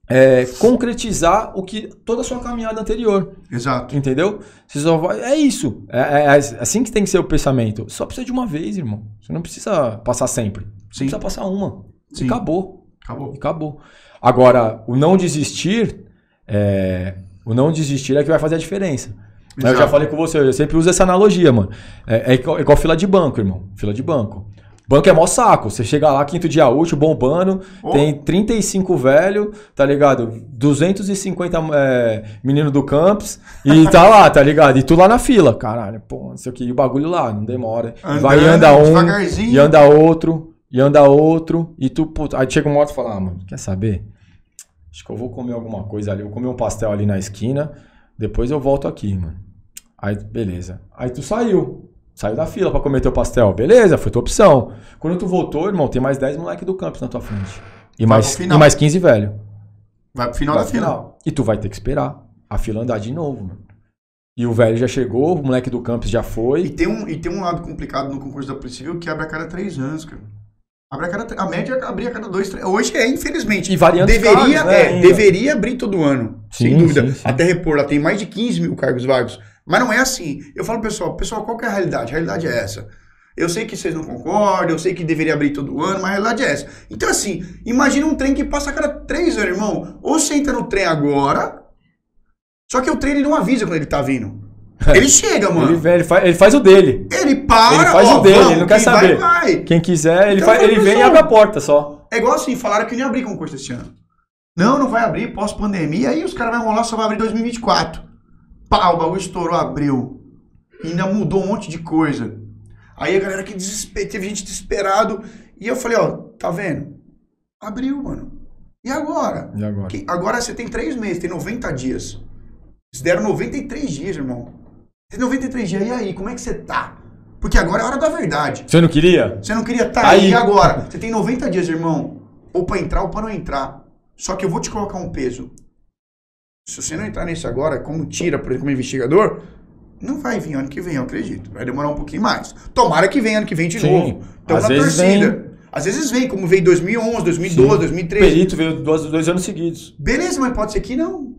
[0.10, 3.94] é, concretizar o que toda a sua caminhada anterior, Exato.
[3.94, 4.40] entendeu?
[4.66, 5.84] Você só vai, é isso.
[5.90, 6.28] É, é
[6.62, 7.86] assim que tem que ser o pensamento.
[7.90, 9.04] Só precisa de uma vez, irmão.
[9.22, 10.64] Você não precisa passar sempre.
[10.90, 11.06] Você Sim.
[11.06, 11.92] precisa passar uma.
[12.14, 12.26] Sim.
[12.26, 12.86] E acabou.
[13.04, 13.34] Acabou.
[13.34, 13.80] E acabou.
[14.22, 16.06] Agora, o não desistir,
[16.48, 17.16] é,
[17.46, 19.10] o não desistir é que vai fazer a diferença.
[19.58, 19.78] Eu Exato.
[19.80, 21.70] já falei com você, eu sempre uso essa analogia, mano.
[22.08, 23.64] É, é igual, é igual fila de banco, irmão.
[23.76, 24.48] Fila de banco.
[24.88, 25.70] Banco é mó saco.
[25.70, 27.92] Você chega lá, quinto dia útil, bombando, Oh.
[27.92, 30.42] tem 35 velho, tá ligado?
[30.50, 34.78] 250 é, menino do campus e tá lá, tá ligado?
[34.78, 35.54] E tu lá na fila.
[35.54, 36.66] Caralho, pô, não sei o que.
[36.66, 37.96] E o bagulho lá, não demora.
[38.04, 38.94] Andando, Vai e anda um,
[39.50, 43.16] e anda outro, e anda outro, e tu, puta, aí chega uma hora e fala,
[43.16, 44.04] ah, mano, quer saber?
[44.92, 47.18] Acho que eu vou comer alguma coisa ali, eu vou comer um pastel ali na
[47.18, 47.72] esquina,
[48.18, 49.36] depois eu volto aqui, mano.
[49.98, 50.82] Aí, beleza.
[50.98, 51.90] Aí tu saiu.
[52.14, 53.54] Saiu da fila pra comer teu pastel.
[53.54, 54.74] Beleza, foi tua opção.
[55.00, 57.62] Quando tu voltou, irmão, tem mais 10 moleque do campus na tua frente.
[57.98, 59.40] E Vai mais, e mais 15 velho.
[60.14, 60.86] Vai pro final Vai da fila.
[60.86, 61.18] final.
[61.26, 63.62] E tu vai ter que esperar a fila andar de novo, mano.
[64.38, 66.70] E o velho já chegou, o moleque do campus já E foi.
[66.70, 69.28] tem, um, e tem um lado complicado no concurso da Polícia Civil que abre a
[69.30, 70.22] cada três anos, cara.
[70.94, 72.64] Abre a, cada, a média abria a cada dois, três.
[72.64, 73.74] Hoje é, infelizmente.
[73.74, 76.46] E variantes deveria, cargos, né, é, deveria abrir todo ano.
[76.52, 77.08] sem Sim, dúvida.
[77.08, 77.22] sim, sim.
[77.24, 79.40] Até repor, ela tem mais de 15 mil cargos vagos.
[79.66, 80.42] Mas não é assim.
[80.56, 82.12] Eu falo, pessoal, pessoal, qual que é a realidade?
[82.12, 82.88] A realidade é essa.
[83.36, 86.10] Eu sei que vocês não concordam, eu sei que deveria abrir todo ano, mas a
[86.10, 86.68] realidade é essa.
[86.92, 89.98] Então, assim, imagina um trem que passa a cada três anos, irmão.
[90.04, 91.60] Ou você entra no trem agora,
[92.72, 94.43] só que o trem ele não avisa quando ele tá vindo.
[94.94, 95.74] Ele chega, mano.
[95.74, 97.08] Ele, ele, faz, ele faz o dele.
[97.12, 99.18] Ele para, Ele faz ó, o dele, vamos, ele não quer quem vai, saber.
[99.18, 99.56] vai.
[99.58, 102.06] Quem quiser, ele, Então, faz, ele vem e abre a porta só.
[102.12, 103.94] É igual assim, falaram que não ia abrir concurso esse ano.
[104.58, 108.02] Não, não vai abrir, pós-pandemia, aí os caras vão rolar, só vai abrir 2024.
[108.70, 110.22] Pá, o bagulho estourou, abriu.
[110.84, 112.38] E ainda mudou um monte de coisa.
[112.98, 114.10] Aí a galera que desesper...
[114.10, 115.24] teve gente desesperado.
[115.60, 116.96] E eu falei, ó, tá vendo?
[117.62, 118.32] Abriu, mano.
[118.86, 119.52] E agora?
[119.56, 119.88] E agora?
[119.88, 122.20] Que- agora você tem três meses, tem 90 dias.
[122.94, 124.63] Eles deram 93 dias, irmão.
[125.14, 126.98] Tem 93 dias, e aí, como é que você tá?
[127.40, 128.66] Porque agora é a hora da verdade.
[128.66, 129.38] Você não queria?
[129.40, 130.22] Você não queria estar aí.
[130.22, 130.30] Aí.
[130.32, 130.88] e agora?
[130.90, 132.24] Você tem 90 dias, irmão.
[132.52, 133.86] Ou pra entrar ou pra não entrar.
[134.18, 135.52] Só que eu vou te colocar um peso.
[136.68, 139.42] Se você não entrar nisso agora, como tira, por exemplo, como investigador,
[140.02, 141.52] não vai vir ano que vem, eu acredito.
[141.52, 142.56] Vai demorar um pouquinho mais.
[142.74, 143.92] Tomara que venha ano que vem de Sim.
[143.92, 144.24] novo.
[144.44, 145.54] Então Às na torcida.
[145.72, 147.78] Às vezes vem, como veio em 2011, 2012, Sim.
[147.78, 148.28] 2013.
[148.28, 149.96] Perito veio dois, dois anos seguidos.
[150.00, 151.36] Beleza, mas pode ser que não.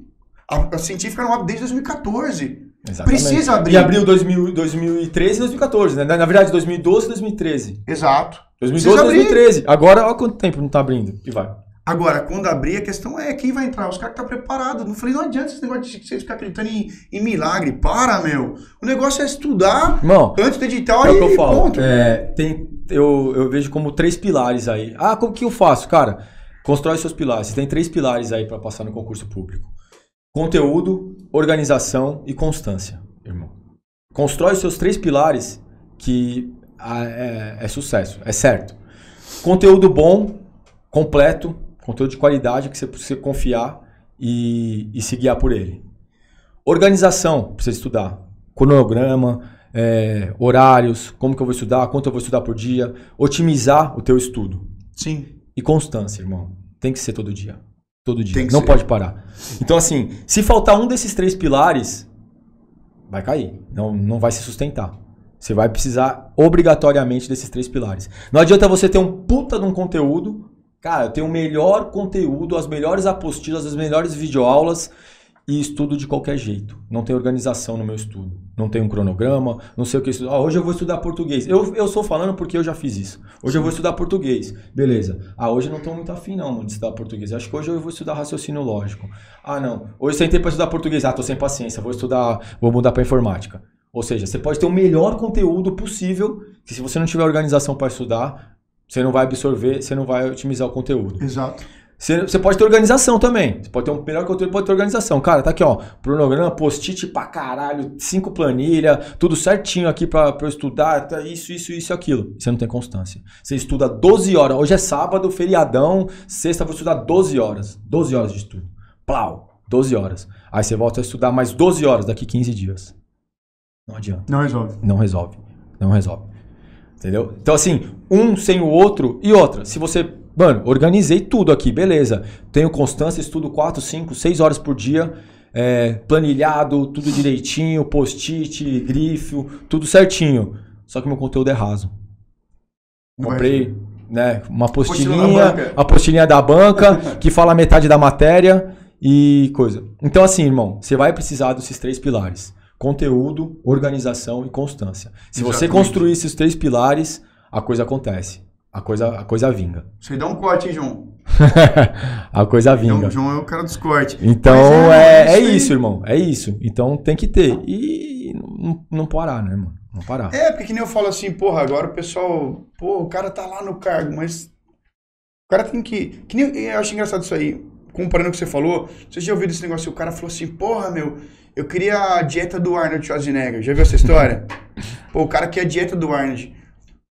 [0.49, 2.64] A, a científica não abre desde 2014.
[2.89, 3.23] Exatamente.
[3.23, 3.73] Precisa abrir.
[3.73, 6.05] E abriu 2000, 2013 e 2014, né?
[6.05, 7.83] Na, verdade, 2012 e 2013.
[7.87, 8.39] Exato.
[8.61, 9.17] 2012 e Precisa abrir.
[9.17, 9.65] 2013.
[9.67, 11.19] Agora, olha quanto tempo não tá abrindo.
[11.25, 11.51] E vai.
[11.87, 13.89] Agora, quando abrir, a questão é quem vai entrar.
[13.89, 14.87] Os caras que estão preparados.
[14.87, 17.73] Não falei, não adianta esse negócio de vocês ficar acreditando em, em milagre.
[17.73, 18.55] Para, meu.
[18.83, 21.61] O negócio é estudar Irmão, antes do edital é o e que eu falo.
[21.61, 21.81] ponto.
[21.81, 24.95] É, tem, eu, eu vejo como três pilares aí.
[24.99, 25.87] Ah, como que eu faço?
[25.87, 26.27] Cara,
[26.65, 27.49] constrói seus pilares.
[27.49, 29.69] Você tem três pilares aí pra passar no concurso público.
[30.37, 33.53] Conteúdo, organização e constância, irmão.
[34.13, 35.63] Constrói os seus três pilares
[35.97, 38.75] que ah, é, é sucesso, é certo.
[39.45, 40.41] Conteúdo bom,
[40.91, 41.55] completo,
[41.85, 43.81] conteúdo de qualidade que você precisa confiar
[44.19, 45.85] e, e se guiar por ele.
[46.65, 48.21] Organização, precisa estudar.
[48.57, 49.41] Cronograma,
[49.73, 52.93] é, horários, como que eu vou estudar, quanto eu vou estudar por dia.
[53.17, 54.67] Otimizar o teu estudo.
[54.97, 55.27] Sim.
[55.57, 56.57] E constância, irmão.
[56.81, 57.57] Tem que ser todo dia.
[58.05, 58.47] Todo dia.
[58.53, 58.67] Não ser.
[58.67, 59.25] pode parar.
[59.63, 62.07] Então, assim, se faltar um desses três pilares,
[63.11, 63.59] vai cair.
[63.73, 64.95] Não, não vai se sustentar.
[65.39, 68.11] Você vai precisar obrigatoriamente desses três pilares.
[68.31, 70.51] Não adianta você ter um puta de um conteúdo.
[70.83, 74.91] Cara, eu tenho o melhor conteúdo, as melhores apostilas, as melhores videoaulas
[75.47, 76.79] e estudo de qualquer jeito.
[76.91, 78.41] Não tem organização no meu estudo.
[78.57, 80.33] Não tem um cronograma, não sei o que estudar.
[80.33, 81.47] Ah, hoje eu vou estudar português.
[81.47, 83.21] Eu, eu sou falando porque eu já fiz isso.
[83.43, 84.55] Hoje eu vou estudar português.
[84.75, 85.35] Beleza.
[85.37, 87.33] Ah, hoje eu não estou muito afim não mano, de estudar português.
[87.33, 89.09] Acho que hoje eu vou estudar raciocínio lógico.
[89.43, 89.91] Ah, não.
[89.99, 91.05] Hoje eu sentei para estudar português.
[91.05, 91.83] Ah, tô sem paciência.
[91.83, 93.63] Vou estudar, vou mudar para informática.
[93.93, 97.77] Ou seja, você pode ter o melhor conteúdo possível, que se você não tiver organização
[97.77, 98.57] para estudar,
[98.89, 101.23] você não vai absorver, você não vai otimizar o conteúdo.
[101.23, 101.65] Exato.
[101.99, 103.63] Você, pode ter organização também.
[103.63, 105.21] Você pode ter um melhor conteúdo, pode ter organização.
[105.21, 105.81] Cara, tá aqui, ó.
[106.03, 111.03] Cronograma, post-it pra caralho, cinco planilhas, tudo certinho aqui pra, pra eu estudar.
[111.03, 112.35] Tá isso, isso, isso e aquilo.
[112.39, 113.23] Você não tem constância.
[113.43, 114.57] Você estuda 12 horas.
[114.57, 116.09] Hoje é sábado, feriadão.
[116.27, 117.81] Sexta, vou estudar 12 horas.
[117.87, 118.69] 12 horas de estudo.
[119.07, 120.29] Plau, 12 horas.
[120.53, 122.95] Aí você volta a estudar mais 12 horas daqui 15 dias.
[123.87, 124.25] Não adianta.
[124.31, 124.79] Não resolve.
[124.83, 125.39] Não resolve.
[125.79, 126.25] Não resolve.
[126.97, 127.35] Entendeu?
[127.41, 129.65] Então, assim, um sem o outro e outra.
[129.65, 130.15] Se você.
[130.37, 132.25] Mano, organizei tudo aqui, beleza.
[132.51, 135.13] Tenho constância, estudo 4, 5, 6 horas por dia.
[135.55, 140.57] é, planilhado, tudo direitinho, post-it, grifo, tudo certinho.
[140.85, 141.91] Só que meu conteúdo é raso.
[143.17, 143.73] Comprei
[144.11, 149.85] né, uma apostilinha, a apostilinha da banca, que fala metade da matéria e coisa.
[150.03, 155.13] Então, assim, irmão, você vai precisar desses três pilares: conteúdo, organização e constância.
[155.31, 155.71] Se você Exatamente.
[155.71, 158.44] construir esses três pilares, a coisa acontece.
[158.75, 159.87] A coisa, a coisa vinga.
[160.01, 161.15] Você dá um corte, hein, João?
[162.33, 162.95] a coisa vinga.
[162.95, 164.19] Então, João é o cara dos cortes.
[164.21, 165.57] Então é, é, aí.
[165.57, 166.03] isso, irmão.
[166.05, 166.59] É isso.
[166.61, 167.57] Então tem que ter.
[167.69, 169.75] E não, não parar, né, mano?
[169.95, 170.35] Não parar.
[170.35, 173.47] É, porque que nem eu falo assim, porra, agora o pessoal, pô, o cara tá
[173.47, 176.25] lá no cargo, mas o cara tem que.
[176.27, 178.89] Que nem eu acho engraçado isso aí, comparando o que você falou.
[179.09, 179.93] Você já ouviu esse negócio?
[179.93, 181.19] O cara falou assim, porra, meu,
[181.55, 183.63] eu queria a dieta do Arnold Schwarzenegger.
[183.63, 184.49] Já viu essa história?
[185.13, 186.64] pô, o cara quer a dieta do Arnold.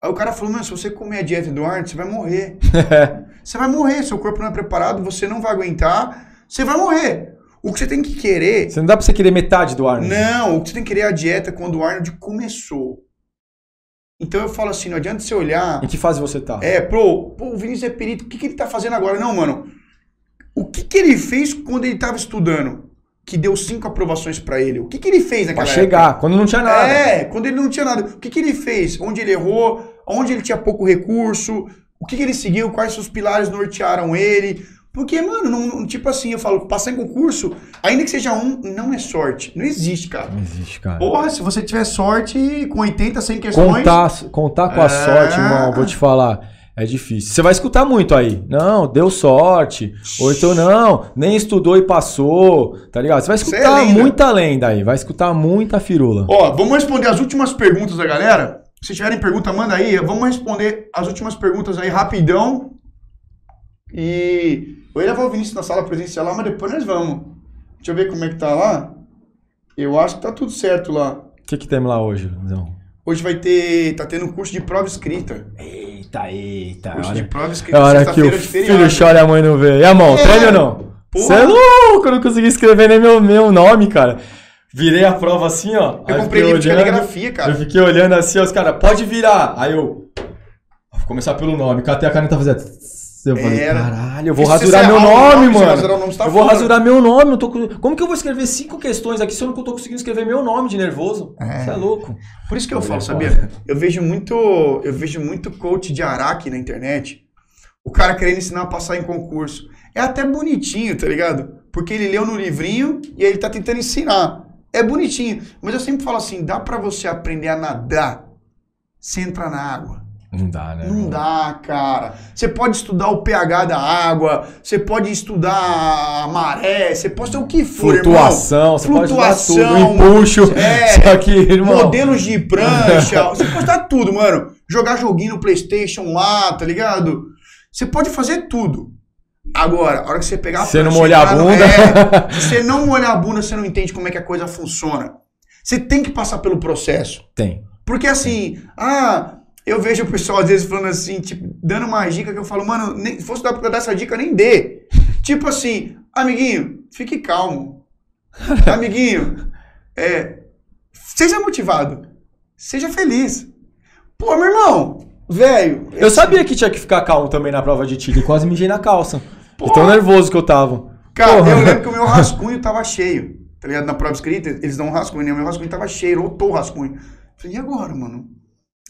[0.03, 2.57] Aí o cara falou, mano, se você comer a dieta do Arnold, você vai morrer.
[3.43, 7.33] Você vai morrer, seu corpo não é preparado, você não vai aguentar, você vai morrer.
[7.61, 10.07] O que você tem que querer Você não dá pra você querer metade do Arnold.
[10.13, 12.99] não, o que você tem que querer é a dieta quando o Arnold começou.
[14.17, 15.83] Então eu falo assim, não adianta você olhar.
[15.83, 16.57] Em que fase você tá?
[16.61, 19.19] É, pô, pô, o Vinícius é perito, o que, que ele tá fazendo agora?
[19.19, 19.67] Não, mano.
[20.55, 22.91] O que, que ele fez quando ele tava estudando?
[23.25, 24.79] Que deu cinco aprovações pra ele.
[24.79, 26.75] O que, que ele fez Pra naquela chegar, quando não tinha época?
[26.77, 26.93] nada.
[26.93, 28.03] É, quando ele não tinha nada.
[28.03, 28.99] O que, que ele fez?
[29.01, 29.92] Onde ele errou?
[30.07, 31.67] Onde ele tinha pouco recurso?
[31.99, 32.69] O que, que ele seguiu?
[32.71, 34.65] Quais os pilares nortearam ele?
[34.91, 38.93] Porque, mano, não, tipo assim, eu falo, passar em concurso, ainda que seja um, não
[38.93, 39.51] é sorte.
[39.55, 40.29] Não existe, cara.
[40.31, 40.99] Não existe, cara.
[40.99, 43.77] Porra, se você tiver sorte com 80, 100 questões.
[43.77, 44.89] Contar, contar com a É.
[44.89, 46.47] sorte, irmão, vou te falar.
[46.75, 47.33] É difícil.
[47.33, 48.43] Você vai escutar muito aí.
[48.49, 49.93] Não, deu sorte.
[50.19, 52.77] Ou então, não, nem estudou e passou.
[52.91, 53.21] Tá ligado?
[53.21, 53.99] Você vai é escutar lenda.
[53.99, 54.83] muita lenda aí.
[54.83, 56.25] Vai escutar muita firula.
[56.29, 58.62] Ó, vamos responder as últimas perguntas da galera.
[58.83, 59.95] Se tiverem pergunta, manda aí.
[59.97, 62.71] Vamos responder as últimas perguntas aí rapidão.
[63.93, 67.25] E eu ia levar o Vinícius na sala presencial lá, mas depois nós vamos.
[67.77, 68.93] Deixa eu ver como é que tá lá.
[69.77, 71.13] Eu acho que tá tudo certo lá.
[71.13, 72.75] O que, que temos lá hoje, Luizão?
[73.05, 73.95] Hoje vai ter.
[73.95, 75.47] Tá tendo um curso de prova escrita.
[75.57, 76.91] Eita, eita.
[76.91, 77.79] Curso de Olha, prova é escrita.
[77.79, 79.79] hora que o de filho chora e a mãe não vê.
[79.79, 80.45] E a mão, É.
[80.47, 80.93] ou não?
[81.15, 84.19] Você é louco, eu não consegui escrever nem meu, meu nome, cara.
[84.73, 85.99] Virei a prova assim, ó.
[86.07, 87.55] Eu comprei livro de caligrafia, Eu cara.
[87.55, 89.53] fiquei olhando assim, os caras, pode virar.
[89.57, 90.09] Aí eu.
[90.91, 91.81] Vou começar pelo nome.
[91.83, 92.63] Catei a caneta fazendo.
[93.25, 93.79] Eu falei, Era.
[93.79, 95.15] caralho, eu vou Porque se rasurar meu nome,
[95.47, 95.87] nome, mano.
[95.99, 96.53] nome, tá eu vou fora.
[96.55, 97.31] rasurar meu nome.
[97.31, 97.49] Não tô...
[97.49, 100.25] com- Como que eu vou escrever cinco questões aqui se eu não tô conseguindo escrever
[100.25, 101.33] meu nome de nervoso?
[101.39, 101.73] Você é.
[101.75, 102.13] louco.
[102.49, 103.49] Por isso que eu Olha, falo, é sabia?
[103.65, 104.33] Eu vejo muito,
[104.83, 107.21] eu vejo muito coach de Araque na internet.
[107.85, 109.69] O cara querendo ensinar a passar em concurso.
[109.95, 111.59] É até bonitinho, tá ligado?
[111.71, 114.42] Porque ele leu no livrinho e aí ele tá tentando ensinar.
[114.73, 115.43] É bonitinho.
[115.61, 118.25] Mas eu sempre falo assim, dá pra você aprender a nadar
[118.99, 120.03] sem entrar na água.
[120.31, 120.87] Não dá, né?
[120.87, 122.15] Não dá, cara.
[122.33, 127.37] Você pode estudar o pH da água, você pode estudar a maré, você pode ter
[127.37, 130.03] o que for, Flutuação, você pode Flutuação, estudar tudo.
[130.15, 130.53] Empuxo.
[130.55, 131.83] é, Só que, irmão.
[131.83, 134.51] Modelos de prancha, você pode dar tudo, mano.
[134.67, 137.27] Jogar joguinho no PlayStation lá, tá ligado?
[137.71, 138.91] Você pode fazer tudo.
[139.53, 141.65] Agora, a hora que você pegar a Você não molhar a bunda.
[141.65, 144.47] É, se você não molhar a bunda, você não entende como é que a coisa
[144.47, 145.15] funciona.
[145.63, 147.23] Você tem que passar pelo processo.
[147.35, 147.63] Tem.
[147.85, 152.31] Porque assim, ah, eu vejo o pessoal às vezes falando assim, tipo, dando uma dica
[152.31, 154.87] que eu falo, mano, nem, se fosse dar pra dar essa dica, nem dê.
[155.21, 157.85] tipo assim, amiguinho, fique calmo.
[158.71, 159.51] amiguinho,
[159.95, 160.39] é,
[160.91, 162.07] seja motivado.
[162.55, 163.47] Seja feliz.
[164.17, 165.02] Pô, meu irmão,
[165.33, 165.87] velho.
[165.93, 168.67] Eu sabia que tinha que ficar calmo também na prova de tiro e quase mijei
[168.67, 169.21] na calça.
[169.57, 169.73] Porra.
[169.73, 170.91] tão nervoso que eu tava.
[171.13, 171.49] Cara, Porra.
[171.51, 173.41] eu lembro que o meu rascunho tava cheio.
[173.59, 173.85] Tá ligado?
[173.85, 175.31] Na prova escrita, eles dão um rascunho, né?
[175.31, 176.95] O meu rascunho tava cheio, lotou o rascunho.
[176.95, 177.01] Eu
[177.37, 178.27] falei, e agora, mano?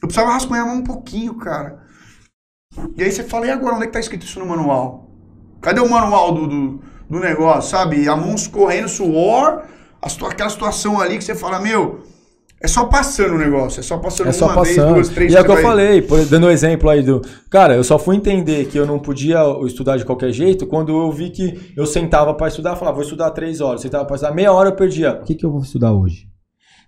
[0.01, 1.83] Eu precisava rascunhar mais um pouquinho, cara.
[2.97, 3.75] E aí você fala, e agora?
[3.75, 5.11] Onde é que tá escrito isso no manual?
[5.61, 8.07] Cadê o manual do, do, do negócio, sabe?
[8.09, 9.63] A mão escorrendo, suor,
[10.01, 12.03] a aquela situação ali que você fala, meu,
[12.63, 14.93] é só passando o negócio, é só passando É só uma vez, passando.
[14.95, 17.21] duas, três, e é o que eu vai- falei, por- dando um exemplo aí do.
[17.51, 21.11] Cara, eu só fui entender que eu não podia estudar de qualquer jeito quando eu
[21.11, 23.81] vi que eu sentava pra estudar, falava, vou estudar três horas.
[23.81, 25.19] Sentava pra estudar meia hora, eu perdia.
[25.21, 26.27] O que, que eu vou estudar hoje?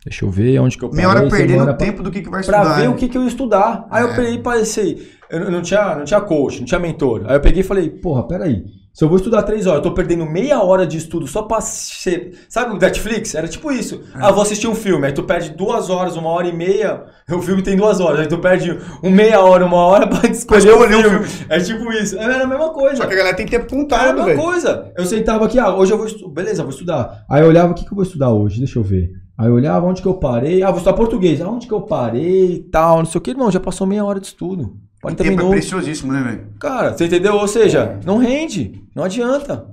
[0.05, 2.21] Deixa eu ver onde que eu Meia hora parei, perdendo o pra- tempo do que,
[2.21, 2.75] que vai Pra estudar.
[2.75, 2.89] ver né?
[2.89, 3.87] o que, que eu ia estudar.
[3.89, 4.15] Aí eu É.
[4.15, 7.23] peguei e pensei, eu não- não tinha, não tinha coach, não tinha mentor.
[7.27, 8.63] Aí eu peguei e falei, porra, peraí.
[8.95, 11.59] Se eu vou estudar três horas, eu tô perdendo meia hora de estudo só pra
[11.59, 12.32] ser.
[12.48, 13.35] Sabe o Netflix?
[13.35, 14.01] Era tipo isso.
[14.15, 14.19] É.
[14.22, 15.06] Ah, vou assistir um filme.
[15.06, 17.03] Aí tu perde duas horas, uma hora e meia.
[17.30, 18.22] O filme tem duas horas.
[18.22, 21.03] Aí tu perde um meia hora, uma hora pra escolher, o filme.
[21.09, 21.45] filme.
[21.49, 22.17] É tipo isso.
[22.17, 22.95] Era a mesma coisa.
[22.95, 24.90] Só que a galera tem que ter Era a mesma coisa.
[24.95, 26.32] Eu sentava aqui, ah, hoje eu vou estudar.
[26.32, 27.25] Beleza, vou estudar.
[27.30, 28.59] Aí eu olhava, o que, que eu vou estudar hoje?
[28.59, 29.11] Deixa eu ver.
[29.38, 30.64] Aí eu olhava onde que eu parei.
[30.64, 31.41] Ah, vou estudar português.
[31.41, 33.32] Aonde que eu parei e tal, não sei o que.
[33.32, 34.84] Irmão, já passou meia hora de estudo.
[35.06, 35.59] 40 Tempo é minutos.
[35.59, 36.48] preciosíssimo, né, velho?
[36.59, 37.35] Cara, você entendeu?
[37.35, 38.82] Ou seja, não rende.
[38.95, 39.67] Não adianta.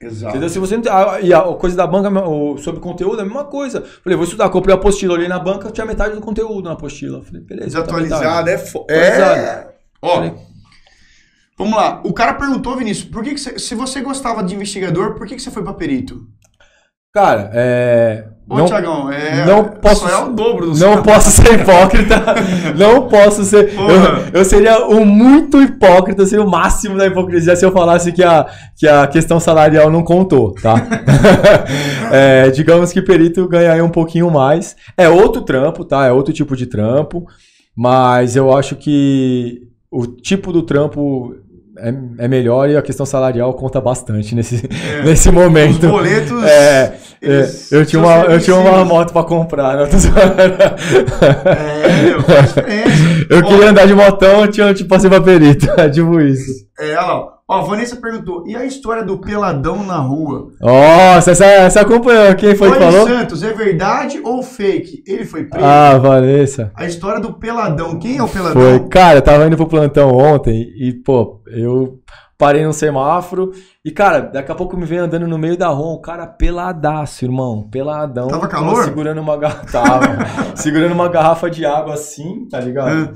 [0.00, 0.30] Exato.
[0.30, 0.48] Entendeu?
[0.48, 3.24] Se você não tem- ah, E a coisa da banca, o- sobre conteúdo, é a
[3.24, 3.82] mesma coisa.
[4.02, 7.22] Falei, vou estudar, comprei a apostila, olhei na banca, tinha metade do conteúdo na apostila.
[7.22, 7.70] Falei, beleza.
[7.82, 7.82] tá.
[7.82, 8.82] Desatualizado, é fo...
[8.82, 9.40] Atualizado.
[9.40, 9.68] É.
[10.00, 10.22] Ó,
[11.58, 12.00] vamos lá.
[12.04, 15.34] O cara perguntou, Vinícius, por que, que você, se você gostava de investigador, por que,
[15.34, 16.26] que você foi pra perito?
[17.18, 18.24] Cara, é.
[18.48, 22.14] Ô, não- Tiagão, é, não posso- é o dobro do Não posso ser hipócrita.
[22.78, 23.74] Não posso ser.
[23.74, 28.22] Eu, eu seria o muito hipócrita, seria o máximo da hipocrisia se eu falasse que
[28.22, 30.76] a, que a questão salarial não contou, tá?
[32.10, 34.76] É, digamos que perito ganha aí um pouquinho mais.
[34.96, 36.06] É outro trampo, tá?
[36.06, 37.26] É outro tipo de trampo.
[37.76, 41.34] Mas eu acho que o tipo do trampo
[41.78, 44.68] é, é melhor e a questão salarial conta bastante nesse,
[45.04, 45.88] nesse Os momento.
[45.88, 46.44] boletos...
[46.44, 49.88] É, é, eles eu tinha uma, eu tinha uma moto pra comprar, né?
[52.08, 52.20] Eu.
[52.62, 52.84] É.
[53.28, 55.68] Eu Ó, queria andar de motão, eu tinha tipo passei pra perito.
[55.76, 56.66] É tipo isso.
[56.78, 57.37] É, olha lá.
[57.50, 60.50] Ó, Vanessa perguntou, e a história do peladão na rua?
[60.60, 62.34] Nossa, essa, essa acompanhou.
[62.34, 63.06] Quem foi que falou?
[63.06, 65.02] Santos, é verdade ou fake?
[65.06, 65.64] Ele foi preso?
[65.64, 66.70] Ah, Vanessa.
[66.76, 68.60] A história do peladão, quem é o peladão?
[68.60, 68.88] Foi.
[68.90, 71.98] Cara, eu tava indo pro plantão ontem e, pô, eu
[72.36, 73.52] parei num semáforo
[73.82, 77.24] e, cara, daqui a pouco me veio andando no meio da rua, um cara peladaço,
[77.24, 77.66] irmão.
[77.70, 78.28] Peladão.
[78.28, 78.84] Tava calor?
[78.84, 79.38] Segurando uma.
[79.72, 80.02] Tava.
[80.54, 83.14] segurando uma garrafa de água assim, tá ligado?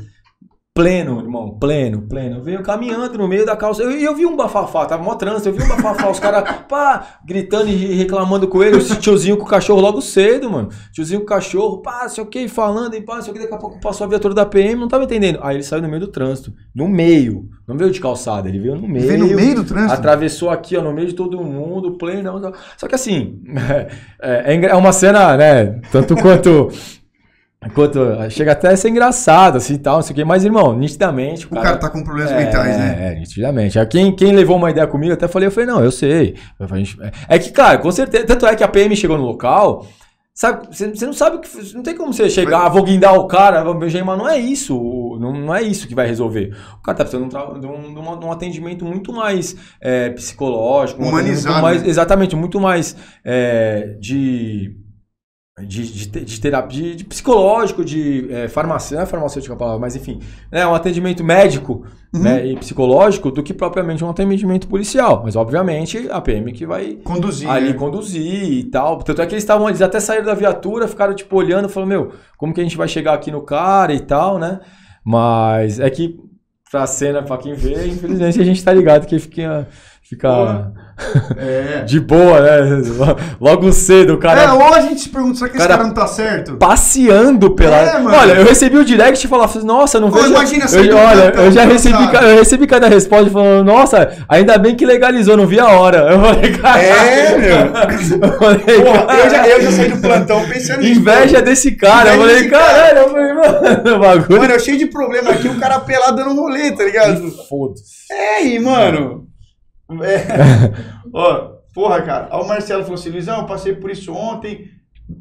[0.74, 2.42] Pleno, irmão, pleno, pleno.
[2.42, 3.82] Veio caminhando no meio da calça.
[3.82, 6.64] E eu, eu, vi um bafafá, tava mó trânsito, eu vi um bafafá, os caras,
[6.66, 8.78] pá, gritando e reclamando com ele.
[8.78, 10.70] Esse tiozinho com o cachorro logo cedo, mano.
[10.90, 13.42] Tiozinho com o cachorro, pá, sei o que, falando e pá, sei o que.
[13.42, 15.40] Daqui a pouco passou a viatura da PM, não tava entendendo.
[15.42, 17.50] Aí ele saiu no meio do trânsito, no meio.
[17.68, 19.06] Não veio de calçada, ele veio no meio.
[19.06, 19.92] Veio no meio do trânsito?
[19.92, 22.50] Atravessou aqui, ó, no meio de todo mundo, pleno.
[22.78, 23.42] Só que assim,
[24.22, 26.70] é, é, é uma cena, né, tanto quanto
[27.64, 28.00] Enquanto
[28.30, 30.24] chega até a ser engraçado, assim tal, não sei o quê.
[30.24, 31.46] Mas, irmão, nitidamente.
[31.46, 32.96] O, o cara, cara, tá com problemas é, mentais, né?
[33.00, 33.86] É, nitidamente.
[33.86, 36.34] Quem, quem levou uma ideia comigo, até falei, eu falei, não, eu sei.
[37.28, 38.26] É que, cara, com certeza.
[38.26, 39.86] Tanto é que a PM chegou no local.
[40.34, 41.74] Sabe, você não sabe que.
[41.74, 42.72] Não tem como você chegar, mas...
[42.72, 44.74] vou guindar o cara, vou beijar, mas não é isso.
[45.20, 46.56] Não, não é isso que vai resolver.
[46.78, 47.28] O cara tá precisando
[47.60, 51.58] de um, de um, de um atendimento muito mais é, psicológico, humanizado.
[51.58, 54.74] Um mais, exatamente, muito mais é, de
[55.66, 59.80] de, de, de terapia, de, de, psicológico, de é, farmácia, não é farmacêutica a palavra,
[59.80, 62.22] mas enfim, né, um atendimento médico uhum.
[62.22, 65.22] né, e psicológico do que propriamente um atendimento policial.
[65.24, 67.74] Mas, obviamente, a PM que vai conduzir, ali né?
[67.74, 68.98] conduzir e tal.
[69.02, 72.12] Tanto é que eles estavam, eles até saíram da viatura, ficaram tipo olhando, falando, meu,
[72.36, 74.60] como que a gente vai chegar aqui no cara e tal, né?
[75.04, 76.18] Mas é que
[76.70, 79.68] pra cena, pra quem vê, infelizmente a gente tá ligado que fica
[80.02, 80.72] fica
[81.36, 81.84] é.
[81.84, 82.82] de boa, né?
[83.40, 84.42] Logo cedo, o cara.
[84.42, 86.56] É, ou a gente se pergunta, será que cara esse cara não tá certo?
[86.56, 87.76] Passeando pela.
[87.76, 90.28] É, olha, eu recebi o direct e falava, nossa, não vejo.
[90.28, 94.86] Imagina eu, Olha, eu já recebi, eu recebi cada resposta falando, nossa, ainda bem que
[94.86, 96.12] legalizou, não vi a hora.
[96.12, 96.82] Eu falei, cara.
[96.82, 97.72] É, meu.
[98.22, 101.00] Eu, falei, Porra, eu, já, eu já saí do plantão pensando nisso.
[101.00, 101.44] Inveja pô.
[101.44, 102.14] desse cara.
[102.14, 104.40] Inveja eu falei, caralho, eu falei, mano, bagulho.
[104.40, 107.30] Mano, eu cheio de problema aqui, o cara pelado dando rolê, tá ligado?
[107.48, 107.82] Foda-se.
[108.10, 109.31] É, e, mano.
[110.02, 110.26] É.
[111.12, 112.28] Ó, porra, cara.
[112.30, 114.70] Aí o Marcelo falou assim: Luizão, eu passei por isso ontem.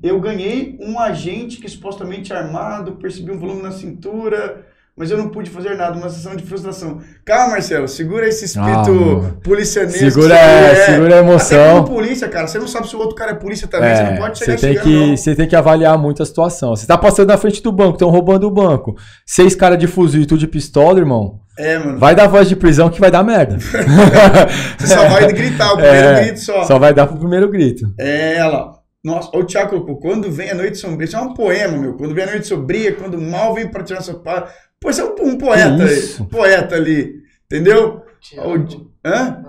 [0.01, 5.17] Eu ganhei um agente que supostamente é armado, percebi um volume na cintura mas eu
[5.17, 7.00] não pude fazer nada, uma sensação de frustração.
[7.25, 9.98] Calma, Marcelo, segura esse espírito ah, policianesco.
[9.98, 11.80] Segura, é, segura a emoção.
[11.80, 14.03] Até polícia, cara, você não sabe se o outro cara é polícia também, é, você
[14.03, 15.17] não pode chegar você tem que.
[15.17, 16.75] Você tem que avaliar muito a situação.
[16.75, 18.95] Você tá passando na frente do banco, estão roubando o banco.
[19.25, 21.40] Seis caras de fuzil e tudo de pistola, irmão.
[21.58, 22.00] É, mano.
[22.00, 23.58] Vai dar voz de prisão que vai dar merda.
[24.78, 26.64] você só vai gritar, o primeiro é, grito só.
[26.64, 27.94] Só vai dar pro primeiro grito.
[28.00, 28.80] É, ela.
[29.04, 31.96] Nossa, o Tiago quando vem a noite sombria, isso é um poema, meu.
[31.96, 35.04] Quando vem a noite sombria, quando o mal vem para tirar sua paz, Pois é
[35.04, 35.86] um, poeta,
[36.20, 38.02] um poeta ali, entendeu?
[38.36, 39.44] O, hã?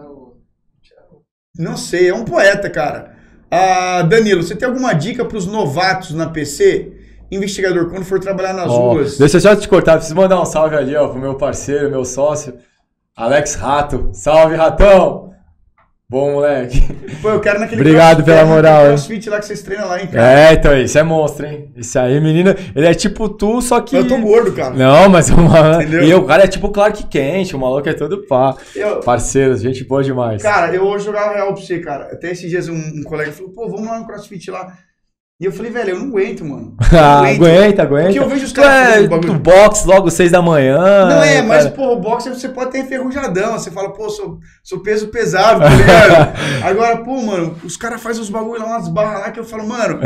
[1.59, 3.17] Não sei, é um poeta, cara.
[3.51, 6.93] Ah, Danilo, você tem alguma dica para os novatos na PC?
[7.33, 9.17] Investigador, quando for trabalhar nas oh, ruas.
[9.17, 12.05] Deixa eu só te cortar, preciso mandar um salve ali, ó, pro meu parceiro, meu
[12.05, 12.55] sócio,
[13.17, 14.11] Alex Rato.
[14.13, 15.33] Salve, Ratão!
[16.11, 16.79] Bom, moleque.
[17.23, 20.41] Pô, eu quero naquele Obrigado pela moral, crossfit lá que vocês treinam lá, hein, cara.
[20.41, 21.73] É, então, esse é monstro, hein?
[21.75, 23.97] Esse aí, menina, ele é tipo tu, só que...
[23.97, 24.75] Eu tô gordo, cara.
[24.75, 25.91] Não, mas o maluco...
[25.91, 28.55] E o cara é tipo Clark Kent, o maluco é todo pá.
[28.77, 29.01] Eu...
[29.01, 30.43] Parceiros, gente boa demais.
[30.43, 32.11] Cara, eu vou jogar real pra você, cara.
[32.13, 34.71] Até esses dias um, um colega falou, pô, vamos lá no crossfit lá.
[35.43, 36.77] E eu falei, velho, eu não aguento, mano.
[36.93, 38.05] Não aguento, aguenta, aguenta.
[38.05, 38.95] Porque eu vejo os caras.
[38.95, 40.79] É, do box logo seis da manhã.
[40.79, 43.55] Não é, mas, pô, o boxe você pode ter enferrujadão.
[43.55, 46.39] Você fala, pô, sou, sou peso pesado, tá ligado?
[46.63, 49.67] Agora, pô, mano, os caras fazem uns bagulho lá, umas barras lá que eu falo,
[49.67, 49.99] mano.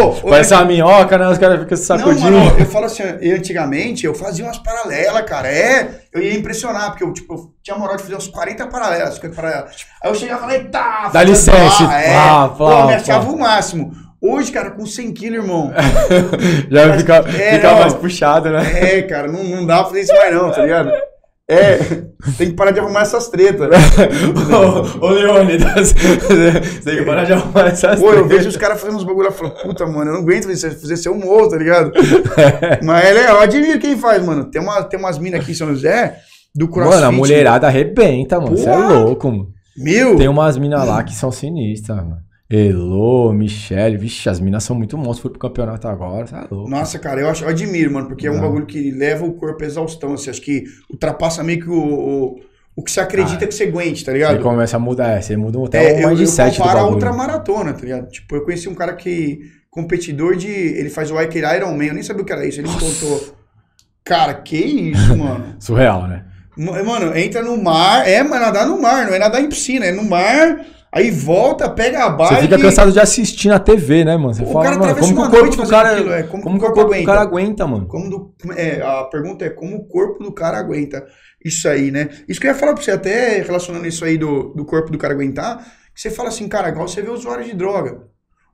[0.00, 1.28] Oh, Parece uma minhoca, né?
[1.28, 2.30] Os caras ficam se sacudindo.
[2.30, 5.48] Não, mano, eu falo assim, antigamente eu fazia umas paralelas, cara.
[5.48, 9.14] É, eu ia impressionar, porque eu, tipo, eu tinha moral de fazer uns 40 paralelas,
[9.14, 9.86] 50 paralelas.
[10.00, 11.88] Aí eu chegava e falei, tá, Dá licença.
[11.88, 14.09] Ah, é, pô, me achava o máximo.
[14.22, 15.72] Hoje, cara, com 100 quilos, irmão.
[16.70, 18.98] Já Mas, fica, é, fica mais puxado, né?
[18.98, 20.90] É, cara, não, não dá pra fazer isso mais não, tá ligado?
[21.48, 21.78] É,
[22.38, 23.68] tem que parar de arrumar essas tretas.
[23.68, 23.76] Né?
[25.02, 25.92] ô, ô Leônidas,
[26.84, 28.22] tem que parar de arrumar essas Pô, tretas.
[28.22, 30.70] eu vejo os caras fazendo uns bagulho lá falando, puta, mano, eu não aguento fazer,
[30.70, 31.90] fazer ser um morro, tá ligado?
[32.84, 34.44] Mas é legal, eu admiro quem faz, mano.
[34.44, 36.18] Tem, uma, tem umas minas aqui em São José,
[36.54, 36.94] do crossfit.
[36.94, 38.56] Mano, a mulherada arrebenta, mano.
[38.56, 39.48] Você é louco, mano.
[39.76, 40.14] Meu!
[40.14, 42.29] Tem umas minas lá que são sinistras, mano.
[42.50, 46.68] Elô, Michelle, vixe, as minas são muito monstros, foi pro campeonato agora, tá louco.
[46.68, 49.62] Nossa, cara, eu, acho, eu admiro, mano, porque é um bagulho que leva o corpo
[49.62, 52.40] à exaustão, assim, acho que ultrapassa meio que o, o,
[52.74, 54.36] o que você acredita ah, que você aguente, tá ligado?
[54.36, 56.90] Você começa a mudar, é, você muda até é, o mindset eu, eu comparo a
[56.90, 58.10] outra maratona, tá ligado?
[58.10, 61.94] Tipo, eu conheci um cara que, competidor de, ele faz o Ike Iron Man, eu
[61.94, 63.32] nem sabia o que era isso, ele me contou.
[64.02, 65.54] Cara, que isso, mano?
[65.60, 66.24] Surreal, né?
[66.56, 69.92] Mano, entra no mar, é, mas nadar no mar, não é nadar em piscina, é
[69.92, 70.58] no mar
[70.92, 72.34] Aí volta, pega a bike.
[72.34, 74.34] Você fica cansado de assistir na TV, né, mano?
[74.34, 76.56] Você o fala, cara mano, como que o corpo do cara, aquilo, é, como, como
[76.56, 77.86] o corpo, do cara aguenta, mano?
[77.86, 81.06] Como do, é, a pergunta é como o corpo do cara aguenta
[81.44, 82.08] isso aí, né?
[82.28, 84.98] Isso que eu ia falar pra você, até relacionando isso aí do, do corpo do
[84.98, 88.09] cara aguentar, que você fala assim, cara, igual você vê usuário de droga.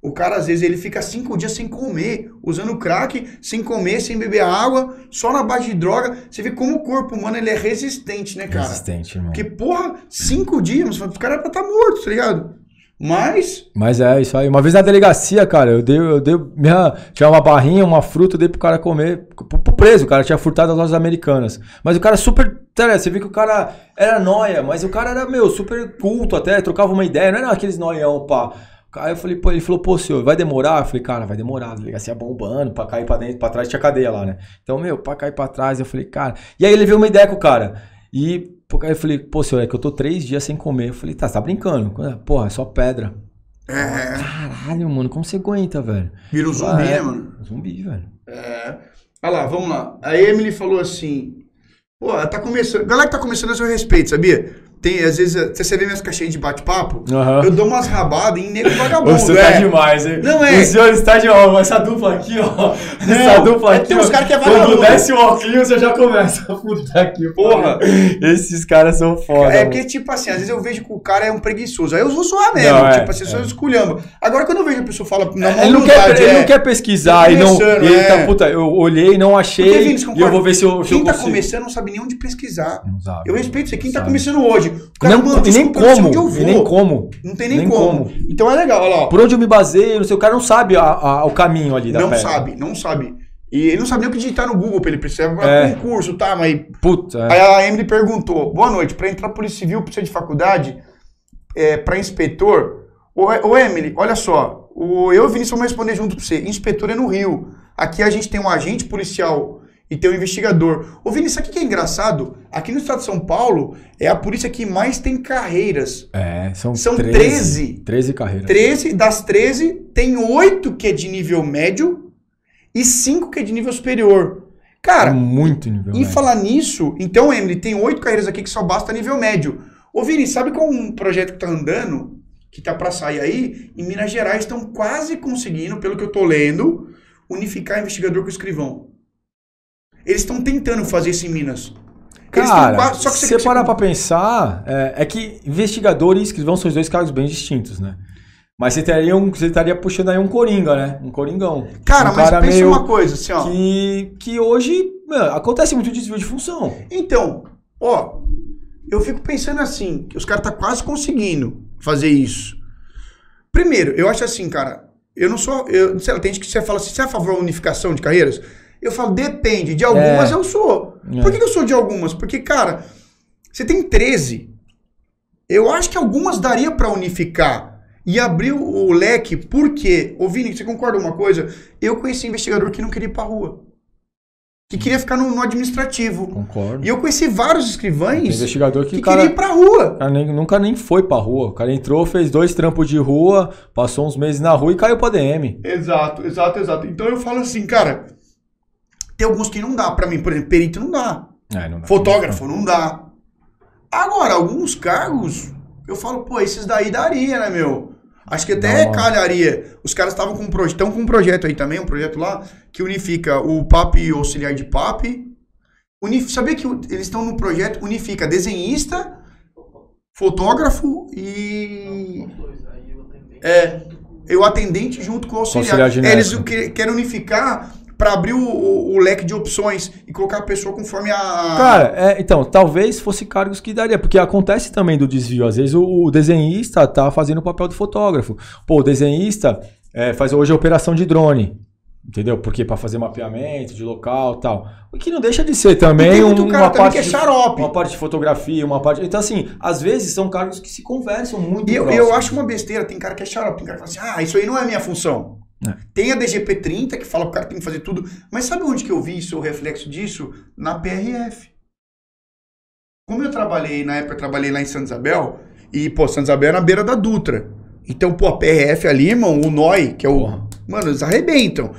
[0.07, 4.17] O cara, às vezes, ele fica cinco dias sem comer, usando crack, sem comer, sem
[4.17, 6.17] beber água, só na base de droga.
[6.31, 8.69] Você vê como o corpo humano ele é resistente, né, cara?
[8.69, 9.33] Resistente, irmão.
[9.33, 12.55] Porque, porra, cinco dias, o cara pra estar tá morto, tá ligado?
[13.01, 13.67] Mas.
[13.75, 14.49] Mas é, isso aí.
[14.49, 15.99] Uma vez na delegacia, cara, eu dei.
[15.99, 19.27] Eu dei minha, tinha uma barrinha, uma fruta, eu dei pro cara comer.
[19.35, 21.59] Pro, pro preso, o cara tinha furtado as lojas americanas.
[21.83, 22.61] Mas o cara super.
[22.77, 26.61] Você vê que o cara era noia, mas o cara era, meu, super culto até,
[26.61, 28.53] trocava uma ideia, não era aqueles noião, pá.
[28.95, 30.81] Aí eu falei, pô, ele falou, pô, senhor, vai demorar?
[30.81, 33.81] Eu falei, cara, vai demorar, a delegacia bombando, pra cair pra dentro, pra trás tinha
[33.81, 34.39] cadeia lá, né?
[34.63, 36.35] Então, meu, pra cair pra trás, eu falei, cara.
[36.59, 37.83] E aí ele veio uma ideia com o cara.
[38.13, 40.89] E aí eu falei, pô, senhor, é que eu tô três dias sem comer.
[40.89, 41.93] Eu falei, tá, você tá brincando?
[42.25, 43.15] Porra, é só pedra.
[43.69, 44.15] É.
[44.23, 46.11] Caralho, mano, como você aguenta, velho?
[46.33, 47.35] Vira um zumbi, é, né, mano?
[47.45, 48.05] Zumbi, velho.
[48.29, 48.79] É.
[49.23, 49.99] Olha lá, vamos lá.
[50.03, 51.35] A Emily falou assim:
[51.99, 52.87] pô, tá começando.
[52.87, 54.55] Galera que tá começando a seu respeito, sabia?
[54.81, 57.43] Tem, às vezes, você vê minhas caixinhas de bate-papo, uhum.
[57.43, 59.19] eu dou umas rabadas em nego vagabundo.
[59.19, 59.59] Você tá é.
[59.59, 60.21] demais, hein?
[60.23, 60.61] Não é?
[60.61, 62.75] O senhor está de ó, essa dupla aqui, ó.
[63.07, 63.89] Não, essa dupla aqui.
[63.89, 64.77] Tem uns caras que é vagabundo.
[64.77, 67.79] Quando desce o óculos, você já começa a puta aqui, porra.
[68.23, 69.53] Esses caras são foda.
[69.53, 71.97] É porque, tipo assim, às vezes eu vejo que o cara é um preguiçoso.
[71.97, 72.79] Aí eu vou zoar mesmo.
[72.79, 73.27] Não, é, tipo assim, é.
[73.27, 74.01] só esculhamba.
[74.21, 75.31] Agora, quando eu vejo a pessoa fala.
[75.35, 76.45] Na ele, não quer, ele não é.
[76.45, 77.61] quer pesquisar e não.
[77.61, 78.27] E ele tá, é.
[78.27, 79.97] puta, eu olhei, e não achei.
[79.97, 80.81] Porque, e eu vou ver se eu.
[80.83, 82.83] Quem tá começando não sabe nem onde pesquisar.
[83.25, 83.77] Eu respeito você.
[83.77, 84.66] Quem tá começando hoje.
[84.69, 86.37] O cara, nem como.
[86.37, 87.11] E nem como.
[87.25, 88.05] Não tem nem, nem como.
[88.05, 88.13] como.
[88.29, 89.07] Então é legal, olha lá.
[89.09, 91.77] Por onde eu me baseio, não sei, o cara não sabe a, a, o caminho
[91.77, 92.29] ali da Não pedra.
[92.29, 93.15] sabe, não sabe.
[93.51, 95.75] E ele não sabe nem o que digitar no Google pra ele precisar é.
[95.75, 96.35] concurso, tá?
[96.35, 96.61] Mas.
[96.81, 97.19] Puta.
[97.19, 97.33] É.
[97.33, 100.77] Aí a Emily perguntou: boa noite, pra entrar Polícia Civil precisa de faculdade?
[101.55, 102.87] É, pra inspetor?
[103.15, 104.69] Ô, ô Emily, olha só.
[104.75, 106.41] O, eu e o Vinícius vamos responder junto pra você.
[106.41, 107.49] Inspetor é no Rio.
[107.77, 111.01] Aqui a gente tem um agente policial e tem um investigador.
[111.05, 112.37] Ô, Vini, sabe o que é engraçado?
[112.51, 116.09] Aqui no estado de São Paulo é a polícia que mais tem carreiras.
[116.13, 117.19] É, são, são 13.
[117.19, 118.47] 13, 13 carreiras.
[118.47, 122.13] 13, das 13, tem 8 que é de nível médio
[122.75, 124.49] e 5 que é de nível superior.
[124.83, 126.13] Cara, é muito nível e médio.
[126.13, 129.61] falar nisso, então, Emily, tem 8 carreiras aqui que só basta nível médio.
[129.93, 133.71] Ô, Vini, sabe qual um projeto que tá andando, que tá para sair aí?
[133.77, 136.91] Em Minas Gerais estão quase conseguindo, pelo que eu tô lendo,
[137.31, 138.96] unificar investigador com escrivão.
[140.07, 141.75] Eles estão tentando fazer isso em Minas.
[142.31, 146.57] Cara, quase, só que se você parar pra pensar, é, é, que investigador e escrivão
[146.57, 147.97] são os dois cargos bem distintos, né?
[148.59, 150.99] Mas você estaria, um, você estaria puxando aí um coringa, né?
[151.03, 151.67] Um coringão.
[151.85, 153.45] Cara, um mas cara pensa uma coisa, assim, ó.
[153.45, 156.77] Que, que hoje mano, acontece muito desvio de função.
[156.91, 157.45] Então,
[157.81, 158.21] ó,
[158.91, 162.57] eu fico pensando assim, que os caras tá quase conseguindo fazer isso.
[163.53, 165.69] Primeiro, eu acho assim, cara, eu não sou.
[165.69, 167.95] Eu, sei lá, tem gente que você fala assim, você é a favor da unificação
[167.95, 168.41] de carreiras?
[168.87, 169.75] Eu falo, depende.
[169.75, 170.35] De algumas é.
[170.35, 170.99] eu sou.
[171.13, 171.21] É.
[171.21, 172.15] Por que eu sou de algumas?
[172.15, 172.85] Porque, cara,
[173.53, 174.51] você tem 13.
[175.49, 179.37] Eu acho que algumas daria para unificar e abrir o leque.
[179.37, 180.15] Por quê?
[180.19, 181.53] Ô, Vini, você concorda uma coisa?
[181.81, 183.65] Eu conheci investigador que não queria ir pra rua.
[184.69, 186.27] Que queria ficar no, no administrativo.
[186.27, 186.85] Concordo.
[186.85, 189.97] E eu conheci vários escrivães investigador que, que cara, queria ir pra rua.
[189.97, 191.49] Cara, nem, nunca nem foi pra rua.
[191.49, 194.97] O cara entrou, fez dois trampos de rua, passou uns meses na rua e caiu
[194.97, 195.61] pra DM.
[195.65, 196.87] Exato, exato, exato.
[196.87, 198.07] Então eu falo assim, cara,
[199.17, 199.91] tem alguns que não dá.
[199.93, 201.29] Para mim, por exemplo, perito não dá.
[201.55, 201.87] É, não dá.
[201.87, 203.05] Fotógrafo não dá.
[203.91, 205.53] Agora, alguns cargos,
[205.89, 207.95] eu falo, pô, esses daí daria, né, meu?
[208.27, 209.79] Acho que até calharia.
[209.85, 212.45] Os caras estavam com um projeto, estão com um projeto aí também, um projeto lá
[212.73, 215.05] que unifica o PAP e o auxiliar de PAP.
[216.03, 216.31] Unif...
[216.31, 219.17] Sabia que eles estão no projeto unifica desenhista,
[220.13, 222.27] fotógrafo e
[223.43, 223.87] é,
[224.35, 225.81] o atendente junto com o auxiliar.
[225.83, 226.35] auxiliar eles
[226.75, 231.11] querem unificar para abrir o, o, o, leque de opções e colocar a pessoa conforme
[231.11, 231.17] a.
[231.17, 235.47] Cara, é, então, talvez fosse cargos que daria, porque acontece também do desvio.
[235.47, 238.37] Às vezes o, o desenhista tá fazendo o papel do fotógrafo.
[238.67, 239.61] Pô, o desenhista
[239.95, 241.59] é, faz hoje a operação de drone.
[242.07, 242.39] Entendeu?
[242.39, 244.69] Porque para fazer mapeamento de local tal.
[244.93, 247.57] O que não deixa de ser também um, uma parte que é xarope.
[247.57, 249.05] De, uma parte de fotografia, uma parte.
[249.05, 251.69] Então, assim, às vezes são cargos que se conversam muito.
[251.69, 254.07] E eu, eu, acho uma besteira, tem cara que é xarope, tem cara que fala
[254.07, 255.39] assim, ah, isso aí não é minha função.
[255.65, 255.75] É.
[255.95, 258.09] Tem a DGP-30 que fala que o cara tem que fazer tudo.
[258.31, 260.35] Mas sabe onde que eu vi isso, o reflexo disso?
[260.57, 261.51] Na PRF.
[263.09, 265.41] Como eu trabalhei, na época eu trabalhei lá em Santa Isabel,
[265.73, 267.51] e, pô, Santa Isabel é na beira da Dutra.
[267.89, 270.19] Então, pô, a PRF ali, irmão, o NOI, que é o.
[270.19, 270.49] Porra.
[270.67, 271.73] Mano, eles arrebentam.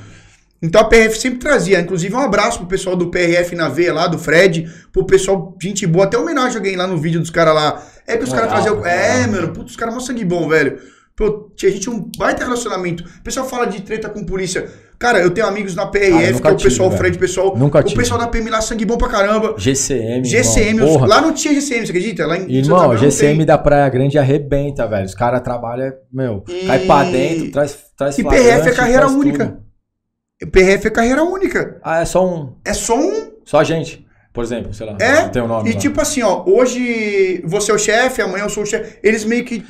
[0.62, 4.08] Então a PRF sempre trazia, inclusive um abraço pro pessoal do PRF na veia lá,
[4.08, 7.54] do Fred, pro pessoal, gente boa, até homenagem a alguém lá no vídeo dos caras
[7.54, 7.84] lá.
[8.08, 8.84] É que os caras traziam.
[8.86, 10.80] É, mano, putz, os caras mó sangue bom, velho.
[11.18, 13.04] Pô, tinha gente um baita relacionamento.
[13.04, 14.70] O pessoal fala de treta com polícia.
[15.00, 17.58] Cara, eu tenho amigos na PRF, eu que é o pessoal, o tive, Fred, pessoal.
[17.58, 18.00] Nunca o tive.
[18.00, 19.56] pessoal da PM lá, sangue bom pra caramba.
[19.58, 20.24] GCM.
[20.26, 22.26] GCM, irmão, os- lá não tinha GCM, você acredita?
[22.28, 25.06] Lá em Irmão, Santa GCM da Praia Grande arrebenta, velho.
[25.06, 29.46] Os caras trabalham, meu, E- cai pra dentro, traz, traz E PRF é carreira única.
[30.40, 30.52] tudo.
[30.52, 31.80] PRF é carreira única.
[31.84, 32.56] Ah, é só um.
[32.64, 33.32] É só um.
[33.44, 34.98] Só a gente, por exemplo, sei lá.
[35.02, 35.70] É, Não tem o nome.
[35.70, 35.80] E lá.
[35.80, 39.00] tipo assim, ó, hoje você é o chefe, amanhã eu sou o chefe.
[39.04, 39.64] Eles meio que,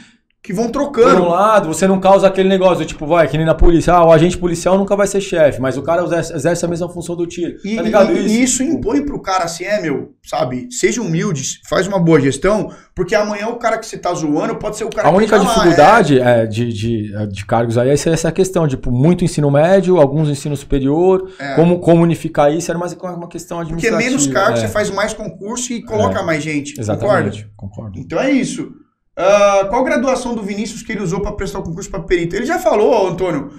[0.48, 1.24] que vão Por trocando.
[1.24, 4.14] um lado, você não causa aquele negócio, tipo, vai, que nem na polícia, ah, o
[4.14, 7.58] agente policial nunca vai ser chefe, mas o cara exerce, a mesma função do tiro.
[7.66, 8.30] E, tá ligado e- isso?
[8.30, 10.70] e isso impõe pro cara assim, é, meu, sabe?
[10.72, 14.78] Seja humilde, faz uma boa gestão, porque amanhã o cara que você tá zoando pode
[14.78, 17.90] ser o cara A que única tá lá, dificuldade é, de, de, de cargos aí
[17.90, 21.56] é essa- questão, tipo, muito ensino médio, alguns ensino superior, É.
[21.56, 24.10] como, como unificar isso, era mais uma questão Porque administrativa.
[24.10, 24.68] menos cargos, é.
[24.68, 26.24] você faz mais concurso e coloca É.
[26.24, 26.74] mais gente.
[26.76, 26.82] Concorda?
[26.82, 28.00] Exatamente, concordo.
[28.00, 28.72] Então é isso.
[29.18, 32.36] Ah, qual graduação do Vinícius que ele usou pra prestar o concurso pra perito?
[32.36, 33.50] Ele já falou, Antônio.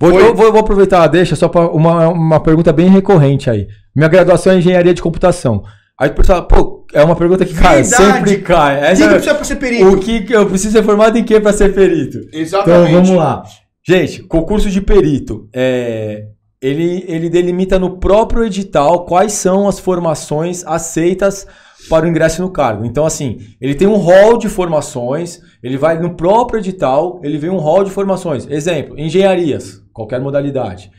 [0.00, 3.68] Vou, Foi- vou, vou aproveitar a deixa só para uma, uma pergunta bem recorrente aí.
[3.94, 5.62] Minha graduação é engenharia de computação.
[6.00, 7.86] Aí o pessoal, pô, é uma pergunta que, Verdade.
[7.86, 8.76] sempre cai.
[8.76, 9.86] O que, Essa que é- precisa pra ser perito?
[9.88, 12.18] o que que eu preciso ser formado em quê para ser perito?
[12.28, 12.92] Então Exatamente.
[12.92, 13.42] vamos lá.
[13.86, 15.48] Gente, concurso de perito.
[15.54, 16.24] É,
[16.60, 21.46] ele, ele delimita no próprio edital quais são as formações aceitas
[21.88, 22.84] para o ingresso no cargo.
[22.84, 27.50] Então, assim, ele tem um rol de formações, ele vai no próprio edital, ele vem
[27.50, 28.46] um rol de formações.
[28.48, 30.90] Exemplo, engenharias, qualquer modalidade.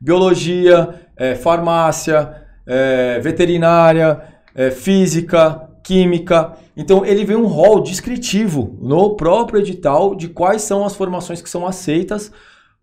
[0.00, 4.20] Biologia, é, farmácia, é, veterinária,
[4.54, 6.52] é, física, química.
[6.76, 11.50] Então, ele vem um rol descritivo no próprio edital de quais são as formações que
[11.50, 12.32] são aceitas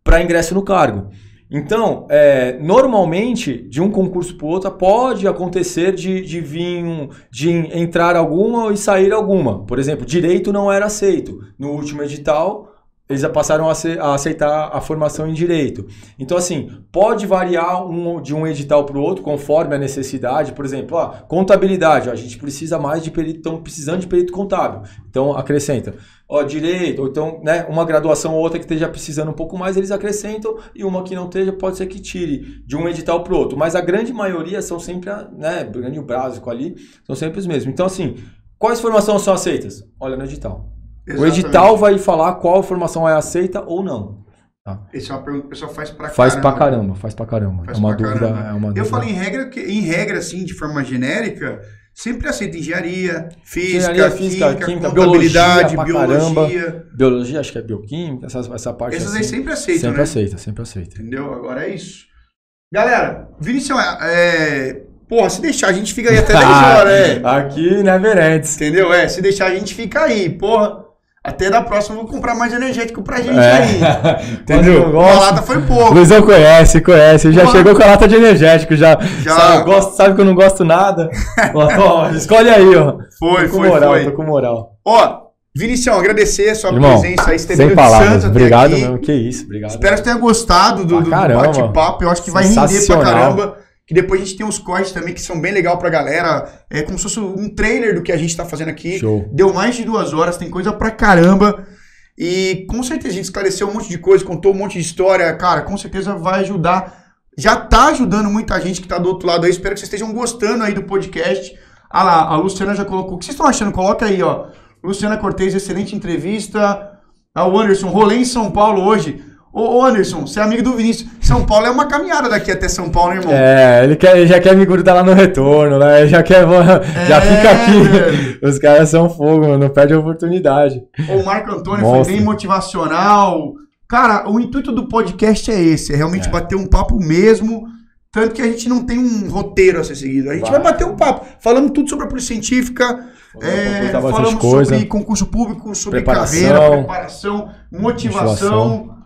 [0.03, 1.09] para ingresso no cargo.
[1.51, 7.49] Então, é, normalmente, de um concurso para outro, pode acontecer de, de vir, um- de
[7.75, 9.65] entrar alguma e sair alguma.
[9.65, 11.39] Por exemplo, direito não era aceito.
[11.57, 12.68] No último edital,
[13.09, 15.87] eles passaram a, ace- a aceitar a formação em direito.
[16.19, 20.51] Então, assim, pode variar um- de um edital para o outro conforme a necessidade.
[20.53, 24.31] Por exemplo, ó, contabilidade, ó, a gente precisa mais de perito, estamos precisando de perito
[24.31, 24.81] contábil.
[25.09, 25.95] Então, acrescenta.
[26.29, 29.75] Ó, direito, ou então, né, uma graduação ou outra que esteja precisando um pouco mais,
[29.75, 33.33] eles acrescentam, e uma que não esteja, pode ser que tire de um edital para
[33.33, 33.57] o outro.
[33.57, 36.75] Mas a grande maioria são sempre, né, grande básico ali,
[37.07, 37.73] são sempre os mesmos.
[37.73, 38.17] Então, assim,
[38.59, 39.83] quais formações são aceitas?
[39.99, 40.69] Olha no edital.
[41.09, 41.39] O Exatamente.
[41.39, 44.19] edital vai falar qual formação é aceita ou não.
[44.93, 46.51] Essa é uma pergunta que o pessoal faz pra Faz caramba.
[46.51, 47.63] pra caramba, faz pra caramba.
[47.65, 48.49] Faz é uma pra dúvida, caramba.
[48.49, 48.85] é uma Eu dúvida.
[48.85, 51.59] falo em regra, que, em regra, assim, de forma genérica,
[51.91, 56.85] sempre aceita engenharia, física, Engenharia, física, química, química, contabilidade, biologia biologia.
[56.95, 60.03] Biologia, acho que é bioquímica, essa, essa parte Essas assim, aí sempre aceitam, sempre né?
[60.03, 61.01] aceita, sempre aceita.
[61.01, 61.33] Entendeu?
[61.33, 62.05] Agora é isso.
[62.71, 64.83] Galera, Vinicius, é...
[65.07, 67.21] Porra, se deixar, a gente fica aí até 10 horas, é.
[67.23, 68.55] Aqui, né, Verantes?
[68.55, 68.93] Entendeu?
[68.93, 70.29] É, se deixar, a gente fica aí.
[70.29, 70.83] Porra,
[71.23, 73.51] até da próxima eu vou comprar mais energético pra gente É.
[73.51, 73.79] aí.
[74.41, 74.89] Entendeu?
[74.89, 75.93] Uma lata foi pouco.
[75.93, 77.31] Luizão conhece, conhece.
[77.31, 78.97] Já Uma- chegou com a lata de energético, já.
[79.21, 79.35] Já.
[79.35, 81.09] Sabe, gosto, sabe que eu não gosto nada.
[81.53, 82.97] ó, ó, escolhe aí, ó.
[83.19, 84.05] Foi, tô com foi, moral, foi.
[84.05, 84.71] tô com moral.
[84.85, 88.09] Ó, Vinicião, agradecer a sua Irmão, presença aí, sem palavras.
[88.21, 89.71] Santos Obrigado mesmo, que isso, obrigado.
[89.71, 92.03] Espero que tenha gostado do, do- bate-papo.
[92.03, 93.57] Eu acho que vai render pra caramba.
[93.89, 96.47] Que depois a gente tem uns cortes também que são bem legal pra galera.
[96.69, 98.99] É como se fosse um trailer do que a gente tá fazendo aqui.
[98.99, 99.27] Show.
[99.33, 101.65] Deu mais de duas horas, tem coisa pra caramba.
[102.15, 105.35] E com certeza a gente esclareceu um monte de coisa, contou um monte de história.
[105.35, 107.15] Cara, com certeza vai ajudar.
[107.35, 109.49] Já tá ajudando muita gente que tá do outro lado aí.
[109.49, 111.57] Espero que vocês estejam gostando aí do podcast.
[111.89, 113.15] Ah lá, a Luciana já colocou.
[113.15, 113.71] O que vocês estão achando?
[113.71, 114.49] Coloca aí, ó.
[114.83, 116.99] Luciana Cortez, excelente entrevista.
[117.33, 119.19] Ah, o Anderson, rolê em São Paulo hoje.
[119.51, 121.09] Ô, Anderson, você é amigo do Vinícius.
[121.21, 123.33] São Paulo é uma caminhada daqui até São Paulo, né, irmão?
[123.33, 126.01] É, ele, quer, ele já quer me grudar lá no retorno, né?
[126.01, 126.45] Ele Já quer.
[127.07, 128.39] Já É, fica aqui.
[128.45, 129.57] Os caras são fogo, mano.
[129.57, 130.79] Não perde a oportunidade.
[131.09, 132.05] O Marco Antônio Monstro.
[132.05, 133.53] foi bem motivacional.
[133.87, 136.31] Cara, o intuito do podcast é esse, é realmente É.
[136.31, 137.63] bater um papo mesmo.
[138.11, 140.29] Tanto que a gente não tem um roteiro a ser seguido.
[140.29, 140.71] A gente vai, Vai.
[140.71, 141.25] bater um papo.
[141.41, 143.07] Falamos tudo sobre a polícia científica,
[143.41, 144.73] é, falamos coisa.
[144.73, 146.39] sobre concurso público, sobre Preparação.
[146.49, 148.27] carreira, preparação, motivação.
[148.77, 148.98] Motivação.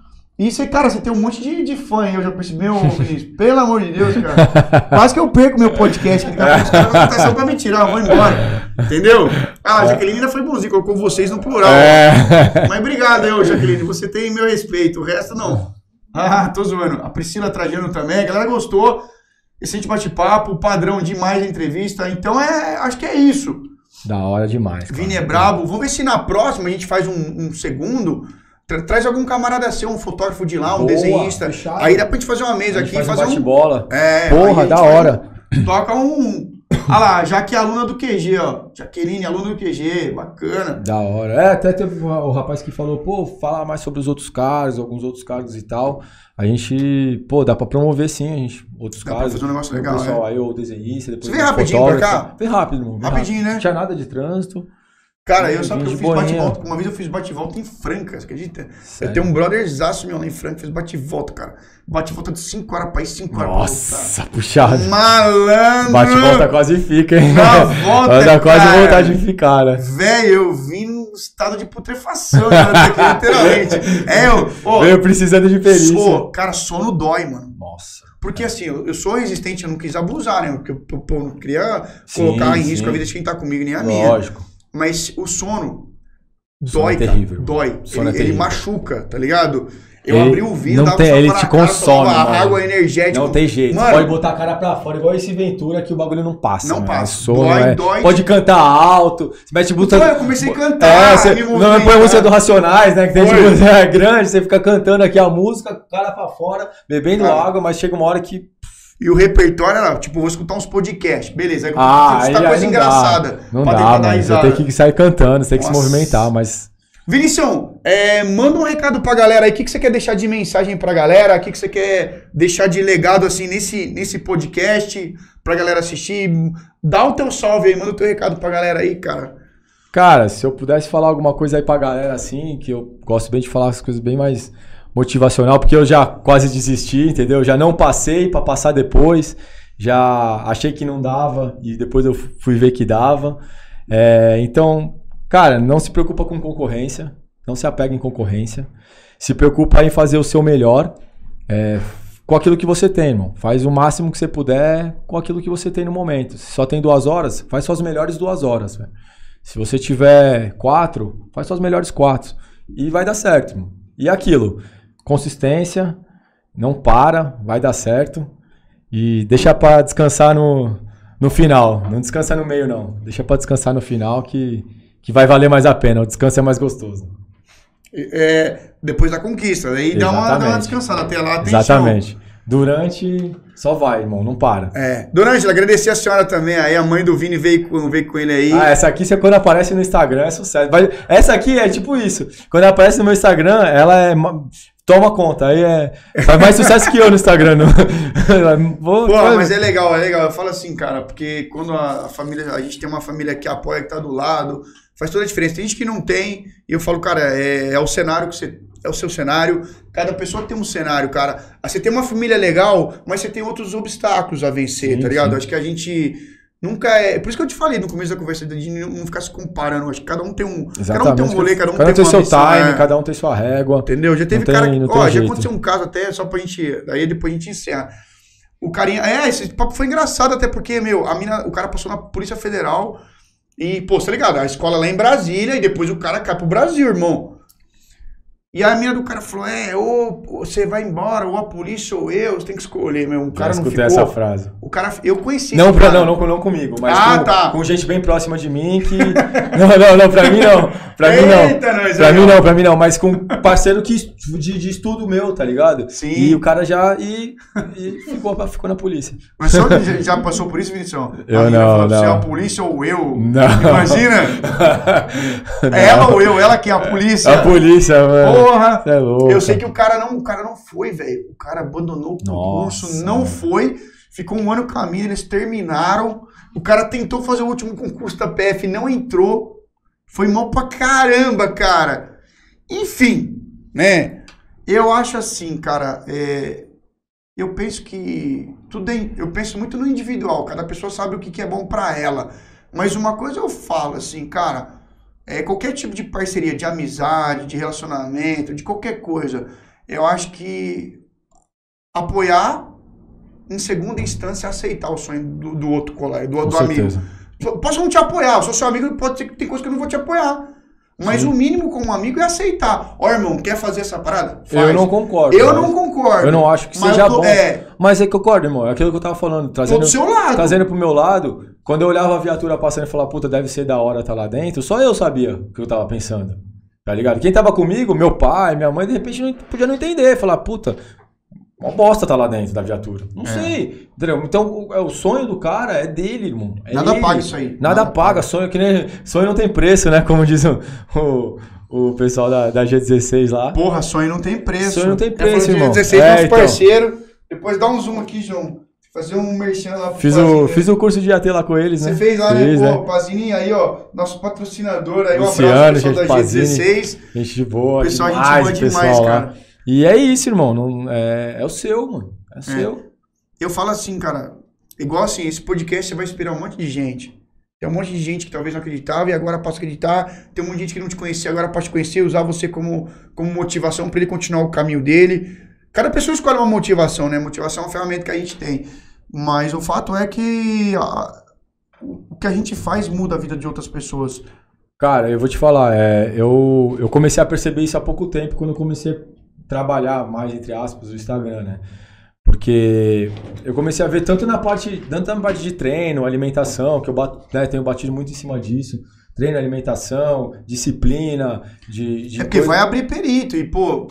[0.43, 2.77] E você, cara, você tem um monte de, de fã aí, eu já percebi, ô,
[2.77, 3.33] Vinícius.
[3.37, 4.81] Pelo amor de Deus, cara.
[4.89, 6.29] Quase que eu perco meu podcast.
[6.29, 8.73] que Daqui a pouco os caras vão botar só pra me tirar, eu vou embora.
[8.77, 9.29] Entendeu?
[9.63, 11.71] Ah, a Jaqueline ainda foi bonzinha, colocou vocês no plural.
[11.71, 12.67] É.
[12.67, 13.83] Mas obrigado, eu, Jaqueline.
[13.83, 14.99] Você tem meu respeito.
[14.99, 15.71] O resto, não.
[16.13, 17.01] Ah, tô zoando.
[17.01, 18.19] A Priscila Trajano também.
[18.19, 19.01] A galera gostou.
[19.61, 20.57] Excelente bate-papo.
[20.57, 22.09] Padrão demais a entrevista.
[22.09, 23.61] Então, é, acho que é isso.
[24.05, 24.91] Da hora demais.
[24.91, 25.01] cara.
[25.01, 25.65] Vini é brabo.
[25.65, 28.27] Vamos ver se na próxima a gente faz um, um segundo.
[28.67, 31.47] Tra- traz algum camarada seu, um fotógrafo de lá, um Boa, desenhista.
[31.47, 31.83] fechado.
[31.83, 32.91] Aí dá pra gente fazer uma mesa aqui.
[32.91, 33.27] faz um fazer um.
[33.27, 33.87] bate-bola.
[33.91, 35.21] É, Porra, da hora.
[35.65, 36.51] toca um,
[36.89, 38.65] Ah lá, já que é aluna do QG, ó.
[38.75, 40.81] Jaqueline, aluna do QG, bacana.
[40.85, 41.33] Da hora.
[41.33, 44.79] É, até teve o o rapaz que falou, pô, fala mais sobre os outros cargos,
[44.79, 46.01] alguns outros cargos e tal.
[46.37, 49.33] A gente, pô, dá pra promover sim, a gente, outros Dá pra cargos.
[49.33, 50.31] fazer um negócio legal, pessoal é.
[50.31, 52.25] aí, o desenhista, depois Você o rapidinho pra fotógrafo.
[52.29, 52.35] cá?
[52.39, 52.99] Veio rápido, mano.
[52.99, 53.45] Rapidinho, rápido.
[53.47, 53.53] né?
[53.53, 54.67] Não tinha nada de trânsito.
[55.25, 56.59] Cara, eu sabe que eu fiz bate-volta.
[56.67, 58.67] Uma vez eu fiz bate-volta em Franca, você acredita?
[58.83, 59.09] Sério?
[59.09, 61.55] Eu tenho um brotherzaço meu lá em Franca, fez bate-volta, cara.
[61.87, 63.59] Bate-volta de 5 horas pra ir, 5 horas pra.
[63.59, 64.83] Nossa, puxado.
[64.89, 65.93] Malandro!
[65.93, 67.31] Bate e volta quase fica, hein?
[67.31, 68.81] Na volta, dar quase cara.
[68.81, 69.77] vontade de ficar, né?
[69.77, 72.57] Velho, eu vim num estado de putrefação, né,
[73.13, 73.75] literalmente.
[74.09, 74.51] É, eu.
[74.65, 75.95] Ô, Veio precisando de perícia.
[75.97, 77.55] sou, cara, sono dói, mano.
[77.57, 78.03] Nossa.
[78.19, 80.51] Porque assim, eu, eu sou resistente, eu não quis abusar, né?
[80.51, 82.69] Porque eu, eu- eu não queria Sim, colocar em sim.
[82.71, 84.09] risco a vida de quem tá comigo, nem a minha.
[84.09, 84.43] Lógico.
[84.73, 85.89] Mas o sono
[86.65, 87.35] Sono dói, é terrível.
[87.37, 87.45] cara.
[87.45, 87.79] Dói.
[87.95, 89.67] Ele, é ele machuca, tá ligado?
[90.05, 92.29] Eu Ele abri o vidro, não tem- ele te cara, consome, mano.
[92.35, 93.17] água energética.
[93.17, 93.73] Não tem jeito.
[93.75, 96.67] Mano, Pode botar a cara pra fora, igual esse Ventura que o bagulho não passa.
[96.67, 96.87] Não mano.
[96.87, 97.13] passa.
[97.13, 98.01] É sono, Dói, é- dói.
[98.01, 99.29] Pode cantar alto.
[99.31, 99.95] Você mete música.
[99.95, 103.07] Então, eu comecei a cantar, É, você não põe a música do Racionais, né?
[103.07, 103.37] Que tem Foi.
[103.53, 107.41] tipo, é grande, você fica cantando aqui a música, cara pra fora, bebendo Cara.
[107.41, 108.49] água, mas chega uma hora que.
[109.03, 111.35] E o repertório era, tipo, vou escutar uns podcasts.
[111.35, 113.31] Beleza, aí Ah, aí, coisa aí engraçada.
[113.33, 113.37] dá.
[113.51, 114.23] Não pra dá, tentar dar mano.
[114.23, 115.77] Você tem que sair cantando, você tem que Nossa.
[115.81, 116.71] se movimentar, mas.
[117.05, 119.51] Vinicião, é, manda um recado pra galera aí.
[119.51, 121.35] O que, que você quer deixar de mensagem pra galera?
[121.35, 126.31] O que, que você quer deixar de legado, assim, nesse, nesse podcast pra galera assistir?
[126.81, 129.35] Dá o teu salve aí, manda o teu recado pra galera aí, cara.
[129.91, 133.41] Cara, se eu pudesse falar alguma coisa aí pra galera assim, que eu gosto bem
[133.41, 134.49] de falar as coisas bem mais
[134.95, 137.43] motivacional, porque eu já quase desisti, entendeu?
[137.43, 139.35] Já não passei pra passar depois,
[139.77, 143.39] já achei que não dava e depois eu fui ver que dava.
[143.89, 144.95] É, então,
[145.27, 147.15] cara, não se preocupa com concorrência,
[147.47, 148.67] não se apega em concorrência,
[149.17, 150.95] se preocupa em fazer o seu melhor
[151.49, 151.79] é,
[152.25, 153.33] com aquilo que você tem, irmão.
[153.35, 156.37] Faz o máximo que você puder com aquilo que você tem no momento.
[156.37, 158.91] Se só tem duas horas, faz suas melhores duas horas, velho.
[159.41, 162.33] Se você tiver quatro, faz suas melhores quatro.
[162.69, 163.51] E vai dar certo.
[163.51, 163.73] irmão.
[163.97, 164.61] E aquilo,
[165.03, 165.97] consistência,
[166.55, 168.27] não para, vai dar certo.
[168.91, 170.79] E deixa pra descansar no,
[171.19, 171.81] no final.
[171.89, 172.97] Não descansa no meio, não.
[173.03, 174.63] Deixa pra descansar no final que,
[175.01, 176.01] que vai valer mais a pena.
[176.01, 177.09] O descanso é mais gostoso.
[177.91, 179.69] É, depois da conquista.
[179.69, 181.01] Aí dá uma, dá uma descansada.
[181.01, 181.41] Até lá.
[181.41, 182.17] Exatamente.
[182.45, 184.23] Durante, só vai, irmão.
[184.23, 184.69] Não para.
[184.75, 185.09] É.
[185.17, 186.55] Ângela, agradecer a senhora também.
[186.57, 188.51] Aí a mãe do Vini veio com, veio com ele aí.
[188.53, 190.69] Ah, essa aqui, você, quando aparece no Instagram, é sucesso.
[190.69, 192.27] Vai- essa aqui é tipo isso.
[192.49, 194.15] Quando aparece no meu Instagram, ela é.
[194.15, 194.43] ma-
[194.85, 195.47] Toma conta.
[195.47, 195.93] Aí é.
[196.23, 197.55] Faz mais sucesso que eu no Instagram.
[197.55, 197.67] não-
[198.79, 200.23] Vou, Pô, mas é legal, é legal.
[200.23, 203.47] Eu falo assim, cara, porque quando a, a família, a gente tem uma família que
[203.47, 204.61] apoia, que tá do lado,
[204.99, 205.55] faz toda a diferença.
[205.55, 208.59] Tem gente que não tem, e eu falo, cara, é, é o cenário que você.
[208.83, 209.61] É o seu cenário.
[209.91, 211.43] Cada pessoa tem um cenário, cara.
[211.61, 215.07] Ah, Você tem uma família legal, mas você tem outros obstáculos a vencer, Sim, tá
[215.07, 215.31] ligado?
[215.31, 215.37] sim.
[215.37, 216.15] Acho que a gente
[216.61, 217.17] nunca é.
[217.19, 219.89] Por isso que eu te falei no começo da conversa, de não ficar se comparando.
[219.89, 220.65] Acho que cada um tem um.
[220.65, 221.15] Cada um Exatamente.
[221.15, 222.73] tem um rolê, cada um cada tem uma seu missão, time, é.
[222.73, 223.79] cada um tem sua régua.
[223.79, 224.17] Entendeu?
[224.17, 225.25] Já teve tem- cara Ó, tem já jeito.
[225.25, 226.83] aconteceu um caso até, só pra gente.
[226.85, 227.89] Daí depois a gente encerra.
[228.61, 229.01] O carinha.
[229.01, 232.35] É, esse papo foi engraçado, até porque, meu, a mina, o cara passou na Polícia
[232.35, 232.99] Federal.
[233.57, 234.39] E, pô, tá ligado?
[234.39, 237.32] A escola lá em Brasília e depois o cara cai pro Brasil, irmão.
[238.55, 242.11] E a mina do cara falou: é, ou você vai embora, ou a polícia ou
[242.11, 243.21] eu, você tem que escolher, meu.
[243.23, 244.03] O Já cara não escutei ficou.
[244.03, 244.51] essa frase.
[244.61, 244.93] O cara.
[245.03, 247.49] Eu conheci Não, esse pra, não, não, não comigo, mas Ah, com, tá.
[247.49, 248.95] com gente bem próxima de mim que.
[249.57, 250.71] Não, não, não, pra mim não.
[250.97, 251.43] Pra mim não.
[251.49, 252.25] Eita, nós, Pra aí, mim ó.
[252.25, 255.87] não, pra mim não, mas com parceiro que, de, de estudo meu, tá ligado?
[255.91, 256.11] Sim.
[256.11, 256.95] E o cara já.
[256.99, 257.35] E,
[257.77, 259.15] e ficou, ficou na polícia.
[259.39, 261.07] Mas só já- já passou por isso, Vinicius?
[261.27, 262.13] Eu não, falou, Se é não.
[262.15, 263.15] a polícia ou eu.
[263.15, 263.61] Não.
[263.69, 264.23] Imagina.
[265.71, 266.39] É ela ou eu?
[266.39, 267.31] Ela que é a polícia?
[267.31, 268.42] A polícia, mano.
[268.45, 268.83] Porra!
[268.85, 269.31] É louco.
[269.31, 271.29] Eu sei que o cara não, o cara não foi, velho.
[271.31, 273.27] O cara abandonou o concurso, Nossa, não mano.
[273.27, 273.75] foi.
[274.11, 276.27] Ficou um ano caminho, eles terminaram.
[276.55, 279.59] O cara tentou fazer o último concurso da PF, não entrou.
[280.05, 282.19] Foi mal pra caramba, cara.
[282.69, 283.41] Enfim,
[283.73, 284.23] né?
[284.67, 286.03] Eu acho assim, cara.
[286.07, 286.67] é,
[287.35, 290.45] Eu penso que tudo é, eu penso muito no individual.
[290.45, 292.31] Cada pessoa sabe o que que é bom pra ela.
[292.71, 294.82] Mas uma coisa eu falo assim, cara.
[295.25, 299.47] É, qualquer tipo de parceria, de amizade, de relacionamento, de qualquer coisa,
[299.87, 301.01] eu acho que
[301.95, 302.73] apoiar,
[303.49, 306.89] em segunda instância, aceitar o sonho do, do outro colega, do, do amigo.
[307.61, 309.71] Posso não te apoiar, eu sou seu amigo, pode ser que tem coisa que eu
[309.71, 310.53] não vou te apoiar.
[310.97, 311.27] Mas Sim.
[311.27, 312.95] o mínimo como amigo é aceitar.
[312.99, 314.43] Ó, irmão, quer fazer essa parada?
[314.51, 314.75] Eu Faz.
[314.75, 315.35] não concordo.
[315.35, 316.27] Eu mas- não concordo.
[316.27, 317.25] Eu não acho que seja eu tô- bom.
[317.25, 318.67] É, Mas é que eu concordo, irmão.
[318.67, 319.47] É aquilo que eu tava falando.
[319.47, 320.35] tô Trazendo, do seu lado.
[320.35, 323.65] trazendo pro meu lado, quando eu olhava a viatura passando e falava, puta, deve ser
[323.65, 326.35] da hora tá lá dentro, só eu sabia o que eu tava pensando.
[326.85, 327.19] Tá ligado?
[327.19, 330.15] Quem tava comigo, meu pai, minha mãe, de repente não, podia não entender.
[330.17, 330.75] Falar, puta,
[331.63, 333.05] Uma bosta tá lá dentro da viatura.
[333.15, 333.25] Não É.
[333.27, 333.87] sei.
[333.97, 334.21] Entendeu?
[334.25, 336.55] Então, o, é, o sonho do cara é dele, irmão.
[336.65, 336.99] É Nada ele.
[337.01, 337.57] paga isso aí.
[337.59, 338.21] Nada, paga.
[338.21, 338.87] Sonho que nem.
[339.05, 340.01] Sonho não tem preço, né?
[340.01, 340.59] Como diz o,
[340.95, 343.51] o, o pessoal da, da G16 lá.
[343.51, 344.73] Porra, sonho não tem preço.
[344.79, 345.69] Sonho não tem preço, irmão.
[345.71, 346.37] 16 É, nosso então.
[346.37, 346.97] parceiro.
[347.29, 348.61] Depois dá um zoom aqui, João.
[348.93, 350.47] Fazer um merchan lá pro Fiz o, Pazini.
[350.49, 351.95] fiz o curso de AT lá com eles, Você né?
[351.95, 352.69] fez lá, Fiz, né?
[352.69, 352.77] né?
[352.77, 353.77] Pô, Pazini aí, ó.
[353.91, 355.17] Nosso patrocinador aí.
[355.19, 356.45] Um Luciano, abraço, pessoal gente, da Pazini.
[356.45, 356.97] G16.
[357.15, 357.83] Gente de boa.
[357.83, 359.33] Pessoal, gente demais, boa o demais, pessoal lá.
[359.65, 360.53] E é isso, irmão.
[360.53, 362.17] Não, é, é o seu, mano.
[362.35, 362.91] É o seu.
[363.39, 364.37] Eu falo assim, cara.
[364.79, 367.21] Igual assim, esse podcast você vai inspirar um monte de gente.
[367.59, 370.29] Tem um monte de gente que talvez não acreditava e agora passa a acreditar.
[370.33, 372.47] Tem um monte de gente que não te conhecia, agora pode te conhecer, usar você
[372.47, 375.37] como, como motivação para ele continuar o caminho dele.
[375.71, 377.19] Cada pessoa escolhe uma motivação, né?
[377.19, 378.65] Motivação é uma ferramenta que a gente tem.
[379.11, 381.23] Mas o fato é que a-
[381.81, 384.21] o que a gente faz muda a vida de outras pessoas.
[384.79, 388.35] Cara, eu vou te falar, é, eu, eu comecei a perceber isso há pouco tempo,
[388.35, 388.95] quando eu comecei a
[389.47, 391.59] trabalhar mais, entre aspas, o Instagram, né?
[392.23, 393.11] Porque
[393.43, 396.93] eu comecei a ver tanto na parte, tanto na parte de treino, alimentação, que eu
[396.93, 398.79] bato, né, tenho batido muito em cima disso.
[399.15, 402.07] Treino, alimentação, disciplina, de.
[402.07, 403.87] de É porque coisa- vai abrir perito e, pô,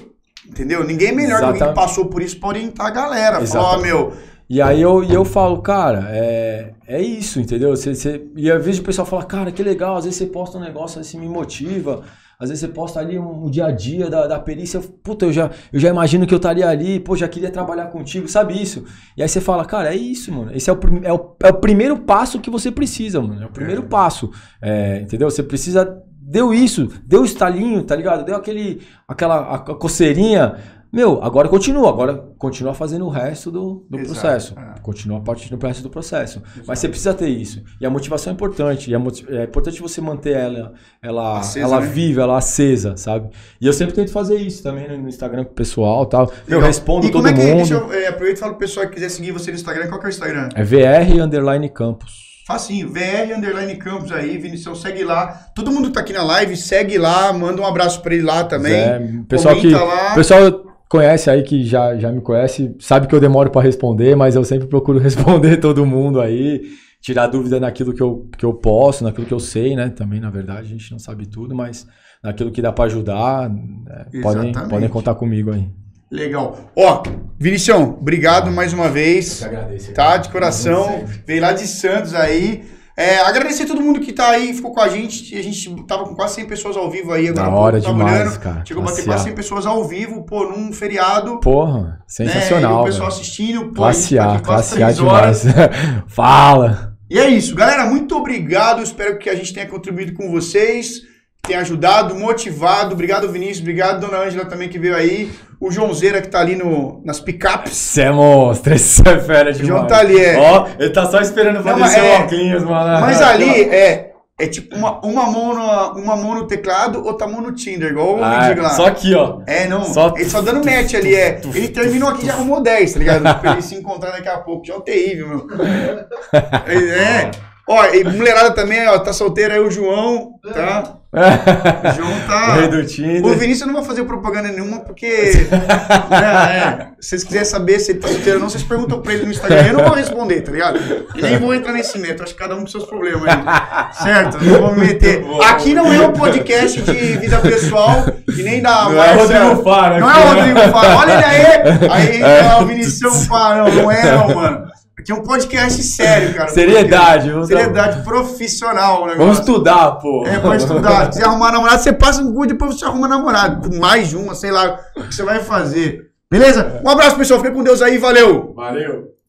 [0.49, 0.83] entendeu?
[0.83, 3.35] Ninguém é melhor que alguém que passou por isso pra orientar a galera.
[3.47, 3.83] Falar, Exatamente.
[3.87, 4.13] meu,
[4.51, 7.71] E aí eu, e eu falo, cara, é, é isso, entendeu?
[7.77, 10.59] Você, você- e às vezes o pessoal fala, cara, que legal, às vezes você posta
[10.59, 12.03] um negócio assim, me motiva.
[12.43, 15.33] Às vezes você posta ali um, o dia a dia da, da perícia, puta, eu
[15.33, 18.85] já, eu já imagino que eu estaria ali, pô, já queria trabalhar contigo, sabe isso?
[19.17, 20.51] E aí você fala, cara, é isso, mano.
[20.53, 23.45] Esse é o, é o, é o primeiro passo que você precisa, mano.
[23.45, 24.29] É o primeiro passo.
[24.61, 25.31] É, entendeu?
[25.31, 26.03] Você precisa.
[26.21, 28.25] Deu isso, deu o estalinho, tá ligado?
[28.25, 30.57] Deu aquele, aquela a, a coceirinha.
[30.93, 34.55] Meu, agora continua, agora continua fazendo o resto do, do Exato, processo.
[34.59, 34.81] é.
[34.83, 36.43] Continua partindo pro resto do processo.
[36.67, 37.62] Mas você precisa ter isso.
[37.81, 38.91] E a motivação é importante.
[38.91, 38.99] E é,
[39.39, 41.87] é importante você manter ela, ela, Acesa, ela né?
[41.87, 43.31] viva, ela acesa, sabe?
[43.59, 46.31] E eu sempre tento fazer isso também no, Instagram com o pessoal tal.
[46.47, 46.67] Eu Legal.
[46.67, 47.57] respondo e todo como é que, mundo.
[47.57, 49.89] Deixa eu é, aproveita e fala pro pessoal que quiser seguir você no Instagram.
[49.89, 50.49] Qual que é o Instagram?
[50.55, 52.33] É VR underline campus.
[52.45, 55.29] Facinho, VR Underline Campos aí, Vinicius, segue lá.
[55.55, 58.43] Todo mundo que tá aqui na live, segue lá, manda um abraço pra ele lá
[58.43, 58.75] também.
[58.75, 60.15] É, pessoal que, lá.
[60.15, 64.35] pessoal conhece aí que já, já me conhece, sabe que eu demoro para responder, mas
[64.35, 66.61] eu sempre procuro responder todo mundo aí,
[67.01, 69.89] tirar dúvida naquilo que eu, que eu posso, naquilo que eu sei, né?
[69.89, 71.87] Também, na verdade, a gente não sabe tudo, mas
[72.23, 75.67] naquilo que dá para ajudar, né, podem, podem contar comigo aí.
[76.11, 76.71] Legal.
[76.77, 77.03] Ó,
[77.39, 79.43] Vinicião, obrigado mais uma vez.
[79.43, 79.95] agradeço.
[79.95, 80.19] Tá?
[80.19, 81.07] De coração.
[81.27, 82.65] Veio lá de Santos aí.
[82.97, 85.37] É, agradecer a todo mundo que tá aí, ficou com a gente.
[85.37, 87.29] A gente tava com quase 100 pessoas ao vivo aí.
[87.29, 88.41] Agora Da pouco hora tava demais, olhando.
[88.41, 88.62] cara.
[88.67, 91.41] Chegou a bater quase 100 pessoas ao vivo, pô, num feriado.
[91.41, 91.99] Porra, né?
[92.07, 92.83] Sensacional.
[92.83, 93.21] o pessoal velho.
[93.21, 95.45] assistindo, pô, Classe a tá classe A demais.
[96.07, 96.93] Fala!
[97.09, 97.87] E é isso, galera.
[97.87, 98.83] Muito obrigado.
[98.83, 101.03] Espero que a gente tenha contribuído com vocês,
[101.43, 102.95] tenha ajudado, motivado.
[102.95, 103.61] Obrigado, Vinícius.
[103.61, 105.31] Obrigado, Dona Ângela, também que veio aí.
[105.63, 107.73] O Joãozeira que tá ali no, nas picapes.
[107.77, 109.69] Você é monstro, esse é fera demais.
[109.69, 110.37] João tá ali, é.
[110.37, 113.01] Ó, ele tá só esperando pra Não, descer é- o óculos, mano.
[113.01, 114.11] Mas ali é,
[114.41, 118.17] é tipo uma, uma, mão no, uma mão no teclado, outra mão no Tinder, igual
[118.19, 118.71] o Ah, lá.
[118.71, 119.39] só aqui, ó.
[119.47, 119.85] É, não.
[119.85, 121.41] só- Ele só dando match ali, é.
[121.55, 123.23] Ele terminou aqui e já arrumou 10, tá ligado?
[123.41, 124.67] Pra ele se encontrar daqui a pouco.
[124.67, 125.47] Já é terrível, meu.
[126.67, 127.31] É.
[127.73, 130.94] Ó, e mulherada também, ó, tá solteiro aí o João, tá?
[131.12, 132.55] O João O tá.
[132.55, 133.25] rei do Tinder.
[133.26, 135.07] O Vinícius eu não vou fazer propaganda nenhuma, porque.
[136.10, 139.12] né, é, se vocês quiserem saber se ele tá solteiro ou não, vocês perguntam pra
[139.12, 139.67] ele no Instagram.
[139.67, 140.78] Eu não vou responder, tá ligado?
[141.15, 142.23] E nem vou entrar nesse método.
[142.25, 143.92] Acho que cada um com seus problemas aí.
[144.02, 144.42] Certo?
[144.42, 145.23] Não vou me meter.
[145.51, 148.05] Aqui não é um podcast de vida pessoal
[148.36, 150.25] e nem da Não é Márcia- Rodrigo Faro Não é o né?
[150.41, 150.97] Rodrigo Faro.
[150.99, 151.91] Olha ele aí.
[151.91, 153.65] Aí entra o Vinicius Faro.
[153.68, 154.72] Não, não é, não, mano.
[154.99, 156.49] Aqui é um podcast sério, cara.
[156.49, 159.19] Seriedade, vamos Seriedade profissional o negócio.
[159.19, 160.27] Vamos estudar, pô.
[160.27, 161.05] É, pode estudar.
[161.05, 163.69] Se quiser arrumar namorado, você passa no cu e depois você arruma namorado.
[163.69, 166.11] Com mais uma, sei lá, o que você vai fazer.
[166.31, 166.81] Beleza?
[166.85, 167.41] Um abraço, pessoal.
[167.41, 167.97] Fica com Deus aí.
[167.97, 168.53] Valeu!
[168.55, 169.12] Valeu.